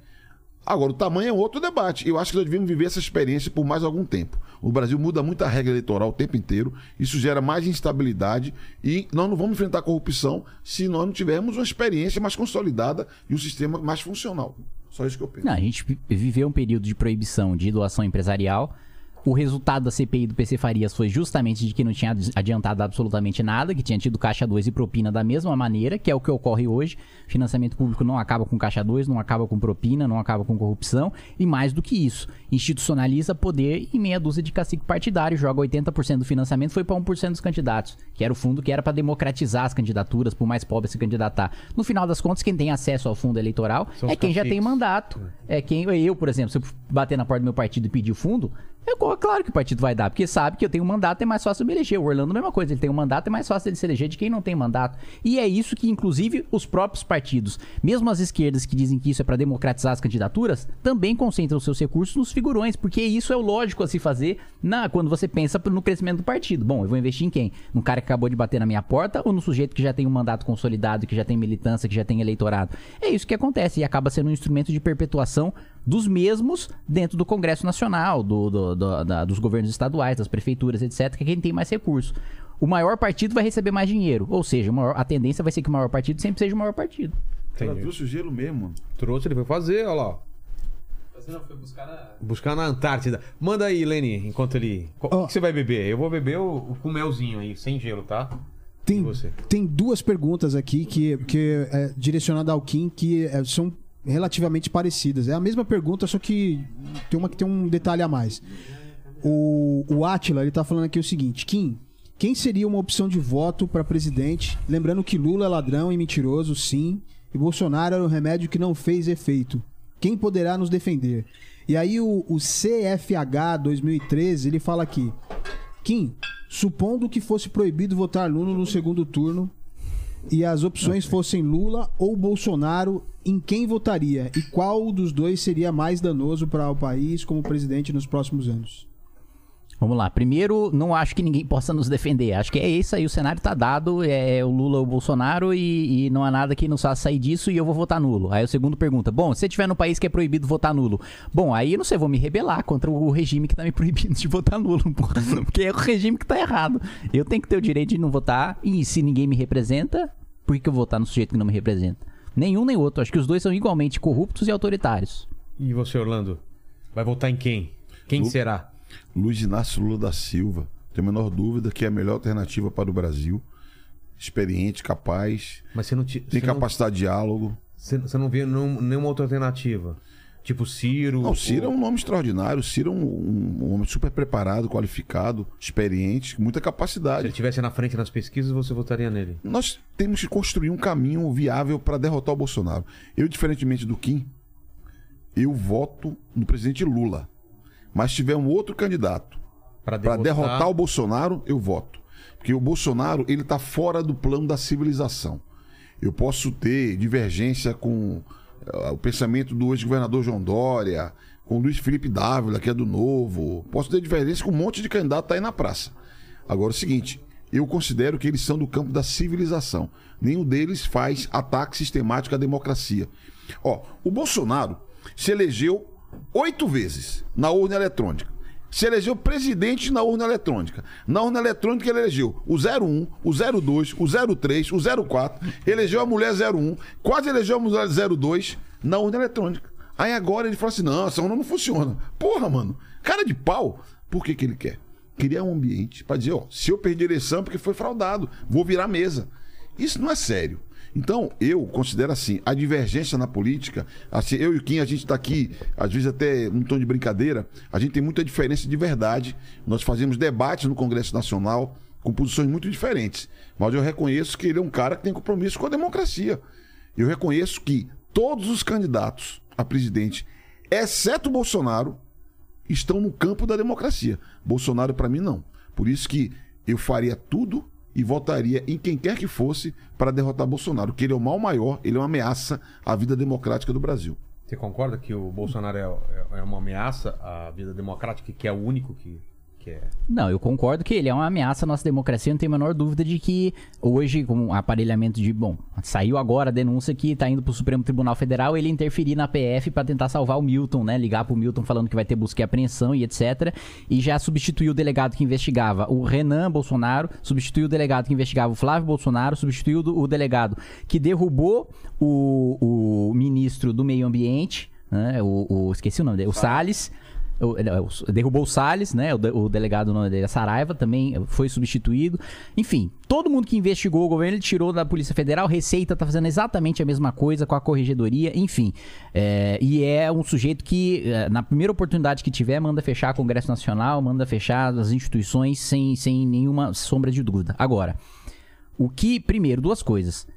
Agora, 0.65 0.91
o 0.91 0.95
tamanho 0.95 1.29
é 1.29 1.33
outro 1.33 1.59
debate. 1.59 2.07
Eu 2.07 2.19
acho 2.19 2.31
que 2.31 2.37
nós 2.37 2.45
devemos 2.45 2.67
viver 2.67 2.85
essa 2.85 2.99
experiência 2.99 3.49
por 3.49 3.65
mais 3.65 3.83
algum 3.83 4.05
tempo. 4.05 4.37
O 4.61 4.71
Brasil 4.71 4.99
muda 4.99 5.23
muito 5.23 5.43
a 5.43 5.47
regra 5.47 5.71
eleitoral 5.71 6.09
o 6.09 6.13
tempo 6.13 6.35
inteiro. 6.37 6.73
Isso 6.99 7.17
gera 7.17 7.41
mais 7.41 7.65
instabilidade 7.65 8.53
e 8.83 9.07
nós 9.11 9.29
não 9.29 9.35
vamos 9.35 9.53
enfrentar 9.53 9.79
a 9.79 9.81
corrupção 9.81 10.43
se 10.63 10.87
nós 10.87 11.05
não 11.05 11.13
tivermos 11.13 11.55
uma 11.57 11.63
experiência 11.63 12.21
mais 12.21 12.35
consolidada 12.35 13.07
e 13.29 13.33
um 13.33 13.37
sistema 13.37 13.79
mais 13.79 14.01
funcional. 14.01 14.55
Só 14.91 15.05
isso 15.05 15.17
que 15.17 15.23
eu 15.23 15.27
penso. 15.27 15.45
Não, 15.47 15.53
a 15.53 15.59
gente 15.59 15.83
vi- 15.83 15.97
viveu 16.09 16.47
um 16.47 16.51
período 16.51 16.83
de 16.83 16.93
proibição 16.93 17.55
de 17.55 17.71
doação 17.71 18.03
empresarial. 18.03 18.75
O 19.25 19.33
resultado 19.33 19.83
da 19.83 19.91
CPI 19.91 20.27
do 20.27 20.33
PC 20.35 20.57
Farias 20.57 20.93
foi 20.95 21.09
justamente 21.09 21.67
de 21.67 21.73
que 21.73 21.83
não 21.83 21.91
tinha 21.91 22.11
adi- 22.11 22.31
adiantado 22.35 22.81
absolutamente 22.81 23.43
nada, 23.43 23.75
que 23.75 23.83
tinha 23.83 23.97
tido 23.99 24.17
caixa 24.17 24.47
2 24.47 24.67
e 24.67 24.71
propina 24.71 25.11
da 25.11 25.23
mesma 25.23 25.55
maneira, 25.55 25.97
que 25.99 26.09
é 26.09 26.15
o 26.15 26.19
que 26.19 26.31
ocorre 26.31 26.67
hoje. 26.67 26.97
Financiamento 27.27 27.75
público 27.75 28.03
não 28.03 28.17
acaba 28.17 28.45
com 28.45 28.57
caixa 28.57 28.83
2, 28.83 29.07
não 29.07 29.19
acaba 29.19 29.45
com 29.47 29.59
propina, 29.59 30.07
não 30.07 30.19
acaba 30.19 30.45
com 30.45 30.57
corrupção. 30.57 31.11
E 31.37 31.45
mais 31.45 31.73
do 31.73 31.81
que 31.81 32.05
isso, 32.05 32.27
institucionaliza 32.51 33.33
poder 33.35 33.89
e 33.93 33.99
meia 33.99 34.19
dúzia 34.19 34.41
de 34.43 34.51
cacique 34.51 34.83
partidário, 34.85 35.37
joga 35.37 35.61
80% 35.61 36.17
do 36.19 36.25
financiamento, 36.25 36.71
foi 36.71 36.83
para 36.83 36.95
1% 36.95 37.31
dos 37.31 37.41
candidatos, 37.41 37.97
que 38.13 38.23
era 38.23 38.31
o 38.31 38.35
fundo 38.35 38.61
que 38.61 38.71
era 38.71 38.81
para 38.81 38.93
democratizar 38.93 39.65
as 39.65 39.73
candidaturas, 39.73 40.33
por 40.33 40.45
mais 40.47 40.63
pobre 40.63 40.89
se 40.89 40.97
candidatar. 40.97 41.51
No 41.75 41.83
final 41.83 42.07
das 42.07 42.21
contas, 42.21 42.41
quem 42.43 42.55
tem 42.55 42.71
acesso 42.71 43.09
ao 43.09 43.15
fundo 43.15 43.37
eleitoral 43.39 43.87
São 43.99 44.09
é 44.09 44.15
quem 44.15 44.31
já 44.33 44.41
tem 44.43 44.51
caciques. 44.51 44.63
mandato. 44.65 45.21
É 45.47 45.61
quem 45.61 45.83
eu, 45.83 46.15
por 46.15 46.29
exemplo, 46.29 46.51
se 46.51 46.57
eu 46.57 46.63
bater 46.89 47.17
na 47.17 47.25
porta 47.25 47.41
do 47.41 47.45
meu 47.45 47.53
partido 47.53 47.85
e 47.85 47.89
pedir 47.89 48.11
o 48.11 48.15
fundo, 48.15 48.51
é 48.87 49.17
claro 49.17 49.43
que 49.43 49.49
o 49.49 49.53
partido 49.53 49.81
vai 49.81 49.93
dar, 49.93 50.09
porque 50.09 50.25
sabe 50.25 50.57
que 50.57 50.65
eu 50.65 50.69
tenho 50.69 50.83
um 50.83 50.87
mandato, 50.87 51.21
é 51.21 51.25
mais 51.25 51.43
fácil 51.43 51.65
me 51.65 51.73
eleger. 51.73 51.99
O 51.99 52.03
Orlando, 52.03 52.31
a 52.31 52.33
mesma 52.33 52.51
coisa, 52.51 52.73
ele 52.73 52.79
tem 52.79 52.89
um 52.89 52.93
mandato, 52.93 53.27
é 53.27 53.29
mais 53.29 53.47
fácil 53.47 53.69
ele 53.69 53.75
se 53.75 53.85
eleger 53.85 54.07
de 54.07 54.17
quem 54.17 54.29
não 54.29 54.41
tem 54.41 54.55
mandato. 54.55 54.97
E 55.23 55.37
é 55.37 55.47
isso 55.47 55.75
que, 55.75 55.89
inclusive, 55.89 56.45
os 56.51 56.65
próprios 56.65 57.03
partidos, 57.03 57.59
mesmo 57.83 58.09
as 58.09 58.19
esquerdas 58.19 58.65
que 58.65 58.75
dizem 58.75 58.97
que 58.97 59.09
isso 59.09 59.21
é 59.21 59.25
para 59.25 59.35
democratizar 59.35 59.93
as 59.93 60.01
candidaturas, 60.01 60.67
também 60.81 61.15
concentram 61.15 61.59
seus 61.59 61.79
recursos 61.79 62.15
nos 62.15 62.31
figurões, 62.31 62.75
porque 62.75 63.01
isso 63.01 63.31
é 63.31 63.35
o 63.35 63.41
lógico 63.41 63.83
a 63.83 63.87
se 63.87 63.99
fazer 63.99 64.37
na, 64.61 64.89
quando 64.89 65.09
você 65.09 65.27
pensa 65.27 65.61
no 65.69 65.81
crescimento 65.81 66.17
do 66.17 66.23
partido. 66.23 66.65
Bom, 66.65 66.83
eu 66.83 66.89
vou 66.89 66.97
investir 66.97 67.27
em 67.27 67.29
quem? 67.29 67.51
Num 67.73 67.81
cara 67.81 68.01
que 68.01 68.05
acabou 68.05 68.29
de 68.29 68.35
bater 68.35 68.59
na 68.59 68.65
minha 68.65 68.81
porta 68.81 69.21
ou 69.23 69.31
no 69.31 69.41
sujeito 69.41 69.75
que 69.75 69.83
já 69.83 69.93
tem 69.93 70.07
um 70.07 70.09
mandato 70.09 70.45
consolidado, 70.45 71.05
que 71.05 71.15
já 71.15 71.23
tem 71.23 71.37
militância, 71.37 71.87
que 71.87 71.95
já 71.95 72.03
tem 72.03 72.21
eleitorado? 72.21 72.75
É 73.01 73.09
isso 73.09 73.27
que 73.27 73.33
acontece 73.33 73.79
e 73.79 73.83
acaba 73.83 74.09
sendo 74.09 74.29
um 74.29 74.33
instrumento 74.33 74.71
de 74.71 74.79
perpetuação 74.79 75.53
dos 75.85 76.07
mesmos 76.07 76.69
dentro 76.87 77.17
do 77.17 77.25
Congresso 77.25 77.65
Nacional, 77.65 78.21
do, 78.23 78.49
do- 78.49 78.75
do- 78.75 79.03
da- 79.03 79.25
dos 79.25 79.39
governos 79.39 79.69
estaduais, 79.69 80.17
das 80.17 80.27
prefeituras, 80.27 80.81
etc., 80.81 81.15
que 81.17 81.23
é 81.23 81.27
quem 81.27 81.39
tem 81.41 81.53
mais 81.53 81.69
recursos. 81.69 82.13
O 82.59 82.67
maior 82.67 82.97
partido 82.97 83.33
vai 83.33 83.43
receber 83.43 83.71
mais 83.71 83.87
dinheiro, 83.87 84.27
ou 84.29 84.43
seja, 84.43 84.71
maior- 84.71 84.93
a 84.97 85.03
tendência 85.03 85.41
vai 85.43 85.51
ser 85.51 85.61
que 85.61 85.69
o 85.69 85.71
maior 85.71 85.89
partido 85.89 86.21
sempre 86.21 86.39
seja 86.39 86.53
o 86.53 86.57
maior 86.57 86.73
partido. 86.73 87.15
Ela 87.59 87.75
trouxe 87.75 88.03
o 88.03 88.07
gelo 88.07 88.31
mesmo, 88.31 88.61
mano. 88.61 88.75
Trouxe, 88.97 89.27
ele 89.27 89.35
foi 89.35 89.43
fazer, 89.45 89.85
olha 89.85 90.01
lá. 90.01 90.19
Você 91.15 91.31
não 91.31 91.41
foi 91.41 91.55
buscar 91.57 91.85
na... 91.85 92.07
Buscar 92.21 92.55
na 92.55 92.65
Antártida. 92.65 93.19
Manda 93.39 93.65
aí, 93.65 93.83
Leni, 93.83 94.27
enquanto 94.27 94.55
ele. 94.55 94.89
Qual- 94.97 95.23
O 95.23 95.27
que 95.27 95.33
você 95.33 95.39
vai 95.41 95.51
beber? 95.51 95.85
Eu 95.87 95.97
vou 95.97 96.09
beber 96.09 96.37
o, 96.39 96.55
o 96.57 96.77
com 96.81 96.89
melzinho 96.89 97.39
aí, 97.39 97.57
sem 97.57 97.77
gelo, 97.79 98.03
tá? 98.03 98.29
Tem, 98.85 99.03
você? 99.03 99.31
tem 99.49 99.65
duas 99.65 100.01
perguntas 100.01 100.55
aqui 100.55 100.85
que, 100.85 101.17
que 101.25 101.67
é 101.71 101.93
direcionada 101.97 102.51
ao 102.53 102.61
Kim 102.61 102.89
que 102.89 103.25
é, 103.25 103.43
são 103.43 103.71
relativamente 104.05 104.69
parecidas. 104.69 105.27
É 105.27 105.33
a 105.33 105.39
mesma 105.39 105.65
pergunta, 105.65 106.07
só 106.07 106.17
que 106.17 106.63
tem 107.09 107.19
uma 107.19 107.29
que 107.29 107.37
tem 107.37 107.47
um 107.47 107.67
detalhe 107.67 108.01
a 108.01 108.07
mais. 108.07 108.41
O, 109.23 109.85
o 109.87 110.05
Atila, 110.05 110.41
ele 110.41 110.51
tá 110.51 110.63
falando 110.63 110.85
aqui 110.85 110.99
o 110.99 111.03
seguinte: 111.03 111.45
Kim, 111.45 111.77
quem 112.17 112.33
seria 112.33 112.67
uma 112.67 112.77
opção 112.77 113.07
de 113.07 113.19
voto 113.19 113.67
para 113.67 113.83
presidente? 113.83 114.57
Lembrando 114.67 115.03
que 115.03 115.17
Lula 115.17 115.45
é 115.45 115.47
ladrão 115.49 115.91
e 115.91 115.97
mentiroso, 115.97 116.55
sim, 116.55 117.01
e 117.33 117.37
Bolsonaro 117.37 117.95
era 117.95 118.03
um 118.03 118.07
remédio 118.07 118.49
que 118.49 118.59
não 118.59 118.73
fez 118.73 119.07
efeito. 119.07 119.61
Quem 119.99 120.17
poderá 120.17 120.57
nos 120.57 120.69
defender? 120.69 121.25
E 121.67 121.75
aí 121.75 121.99
o, 121.99 122.25
o 122.27 122.37
CFH 122.37 123.57
2013, 123.61 124.47
ele 124.47 124.59
fala 124.59 124.83
aqui: 124.83 125.11
Kim, 125.83 126.15
supondo 126.47 127.09
que 127.09 127.21
fosse 127.21 127.49
proibido 127.49 127.95
votar 127.95 128.31
Lula 128.31 128.57
no 128.57 128.65
segundo 128.65 129.05
turno 129.05 129.51
e 130.31 130.43
as 130.43 130.63
opções 130.63 131.05
fossem 131.05 131.41
Lula 131.41 131.89
ou 131.97 132.15
Bolsonaro, 132.15 133.03
em 133.25 133.39
quem 133.39 133.67
votaria? 133.67 134.31
E 134.35 134.41
qual 134.41 134.91
dos 134.91 135.11
dois 135.11 135.41
seria 135.41 135.71
mais 135.71 136.01
danoso 136.01 136.47
para 136.47 136.69
o 136.69 136.75
país 136.75 137.23
como 137.23 137.43
presidente 137.43 137.93
nos 137.93 138.05
próximos 138.05 138.47
anos? 138.47 138.88
Vamos 139.79 139.97
lá. 139.97 140.09
Primeiro, 140.09 140.69
não 140.73 140.93
acho 140.93 141.15
que 141.15 141.23
ninguém 141.23 141.45
possa 141.45 141.73
nos 141.73 141.87
defender. 141.87 142.33
Acho 142.33 142.51
que 142.51 142.59
é 142.59 142.67
isso 142.67 142.95
aí, 142.95 143.05
o 143.05 143.09
cenário 143.09 143.41
tá 143.41 143.53
dado. 143.53 144.03
É 144.03 144.43
o 144.43 144.49
Lula 144.49 144.79
ou 144.79 144.83
o 144.83 144.85
Bolsonaro 144.85 145.53
e, 145.53 146.07
e 146.07 146.09
não 146.09 146.23
há 146.23 146.29
nada 146.29 146.53
que 146.53 146.67
nos 146.67 146.81
faça 146.81 147.03
sair 147.03 147.17
disso 147.17 147.49
e 147.49 147.55
eu 147.55 147.63
vou 147.63 147.73
votar 147.73 147.99
nulo. 147.99 148.31
Aí 148.33 148.43
o 148.43 148.47
segundo 148.47 148.75
pergunta: 148.75 149.09
Bom, 149.09 149.33
se 149.33 149.39
você 149.39 149.45
estiver 149.45 149.67
no 149.67 149.75
país 149.75 149.97
que 149.97 150.05
é 150.05 150.09
proibido 150.09 150.45
votar 150.45 150.73
nulo, 150.73 150.99
bom, 151.33 151.53
aí 151.53 151.73
eu 151.73 151.77
não 151.77 151.85
sei, 151.85 151.97
vou 151.97 152.09
me 152.09 152.17
rebelar 152.17 152.63
contra 152.65 152.91
o 152.91 153.09
regime 153.09 153.47
que 153.47 153.55
tá 153.55 153.63
me 153.63 153.71
proibindo 153.71 154.13
de 154.15 154.27
votar 154.27 154.59
nulo. 154.59 154.83
Porque 155.45 155.63
é 155.63 155.71
o 155.71 155.75
regime 155.75 156.17
que 156.17 156.25
tá 156.25 156.37
errado. 156.37 156.81
Eu 157.13 157.23
tenho 157.23 157.41
que 157.41 157.47
ter 157.47 157.55
o 157.55 157.61
direito 157.61 157.89
de 157.89 157.97
não 157.97 158.11
votar 158.11 158.59
e 158.61 158.83
se 158.83 159.01
ninguém 159.01 159.27
me 159.27 159.35
representa, 159.37 160.09
por 160.45 160.59
que, 160.59 160.67
eu 160.67 160.73
vou 160.73 160.81
votar 160.81 160.99
no 160.99 161.05
sujeito 161.05 161.31
que 161.31 161.37
não 161.37 161.45
me 161.45 161.53
representa? 161.53 162.05
Nenhum 162.35 162.65
nem 162.65 162.75
outro. 162.75 163.01
Acho 163.01 163.11
que 163.11 163.19
os 163.19 163.25
dois 163.27 163.41
são 163.41 163.53
igualmente 163.53 163.97
corruptos 163.99 164.47
e 164.47 164.51
autoritários. 164.51 165.25
E 165.57 165.73
você, 165.73 165.97
Orlando? 165.97 166.37
Vai 166.93 167.03
votar 167.05 167.29
em 167.29 167.35
quem? 167.37 167.71
Quem 168.07 168.21
Lu- 168.21 168.29
será? 168.29 168.69
Luiz 169.19 169.41
Inácio 169.41 169.81
Lula 169.83 169.97
da 169.97 170.11
Silva. 170.11 170.67
Tenho 170.93 171.07
a 171.07 171.11
menor 171.11 171.29
dúvida 171.29 171.71
que 171.71 171.85
é 171.85 171.87
a 171.87 171.91
melhor 171.91 172.13
alternativa 172.13 172.71
para 172.71 172.89
o 172.89 172.93
Brasil. 172.93 173.41
Experiente, 174.17 174.83
capaz, 174.83 175.63
Mas 175.73 175.87
você 175.87 175.95
não 175.95 176.03
te, 176.03 176.19
tem 176.19 176.41
você 176.41 176.45
não- 176.47 176.53
capacidade 176.55 176.95
de 176.95 177.01
diálogo. 177.01 177.57
Você, 177.77 177.97
você 177.97 178.17
não 178.17 178.27
vê 178.29 178.45
nenhum- 178.45 178.81
nenhuma 178.81 179.07
outra 179.07 179.23
alternativa? 179.25 179.97
Tipo 180.43 180.65
Ciro? 180.65 181.21
Não, 181.21 181.31
o 181.31 181.35
Ciro 181.35 181.65
é 181.65 181.67
ou- 181.67 181.73
um 181.73 181.79
nome 181.79 181.97
extraordinário. 181.97 182.59
O 182.59 182.63
Ciro 182.63 182.91
é 182.91 182.95
um, 182.95 183.01
um- 183.05 183.57
um 183.65 183.73
homem 183.73 183.85
super 183.87 184.09
preparado, 184.11 184.67
qualificado, 184.67 185.45
experiente, 185.59 186.35
com 186.35 186.41
muita 186.43 186.57
Se 186.57 186.61
ele 186.61 186.65
capacidade. 186.65 187.27
estivesse 187.27 187.61
na 187.61 187.69
frente 187.71 187.95
nas 187.95 188.09
pesquisas, 188.09 188.51
você 188.51 188.73
votaria 188.73 189.09
nele. 189.09 189.37
Nós 189.43 189.79
temos 189.95 190.19
que 190.21 190.27
construir 190.27 190.69
um 190.69 190.77
caminho 190.77 191.31
viável 191.31 191.77
para 191.79 191.97
derrotar 191.97 192.33
o 192.33 192.37
Bolsonaro. 192.37 192.83
Eu, 193.15 193.27
diferentemente 193.27 193.85
do 193.85 193.95
Kim, 193.95 194.25
eu 195.35 195.53
voto 195.53 196.17
no 196.35 196.45
presidente 196.45 196.83
Lula. 196.83 197.29
Mas 197.99 198.11
se 198.11 198.15
tiver 198.15 198.37
um 198.37 198.47
outro 198.47 198.73
candidato 198.73 199.37
para 199.83 199.97
derrotar 199.97 200.69
o 200.69 200.73
Bolsonaro, 200.73 201.43
eu 201.45 201.59
voto. 201.59 201.99
Porque 202.37 202.53
o 202.53 202.59
Bolsonaro, 202.61 203.25
ele 203.27 203.43
tá 203.43 203.59
fora 203.59 204.01
do 204.01 204.15
plano 204.15 204.47
da 204.47 204.55
civilização. 204.55 205.41
Eu 206.01 206.13
posso 206.13 206.49
ter 206.49 206.95
divergência 206.95 207.73
com 207.73 208.21
eh, 208.65 208.89
o 208.91 208.95
pensamento 208.95 209.53
do 209.53 209.73
ex-governador 209.73 210.23
João 210.23 210.41
Dória, 210.41 211.11
com 211.43 211.57
o 211.57 211.61
Luiz 211.61 211.77
Felipe 211.77 212.07
Dávila, 212.07 212.57
que 212.57 212.69
é 212.69 212.73
do 212.73 212.85
Novo. 212.85 213.65
Posso 213.69 213.89
ter 213.89 213.99
divergência 213.99 214.45
com 214.45 214.51
um 214.51 214.55
monte 214.55 214.81
de 214.81 214.87
candidato 214.87 215.33
aí 215.33 215.41
na 215.41 215.51
praça. 215.51 215.91
Agora 216.47 216.71
é 216.71 216.75
o 216.75 216.79
seguinte, 216.79 217.21
eu 217.51 217.67
considero 217.67 218.17
que 218.17 218.29
eles 218.29 218.39
são 218.39 218.57
do 218.57 218.65
campo 218.65 218.93
da 218.93 219.03
civilização. 219.03 219.89
Nenhum 220.21 220.45
deles 220.45 220.85
faz 220.85 221.27
ataque 221.33 221.75
sistemático 221.75 222.33
à 222.33 222.37
democracia. 222.37 223.09
Ó, 223.61 223.81
o 224.05 224.09
Bolsonaro 224.09 224.77
se 225.17 225.33
elegeu 225.33 225.85
oito 226.33 226.67
vezes 226.67 227.23
na 227.35 227.51
urna 227.51 227.75
eletrônica. 227.75 228.39
Se 228.71 228.85
elegeu 228.85 229.15
presidente 229.15 229.91
na 229.91 230.03
urna 230.03 230.25
eletrônica. 230.25 230.83
Na 231.07 231.23
urna 231.23 231.39
eletrônica 231.39 231.89
ele 231.89 231.99
elegeu 231.99 232.41
o 232.45 232.55
01, 232.55 233.07
o 233.23 233.33
02, 233.33 233.93
o 233.93 234.35
03, 234.35 234.71
o 234.71 235.05
04, 235.05 235.53
elegeu 235.65 236.01
a 236.01 236.05
mulher 236.05 236.33
01, 236.33 236.75
quase 237.01 237.29
elegeu 237.29 237.57
a 237.57 237.59
mulher 237.59 237.87
02 237.87 238.57
na 238.83 238.99
urna 238.99 239.17
eletrônica. 239.17 239.69
Aí 239.97 240.13
agora 240.13 240.47
ele 240.47 240.55
fala 240.55 240.71
assim: 240.71 240.83
não, 240.83 241.07
essa 241.07 241.21
urna 241.21 241.35
não 241.35 241.43
funciona. 241.43 241.97
Porra, 242.17 242.49
mano, 242.49 242.77
cara 243.03 243.25
de 243.25 243.33
pau. 243.33 243.83
Por 244.09 244.23
que, 244.23 244.33
que 244.33 244.45
ele 244.45 244.55
quer? 244.55 244.79
Criar 245.17 245.43
um 245.43 245.53
ambiente 245.53 246.03
para 246.03 246.17
dizer: 246.17 246.31
ó, 246.31 246.45
se 246.49 246.71
eu 246.71 246.77
perdi 246.77 247.03
a 247.03 247.07
eleição 247.07 247.39
é 247.39 247.43
porque 247.43 247.57
foi 247.57 247.73
fraudado, 247.73 248.29
vou 248.47 248.63
virar 248.63 248.87
mesa. 248.87 249.27
Isso 249.77 250.01
não 250.01 250.11
é 250.11 250.15
sério. 250.15 250.59
Então, 250.95 251.31
eu 251.39 251.65
considero 251.65 252.11
assim, 252.11 252.41
a 252.45 252.53
divergência 252.53 253.17
na 253.17 253.27
política, 253.27 253.85
assim, 254.11 254.35
eu 254.35 254.53
e 254.53 254.57
o 254.57 254.63
Kim, 254.63 254.79
a 254.79 254.85
gente 254.85 254.99
está 254.99 255.15
aqui, 255.15 255.51
às 255.77 255.91
vezes 255.91 256.07
até 256.07 256.49
um 256.49 256.61
tom 256.61 256.79
de 256.79 256.85
brincadeira, 256.85 257.47
a 257.71 257.79
gente 257.79 257.91
tem 257.91 258.01
muita 258.01 258.23
diferença 258.23 258.67
de 258.67 258.75
verdade. 258.75 259.35
Nós 259.65 259.83
fazemos 259.83 260.17
debates 260.17 260.65
no 260.65 260.75
Congresso 260.75 261.13
Nacional 261.13 261.77
com 262.01 262.13
posições 262.13 262.47
muito 262.47 262.69
diferentes. 262.69 263.29
Mas 263.57 263.73
eu 263.73 263.81
reconheço 263.81 264.37
que 264.37 264.47
ele 264.47 264.59
é 264.59 264.61
um 264.61 264.69
cara 264.69 264.95
que 264.95 265.03
tem 265.03 265.13
compromisso 265.13 265.59
com 265.59 265.67
a 265.67 265.69
democracia. 265.69 266.39
Eu 266.97 267.07
reconheço 267.07 267.61
que 267.61 267.87
todos 268.13 268.49
os 268.49 268.63
candidatos 268.63 269.41
a 269.57 269.65
presidente, 269.65 270.25
exceto 270.71 271.29
Bolsonaro, 271.29 271.97
estão 272.69 273.01
no 273.01 273.11
campo 273.11 273.45
da 273.45 273.57
democracia. 273.57 274.17
Bolsonaro, 274.45 274.93
para 274.93 275.09
mim, 275.09 275.19
não. 275.19 275.43
Por 275.75 275.87
isso 275.87 276.07
que 276.07 276.31
eu 276.65 276.77
faria 276.77 277.15
tudo 277.15 277.69
e 277.99 278.03
votaria 278.03 278.63
em 278.67 278.77
quem 278.77 278.97
quer 278.97 279.17
que 279.17 279.27
fosse 279.27 279.73
para 279.97 280.11
derrotar 280.11 280.47
Bolsonaro, 280.47 280.93
que 280.93 281.03
ele 281.03 281.11
é 281.13 281.15
o 281.15 281.19
mal 281.19 281.37
maior, 281.37 281.79
ele 281.83 281.97
é 281.97 281.99
uma 281.99 282.05
ameaça 282.05 282.61
à 282.85 282.95
vida 282.95 283.15
democrática 283.15 283.73
do 283.73 283.79
Brasil. 283.79 284.17
Você 284.45 284.55
concorda 284.55 284.97
que 284.97 285.13
o 285.13 285.29
Bolsonaro 285.31 285.77
é, 285.77 285.81
é- 285.81 286.39
é 286.39 286.41
uma 286.43 286.57
ameaça 286.57 287.09
à 287.21 287.51
vida 287.51 287.73
democrática, 287.73 288.31
que 288.31 288.47
é 288.47 288.51
o 288.51 288.55
único 288.55 288.95
que, 288.95 289.09
que 289.11 289.28
é. 289.67 289.81
Não, 290.07 290.29
eu 290.29 290.39
concordo 290.39 290.83
que 290.83 290.93
ele 290.93 291.09
é 291.09 291.13
uma 291.13 291.25
ameaça 291.25 291.65
à 291.65 291.67
nossa 291.67 291.83
democracia, 291.83 292.31
não 292.33 292.37
tem 292.37 292.47
a 292.47 292.49
menor 292.51 292.73
dúvida 292.73 293.03
de 293.03 293.17
que 293.19 293.53
hoje, 293.81 294.23
com 294.23 294.47
o 294.47 294.53
aparelhamento 294.53 295.19
de. 295.19 295.33
Bom, 295.33 295.57
saiu 295.81 296.17
agora 296.17 296.49
a 296.49 296.53
denúncia 296.53 296.93
que 296.93 297.15
tá 297.15 297.27
indo 297.29 297.41
pro 297.41 297.51
Supremo 297.53 297.83
Tribunal 297.83 298.15
Federal 298.15 298.55
ele 298.55 298.69
interferir 298.69 299.15
na 299.15 299.27
PF 299.27 299.71
pra 299.71 299.83
tentar 299.83 300.07
salvar 300.09 300.37
o 300.37 300.41
Milton, 300.41 300.83
né? 300.83 300.97
Ligar 300.97 301.25
pro 301.25 301.35
Milton 301.35 301.63
falando 301.63 301.89
que 301.89 301.95
vai 301.95 302.05
ter 302.05 302.15
busca 302.15 302.41
e 302.41 302.43
apreensão 302.43 302.93
e 302.93 303.03
etc. 303.03 303.53
E 303.89 303.99
já 303.99 304.17
substituiu 304.19 304.71
o 304.71 304.75
delegado 304.75 305.15
que 305.15 305.23
investigava 305.23 305.91
o 305.91 306.03
Renan 306.03 306.51
Bolsonaro, 306.51 307.09
substituiu 307.21 307.65
o 307.65 307.69
delegado 307.69 308.05
que 308.07 308.13
investigava 308.13 308.51
o 308.53 308.55
Flávio 308.55 308.85
Bolsonaro, 308.85 309.35
substituiu 309.35 309.79
o 309.79 310.07
delegado 310.07 310.55
que 310.87 310.99
derrubou 310.99 311.69
o, 311.99 313.09
o 313.09 313.13
ministro 313.13 313.73
do 313.73 313.83
Meio 313.83 314.07
Ambiente, 314.07 314.71
né? 314.89 315.21
O, 315.21 315.45
o- 315.49 315.71
esqueci 315.71 316.01
o 316.01 316.03
nome 316.05 316.17
dele, 316.17 316.29
o 316.29 316.33
Salles. 316.33 316.91
É, 317.05 317.08
o- 317.39 318.11
derrubou 318.11 318.43
o 318.43 318.45
Salles, 318.45 318.93
né? 318.93 319.13
O, 319.13 319.17
de- 319.17 319.31
o 319.31 319.47
delegado 319.49 319.89
o 319.89 319.93
nome 319.93 320.09
dele 320.09 320.25
é 320.25 320.27
Saraiva, 320.27 320.75
também 320.75 321.15
foi 321.27 321.47
substituído. 321.49 322.19
Enfim, 322.57 322.91
todo 323.07 323.29
mundo 323.29 323.47
que 323.47 323.57
investigou 323.57 324.05
o 324.05 324.09
governo, 324.09 324.35
ele 324.35 324.41
tirou 324.41 324.73
da 324.73 324.85
Polícia 324.85 325.15
Federal. 325.15 325.47
Receita 325.47 325.95
tá 325.95 326.05
fazendo 326.05 326.25
exatamente 326.27 326.81
a 326.83 326.85
mesma 326.85 327.11
coisa 327.11 327.45
com 327.45 327.55
a 327.55 327.61
corregedoria, 327.61 328.31
enfim. 328.37 328.73
É, 329.13 329.57
e 329.61 329.83
é 329.83 330.11
um 330.11 330.23
sujeito 330.23 330.63
que, 330.63 331.03
é, 331.11 331.29
na 331.29 331.41
primeira 331.43 331.71
oportunidade 331.71 332.23
que 332.23 332.31
tiver, 332.31 332.59
manda 332.59 332.81
fechar 332.81 333.13
Congresso 333.13 333.47
Nacional, 333.47 334.01
manda 334.01 334.25
fechar 334.25 334.73
as 334.77 334.91
instituições 334.91 335.59
sem, 335.59 335.95
sem 335.95 336.27
nenhuma 336.27 336.73
sombra 336.73 337.11
de 337.11 337.23
dúvida. 337.23 337.55
Agora, 337.57 337.95
o 338.77 338.89
que, 338.89 339.19
primeiro, 339.19 339.61
duas 339.61 339.81
coisas. 339.81 340.27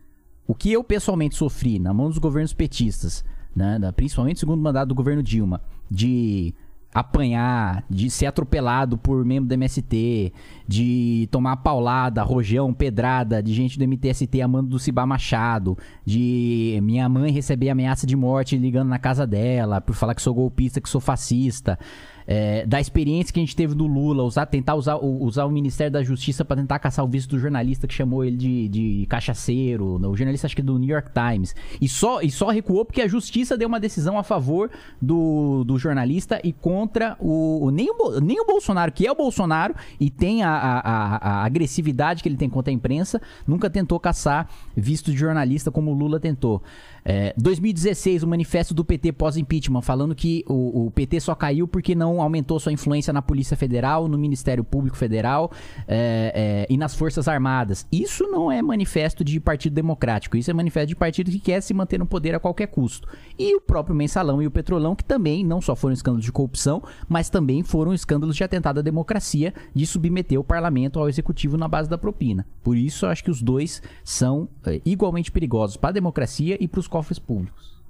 O 0.47 0.55
que 0.55 0.73
eu 0.73 0.83
pessoalmente 0.83 1.37
sofri 1.37 1.79
na 1.79 1.95
mão 1.95 2.09
dos 2.09 2.19
governos 2.19 2.53
petistas, 2.53 3.25
né, 3.55 3.79
principalmente 3.95 4.41
segundo 4.41 4.61
mandato 4.61 4.89
do 4.89 4.95
governo 4.95 5.23
Dilma, 5.23 5.61
de 5.91 6.53
apanhar, 6.95 7.85
de 7.89 8.11
ser 8.11 8.27
atropelado 8.27 8.99
por 8.99 9.25
membro 9.25 9.49
do 9.49 9.55
MST, 9.55 10.33
de 10.69 11.29
tomar 11.31 11.57
paulada, 11.57 12.23
rojão, 12.23 12.73
pedrada 12.75 13.43
de 13.43 13.55
gente 13.55 13.79
do 13.79 13.89
MTST 13.89 14.41
amando 14.43 14.69
do 14.69 14.79
Cibá 14.79 15.07
Machado, 15.07 15.77
de 16.05 16.79
minha 16.83 17.09
mãe 17.09 17.33
receber 17.33 17.71
ameaça 17.71 18.07
de 18.07 18.15
morte 18.15 18.57
ligando 18.59 18.89
na 18.89 18.99
casa 18.99 19.27
dela 19.27 19.81
por 19.81 19.95
falar 19.95 20.15
que 20.15 20.23
sou 20.23 20.35
golpista, 20.35 20.81
que 20.81 20.89
sou 20.89 21.01
fascista. 21.01 21.79
É, 22.27 22.67
da 22.67 22.81
experiência 22.81 23.33
que 23.33 23.41
a 23.41 23.43
gente 23.43 23.57
teve 23.57 23.75
do 23.75 23.87
Lula, 23.87 24.23
usar, 24.23 24.47
tentar 24.47 24.75
usar, 24.75 24.97
usar 24.97 25.45
o 25.45 25.51
Ministério 25.51 25.93
da 25.93 26.03
Justiça 26.03 26.45
pra 26.45 26.57
tentar 26.57 26.79
caçar 26.79 27.05
o 27.05 27.09
visto 27.09 27.31
do 27.31 27.39
jornalista 27.39 27.87
que 27.87 27.95
chamou 27.95 28.25
ele 28.25 28.37
de, 28.37 28.69
de 28.69 29.07
cachaceiro, 29.09 29.97
o 30.09 30.17
jornalista 30.17 30.47
acho 30.47 30.57
que 30.57 30.63
do 30.63 30.79
New 30.79 30.89
York 30.91 31.11
Times. 31.13 31.55
E 31.81 31.89
só, 31.89 32.21
e 32.23 32.31
só 32.31 32.49
recuou 32.51 32.85
porque 32.85 33.01
a 33.03 33.09
justiça 33.09 33.57
deu 33.57 33.69
uma 33.69 33.81
decisão 33.81 34.19
a 34.19 34.23
favor 34.23 34.71
do, 35.01 35.65
do 35.65 35.79
jornalista 35.79 36.41
e 36.45 36.53
contra 36.53 37.17
o. 37.21 37.71
Nem 37.73 37.89
o, 37.91 38.21
nem 38.21 38.41
o 38.41 38.47
Bolsonaro, 38.47 38.93
que 38.93 39.07
é 39.07 39.11
o 39.13 39.15
Bolsonaro 39.15 39.75
e 40.01 40.11
tem 40.11 40.43
a- 40.43 40.51
a- 40.51 41.17
a 41.41 41.45
agressividade 41.45 42.23
que 42.23 42.29
ele 42.29 42.37
tem 42.37 42.49
contra 42.49 42.71
a 42.71 42.75
imprensa, 42.75 43.21
nunca 43.47 43.69
tentou 43.71 43.99
caçar 43.99 44.49
visto 44.77 45.11
de 45.11 45.17
jornalista 45.17 45.71
como 45.71 45.91
o 45.91 45.95
Lula 45.95 46.19
tentou. 46.21 46.63
É, 47.05 47.35
2016, 47.37 48.23
o 48.23 48.29
manifesto 48.29 48.73
do 48.73 48.85
PT 48.85 49.13
pós-impeachment, 49.13 49.83
falando 49.83 50.15
que 50.15 50.45
o, 50.49 50.87
o 50.87 50.91
PT 50.91 51.21
só 51.21 51.35
caiu 51.35 51.67
porque 51.67 51.95
não 51.95 52.21
aumentou 52.21 52.61
sua 52.61 52.73
influência 52.73 53.13
na 53.13 53.21
Polícia 53.21 53.57
Federal, 53.57 54.07
no 54.09 54.17
Ministério 54.17 54.63
Público 54.63 54.97
Federal 54.97 55.51
é, 55.89 56.67
é, 56.69 56.73
e 56.73 56.77
nas 56.77 56.95
Forças 56.95 57.27
Armadas. 57.27 57.87
Isso 57.91 58.29
não 58.29 58.51
é 58.51 58.63
manifesto 58.63 59.25
de 59.25 59.41
Partido 59.41 59.75
Democrático, 59.75 60.37
isso 60.37 60.51
é 60.51 60.55
manifesto 60.55 60.89
de 60.89 60.97
partido 60.97 61.31
que 61.31 61.39
quer 61.39 61.61
se 61.61 61.75
manter 61.75 61.99
no 61.99 62.07
poder 62.07 62.35
a 62.35 62.41
qualquer 62.41 62.69
custo. 62.69 63.09
E 63.39 63.55
o 63.57 63.61
próprio 63.61 63.97
Mensalão 63.97 64.41
e 64.41 64.47
o 64.47 64.51
Petrolão, 64.51 64.95
que 64.95 65.05
também 65.05 65.45
não 65.45 65.61
só 65.61 65.75
foram 65.75 65.95
escândalos 65.95 66.25
de 66.25 66.33
corrupção, 66.33 66.83
mas 67.09 67.29
também 67.29 67.63
foram 67.63 67.93
escândalos 67.93 68.37
de 68.37 68.45
atentado 68.45 68.79
à 68.79 68.83
democracia, 68.83 69.53
de 69.75 69.87
submeter 69.87 70.39
o 70.39 70.45
parlamento 70.45 70.99
ao 70.99 71.09
executivo 71.09 71.57
na 71.57 71.67
base 71.67 71.89
da 71.89 71.99
propina. 71.99 72.47
Por 72.63 72.77
isso, 72.77 73.07
acho 73.07 73.25
que 73.25 73.31
os 73.31 73.43
dois 73.43 73.83
são 74.05 74.49
é, 74.65 74.81
igualmente 74.85 75.33
perigosos 75.33 75.77
para 75.77 75.91
a 75.91 75.93
democracia 75.93 76.57
e 76.61 76.69
para 76.69 76.81
os 76.81 76.89
cofres 76.93 77.19
públicos. 77.19 77.83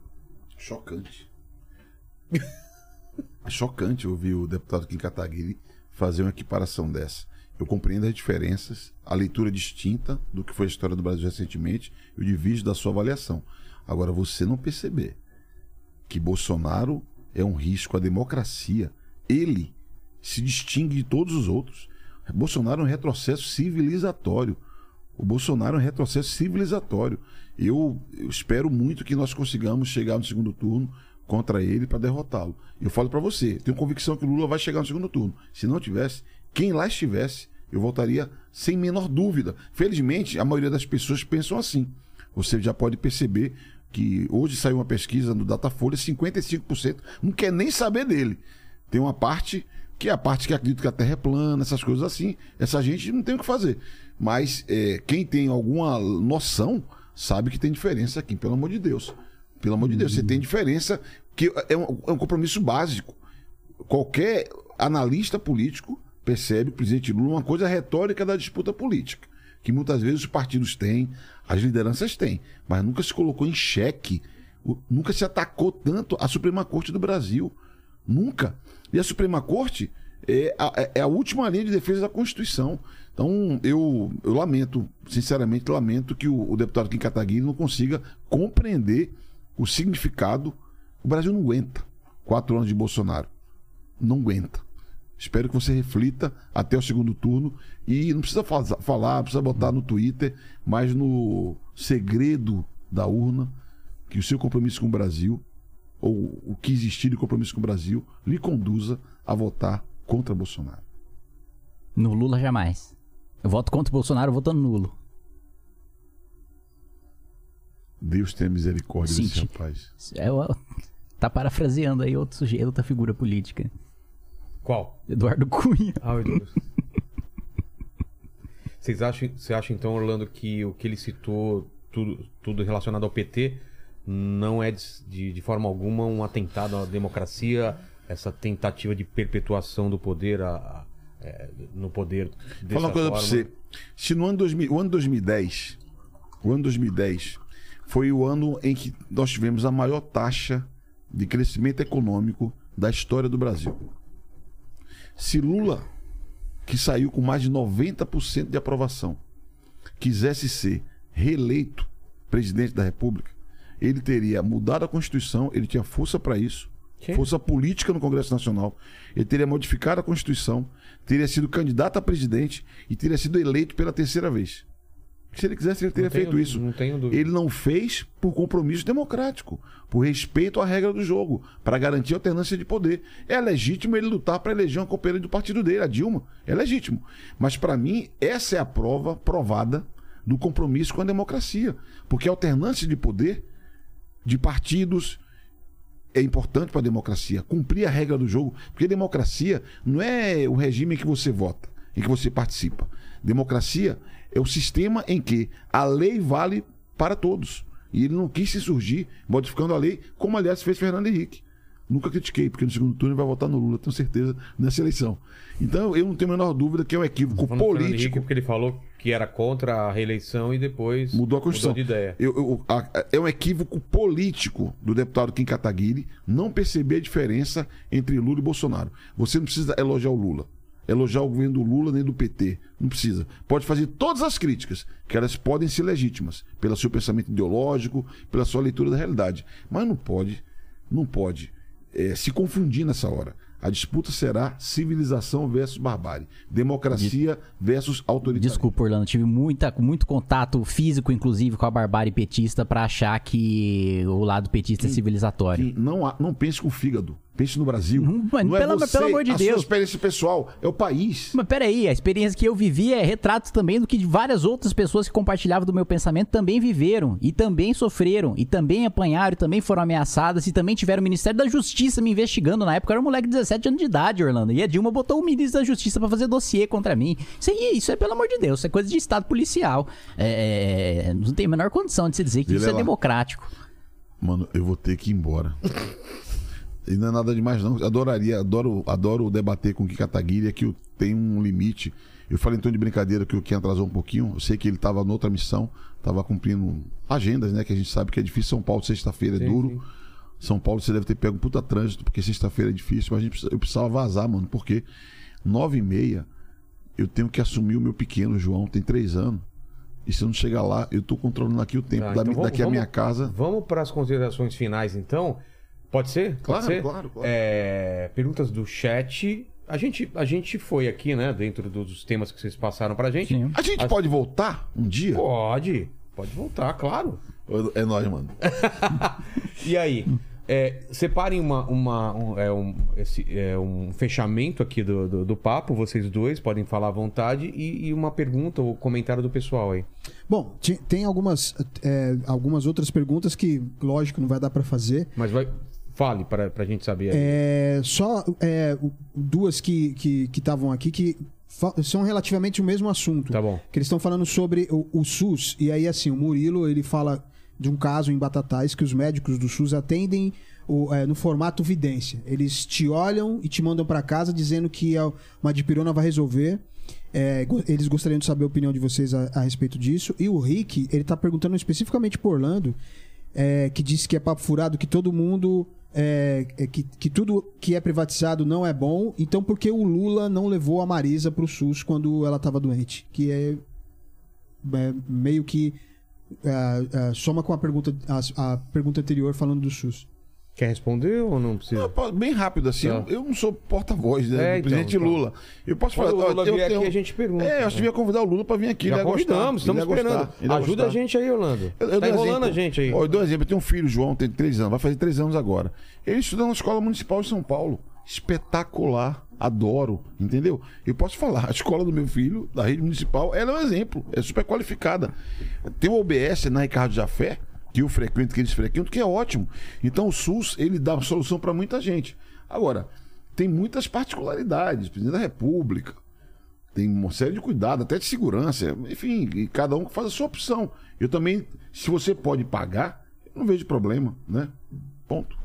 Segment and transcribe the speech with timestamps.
[0.56, 1.28] Chocante.
[3.44, 5.58] É chocante ouvir o deputado Kim Kataguiri
[5.90, 7.26] fazer uma equiparação dessa.
[7.58, 11.92] Eu compreendo as diferenças, a leitura distinta do que foi a história do Brasil recentemente
[12.16, 13.42] e o divido da sua avaliação.
[13.86, 15.16] Agora, você não perceber
[16.08, 17.04] que Bolsonaro
[17.34, 18.92] é um risco à democracia,
[19.28, 19.74] ele
[20.22, 21.88] se distingue de todos os outros.
[22.32, 24.56] Bolsonaro é um retrocesso civilizatório.
[25.18, 27.18] O Bolsonaro é um retrocesso civilizatório.
[27.58, 30.92] Eu, eu espero muito que nós consigamos chegar no segundo turno
[31.26, 32.56] contra ele para derrotá-lo.
[32.80, 35.34] Eu falo para você, tenho convicção que o Lula vai chegar no segundo turno.
[35.52, 36.22] Se não tivesse,
[36.52, 39.54] quem lá estivesse, eu votaria sem menor dúvida.
[39.72, 41.88] Felizmente, a maioria das pessoas pensam assim.
[42.34, 43.54] Você já pode perceber
[43.90, 48.38] que hoje saiu uma pesquisa no Datafolha, 55% não quer nem saber dele.
[48.90, 49.66] Tem uma parte
[49.98, 52.36] que é a parte que acredita que a Terra é plana, essas coisas assim.
[52.58, 53.78] Essa gente não tem o que fazer.
[54.18, 56.82] Mas é, quem tem alguma noção
[57.14, 59.14] sabe que tem diferença aqui, pelo amor de Deus.
[59.60, 61.00] Pelo amor de Deus, você tem diferença
[61.36, 63.14] que é um, é um compromisso básico.
[63.86, 64.48] Qualquer
[64.78, 69.28] analista político percebe o presidente Lula uma coisa retórica da disputa política,
[69.62, 71.10] que muitas vezes os partidos têm,
[71.48, 74.22] as lideranças têm, mas nunca se colocou em xeque,
[74.90, 77.52] nunca se atacou tanto a Suprema Corte do Brasil.
[78.06, 78.56] Nunca.
[78.92, 79.90] E a Suprema Corte
[80.26, 82.80] é a, é a última linha de defesa da Constituição.
[83.14, 89.12] Então, eu, eu lamento, sinceramente, lamento que o, o deputado Kim Kataguiri não consiga compreender
[89.56, 90.54] o significado.
[91.04, 91.84] O Brasil não aguenta
[92.24, 93.28] quatro anos de Bolsonaro.
[94.00, 94.60] Não aguenta.
[95.18, 97.54] Espero que você reflita até o segundo turno
[97.86, 100.34] e não precisa fa- falar, não precisa botar no Twitter,
[100.66, 103.52] mas no segredo da urna,
[104.08, 105.40] que o seu compromisso com o Brasil,
[106.00, 110.82] ou o que existir de compromisso com o Brasil, lhe conduza a votar contra Bolsonaro.
[111.94, 112.96] No Lula jamais.
[113.42, 114.96] Eu voto contra o Bolsonaro votando nulo.
[118.00, 119.92] Deus tenha misericórdia Sim, desse rapaz.
[120.16, 120.54] É, o-
[121.18, 123.70] tá parafraseando aí outro sujeito, outra figura política.
[124.62, 125.00] Qual?
[125.08, 125.92] Eduardo Cunha.
[126.00, 126.54] Ah, meu Deus.
[128.78, 133.10] Vocês acham, você acha então, Orlando, que o que ele citou, tudo, tudo relacionado ao
[133.10, 133.58] PT,
[134.04, 137.76] não é de, de, de forma alguma um atentado à democracia,
[138.08, 140.84] essa tentativa de perpetuação do poder a-
[141.22, 142.30] é, no poder
[142.60, 143.26] dessa Fala uma coisa forma?
[143.26, 143.48] pra você.
[143.96, 145.78] Se no ano, 2000, o ano 2010,
[146.42, 147.38] o ano 2010
[147.86, 150.66] foi o ano em que nós tivemos a maior taxa
[151.12, 153.76] de crescimento econômico da história do Brasil.
[155.16, 155.84] Se Lula,
[156.64, 159.16] que saiu com mais de 90% de aprovação,
[160.00, 161.86] quisesse ser reeleito
[162.30, 163.30] presidente da República,
[163.80, 166.70] ele teria mudado a Constituição, ele tinha força para isso,
[167.04, 167.14] Sim.
[167.14, 168.76] força política no Congresso Nacional,
[169.14, 170.68] ele teria modificado a Constituição,
[171.06, 174.64] teria sido candidato a presidente e teria sido eleito pela terceira vez.
[175.34, 176.60] Se ele quisesse, ele teria tenho- feito isso.
[176.60, 176.74] não.
[177.10, 179.58] Ele não fez por compromisso democrático,
[179.88, 183.00] por respeito à regra do jogo, para garantir a alternância de poder.
[183.26, 186.22] É legítimo ele lutar para eleger uma companheira do partido dele, a Dilma.
[186.46, 187.02] É legítimo.
[187.38, 189.86] Mas, para mim, essa é a prova provada
[190.26, 191.74] do compromisso com a democracia.
[192.10, 193.42] Porque a alternância de poder,
[194.26, 195.18] de partidos,
[196.14, 197.42] é importante para a democracia.
[197.42, 198.54] Cumprir a regra do jogo.
[198.72, 202.88] Porque democracia não é o regime em que você vota, em que você participa.
[203.22, 203.98] Democracia
[204.30, 206.64] é o sistema em que a lei vale
[206.96, 207.64] para todos.
[207.92, 211.42] E ele não quis se surgir modificando a lei, como aliás fez Fernando Henrique.
[211.88, 215.18] Nunca critiquei, porque no segundo turno ele vai votar no Lula, tenho certeza, nessa eleição.
[215.60, 217.94] Então eu não tenho a menor dúvida que é um equívoco político.
[217.94, 221.70] Henrique, porque ele falou que era contra a reeleição e depois Mudou a Constituição.
[221.72, 222.16] Mudou de ideia.
[222.18, 227.00] Eu- eu- a- a- é um equívoco político do deputado Kim Kataguiri não perceber a
[227.00, 228.90] diferença entre Lula e Bolsonaro.
[229.16, 230.46] Você não precisa elogiar o Lula,
[230.88, 232.58] elogiar o governo do Lula nem do PT.
[232.80, 233.26] Não precisa.
[233.46, 238.44] Pode fazer todas as críticas, que elas podem ser legítimas, pelo seu pensamento ideológico, pela
[238.44, 239.44] sua leitura da realidade.
[239.70, 240.42] Mas não pode,
[240.90, 241.52] não pode
[241.94, 243.34] eh, se confundir nessa hora.
[243.60, 248.48] A disputa será civilização versus barbárie, democracia versus autoritarismo.
[248.50, 254.02] Desculpa, Orlando, tive muita, muito contato físico, inclusive, com a barbárie petista pra achar que
[254.06, 255.72] o lado petista é civilizatório.
[255.76, 257.16] não, há- não pense com o fígado.
[257.34, 258.02] Pense no Brasil.
[258.02, 259.60] Não, mas não é pelo- você, pelo amor de a sua Deus.
[259.62, 261.30] experiência pessoal, é o país.
[261.32, 265.06] Mas peraí, a experiência que eu vivi é retrato também do que várias outras pessoas
[265.08, 269.62] que compartilhavam do meu pensamento também viveram, e também sofreram, e também apanharam, e também
[269.62, 272.66] foram ameaçadas, e também tiveram o Ministério da Justiça me investigando.
[272.66, 274.52] Na época eu era um moleque de 17 anos de idade, Orlando.
[274.52, 277.16] E a Dilma botou o ministro da Justiça pra fazer dossiê contra mim.
[277.40, 279.88] Isso aí, isso é, pelo amor de Deus, isso é coisa de Estado policial.
[280.18, 282.78] É, é, não tem a menor condição de se dizer que isso é Vilela.
[282.78, 283.50] democrático.
[284.20, 285.54] Mano, eu vou ter que ir embora.
[286.86, 287.76] E não é nada demais, não.
[287.84, 291.92] Adoraria, adoro, adoro debater com o Kim Kataguiri, é que tenho um limite.
[292.28, 294.32] Eu falei então de brincadeira que o Kim atrasou um pouquinho.
[294.34, 297.62] Eu sei que ele estava noutra missão, estava cumprindo agendas, né?
[297.62, 298.50] Que a gente sabe que é difícil.
[298.50, 299.68] São Paulo, sexta-feira, é Sim, duro.
[299.68, 299.80] sim.
[300.40, 303.22] São Paulo você deve ter pego um puta trânsito, porque sexta-feira é difícil, mas a
[303.22, 304.82] gente eu precisava vazar, mano, porque
[305.44, 306.26] nove e meia
[306.98, 309.40] eu tenho que assumir o meu pequeno, João, tem três anos.
[310.04, 312.02] E se eu não chegar lá, eu tô controlando aqui o tempo.
[312.06, 313.32] Tá, da- então vamos- daqui a vamos- minha casa.
[313.36, 315.38] Vamos para as considerações finais, então.
[315.92, 316.30] Pode ser?
[316.36, 316.82] Pode Claro, ser?
[316.82, 317.28] claro, claro.
[317.30, 319.46] É, perguntas do chat.
[319.68, 321.32] A gente, a gente foi aqui, né?
[321.32, 323.32] Dentro dos temas que vocês passaram pra gente.
[323.34, 323.50] Sim.
[323.54, 325.14] A gente As- pode voltar um dia?
[325.14, 325.88] Pode.
[326.16, 327.18] Pode voltar, claro.
[327.74, 328.28] É nóis, mano.
[329.64, 330.06] E aí?
[330.48, 335.36] É, separem uma, uma- um, é, um, esse, é, um fechamento aqui do, do, do
[335.36, 339.70] papo, vocês dois podem falar à vontade, e, e uma pergunta ou comentário do pessoal
[339.72, 339.84] aí.
[340.28, 340.56] Bom,
[340.88, 345.06] tem algumas, é, algumas outras perguntas que, lógico, não vai dar para fazer.
[345.16, 345.48] Mas vai.
[346.06, 347.16] Fale pra, pra gente saber aí.
[347.16, 348.76] É, só é,
[349.14, 351.16] duas que que que estavam aqui que
[351.82, 353.30] são relativamente o mesmo assunto.
[353.32, 353.60] Tá bom.
[353.70, 355.56] Que eles estão falando sobre o, o SUS.
[355.60, 357.22] E aí, assim, o Murilo ele fala
[357.60, 360.32] de um caso em Batatais que os médicos do SUS atendem
[360.66, 362.20] o- é, no formato vidência.
[362.26, 365.12] Eles te olham e te mandam para casa dizendo que a-
[365.42, 366.58] uma dipirona vai resolver.
[367.14, 370.14] É, eles gostariam de saber a opinião de vocês a, a respeito disso.
[370.18, 372.74] E o Rick, ele tá perguntando especificamente por Orlando,
[373.34, 375.66] é, que disse que é papo furado, que todo mundo.
[375.94, 379.14] é, é, que, que tudo que é privatizado não é bom.
[379.18, 383.06] Então, por que o Lula não levou a Marisa pro SUS quando ela tava doente?
[383.12, 383.56] Que é,
[384.74, 385.74] é, meio que.
[386.44, 390.06] é, é, soma com a pergunta, a, a pergunta anterior falando do SUS.
[390.54, 391.88] Quer responder ou não precisa?
[391.88, 393.04] Posso- bem rápido assim, Tá.
[393.08, 395.08] eu, eu não sou porta-voz né, É, do então, presidente então.
[395.08, 395.32] Lula.
[395.66, 396.24] Eu posso Quando falar.
[396.24, 397.44] o Lula eu vier tenho- aqui, a gente pergunta.
[397.44, 398.88] É, eu acho que devia convidar o Lula pra vir aqui.
[398.88, 400.18] Já ele ia gostar, convidamos, estamos ia esperando.
[400.26, 401.72] gostar, ia Ajuda a gente aí, Orlando.
[401.80, 402.44] Eu, eu tá enrolando exemplo.
[402.48, 402.92] a gente aí.
[402.92, 403.42] Ó, eu dou um exemplo.
[403.44, 405.72] Eu tenho um filho, João, tem três anos, vai fazer três anos agora.
[406.06, 407.80] Ele estuda na Escola Municipal de São Paulo.
[408.36, 409.26] Espetacular.
[409.40, 410.60] Adoro, entendeu?
[410.86, 414.04] Eu posso falar, a escola do meu filho, da rede municipal, ela é um exemplo,
[414.12, 415.12] é super qualificada.
[415.80, 417.38] Tem o OBS na Ricardo Jafé,
[417.72, 419.48] que eu frequento, que eles frequentam, que é ótimo.
[419.82, 422.16] Então o SUS, ele dá uma solução para muita gente.
[422.48, 422.88] Agora,
[423.34, 424.88] tem muitas particularidades.
[424.88, 425.94] Presidente da República,
[426.74, 430.26] tem uma série de cuidado, até de segurança, enfim, e cada um faz a sua
[430.26, 430.70] opção.
[430.98, 433.04] Eu também, se você pode pagar,
[433.34, 434.48] não vejo problema, né?
[435.08, 435.41] Ponto.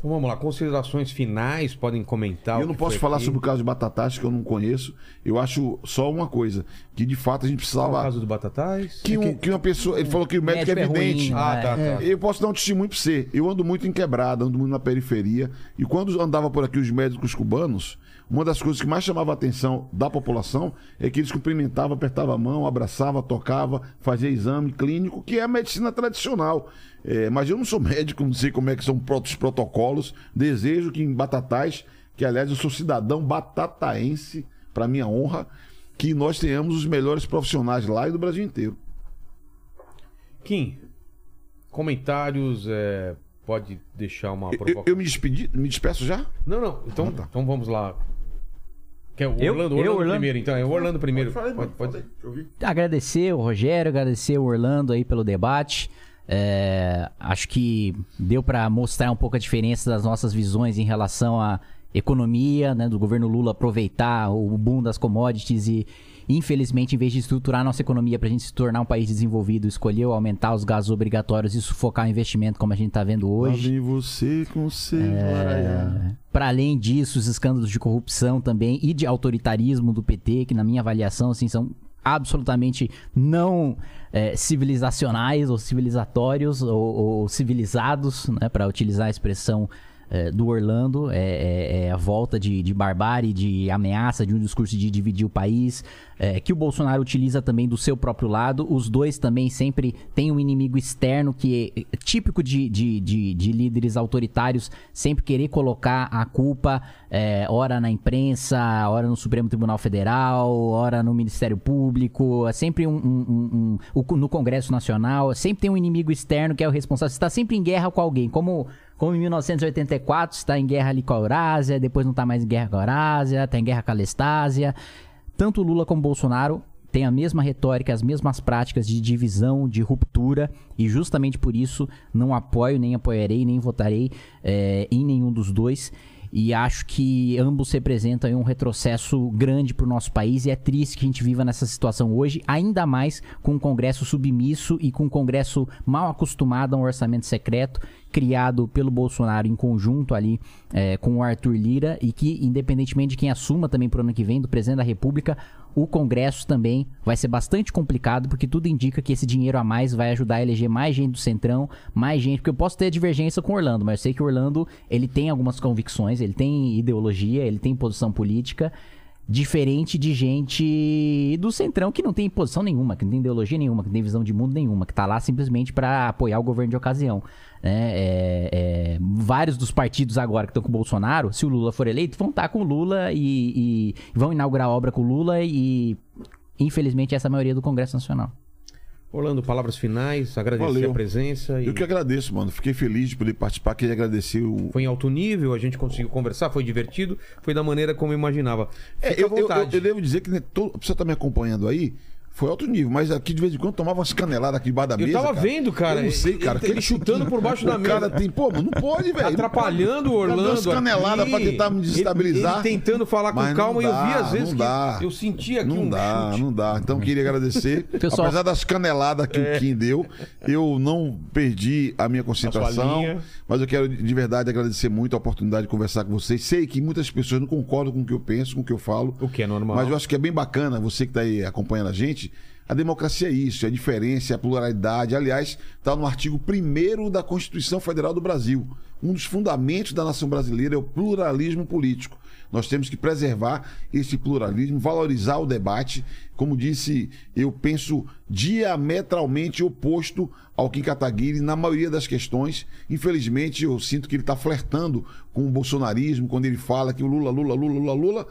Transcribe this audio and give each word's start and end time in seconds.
Então 0.00 0.10
vamos 0.10 0.30
lá, 0.30 0.34
considerações 0.34 1.10
finais, 1.10 1.74
podem 1.74 2.02
comentar. 2.02 2.58
Eu 2.58 2.66
não 2.66 2.72
que 2.72 2.78
posso 2.78 2.98
falar 2.98 3.16
aqui. 3.16 3.26
sobre 3.26 3.36
o 3.36 3.40
caso 3.42 3.58
de 3.58 3.64
Batatais, 3.64 4.16
que 4.16 4.24
eu 4.24 4.30
não 4.30 4.42
conheço. 4.42 4.94
Eu 5.22 5.38
acho 5.38 5.78
só 5.84 6.10
uma 6.10 6.26
coisa, 6.26 6.64
que 6.96 7.04
de 7.04 7.14
fato 7.14 7.44
a 7.44 7.48
gente 7.50 7.58
Qual 7.58 7.84
o 7.84 7.90
precisava... 7.90 8.02
caso 8.02 8.18
do 8.18 8.26
Batatais? 8.26 9.02
Que, 9.04 9.18
um- 9.18 9.34
que 9.36 9.50
uma 9.50 9.58
pessoa... 9.58 10.00
Ele 10.00 10.08
falou 10.08 10.26
que 10.26 10.38
o 10.38 10.42
médico, 10.42 10.74
Médico 10.74 10.78
é 10.80 10.82
é 10.82 10.86
ruim, 10.86 11.10
evidente. 11.10 11.34
né? 11.34 11.38
Ah, 11.38 11.56
tá, 11.62 11.76
tá. 11.76 12.02
Eu 12.02 12.16
posso 12.18 12.40
dar 12.40 12.48
um 12.48 12.52
testemunho 12.54 12.88
pra 12.88 12.96
você. 12.96 13.28
Eu 13.34 13.50
ando 13.50 13.62
muito 13.62 13.86
em 13.86 13.92
quebrada, 13.92 14.42
ando 14.42 14.58
muito 14.58 14.70
na 14.70 14.78
periferia. 14.78 15.50
E 15.78 15.84
quando 15.84 16.18
andava 16.18 16.48
por 16.48 16.64
aqui 16.64 16.78
os 16.78 16.90
médicos 16.90 17.34
cubanos, 17.34 17.98
uma 18.30 18.44
das 18.44 18.62
coisas 18.62 18.80
que 18.80 18.86
mais 18.86 19.02
chamava 19.02 19.32
a 19.32 19.34
atenção 19.34 19.88
da 19.92 20.08
população 20.08 20.72
é 21.00 21.10
que 21.10 21.18
eles 21.18 21.32
cumprimentavam, 21.32 21.96
apertavam 21.96 22.34
a 22.34 22.38
mão, 22.38 22.64
abraçava, 22.66 23.22
tocava, 23.22 23.82
fazia 24.00 24.30
exame 24.30 24.72
clínico, 24.72 25.22
que 25.22 25.38
é 25.38 25.42
a 25.42 25.48
medicina 25.48 25.90
tradicional. 25.90 26.70
É, 27.04 27.28
mas 27.28 27.50
eu 27.50 27.56
não 27.56 27.64
sou 27.64 27.80
médico, 27.80 28.22
não 28.24 28.32
sei 28.32 28.50
como 28.52 28.70
é 28.70 28.76
que 28.76 28.84
são 28.84 29.02
os 29.22 29.34
protocolos. 29.34 30.14
Desejo 30.34 30.92
que 30.92 31.02
em 31.02 31.12
Batatais, 31.12 31.84
que 32.16 32.24
aliás 32.24 32.48
eu 32.48 32.56
sou 32.56 32.70
cidadão 32.70 33.24
batataense, 33.24 34.46
para 34.72 34.86
minha 34.86 35.06
honra, 35.08 35.48
que 35.98 36.14
nós 36.14 36.38
tenhamos 36.38 36.76
os 36.76 36.86
melhores 36.86 37.26
profissionais 37.26 37.86
lá 37.86 38.08
e 38.08 38.12
do 38.12 38.18
Brasil 38.18 38.44
inteiro. 38.44 38.76
Kim, 40.44 40.78
comentários, 41.70 42.66
é, 42.68 43.14
pode 43.44 43.80
deixar 43.94 44.32
uma 44.32 44.46
Eu, 44.52 44.58
provocação. 44.58 44.84
eu 44.86 44.96
me 44.96 45.04
despedi, 45.04 45.50
me 45.52 45.68
despeço 45.68 46.04
já? 46.06 46.24
Não, 46.46 46.60
não, 46.60 46.82
então, 46.86 47.08
Ah, 47.08 47.12
tá. 47.12 47.26
então 47.28 47.44
vamos 47.44 47.68
lá. 47.68 47.94
Quer 49.16 49.28
o 49.28 49.36
Eu? 49.38 49.52
Orlando? 49.52 49.74
Eu, 49.74 49.78
Orlando 49.78 49.92
Orlando? 49.98 50.10
primeiro, 50.12 50.38
então. 50.38 50.56
É 50.56 50.64
o 50.64 50.70
Orlando 50.70 50.98
primeiro. 50.98 51.30
Fala 51.30 51.48
aí, 51.48 51.54
Pode, 51.54 51.72
pode- 51.72 52.04
vi. 52.34 52.46
Agradecer 52.62 53.34
o 53.34 53.38
Rogério, 53.38 53.90
agradecer 53.90 54.38
o 54.38 54.44
Orlando 54.44 54.92
aí 54.92 55.04
pelo 55.04 55.22
debate. 55.24 55.90
É, 56.32 57.10
acho 57.18 57.48
que 57.48 57.94
deu 58.18 58.42
para 58.42 58.68
mostrar 58.70 59.10
um 59.10 59.16
pouco 59.16 59.36
a 59.36 59.38
diferença 59.38 59.90
das 59.90 60.04
nossas 60.04 60.32
visões 60.32 60.78
em 60.78 60.84
relação 60.84 61.40
à 61.40 61.58
economia, 61.92 62.72
né, 62.72 62.88
do 62.88 62.98
governo 63.00 63.26
Lula 63.26 63.50
aproveitar 63.50 64.30
o 64.30 64.56
boom 64.56 64.80
das 64.80 64.96
commodities 64.96 65.66
e, 65.66 65.84
infelizmente, 66.28 66.94
em 66.94 66.98
vez 66.98 67.12
de 67.12 67.18
estruturar 67.18 67.62
a 67.62 67.64
nossa 67.64 67.82
economia 67.82 68.16
para 68.16 68.28
a 68.28 68.30
gente 68.30 68.44
se 68.44 68.54
tornar 68.54 68.80
um 68.80 68.84
país 68.84 69.08
desenvolvido, 69.08 69.66
escolheu 69.66 70.12
aumentar 70.12 70.54
os 70.54 70.62
gastos 70.62 70.92
obrigatórios 70.92 71.52
e 71.56 71.60
sufocar 71.60 72.06
o 72.06 72.08
investimento, 72.08 72.60
como 72.60 72.72
a 72.72 72.76
gente 72.76 72.88
está 72.88 73.02
vendo 73.02 73.26
Lá 73.28 73.32
hoje. 73.50 73.70
vem 73.70 73.80
você 73.80 74.46
com 74.54 74.70
seu 74.70 75.00
Araiá. 75.00 76.16
Para 76.32 76.48
além 76.48 76.78
disso, 76.78 77.18
os 77.18 77.26
escândalos 77.26 77.68
de 77.70 77.78
corrupção 77.78 78.40
também 78.40 78.78
e 78.82 78.94
de 78.94 79.04
autoritarismo 79.06 79.92
do 79.92 80.02
PT, 80.02 80.44
que 80.46 80.54
na 80.54 80.62
minha 80.64 80.80
avaliação 80.80 81.30
assim, 81.30 81.48
são 81.48 81.70
absolutamente 82.04 82.90
não 83.14 83.76
eh, 84.12 84.34
civilizacionais 84.36 85.50
ou 85.50 85.58
civilizatórios 85.58 86.62
ou, 86.62 86.78
ou 86.78 87.28
civilizados, 87.28 88.28
né, 88.40 88.48
para 88.48 88.66
utilizar 88.66 89.08
a 89.08 89.10
expressão 89.10 89.68
eh, 90.08 90.30
do 90.30 90.46
Orlando, 90.48 91.10
é, 91.10 91.18
é- 91.18 91.82
é 91.86 91.90
a 91.92 91.96
volta 91.96 92.38
de, 92.40 92.62
de 92.62 92.72
barbárie, 92.74 93.32
de 93.32 93.70
ameaça, 93.70 94.24
de 94.26 94.34
um 94.34 94.38
discurso 94.40 94.76
de 94.76 94.90
dividir 94.90 95.24
o 95.26 95.28
país, 95.30 95.84
eh, 96.22 96.38
que 96.38 96.52
o 96.52 96.56
Bolsonaro 96.56 97.00
utiliza 97.00 97.40
também 97.40 97.66
do 97.66 97.78
seu 97.78 97.96
próprio 97.96 98.28
lado. 98.28 98.66
Os 98.70 98.90
dois 98.90 99.18
também 99.18 99.48
sempre 99.48 99.94
têm 100.14 100.30
um 100.30 100.38
inimigo 100.38 100.76
externo 100.76 101.32
que 101.32 101.72
é 101.74 101.96
típico 102.04 102.42
de, 102.42 102.68
de, 102.68 103.00
de, 103.00 103.32
de 103.34 103.52
líderes 103.52 103.96
autoritários, 103.96 104.70
sempre 104.92 105.24
querer 105.24 105.48
colocar 105.48 106.08
a 106.12 106.26
culpa, 106.26 106.82
eh, 107.10 107.46
ora 107.48 107.80
na 107.80 107.90
imprensa, 107.90 108.60
ora 108.90 109.08
no 109.08 109.16
Supremo 109.16 109.48
Tribunal 109.48 109.78
Federal, 109.78 110.54
ora 110.68 111.02
no 111.02 111.14
Ministério 111.14 111.56
Público, 111.56 112.46
é 112.46 112.52
sempre 112.52 112.86
um, 112.86 112.94
um- 112.96 113.78
um- 113.94 114.02
um- 114.12 114.16
no 114.16 114.28
Congresso 114.28 114.70
Nacional, 114.70 115.34
sempre 115.34 115.62
tem 115.62 115.70
um 115.70 115.76
inimigo 115.76 116.12
externo 116.12 116.54
que 116.54 116.62
é 116.62 116.68
o 116.68 116.70
responsável. 116.70 117.08
Você 117.08 117.16
está 117.16 117.30
sempre 117.30 117.56
em 117.56 117.62
guerra 117.62 117.90
com 117.90 118.00
alguém, 118.02 118.28
como 118.28 118.66
como 118.98 119.14
em 119.14 119.18
1984, 119.20 120.36
está 120.36 120.58
em 120.58 120.66
guerra 120.66 120.90
ali 120.90 121.02
com 121.02 121.14
a 121.14 121.16
Eurásia, 121.16 121.80
depois 121.80 122.04
não 122.04 122.10
está 122.10 122.26
mais 122.26 122.44
em 122.44 122.46
guerra 122.46 122.68
com 122.68 122.76
a 122.76 122.80
Eurásia, 122.80 123.44
está 123.44 123.58
em 123.58 123.64
guerra 123.64 123.82
com 123.82 123.90
a 123.90 123.94
Lestásia. 123.94 124.74
Tanto 125.40 125.62
Lula 125.62 125.86
como 125.86 126.02
Bolsonaro 126.02 126.62
têm 126.92 127.06
a 127.06 127.10
mesma 127.10 127.42
retórica, 127.42 127.94
as 127.94 128.02
mesmas 128.02 128.40
práticas 128.40 128.86
de 128.86 129.00
divisão, 129.00 129.66
de 129.66 129.80
ruptura, 129.80 130.50
e 130.76 130.86
justamente 130.86 131.38
por 131.38 131.56
isso 131.56 131.88
não 132.12 132.34
apoio, 132.34 132.78
nem 132.78 132.94
apoiarei, 132.94 133.42
nem 133.46 133.58
votarei 133.58 134.10
eh, 134.44 134.86
em 134.90 135.02
nenhum 135.02 135.32
dos 135.32 135.50
dois. 135.50 135.90
E 136.30 136.52
acho 136.52 136.84
que 136.84 137.38
ambos 137.38 137.72
representam 137.72 138.30
um 138.38 138.42
retrocesso 138.42 139.30
grande 139.30 139.72
para 139.72 139.86
o 139.86 139.88
nosso 139.88 140.12
país 140.12 140.44
e 140.44 140.50
é 140.50 140.56
triste 140.56 140.98
que 140.98 141.06
a 141.06 141.08
gente 141.08 141.24
viva 141.24 141.42
nessa 141.42 141.64
situação 141.64 142.14
hoje, 142.14 142.42
ainda 142.46 142.84
mais 142.84 143.22
com 143.42 143.54
um 143.54 143.58
Congresso 143.58 144.04
submisso 144.04 144.76
e 144.78 144.92
com 144.92 145.06
um 145.06 145.08
Congresso 145.08 145.66
mal 145.86 146.10
acostumado 146.10 146.74
a 146.74 146.76
um 146.76 146.82
orçamento 146.82 147.24
secreto 147.24 147.80
criado 148.10 148.68
pelo 148.68 148.90
Bolsonaro 148.90 149.46
em 149.46 149.56
conjunto 149.56 150.14
ali 150.14 150.40
eh, 150.72 150.96
com 150.96 151.18
o 151.18 151.22
Arthur 151.22 151.54
Lira 151.54 151.98
e 152.00 152.12
que, 152.12 152.38
independentemente 152.44 153.10
de 153.10 153.16
quem 153.16 153.30
assuma 153.30 153.68
também 153.68 153.88
pro 153.88 154.00
ano 154.00 154.12
que 154.12 154.24
vem, 154.24 154.40
do 154.40 154.48
presidente 154.48 154.78
da 154.78 154.82
República, 154.82 155.36
o 155.74 155.86
Congresso 155.86 156.46
também 156.46 156.86
vai 157.04 157.16
ser 157.16 157.28
bastante 157.28 157.72
complicado, 157.72 158.28
porque 158.28 158.46
tudo 158.46 158.66
indica 158.66 159.00
que 159.00 159.12
esse 159.12 159.26
dinheiro 159.26 159.58
a 159.58 159.64
mais 159.64 159.94
vai 159.94 160.10
ajudar 160.10 160.36
a 160.36 160.42
eleger 160.42 160.68
mais 160.68 160.94
gente 160.96 161.12
do 161.12 161.18
Centrão, 161.18 161.68
mais 161.94 162.20
gente, 162.22 162.38
porque 162.38 162.50
eu 162.50 162.54
posso 162.54 162.76
ter 162.76 162.90
divergência 162.90 163.40
com 163.40 163.52
o 163.52 163.56
Orlando, 163.56 163.84
mas 163.84 164.00
eu 164.00 164.02
sei 164.02 164.14
que 164.14 164.22
o 164.22 164.26
Orlando, 164.26 164.66
ele 164.88 165.06
tem 165.06 165.30
algumas 165.30 165.60
convicções, 165.60 166.20
ele 166.20 166.32
tem 166.32 166.78
ideologia, 166.78 167.44
ele 167.44 167.58
tem 167.58 167.74
posição 167.74 168.10
política, 168.10 168.72
diferente 169.30 169.96
de 169.96 170.12
gente 170.12 171.36
do 171.38 171.52
Centrão 171.52 171.92
que 171.92 172.02
não 172.02 172.12
tem 172.12 172.28
posição 172.28 172.64
nenhuma, 172.64 172.96
que 172.96 173.04
não 173.04 173.12
tem 173.12 173.20
ideologia 173.20 173.56
nenhuma, 173.56 173.80
que 173.80 173.88
não 173.88 173.92
tem 173.92 174.02
visão 174.02 174.24
de 174.24 174.32
mundo 174.32 174.52
nenhuma, 174.52 174.84
que 174.84 174.92
tá 174.92 175.06
lá 175.06 175.20
simplesmente 175.20 175.72
para 175.72 176.08
apoiar 176.08 176.40
o 176.40 176.42
governo 176.42 176.70
de 176.70 176.76
ocasião. 176.76 177.22
né? 177.62 177.92
É, 177.92 178.48
é, 178.52 178.98
vários 179.00 179.56
dos 179.56 179.70
partidos 179.70 180.18
agora 180.18 180.48
que 180.48 180.50
estão 180.50 180.60
com 180.60 180.68
o 180.68 180.72
Bolsonaro, 180.72 181.32
se 181.32 181.46
o 181.46 181.48
Lula 181.48 181.70
for 181.70 181.86
eleito, 181.86 182.18
vão 182.18 182.30
estar 182.30 182.48
com 182.48 182.62
o 182.62 182.64
Lula 182.64 183.12
e, 183.12 183.92
e 183.94 183.94
vão 184.12 184.32
inaugurar 184.32 184.68
obra 184.68 184.90
com 184.90 185.00
o 185.00 185.06
Lula 185.06 185.40
e 185.40 185.96
infelizmente 186.58 187.14
essa 187.14 187.28
é 187.28 187.30
a 187.30 187.30
maioria 187.30 187.54
do 187.54 187.62
Congresso 187.62 187.94
Nacional. 187.94 188.32
Orlando, 189.12 189.42
palavras 189.42 189.76
finais, 189.76 190.38
agradecer 190.38 190.72
Valeu. 190.72 190.90
a 190.90 190.94
presença. 190.94 191.60
E... 191.60 191.66
Eu 191.66 191.74
que 191.74 191.82
agradeço, 191.82 192.32
mano. 192.32 192.50
Fiquei 192.50 192.72
feliz 192.72 193.08
de 193.08 193.16
poder 193.16 193.34
participar. 193.34 193.74
Queria 193.74 193.92
agradecer 193.92 194.40
o. 194.40 194.70
Foi 194.72 194.82
em 194.82 194.86
alto 194.86 195.10
nível, 195.10 195.52
a 195.52 195.58
gente 195.58 195.76
conseguiu 195.76 196.08
conversar, 196.08 196.50
foi 196.50 196.62
divertido, 196.62 197.18
foi 197.42 197.52
da 197.52 197.62
maneira 197.62 197.92
como 197.92 198.12
eu 198.12 198.18
imaginava. 198.18 198.68
É, 199.02 199.10
Fica 199.10 199.22
eu, 199.22 199.26
à 199.26 199.30
eu, 199.30 199.36
eu, 199.36 199.42
vontade. 199.42 199.76
eu 199.76 199.82
devo 199.82 200.00
dizer 200.00 200.20
que 200.20 200.30
né, 200.30 200.40
todo, 200.54 200.78
você 200.80 200.94
tá 200.94 201.04
me 201.04 201.12
acompanhando 201.12 201.66
aí. 201.66 201.92
Foi 202.40 202.48
alto 202.48 202.66
nível, 202.66 202.90
mas 202.90 203.10
aqui 203.10 203.34
de 203.34 203.40
vez 203.42 203.52
em 203.54 203.58
quando 203.58 203.74
tomava 203.74 203.98
umas 203.98 204.14
caneladas 204.14 204.56
aqui 204.58 204.70
debaixo 204.70 204.88
da 204.88 204.94
Eu 204.94 205.06
mesa. 205.06 205.12
tava 205.12 205.34
cara. 205.34 205.40
vendo, 205.40 205.70
cara. 205.72 206.00
Eu 206.00 206.04
não 206.04 206.10
sei, 206.10 206.38
cara. 206.38 206.58
Ele, 206.62 206.72
ele 206.72 206.80
chutando 206.80 207.26
por 207.26 207.38
baixo 207.38 207.66
da 207.66 207.76
O 207.76 207.78
mesa. 207.78 207.92
cara 207.92 208.08
tem. 208.08 208.30
Pô, 208.30 208.50
mas 208.50 208.62
não 208.64 208.70
pode, 208.70 209.12
velho. 209.12 209.26
Atrapalhando 209.28 210.08
o 210.08 210.12
deu 210.12 210.20
Orlando. 210.30 210.48
umas 210.48 210.66
caneladas 210.66 211.28
pra 211.28 211.38
tentar 211.38 211.68
me 211.68 211.82
desestabilizar. 211.82 212.60
Ele, 212.60 212.68
ele 212.68 212.78
tentando 212.78 213.04
falar 213.04 213.34
com 213.34 213.54
calma 213.54 213.82
e 213.82 213.84
eu 213.84 213.90
vi 213.92 213.96
dá, 214.14 214.16
às 214.20 214.30
vezes 214.32 214.48
não 214.48 214.52
que 214.54 214.58
dá. 214.58 214.98
eu 215.02 215.10
sentia 215.10 215.60
aqui 215.60 215.68
Não 215.68 215.82
um 215.82 215.90
dá, 215.90 216.28
chute. 216.30 216.42
não 216.42 216.50
dá. 216.52 216.80
Então 216.82 216.98
queria 216.98 217.22
agradecer. 217.28 217.82
Pessoal- 218.00 218.28
Apesar 218.28 218.42
das 218.42 218.64
caneladas 218.64 219.26
que 219.26 219.38
o 219.38 219.58
Kim 219.58 219.74
deu, 219.74 220.06
eu 220.48 220.78
não 220.78 221.20
perdi 221.34 221.94
a 221.98 222.08
minha 222.08 222.22
A 222.22 222.24
concentração. 222.24 223.00
linha. 223.00 223.18
Mas 223.46 223.60
eu 223.60 223.66
quero 223.66 223.86
de 223.86 224.14
verdade 224.14 224.48
agradecer 224.48 224.88
muito 224.88 225.14
a 225.14 225.18
oportunidade 225.18 225.64
de 225.64 225.68
conversar 225.68 226.04
com 226.04 226.12
vocês. 226.12 226.42
Sei 226.42 226.66
que 226.66 226.80
muitas 226.80 227.10
pessoas 227.10 227.38
não 227.40 227.46
concordam 227.48 227.92
com 227.92 228.00
o 228.00 228.04
que 228.06 228.14
eu 228.14 228.20
penso, 228.20 228.54
com 228.54 228.62
o 228.62 228.64
que 228.64 228.72
eu 228.72 228.78
falo. 228.78 229.14
O 229.20 229.28
que 229.28 229.42
é 229.42 229.46
normal. 229.46 229.76
Mas 229.76 229.88
eu 229.90 229.94
acho 229.94 230.08
que 230.08 230.14
é 230.14 230.18
bem 230.18 230.32
bacana, 230.32 230.80
você 230.80 231.04
que 231.04 231.10
está 231.10 231.20
aí 231.20 231.44
acompanhando 231.44 231.88
a 231.88 231.92
gente. 231.92 232.29
A 232.68 232.74
democracia 232.74 233.28
é 233.28 233.32
isso, 233.32 233.64
é 233.64 233.68
a 233.68 233.72
diferença, 233.72 234.32
é 234.32 234.36
a 234.36 234.38
pluralidade. 234.38 235.16
Aliás, 235.16 235.58
está 235.78 235.96
no 235.96 236.06
artigo 236.06 236.40
1 236.48 237.10
da 237.10 237.22
Constituição 237.22 237.80
Federal 237.80 238.14
do 238.14 238.20
Brasil. 238.20 238.64
Um 239.02 239.12
dos 239.12 239.24
fundamentos 239.24 239.92
da 239.92 240.04
nação 240.04 240.28
brasileira 240.28 240.76
é 240.76 240.78
o 240.78 240.82
pluralismo 240.82 241.66
político. 241.66 242.16
Nós 242.52 242.68
temos 242.68 242.88
que 242.88 242.96
preservar 242.96 243.68
esse 243.92 244.16
pluralismo, 244.16 244.78
valorizar 244.78 245.38
o 245.38 245.46
debate. 245.46 246.04
Como 246.36 246.56
disse, 246.56 247.10
eu 247.34 247.50
penso 247.50 248.04
diametralmente 248.28 249.64
oposto 249.64 250.30
ao 250.56 250.70
Kim 250.70 250.82
Kataguiri 250.82 251.40
na 251.40 251.56
maioria 251.56 251.90
das 251.90 252.06
questões. 252.06 252.66
Infelizmente, 252.88 253.64
eu 253.64 253.78
sinto 253.80 254.08
que 254.08 254.14
ele 254.14 254.22
está 254.22 254.36
flertando 254.36 255.04
com 255.32 255.46
o 255.46 255.50
bolsonarismo 255.50 256.28
quando 256.28 256.46
ele 256.46 256.56
fala 256.56 256.92
que 256.94 257.02
o 257.02 257.06
Lula, 257.06 257.30
Lula, 257.30 257.54
Lula, 257.54 257.74
Lula, 257.74 257.94
Lula 257.94 258.26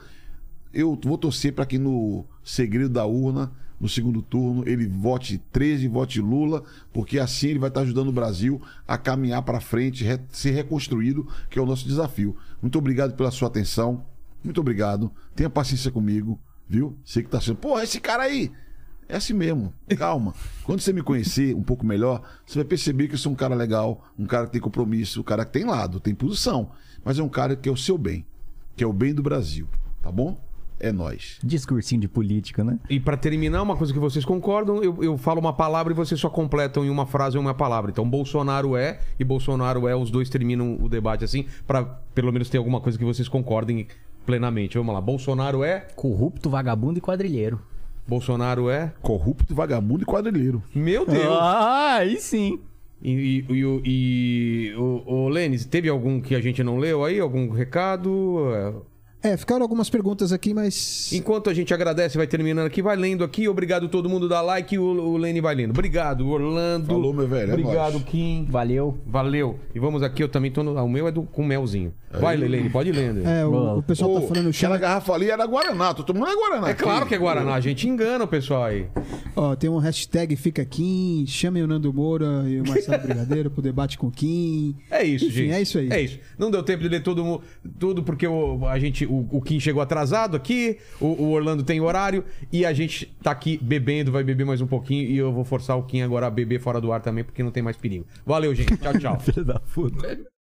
eu 0.73 0.97
vou 1.03 1.17
torcer 1.17 1.53
para 1.53 1.65
que 1.65 1.77
no 1.77 2.25
segredo 2.43 2.89
da 2.89 3.05
urna, 3.05 3.51
no 3.79 3.87
segundo 3.87 4.21
turno, 4.21 4.67
ele 4.67 4.85
vote 4.87 5.37
13, 5.51 5.87
vote 5.87 6.19
Lula, 6.19 6.63
porque 6.91 7.17
assim 7.19 7.47
ele 7.49 7.59
vai 7.59 7.69
estar 7.69 7.81
ajudando 7.81 8.09
o 8.09 8.13
Brasil 8.13 8.61
a 8.87 8.97
caminhar 8.97 9.41
para 9.43 9.59
frente, 9.61 10.03
re- 10.03 10.19
ser 10.29 10.51
reconstruído, 10.51 11.27
que 11.49 11.57
é 11.57 11.61
o 11.61 11.65
nosso 11.65 11.87
desafio. 11.87 12.35
Muito 12.61 12.77
obrigado 12.77 13.15
pela 13.15 13.31
sua 13.31 13.47
atenção. 13.47 14.05
Muito 14.43 14.59
obrigado. 14.61 15.11
Tenha 15.35 15.49
paciência 15.49 15.91
comigo, 15.91 16.39
viu? 16.67 16.97
Sei 17.05 17.23
que 17.23 17.29
tá 17.29 17.39
sendo, 17.39 17.57
porra, 17.57 17.83
esse 17.83 17.99
cara 17.99 18.23
aí. 18.23 18.51
É 19.07 19.15
assim 19.15 19.33
mesmo, 19.33 19.73
calma. 19.97 20.35
Quando 20.63 20.81
você 20.81 20.93
me 20.93 21.01
conhecer 21.01 21.55
um 21.55 21.63
pouco 21.63 21.85
melhor, 21.85 22.21
você 22.45 22.59
vai 22.59 22.65
perceber 22.65 23.07
que 23.07 23.15
eu 23.15 23.17
sou 23.17 23.31
um 23.31 23.35
cara 23.35 23.55
legal, 23.55 24.05
um 24.17 24.25
cara 24.25 24.45
que 24.45 24.51
tem 24.51 24.61
compromisso, 24.61 25.21
um 25.21 25.23
cara 25.23 25.43
que 25.45 25.51
tem 25.51 25.63
lado, 25.65 25.99
tem 25.99 26.13
posição, 26.13 26.71
mas 27.03 27.17
é 27.17 27.23
um 27.23 27.29
cara 27.29 27.55
que 27.55 27.67
é 27.67 27.71
o 27.71 27.77
seu 27.77 27.97
bem, 27.97 28.23
que 28.75 28.83
é 28.83 28.87
o 28.87 28.93
bem 28.93 29.13
do 29.13 29.23
Brasil, 29.23 29.67
tá 30.01 30.11
bom? 30.11 30.39
É 30.79 30.91
nós. 30.91 31.37
Discursinho 31.43 31.99
de 32.01 32.07
política, 32.07 32.63
né? 32.63 32.79
E 32.89 32.99
pra 32.99 33.17
terminar, 33.17 33.61
uma 33.61 33.75
coisa 33.75 33.91
que 33.91 33.99
vocês 33.99 34.23
concordam, 34.23 34.81
eu, 34.81 35.03
eu 35.03 35.17
falo 35.17 35.39
uma 35.39 35.51
palavra 35.53 35.91
e 35.91 35.95
vocês 35.95 36.19
só 36.19 36.29
completam 36.29 36.85
em 36.85 36.89
uma 36.89 37.05
frase 37.05 37.37
ou 37.37 37.41
uma 37.43 37.53
palavra. 37.53 37.91
Então, 37.91 38.09
Bolsonaro 38.09 38.75
é 38.77 38.99
e 39.19 39.23
Bolsonaro 39.23 39.87
é, 39.87 39.95
os 39.95 40.09
dois 40.09 40.29
terminam 40.29 40.77
o 40.81 40.87
debate 40.87 41.25
assim, 41.25 41.45
pra 41.67 41.83
pelo 41.83 42.31
menos 42.31 42.49
ter 42.49 42.57
alguma 42.57 42.79
coisa 42.79 42.97
que 42.97 43.03
vocês 43.03 43.27
concordem 43.27 43.87
plenamente. 44.25 44.77
Vamos 44.77 44.93
lá. 44.93 45.01
Bolsonaro 45.01 45.63
é. 45.63 45.87
Corrupto, 45.95 46.49
vagabundo 46.49 46.97
e 46.97 47.01
quadrilheiro. 47.01 47.59
Bolsonaro 48.07 48.69
é. 48.69 48.93
Corrupto, 49.01 49.53
vagabundo 49.53 50.03
e 50.03 50.05
quadrilheiro. 50.05 50.63
Meu 50.73 51.05
Deus! 51.05 51.27
Ah, 51.39 51.95
aí 51.97 52.19
sim. 52.19 52.59
E, 53.01 53.45
e, 53.49 53.53
e, 53.53 53.65
o- 53.65 53.81
e 53.85 54.73
o, 54.77 55.03
o 55.25 55.29
Lênis, 55.29 55.65
teve 55.65 55.87
algum 55.87 56.19
que 56.19 56.35
a 56.35 56.41
gente 56.41 56.63
não 56.63 56.77
leu 56.77 57.03
aí? 57.05 57.19
Algum 57.19 57.49
recado? 57.49 58.83
É, 59.21 59.29
É, 59.31 59.37
ficaram 59.37 59.61
algumas 59.61 59.89
perguntas 59.89 60.31
aqui, 60.31 60.53
mas. 60.53 61.11
Enquanto 61.13 61.49
a 61.49 61.53
gente 61.53 61.73
agradece, 61.73 62.17
vai 62.17 62.25
terminando 62.25 62.65
aqui, 62.67 62.81
vai 62.81 62.95
lendo 62.95 63.23
aqui. 63.23 63.47
Obrigado 63.47 63.89
todo 63.89 64.09
mundo 64.09 64.29
da 64.29 64.41
like 64.41 64.75
e 64.75 64.79
o, 64.79 64.83
o 64.83 65.17
Lene 65.17 65.41
vai 65.41 65.55
lendo. 65.55 65.71
Obrigado, 65.71 66.27
Orlando. 66.27 66.87
Falou, 66.87 67.13
meu 67.13 67.27
velho, 67.27 67.51
é 67.51 67.53
Obrigado, 67.53 67.93
nóis. 67.93 68.05
Kim. 68.05 68.47
Valeu. 68.49 68.97
Valeu. 69.05 69.59
E 69.75 69.79
vamos 69.79 70.01
aqui, 70.03 70.23
eu 70.23 70.29
também 70.29 70.51
tô 70.51 70.63
no. 70.63 70.77
ah, 70.77 70.83
O 70.83 70.89
meu 70.89 71.07
é 71.07 71.11
do, 71.11 71.23
com 71.23 71.43
melzinho. 71.43 71.93
Vai, 72.11 72.35
Lene, 72.35 72.69
pode 72.69 72.89
ir 72.89 72.93
lendo. 72.93 73.27
É, 73.27 73.45
o, 73.45 73.77
o 73.77 73.83
pessoal 73.83 74.13
tá 74.15 74.21
falando. 74.21 74.49
Aquela 74.49 74.53
Chama, 74.53 74.77
garrafa 74.77 75.13
ali 75.13 75.29
era 75.29 75.45
Guaraná. 75.45 75.93
Tô 75.93 76.03
tomando 76.03 76.31
é 76.31 76.35
Guaraná. 76.35 76.69
É 76.69 76.73
claro 76.73 77.05
que 77.05 77.13
é 77.13 77.17
Guaraná, 77.17 77.53
a 77.53 77.59
gente 77.59 77.87
engana 77.87 78.23
o 78.23 78.27
pessoal 78.27 78.63
aí. 78.63 78.87
ó, 79.35 79.55
tem 79.55 79.69
um 79.69 79.77
hashtag 79.77 80.35
Fica 80.35 80.65
Kim, 80.65 81.25
chamem 81.27 81.61
o 81.61 81.67
Nando 81.67 81.93
Moura 81.93 82.43
e 82.47 82.59
o 82.59 82.67
Marcelo 82.67 83.01
Brigadeiro 83.03 83.51
pro 83.51 83.61
debate 83.61 83.97
com 83.97 84.07
o 84.07 84.11
Kim. 84.11 84.75
É 84.89 85.03
isso, 85.03 85.25
Enfim, 85.25 85.35
gente. 85.35 85.51
é 85.53 85.61
isso 85.61 85.77
aí. 85.77 85.89
É 85.91 86.01
isso. 86.01 86.19
Não 86.37 86.49
deu 86.49 86.63
tempo 86.63 86.81
de 86.81 86.89
ler 86.89 87.03
todo 87.03 87.41
tudo 87.77 88.03
porque 88.03 88.27
o, 88.27 88.65
a 88.65 88.79
gente, 88.79 89.05
o, 89.05 89.27
o 89.31 89.41
Kim 89.41 89.59
chegou 89.59 89.81
atrasado 89.81 90.35
aqui, 90.35 90.77
o, 90.99 91.07
o 91.07 91.31
Orlando 91.31 91.63
tem 91.63 91.79
horário 91.79 92.23
e 92.51 92.65
a 92.65 92.73
gente 92.73 93.05
tá 93.21 93.31
aqui 93.31 93.59
bebendo, 93.61 94.11
vai 94.11 94.23
beber 94.23 94.45
mais 94.45 94.61
um 94.61 94.67
pouquinho 94.67 95.07
e 95.09 95.17
eu 95.17 95.31
vou 95.31 95.43
forçar 95.43 95.77
o 95.77 95.83
Kim 95.83 96.01
agora 96.01 96.27
a 96.27 96.31
beber 96.31 96.59
fora 96.59 96.81
do 96.81 96.91
ar 96.91 97.01
também 97.01 97.23
porque 97.23 97.43
não 97.43 97.51
tem 97.51 97.61
mais 97.61 97.77
perigo. 97.77 98.05
Valeu, 98.25 98.53
gente. 98.55 98.75
Tchau, 98.77 98.97
tchau. 98.97 99.19
Filho 99.21 99.45
da 99.45 99.59
puta. 99.59 100.38